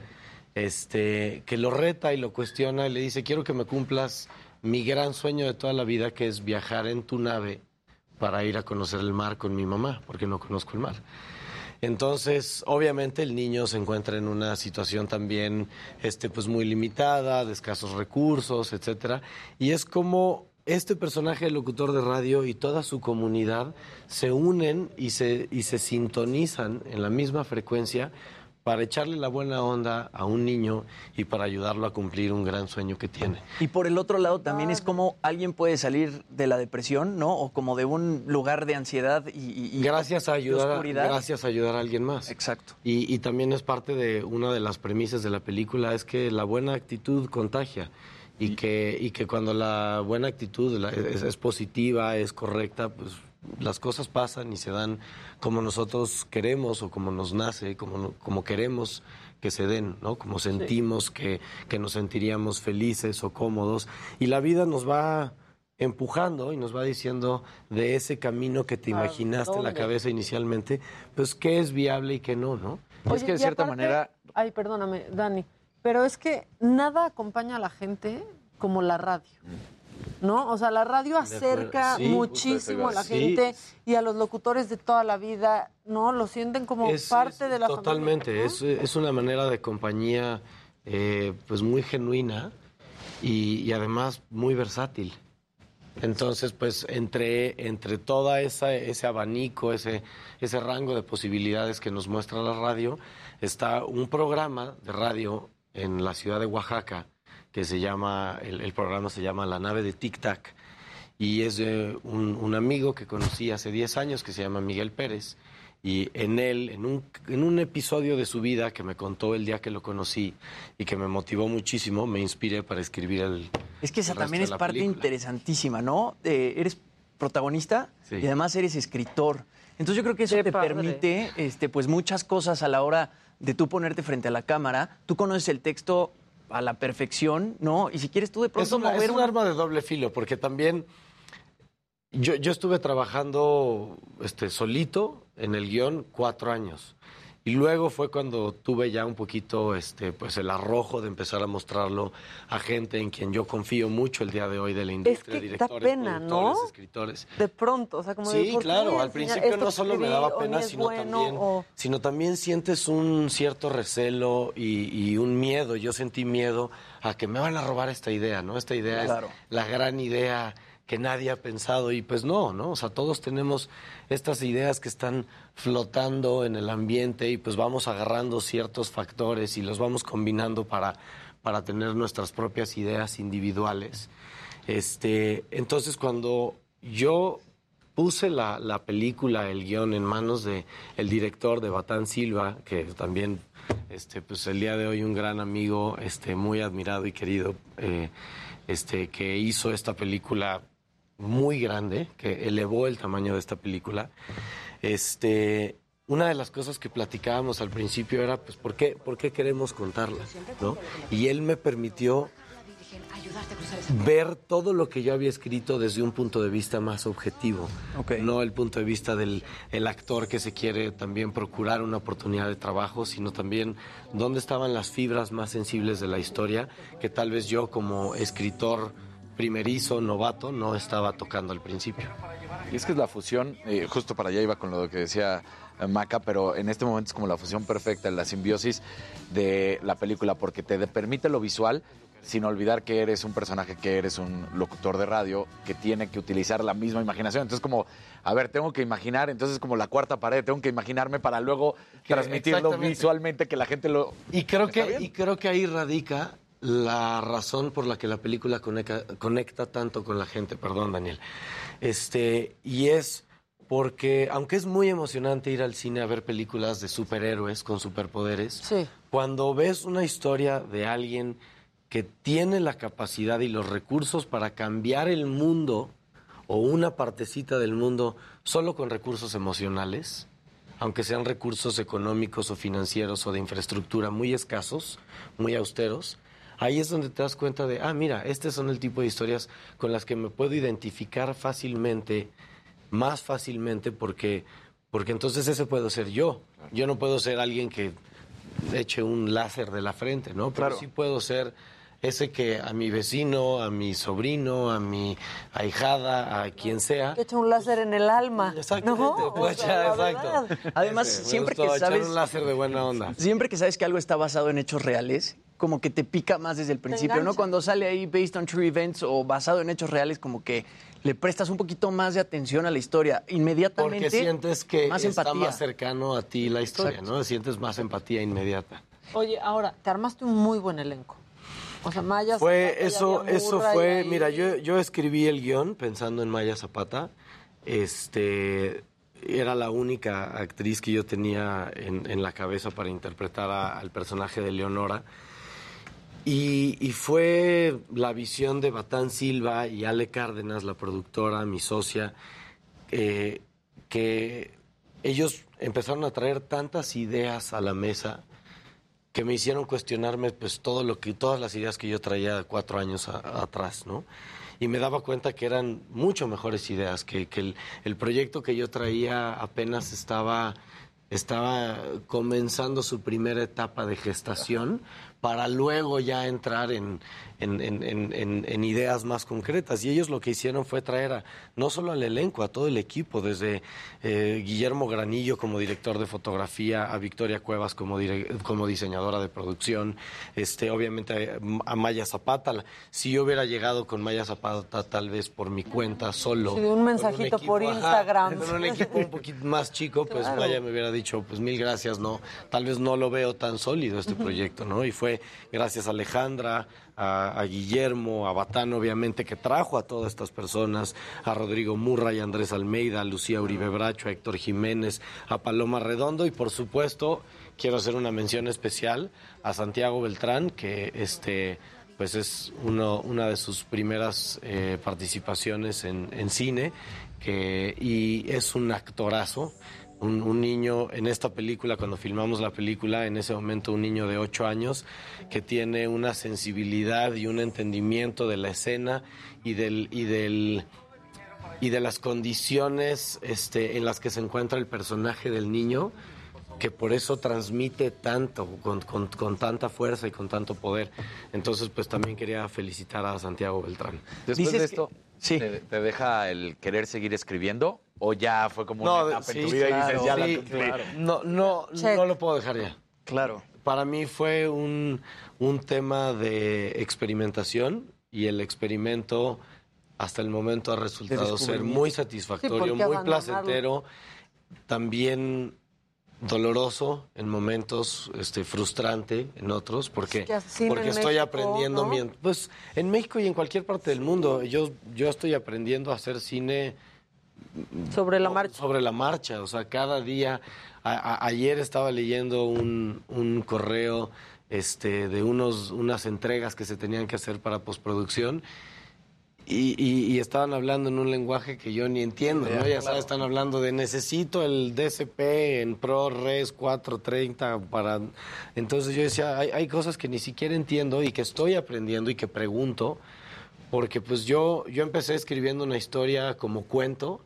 [0.54, 4.28] este, que lo reta y lo cuestiona y le dice, quiero que me cumplas
[4.62, 7.60] mi gran sueño de toda la vida, que es viajar en tu nave
[8.18, 10.96] para ir a conocer el mar con mi mamá, porque no conozco el mar.
[11.80, 15.68] Entonces, obviamente el niño se encuentra en una situación también
[16.02, 19.20] este, pues muy limitada, de escasos recursos, etcétera,
[19.58, 23.74] y es como este personaje el locutor de radio y toda su comunidad
[24.06, 28.12] se unen y se, y se sintonizan en la misma frecuencia
[28.62, 30.86] para echarle la buena onda a un niño
[31.18, 33.42] y para ayudarlo a cumplir un gran sueño que tiene.
[33.60, 37.36] Y por el otro lado también es como alguien puede salir de la depresión, ¿no?
[37.36, 41.04] O como de un lugar de ansiedad y, gracias a de ayudar a, oscuridad.
[41.04, 44.60] gracias a ayudar a alguien más exacto y, y también es parte de una de
[44.60, 47.90] las premisas de la película es que la buena actitud contagia
[48.38, 53.12] y que y que cuando la buena actitud la- es, es positiva es correcta pues
[53.60, 54.98] las cosas pasan y se dan
[55.40, 59.02] como nosotros queremos o como nos nace, como, no- como queremos
[59.42, 60.16] que se den, ¿no?
[60.16, 63.86] Como sentimos que, que nos sentiríamos felices o cómodos.
[64.18, 65.34] Y la vida nos va
[65.76, 70.08] empujando y nos va diciendo de ese camino que te ¿A imaginaste en la cabeza
[70.08, 70.80] inicialmente,
[71.14, 72.78] pues qué es viable y qué no, ¿no?
[73.24, 73.82] Oye, y aparte-
[74.32, 75.44] Ay, perdóname, Dani.
[75.84, 78.24] Pero es que nada acompaña a la gente
[78.56, 79.28] como la radio.
[80.22, 80.50] ¿No?
[80.50, 83.14] O sea, la radio acerca Sí, muchísimo a la sí.
[83.14, 83.54] gente
[83.84, 86.12] y a los locutores de toda la vida, ¿no?
[86.12, 90.40] Lo sienten como Es- parte es- de la Totalmente, es, es una manera de compañía
[90.86, 92.50] eh, pues muy genuina
[93.20, 95.12] y, y además muy versátil.
[96.00, 100.02] Entonces, pues entre, entre toda esa, ese abanico, ese,
[100.40, 102.98] ese rango de posibilidades que nos muestra la radio,
[103.42, 107.06] está un programa de radio en la ciudad de Oaxaca
[107.52, 110.54] que se llama, el, el programa se llama La nave de Tic Tac
[111.18, 114.90] y es de un, un amigo que conocí hace 10 años que se llama Miguel
[114.90, 115.36] Pérez.
[115.86, 119.44] Y en él, en un, en un episodio de su vida que me contó el
[119.44, 120.32] día que lo conocí
[120.78, 123.50] y que me motivó muchísimo, me inspiré para escribir el.
[123.82, 124.94] Es que esa el también es parte película.
[124.96, 126.16] interesantísima, ¿no?
[126.24, 126.78] Eh, eres
[127.18, 128.16] protagonista Sí.
[128.16, 129.44] y además eres escritor.
[129.78, 130.68] Entonces yo creo que eso te padre.
[130.74, 134.98] permite este, pues muchas cosas a la hora de tú ponerte frente a la cámara.
[135.06, 136.12] Tú conoces el texto
[136.50, 137.90] a la perfección, ¿no?
[137.92, 139.82] Y si quieres tú de pronto Es, una- es mover un una- arma de doble
[139.82, 140.84] filo, porque también
[142.12, 146.93] yo, yo estuve trabajando este, solito en el guion cuatro años.
[147.46, 151.46] Y luego fue cuando tuve ya un poquito este, pues el arrojo de empezar a
[151.46, 152.10] mostrarlo
[152.48, 155.46] a gente en quien yo confío mucho el día de hoy de la industria, que
[155.48, 156.64] da directores, pena, productores, ¿no?
[156.64, 157.28] escritores.
[157.36, 159.98] De pronto, o sea, como de, Sí, ¿por qué voy claro, al principio no solo
[159.98, 165.10] me daba pena, es sino, bueno, también, o- sino también sientes un cierto recelo y,
[165.10, 165.76] y un miedo.
[165.76, 166.70] Yo sentí miedo
[167.02, 168.56] a que me van a robar esta idea, ¿no?
[168.56, 169.26] Esta idea Claro.
[169.26, 170.54] es la gran idea
[170.86, 172.70] que nadie ha pensado y pues no, ¿no?
[172.70, 173.70] O sea, todos tenemos
[174.10, 179.62] estas ideas que están flotando en el ambiente y pues vamos agarrando ciertos factores y
[179.62, 180.94] los vamos combinando para,
[181.42, 184.10] para tener nuestras propias ideas individuales.
[184.66, 187.40] Este, entonces cuando yo
[187.94, 192.84] puse la, la película, el guion en manos de el director de Batán Silva, que
[192.84, 193.40] también
[193.88, 198.10] este, pues el día de hoy un gran amigo, este, muy admirado y querido, eh,
[198.66, 200.62] este, que hizo esta película
[201.18, 204.10] muy grande, que elevó el tamaño de esta película.
[204.82, 209.32] Este, una de las cosas que platicábamos al principio era, pues, ¿por qué, por qué
[209.32, 210.24] queremos contarla?
[210.60, 210.76] ¿no?
[211.10, 212.30] Y él me permitió
[214.04, 217.68] ver todo lo que yo había escrito desde un punto de vista más objetivo,
[218.20, 222.46] no el punto de vista del el actor que se quiere también procurar una oportunidad
[222.46, 223.76] de trabajo, sino también
[224.12, 226.68] dónde estaban las fibras más sensibles de la historia
[227.00, 228.92] que tal vez yo como escritor
[229.36, 232.08] primerizo, novato, no estaba tocando al principio.
[232.72, 235.42] Y es que es la fusión, eh, justo para allá iba con lo que decía
[235.80, 238.82] eh, Maca, pero en este momento es como la fusión perfecta, la simbiosis
[239.32, 241.82] de la película, porque te permite lo visual
[242.24, 246.18] sin olvidar que eres un personaje, que eres un locutor de radio, que tiene que
[246.18, 247.42] utilizar la misma imaginación.
[247.42, 247.86] Entonces como,
[248.22, 251.76] a ver, tengo que imaginar, entonces como la cuarta pared, tengo que imaginarme para luego
[252.06, 254.14] transmitirlo visualmente, que la gente lo...
[254.32, 258.60] Y creo, que, y creo que ahí radica la razón por la que la película
[258.60, 261.20] conecta, conecta tanto con la gente, perdón Daniel.
[261.82, 263.24] Este, y es
[263.68, 268.62] porque, aunque es muy emocionante ir al cine a ver películas de superhéroes con superpoderes,
[269.10, 271.38] cuando ves una historia de alguien
[271.90, 275.90] que tiene la capacidad y los recursos para cambiar el mundo
[276.46, 280.28] o una partecita del mundo solo con recursos emocionales,
[280.78, 284.98] aunque sean recursos económicos o financieros o de infraestructura muy escasos,
[285.36, 286.18] muy austeros,
[286.58, 289.48] ahí es donde te das cuenta de, ah, mira, este son el tipo de historias
[289.78, 292.28] con las que me puedo identificar fácilmente,
[292.90, 294.44] más fácilmente, porque,
[294.90, 296.40] porque entonces ese puedo ser yo.
[296.72, 297.92] Yo no puedo ser alguien que
[298.72, 300.50] eche un láser de la frente, ¿no?
[300.50, 300.76] Pero Claro.
[300.78, 301.52] sí puedo ser
[302.02, 305.16] ese que a mi vecino, a mi sobrino, a mi
[305.54, 308.54] ahijada, a quien sea, Te echa un láser en el alma.
[308.56, 309.32] Exactamente, ¿no?
[309.34, 310.70] O sea, la exacto.
[310.74, 313.14] Además, Ese, siempre gustó que echar sabes un láser de buena onda.
[313.14, 316.58] Siempre que sabes que algo está basado en hechos reales, como que te pica más
[316.58, 317.32] desde el principio, ¿no?
[317.34, 320.66] Cuando sale ahí based on true events o basado en hechos reales, como que
[321.04, 323.24] le prestas un poquito más de atención a la historia.
[323.28, 324.04] Inmediatamente.
[324.04, 325.40] Porque sientes que más está empatía.
[325.46, 327.12] más cercano a ti la historia, Exacto.
[327.16, 327.24] ¿no?
[327.24, 328.82] Sientes más empatía inmediata.
[329.14, 331.16] Oye, ahora, te armaste un muy buen elenco.
[331.82, 334.04] O sea, Maya Fue Zapata, eso, eso fue, ahí.
[334.06, 337.08] mira, yo, yo escribí el guion pensando en Maya Zapata.
[337.64, 338.84] Este
[339.26, 343.90] era la única actriz que yo tenía en, en la cabeza para interpretar a- al
[343.90, 345.02] personaje de Leonora.
[346.24, 352.14] Y, fue la visión de Batán Silva y Ale Cárdenas, la productora, mi socia,
[352.90, 353.42] eh,
[353.90, 354.54] que
[355.02, 358.24] ellos empezaron a traer tantas ideas a la mesa
[359.12, 362.78] que me hicieron cuestionarme pues todo lo que todas las ideas que yo traía cuatro
[362.78, 364.04] años atrás, ¿no?
[364.58, 367.54] Y me daba cuenta que eran mucho mejores ideas, que, que el,
[367.84, 370.54] el proyecto que yo traía apenas estaba,
[371.10, 374.82] estaba comenzando su primera etapa de gestación
[375.24, 377.00] para luego ya entrar en,
[377.40, 377.82] en, en-
[378.46, 379.84] en- ideas más concretas.
[379.84, 381.24] Y ellos lo que hicieron fue traer a,
[381.56, 383.62] no solo al elenco, a todo el equipo, desde
[384.02, 389.28] eh, Guillermo Granillo como director de fotografía, a Victoria Cuevas como, dire- como diseñadora de
[389.28, 389.96] producción,
[390.36, 391.38] este, obviamente a,
[391.72, 392.64] a Maya Zapata.
[392.90, 396.54] Si yo hubiera llegado con Maya Zapata tal vez por mi cuenta solo.
[396.54, 398.34] Sí, de un mensajito equipo, por ajá, Instagram.
[398.36, 400.40] con un equipo un poquito más chico, pues Claro.
[400.40, 403.98] Maya me hubiera dicho, pues mil gracias, no, tal vez no lo veo tan sólido
[403.98, 404.84] este proyecto, ¿no?
[404.84, 405.20] Y fue
[405.52, 411.34] gracias a Alejandra, a, Guillermo, a Batán, obviamente, que trajo a todas estas personas, a
[411.34, 416.26] Rodrigo Murray, a Andrés Almeida, a Lucía Uribe Bracho, a Héctor Jiménez, a Paloma Redondo
[416.26, 417.22] y por supuesto
[417.56, 419.10] quiero hacer una mención especial
[419.42, 421.58] a Santiago Beltrán, que este
[421.96, 426.72] pues es uno, una de sus primeras eh, participaciones en, en cine
[427.20, 429.52] que, y es un actorazo.
[430.04, 434.06] Un, un niño en esta película, cuando filmamos la película, en ese momento un niño
[434.06, 434.84] de 8 años
[435.30, 439.02] que tiene una sensibilidad y un entendimiento de la escena
[439.44, 440.64] y del, y del,
[441.60, 445.90] y de las condiciones este, en las que se encuentra el personaje del niño,
[446.58, 450.90] que por eso transmite tanto, con, con- con tanta fuerza y con tanto poder.
[451.32, 453.98] Entonces, pues también quería felicitar a Santiago Beltrán.
[454.26, 457.80] Después de esto, ¿te, te deja el querer seguir escribiendo?
[457.98, 460.58] ¿O ya fue como una etapa en tu vida y dices, ya la sí, cumplí?
[460.58, 460.84] claro.
[460.96, 462.76] No, no, no lo puedo dejar ya.
[463.04, 463.42] Claro.
[463.62, 465.00] Para mí fue un,
[465.38, 469.38] un tema de experimentación y el experimento
[469.96, 473.84] hasta el momento ha resultado ser muy Sí, satisfactorio, ¿por qué muy placentero,
[474.66, 475.56] también
[476.28, 480.26] doloroso en momentos, este, frustrante en otros, porque,
[480.68, 482.10] porque estoy México, aprendiendo, ¿no?
[482.22, 486.20] pues en México y en cualquier parte del mundo, yo, yo estoy aprendiendo a hacer
[486.20, 486.76] cine
[487.94, 488.56] sobre la marcha.
[488.58, 490.40] Sobre la marcha, o sea, cada día.
[490.82, 494.10] a- a- ayer estaba leyendo un, un correo
[494.50, 498.42] este, de unos, unas entregas que se tenían que hacer para postproducción.
[499.46, 502.66] Y, y- y estaban hablando en un lenguaje que yo ni entiendo, ¿no?
[502.66, 508.00] Ya, sabes, están hablando de necesito el DCP en ProRes 430 para...
[508.56, 512.14] Entonces yo decía, hay, hay cosas que ni siquiera entiendo y que estoy aprendiendo y
[512.14, 512.98] que pregunto,
[513.70, 517.20] porque pues yo, yo empecé escribiendo una historia como cuento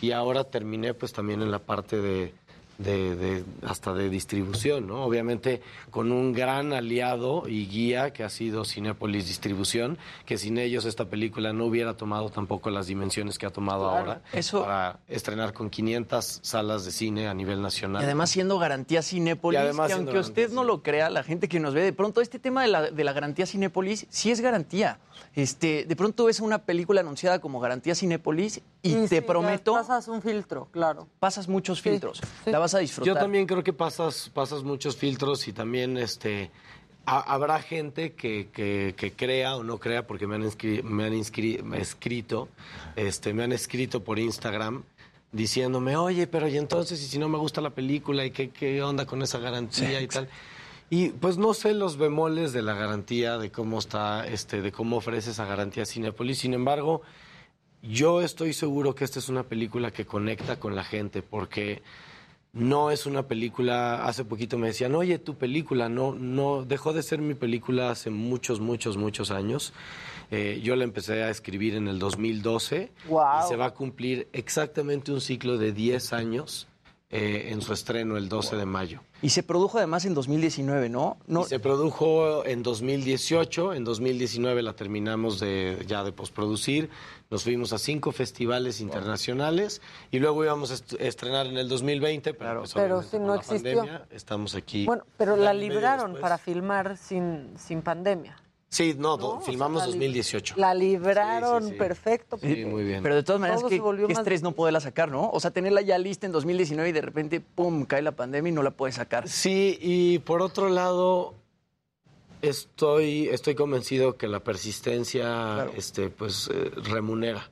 [0.00, 2.32] y ahora terminé pues también en la parte de,
[2.78, 5.02] de- de- hasta de distribución, ¿no?
[5.04, 10.84] Obviamente con un gran aliado y guía que ha sido Cinépolis Distribución, que sin ellos
[10.84, 13.96] esta película no hubiera tomado tampoco las dimensiones que ha tomado Claro.
[13.98, 18.00] ahora Eso- para estrenar con 500 salas de cine a nivel nacional.
[18.02, 19.02] Y además siendo garantía
[19.64, 22.38] además que aunque usted no lo crea, la gente que nos ve, de pronto este
[22.38, 24.98] tema de la, de la garantía Cinépolis sí es garantía.
[25.34, 30.08] Este, de pronto ves una película anunciada como garantía Cinépolis y, te sí, prometo, Pasas
[30.08, 31.06] un filtro, claro.
[31.20, 32.20] pasas muchos filtros.
[32.46, 33.14] La vas a disfrutar.
[33.14, 36.50] Yo también creo que pasas, pasas muchos filtros y también este
[37.06, 41.04] ha- habrá gente que, que- que crea o no crea, porque me han, inscri- me
[41.04, 42.48] han inscri- me escrito,
[42.96, 44.82] este, me han escrito por Instagram
[45.30, 48.82] diciéndome, oye, pero y entonces, y si no me gusta la película, y qué, qué
[48.82, 50.28] onda con esa garantía y tal.
[50.90, 54.96] Y pues no sé los bemoles de la garantía, de cómo está, este, de cómo
[54.96, 56.38] ofrece esa garantía Cinepolis.
[56.38, 57.02] Sin embargo,
[57.82, 61.82] yo estoy seguro que esta es una película que conecta con la gente, porque
[62.54, 64.06] no es una película.
[64.06, 68.08] Hace poquito me decían, oye, tu película no, no dejó de ser mi película hace
[68.08, 69.74] muchos, muchos, muchos años.
[70.30, 73.44] Eh, yo la empecé a escribir en el 2012 Guau.
[73.44, 76.68] y se va a cumplir exactamente un ciclo de 10 años
[77.10, 79.00] eh, en su estreno el 12 de mayo.
[79.20, 81.16] Y se produjo además en 2019, ¿no?
[81.26, 86.88] no Y se produjo en 2018, en 2019 la terminamos de, ya de postproducir,
[87.30, 89.82] nos fuimos a cinco festivales internacionales
[90.12, 93.40] y luego íbamos a est- estrenar en el 2020, pero, pues, Pero con no la
[93.40, 93.76] existió.
[93.78, 94.86] pandemia estamos aquí.
[94.86, 98.36] Bueno, pero la libraron para filmar sin, sin pandemia.
[98.70, 100.54] Sí, no, filmamos o sea, la lib- 2018.
[100.58, 101.78] La libraron Sí, sí, sí.
[101.78, 102.38] perfecto.
[102.38, 103.02] Sí, muy bien.
[103.02, 105.30] Pero de todas maneras, Todo qué, se volvió qué más estrés no poderla sacar, ¿no?
[105.30, 108.52] O sea, tenerla ya lista en 2019 y de repente, ¡pum!, cae la pandemia y
[108.52, 109.26] no la puedes sacar.
[109.28, 111.34] Sí, y por otro lado,
[112.42, 117.48] estoy, estoy convencido que la persistencia este, pues, eh, remunera.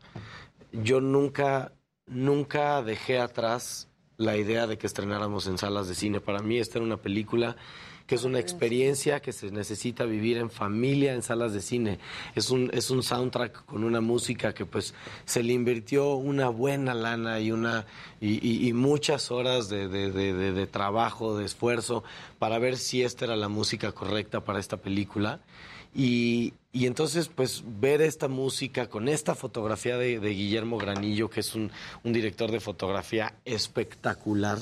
[0.72, 1.72] Yo nunca,
[2.06, 3.88] nunca dejé atrás
[4.18, 6.20] la idea de que estrenáramos en salas de cine.
[6.20, 7.56] Para mí esta era una película
[8.06, 11.98] que es una experiencia que se necesita vivir en familia en salas de cine.
[12.34, 14.94] Es un, es un soundtrack con una música que pues
[15.24, 17.84] se le invirtió una buena lana y, una,
[18.20, 22.04] y, y- y muchas horas de, de- de- de- de trabajo, de esfuerzo,
[22.38, 25.40] para ver si esta era la música correcta para esta película.
[25.94, 31.40] Y, y entonces, pues, ver esta música con esta fotografía de, de Guillermo Granillo, que
[31.40, 31.72] es un,
[32.04, 34.58] un director de fotografía espectacular,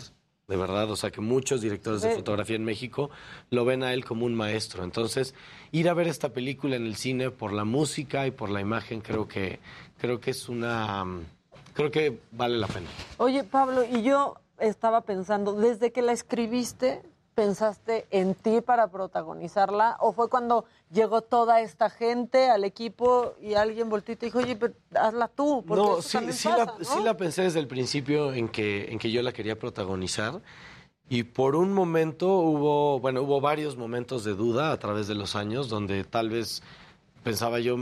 [0.46, 2.16] de verdad, o sea que muchos directores de Sí.
[2.16, 3.10] fotografía en México
[3.50, 4.84] lo ven a él como un maestro.
[4.84, 5.34] Entonces,
[5.72, 9.00] ir a ver esta película en el cine por la música y por la imagen,
[9.00, 9.58] creo que,
[9.98, 11.04] creo que es una...
[11.04, 11.24] mm,
[11.72, 12.86] Creo que vale la pena.
[13.16, 17.02] Oye, Pablo, y yo estaba pensando, desde que la escribiste,
[17.34, 19.96] ¿pensaste en ti para protagonizarla?
[20.00, 24.38] ¿O fue cuando llegó toda esta gente al equipo y alguien volteó y te dijo,
[24.38, 25.64] oye, pero hazla tú?
[25.66, 26.84] Porque No, sí, sí, pasa, la, ¿no?
[26.84, 30.40] sí la pensé desde el principio en que, en que yo la quería protagonizar.
[31.08, 35.36] Y por un momento hubo, bueno, hubo varios momentos de duda a través de los
[35.36, 36.62] años donde tal vez
[37.22, 37.76] pensaba yo,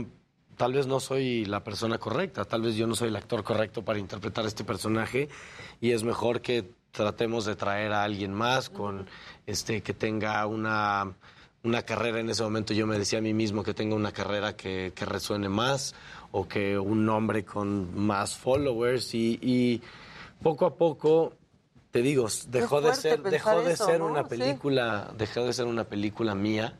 [0.57, 3.83] tal vez no soy la persona correcta, tal vez yo no soy el actor correcto
[3.83, 5.29] para interpretar este personaje
[5.79, 6.69] y es mejor que
[7.03, 9.07] tratemos de traer a alguien más con
[9.47, 11.11] este que tenga una
[11.63, 14.55] una carrera en ese momento yo me decía a mí mismo que tenga una carrera
[14.55, 15.95] que, que resuene más
[16.31, 19.81] o que un nombre con más followers y, y
[20.43, 21.33] poco a poco
[21.89, 24.07] te digo dejó de ser dejó de eso, ser ¿no?
[24.07, 24.29] una Sí.
[24.29, 26.79] película dejó de ser una película mía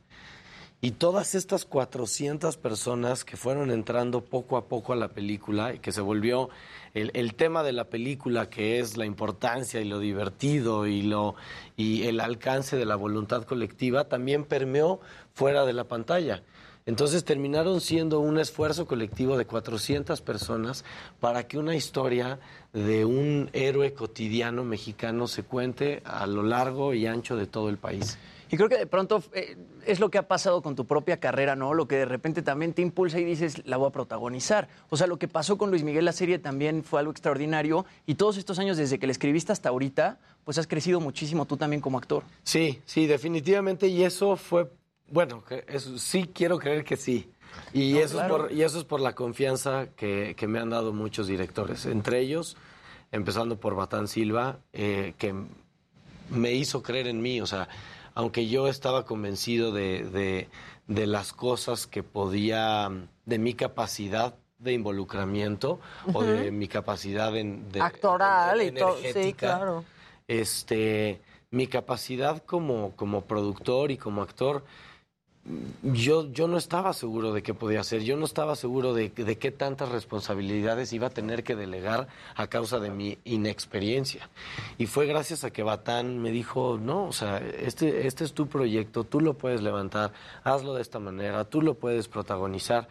[0.83, 5.79] y todas estas 400 personas que fueron entrando poco a poco a la película y
[5.79, 6.49] que se volvió
[6.93, 11.35] el, el tema de la película, que es la importancia y lo divertido y, lo,
[11.77, 14.99] y el alcance de la voluntad colectiva, también permeó
[15.33, 16.43] fuera de la pantalla.
[16.85, 20.83] Entonces terminaron siendo un esfuerzo colectivo de 400 personas
[21.21, 22.39] para que una historia
[22.73, 27.77] de un héroe cotidiano mexicano se cuente a lo largo y ancho de todo el
[27.77, 28.17] país.
[28.53, 29.57] Y creo que de pronto eh,
[29.87, 31.73] es lo que ha pasado con tu propia carrera, ¿no?
[31.73, 34.69] Lo que de repente también te impulsa y dices, la voy a protagonizar.
[34.91, 37.83] O sea, lo que pasó con Luis Miguel la serie también fue algo extraordinario.
[38.05, 41.57] Y todos estos años, desde que le escribiste hasta ahorita, pues has crecido muchísimo tú
[41.57, 42.21] también como actor.
[42.43, 43.87] Sí, sí, definitivamente.
[43.87, 44.69] Y eso fue,
[45.07, 47.31] bueno, eso, sí quiero creer que sí.
[47.73, 48.35] Y, No, eso claro.
[48.35, 51.87] es por, y eso es por la confianza que, que me han dado muchos directores.
[51.87, 52.55] Entre ellos,
[53.11, 55.33] empezando por Batán Silva, eh, que
[56.29, 57.41] me hizo creer en mí.
[57.41, 57.67] O sea,
[58.15, 60.49] aunque yo estaba convencido de, de-
[60.87, 62.89] de las cosas que podía,
[63.25, 65.79] de mi capacidad de involucramiento
[66.13, 68.97] o de mi capacidad en, de, Actoral y todo.
[69.13, 69.83] Sí, claro.
[70.27, 74.63] este, mi capacidad como, como productor y como actor,
[75.81, 79.37] yo, yo no estaba seguro de qué podía hacer, yo no estaba seguro de, de
[79.37, 84.29] qué tantas responsabilidades iba a tener que delegar a causa de mi inexperiencia.
[84.77, 88.47] Y fue gracias a que Batán me dijo, no, o sea, este, este es tu
[88.47, 90.13] proyecto, tú lo puedes levantar,
[90.43, 92.87] hazlo de esta manera, tú lo puedes protagonizar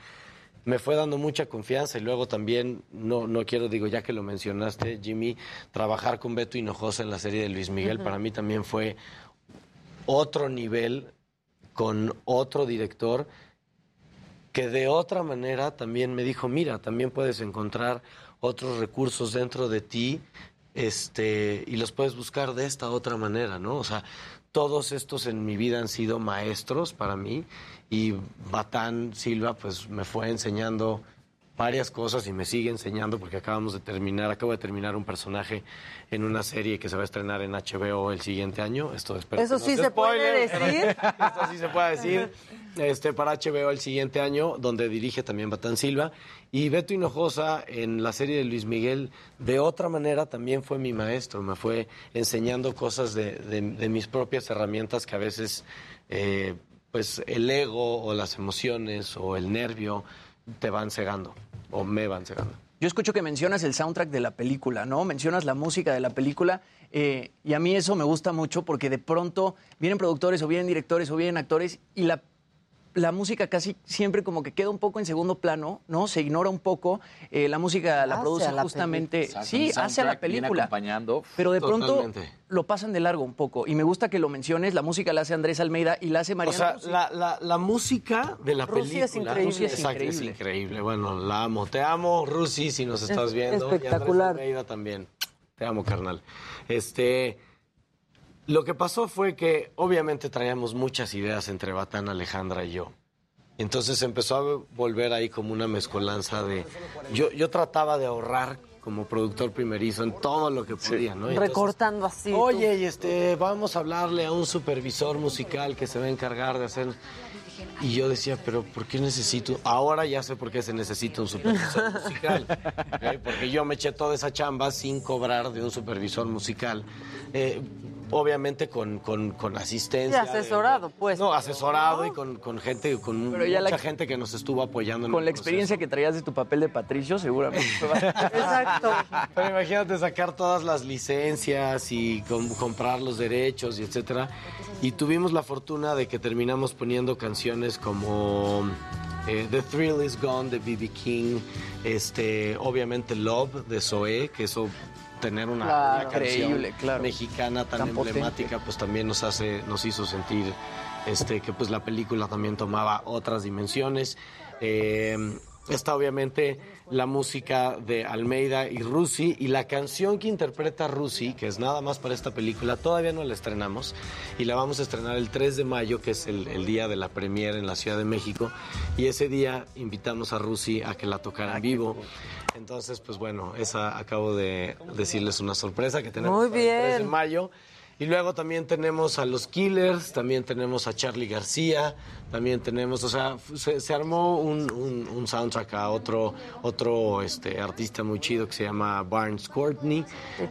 [0.64, 4.22] me fue dando mucha confianza y luego también, no, no quiero, digo, ya que lo
[4.22, 5.36] mencionaste, Jimmy,
[5.72, 8.94] trabajar con Beto Hinojosa en la serie de Luis Miguel para mí también fue
[10.06, 11.12] otro nivel
[11.75, 13.26] con otro director
[14.52, 18.02] que de otra manera también me dijo, mira, también puedes encontrar
[18.41, 20.20] otros recursos dentro de ti
[20.75, 23.76] este, y los puedes buscar de esta otra manera, ¿no?
[23.76, 24.05] O sea,
[24.52, 27.44] todos estos en mi vida han sido maestros para mí
[27.89, 28.15] y
[28.51, 31.02] Batán Silva pues me fue enseñando
[31.56, 35.62] varias cosas y me sigue enseñando porque acabamos de terminar, acabo de terminar un personaje
[36.10, 38.92] en una serie que se va a estrenar en HBO el siguiente año.
[38.94, 40.86] Esto espero Eso que no sí se puede decir.
[40.97, 42.32] Esto sí se puede decir.
[42.78, 46.10] Este, para HBO el siguiente año, donde dirige también Batán Silva.
[46.50, 50.92] Y Beto Hinojosa en la serie de Luis Miguel, de otra manera también fue mi
[50.94, 51.42] maestro.
[51.42, 55.64] Me fue enseñando cosas de, de- de mis propias herramientas que a veces,
[56.08, 56.55] eh,
[56.90, 60.02] pues, el ego o las emociones o el nervio
[60.58, 61.34] te van cegando
[61.70, 62.52] o me van cegando.
[62.80, 65.04] Yo escucho que mencionas el soundtrack de la película, ¿no?
[65.04, 68.90] Mencionas la música de la película eh, y a mí eso me gusta mucho porque
[68.90, 72.22] de pronto vienen productores o vienen directores o vienen actores y la,
[72.94, 76.06] la música casi siempre como que queda un poco en segundo plano, ¿no?
[76.08, 77.00] Se ignora un poco.
[77.30, 80.64] eh, la música la Hace produce la justamente, sí, Hace la película.
[80.64, 81.22] acompañando.
[81.36, 82.32] Pero de pronto Totalmente.
[82.48, 84.74] lo pasan de largo un poco y me gusta que lo menciones.
[84.74, 86.78] La música la hace Andrés Almeida y la hace O Mariana.
[86.78, 89.30] sea, la, la- la música de la Rusia es película.
[89.32, 89.50] increíble.
[89.52, 90.30] Rusia es Exacto, increíble.
[90.30, 90.80] es increíble.
[90.80, 91.66] Bueno, la amo.
[91.66, 93.70] Te amo, Rusi, si nos estás Es viendo.
[93.70, 94.28] Y espectacular.
[94.30, 95.06] Andrés Almeida también.
[95.56, 96.20] Te amo, carnal.
[96.68, 97.38] Este.
[98.46, 102.92] Lo que pasó fue que obviamente traíamos muchas ideas entre Batán, Alejandra y yo.
[103.58, 106.64] Entonces empezó a volver ahí como una mezcolanza de...
[107.12, 111.26] Yo, yo trataba de ahorrar como productor primerizo en todo lo que podía, ¿no?
[111.28, 112.30] Y entonces, Recortando así.
[112.32, 112.36] tú.
[112.40, 116.58] Oye, y este, vamos a hablarle a un supervisor musical que se va a encargar
[116.58, 116.88] de hacer.
[117.80, 119.60] Y yo decía, pero ¿por qué necesito?
[119.62, 122.46] Ahora ya sé por qué se necesita un supervisor musical.
[122.92, 123.20] ¿ok?
[123.22, 126.84] Porque yo me eché toda esa chamba sin cobrar de un supervisor musical.
[127.32, 127.62] Eh,
[128.12, 130.23] obviamente con, con, con Y asistencia.
[130.23, 131.18] de- asesorado, pues.
[131.18, 134.62] no, asesorado y con, con gente, con Pero ya la- mucha gente que nos estuvo
[134.62, 135.07] apoyando.
[135.07, 137.66] en Con el la experiencia que traías de tu papel de Patricio, seguramente.
[137.94, 138.91] Exacto.
[139.34, 144.28] Pero imagínate sacar todas las licencias y com- comprar los derechos y etcétera.
[144.82, 148.68] Y tuvimos la fortuna de que terminamos poniendo canciones como
[149.26, 150.89] eh, The Thrill Is Gone de B.B.
[150.89, 151.39] King,
[151.84, 154.68] este, obviamente Love de Zoé, que eso
[155.23, 156.01] tener una, Claro.
[156.01, 157.02] una canción Increíble, claro.
[157.02, 158.18] mexicana tan, Tan potente.
[158.18, 160.52] emblemática, pues también nos hace, nos hizo sentir
[161.07, 164.18] este, que pues la película también tomaba otras dimensiones.
[164.60, 165.17] Eh,
[165.68, 166.58] está obviamente
[166.91, 171.81] la música de Almeida y Rusi y la canción que interpreta Rusi, que es nada
[171.81, 173.94] más para esta película, todavía no la estrenamos
[174.39, 176.97] y la vamos a estrenar el 3 de mayo, que es el, el día de
[176.97, 178.50] la premiere en la Ciudad de México
[178.97, 181.97] y ese día invitamos a Rusi a que la tocara en vivo.
[182.55, 186.99] Entonces, pues bueno, esa acabo de decirles una sorpresa que tenemos Muy para el 3
[186.99, 187.50] de mayo.
[188.02, 191.94] Y luego también tenemos a los Killers, también tenemos a Charlie García,
[192.32, 197.60] también tenemos, o sea, se, se armó un, un- un soundtrack a otro, otro este,
[197.60, 200.05] artista muy chido que se llama Barnes Courtney.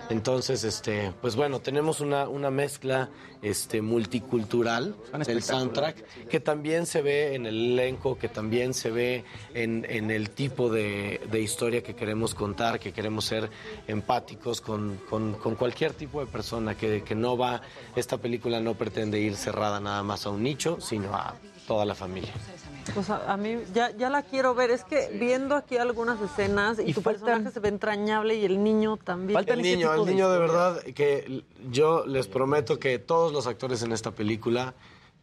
[0.09, 3.09] Entonces, este, pues bueno, tenemos una, una mezcla
[3.41, 4.95] este, multicultural
[5.25, 10.11] del soundtrack que también se ve en el elenco, que también se ve en, en
[10.11, 13.49] el tipo de, de historia que queremos contar, que queremos ser
[13.87, 17.61] empáticos con, con- con cualquier tipo de persona, que, que no va,
[17.95, 21.35] esta película no pretende ir cerrada nada más a un nicho, sino a
[21.67, 22.31] toda la familia.
[22.93, 24.72] Pues a, a mí ya, ya la quiero ver.
[24.72, 28.45] Es que viendo aquí algunas escenas y, Y tu faltan- personaje se ve entrañable y
[28.45, 29.40] el niño también.
[29.48, 33.91] el niño, el niño de verdad, que yo les prometo que todos los actores en
[33.91, 34.73] esta película,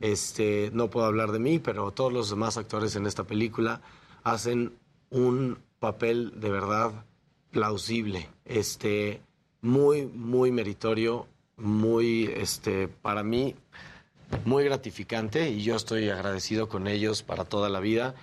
[0.00, 3.80] este, no puedo hablar de mí, pero todos los demás actores en esta película
[4.22, 4.72] hacen
[5.10, 6.92] un papel de verdad
[7.50, 9.20] plausible, este,
[9.62, 11.26] muy, muy meritorio,
[11.56, 13.54] muy, este, para mí,
[14.44, 18.14] muy gratificante y yo estoy agradecido con ellos para toda la vida.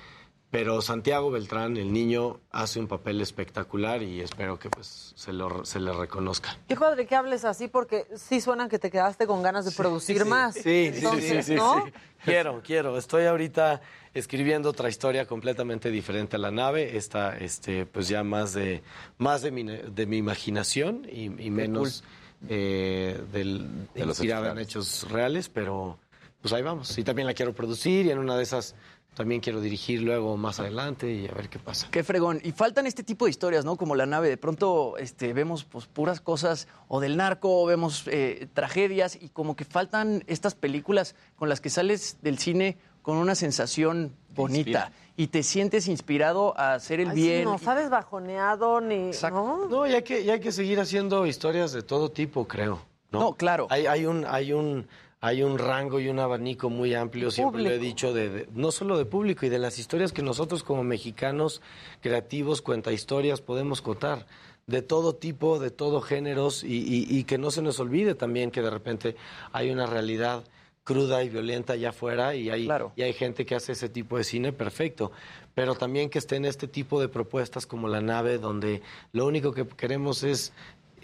[0.52, 5.66] Pero Santiago Beltrán, el niño, hace un papel espectacular y espero que pues se, lo,
[5.66, 6.58] se le reconozca.
[6.68, 10.24] Qué padre que hables así porque sí suenan que te quedaste con ganas de producir
[10.24, 10.54] más.
[10.54, 11.84] Sí, sí, sí, Entonces, sí, sí, ¿no?
[11.86, 11.92] sí.
[12.24, 12.98] Quiero, quiero.
[12.98, 13.82] Estoy ahorita
[14.14, 16.96] escribiendo otra historia completamente diferente a la nave.
[16.96, 18.82] Esta, este, pues ya más de,
[19.18, 22.04] más de mi, de mi imaginación y, y menos
[22.50, 25.98] eh, del, De los inspirada hechos en hechos reales, pero
[26.42, 26.98] pues ahí vamos.
[26.98, 28.76] Y también la quiero producir y en una de esas
[29.16, 31.88] también quiero dirigir luego más adelante y a ver qué pasa.
[31.90, 32.42] Qué fregón.
[32.44, 33.78] Y faltan este tipo de historias, ¿no?
[33.78, 34.30] Como la nave.
[34.30, 39.30] De pronto este, vemos pues, puras cosas o del narco, o vemos eh, tragedias y
[39.30, 44.92] como que faltan estas películas con las que sales del cine con una sensación bonita
[45.18, 47.44] y te sientes inspirado a hacer el Ay, sí, bien.
[47.46, 49.12] no sabes bajoneado ni.
[49.32, 49.68] ¿no?
[49.68, 52.82] No, y hay que, y hay que seguir haciendo historias de todo tipo, creo.
[53.12, 53.68] No, No, claro.
[53.70, 54.88] Hay, hay un, hay un,
[55.22, 58.72] hay un rango y un abanico muy amplio, siempre lo he dicho, de, de- no
[58.72, 61.62] solo de público y de las historias que nosotros como mexicanos
[62.02, 64.26] creativos, cuenta historias, podemos contar.
[64.68, 68.50] De todo tipo, de todo géneros, y, y- y que no se nos olvide también
[68.52, 69.16] que de repente
[69.54, 70.44] hay una realidad
[70.86, 74.24] cruda y violenta allá afuera y hay, y hay gente que hace ese tipo de
[74.24, 75.12] cine perfecto,
[75.54, 78.82] pero también que esté en este tipo de propuestas como La Nave, donde
[79.12, 80.54] lo único que queremos es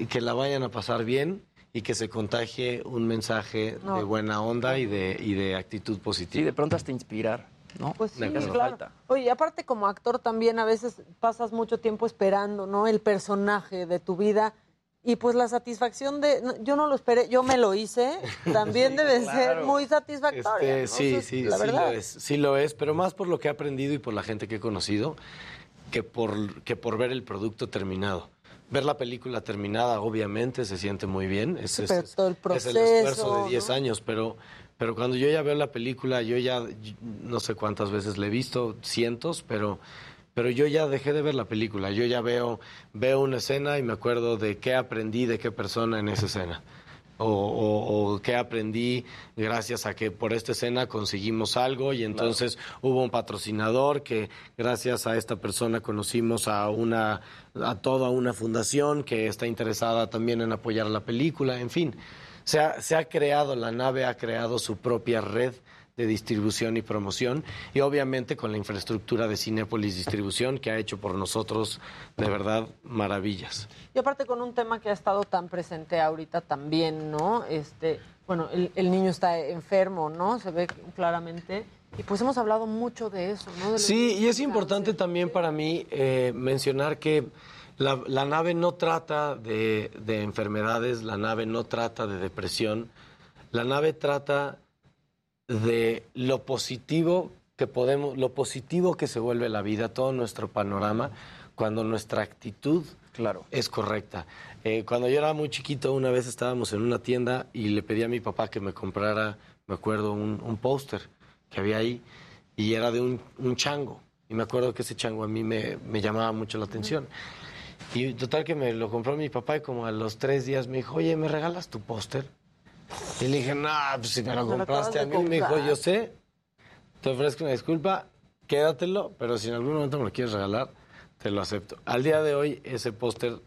[0.07, 1.41] que la vayan a pasar bien
[1.73, 3.97] y que se contagie un mensaje No.
[3.97, 6.41] de buena onda y de, y de actitud positiva.
[6.41, 7.47] Sí, de pronto hasta inspirar,
[7.79, 7.93] ¿no?
[7.97, 8.77] Pues sí, claro.
[9.07, 12.85] Oye, y aparte como actor también a veces pasas mucho tiempo esperando, ¿no?
[12.87, 14.53] El personaje de tu vida.
[15.03, 18.19] Y pues la satisfacción de, no, yo no lo esperé, yo me lo hice,
[18.53, 20.77] también debe ser muy satisfactoria.
[20.79, 20.87] Este, ¿no?
[20.87, 21.87] sí, sí, la sí verdad.
[21.87, 24.21] lo es, sí lo es, pero más por lo que he aprendido y por la
[24.21, 25.15] gente que he conocido
[25.89, 28.29] que por, que por ver el producto terminado.
[28.69, 31.57] Ver la película terminada, obviamente, se siente muy bien.
[31.57, 33.73] Es, Sí, es- todo el es el esfuerzo proceso, de 10 ¿no?
[33.75, 34.37] años, pero,
[34.77, 36.63] pero cuando yo ya veo la película, yo ya
[37.23, 39.79] no sé cuántas veces la he visto, cientos, pero,
[40.33, 41.91] pero yo ya dejé de ver la película.
[41.91, 42.59] Yo ya veo,
[42.93, 46.61] veo una escena y me acuerdo de qué aprendí de qué persona en esa escena
[47.21, 49.05] o, o, o qué aprendí
[49.37, 55.05] gracias a que por esta escena conseguimos algo y entonces hubo un patrocinador que gracias
[55.07, 57.21] a esta persona conocimos a una
[57.61, 61.95] a toda una fundación que está interesada también en apoyar la película, en fin.
[62.43, 65.53] Se ha, se ha creado, la nave ha creado su propia red
[66.01, 70.97] de distribución y promoción y obviamente con la infraestructura de Cinépolis Distribución que ha hecho
[70.97, 71.79] por nosotros
[72.17, 73.69] de verdad maravillas.
[73.93, 77.43] Y aparte con un tema que ha estado tan presente ahorita también, ¿no?
[77.45, 80.39] Este, bueno, el, el niño está enfermo, ¿no?
[80.39, 81.65] Se ve claramente.
[81.97, 83.73] Y pues hemos hablado mucho de eso, ¿no?
[83.73, 87.27] De Sí, y es importante también para mí eh, mencionar que
[87.77, 92.89] la, la nave no trata de, de enfermedades, la nave no trata de depresión,
[93.51, 94.59] la nave trata
[95.51, 101.11] de lo positivo que podemos, lo positivo que se vuelve la vida, todo nuestro panorama,
[101.55, 103.45] cuando nuestra actitud claro.
[103.51, 104.25] es correcta.
[104.63, 108.03] Eh, cuando yo era muy chiquito, una vez estábamos en una tienda y le pedí
[108.03, 111.01] a mi papá que me comprara, me acuerdo, un, un póster
[111.49, 112.01] que había ahí
[112.55, 113.99] y era de un, un chango.
[114.29, 117.07] Y me acuerdo que ese chango a mí me, me llamaba mucho la atención.
[117.93, 120.77] Y total que me lo compró mi papá y como a los tres días me
[120.77, 122.25] dijo, oye, ¿me regalas tu póster?
[123.19, 125.17] Y le dije, no, pues si me lo compraste a mí.
[125.23, 126.13] Me dijo, yo sé,
[127.01, 128.07] te ofrezco una disculpa,
[128.47, 130.69] quédatelo, pero si en algún momento me lo quieres regalar,
[131.17, 131.77] te lo acepto.
[131.85, 133.39] Al día de hoy, ese póster,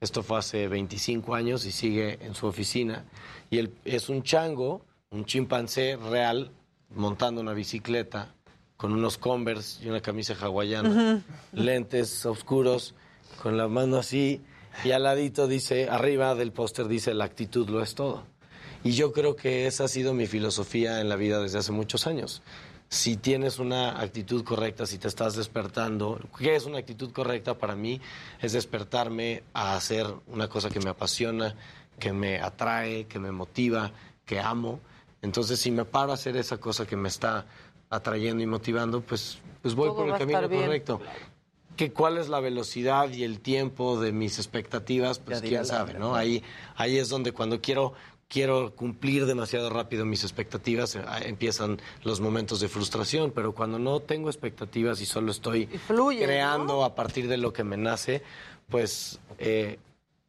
[0.00, 3.04] esto fue hace 25 años y sigue en su oficina,
[3.50, 6.50] y él es un chango, un chimpancé real,
[6.90, 8.34] montando una bicicleta,
[8.76, 12.94] con unos Converse y una camisa hawaiana, lentes oscuros,
[13.42, 14.40] con la mano así,
[14.84, 18.24] y al ladito dice, arriba del póster dice, la actitud lo es todo.
[18.84, 22.06] Y yo creo que esa ha sido mi filosofía en la vida desde hace muchos
[22.06, 22.42] años.
[22.88, 27.74] Si tienes una actitud correcta, si te estás despertando, ¿qué es una actitud correcta para
[27.74, 28.00] mí?
[28.40, 31.54] Es despertarme a hacer una cosa que me apasiona,
[31.98, 33.92] que me atrae, que me motiva,
[34.26, 34.80] que amo.
[35.22, 37.46] Entonces, si me paro a hacer esa cosa que me está
[37.88, 41.00] atrayendo y motivando, pues, pues voy Todo por el camino correcto.
[41.76, 45.94] Que cuál es la velocidad y el tiempo de mis expectativas, pues Ya quién sabe,
[45.94, 46.14] ¿no?
[46.14, 46.42] Ahí,
[46.76, 47.94] ahí es donde cuando quiero
[48.32, 54.00] quiero cumplir demasiado rápido mis expectativas, eh, empiezan los momentos de frustración, pero cuando no
[54.00, 58.22] tengo expectativas y solo estoy fluye, creando a partir de lo que me nace,
[58.70, 59.78] pues eh,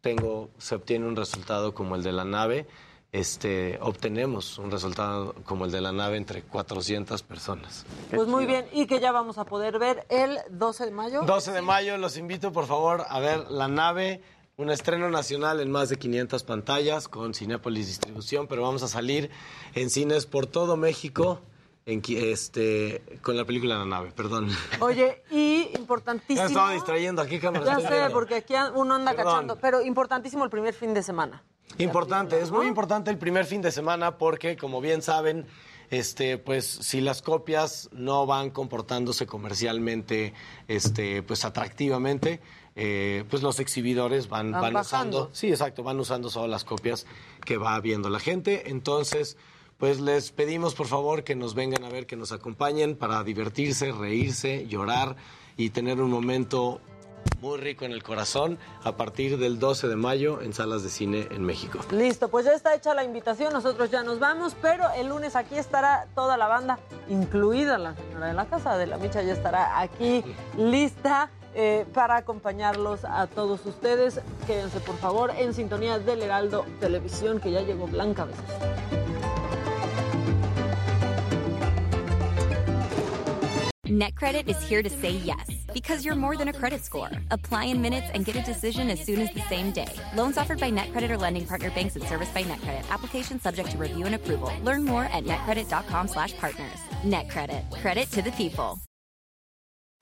[0.01, 2.67] tengo, se obtiene un resultado como el de la nave,
[3.13, 7.85] este, obtenemos un resultado como el de la nave entre 400 personas.
[8.09, 11.21] Pues muy bien, y que ya vamos a poder ver el 12 de mayo.
[11.21, 14.21] 12 de mayo, los invito por favor a ver La Nave,
[14.57, 19.31] un estreno nacional en más de 500 pantallas con Cinépolis Distribución, pero vamos a salir
[19.73, 21.41] en cines por todo México
[21.85, 24.49] en, este, con la película La Nave, perdón.
[24.79, 26.45] Oye, y Me importantísimo.
[26.47, 27.65] estaba distrayendo aquí, cámara.
[27.65, 29.33] Ya sé, porque aquí uno anda Perdón.
[29.33, 31.43] cachando, pero importantísimo el primer fin de semana.
[31.79, 35.47] Importante, es muy importante el primer fin de semana porque, como bien saben,
[35.89, 40.33] este, pues si las copias no van comportándose comercialmente,
[40.67, 42.39] este, pues atractivamente,
[42.75, 47.05] eh, pues los exhibidores van, Van van usando, sí, exacto, van usando solo las copias
[47.45, 48.69] que va viendo la gente.
[48.69, 49.37] Entonces,
[49.77, 53.91] pues les pedimos por favor que nos vengan a ver, que nos acompañen para divertirse,
[53.91, 55.15] reírse, llorar
[55.57, 56.81] y tener un momento
[57.41, 61.27] muy rico en el corazón a partir del 12 de mayo en salas de cine
[61.31, 61.79] en México.
[61.91, 65.55] Listo, pues ya está hecha la invitación, nosotros ya nos vamos, pero el lunes aquí
[65.55, 66.79] estará toda la banda,
[67.09, 70.23] incluida la señora de la casa, de la Micha, ya estará aquí
[70.57, 74.21] lista eh, para acompañarlos a todos ustedes.
[74.47, 78.27] Quédense por favor en sintonía del Heraldo Televisión, que ya llegó Blanca.
[83.93, 87.11] NetCredit is here to say yes because you're more than a credit score.
[87.29, 89.93] Apply in minutes and get a decision as soon as the same day.
[90.15, 92.89] Loans offered by NetCredit or lending partner banks and serviced by NetCredit.
[92.89, 94.51] Application subject to review and approval.
[94.63, 96.79] Learn more at netcredit.com/partners.
[97.03, 97.69] NetCredit.
[97.81, 98.79] Credit to the people.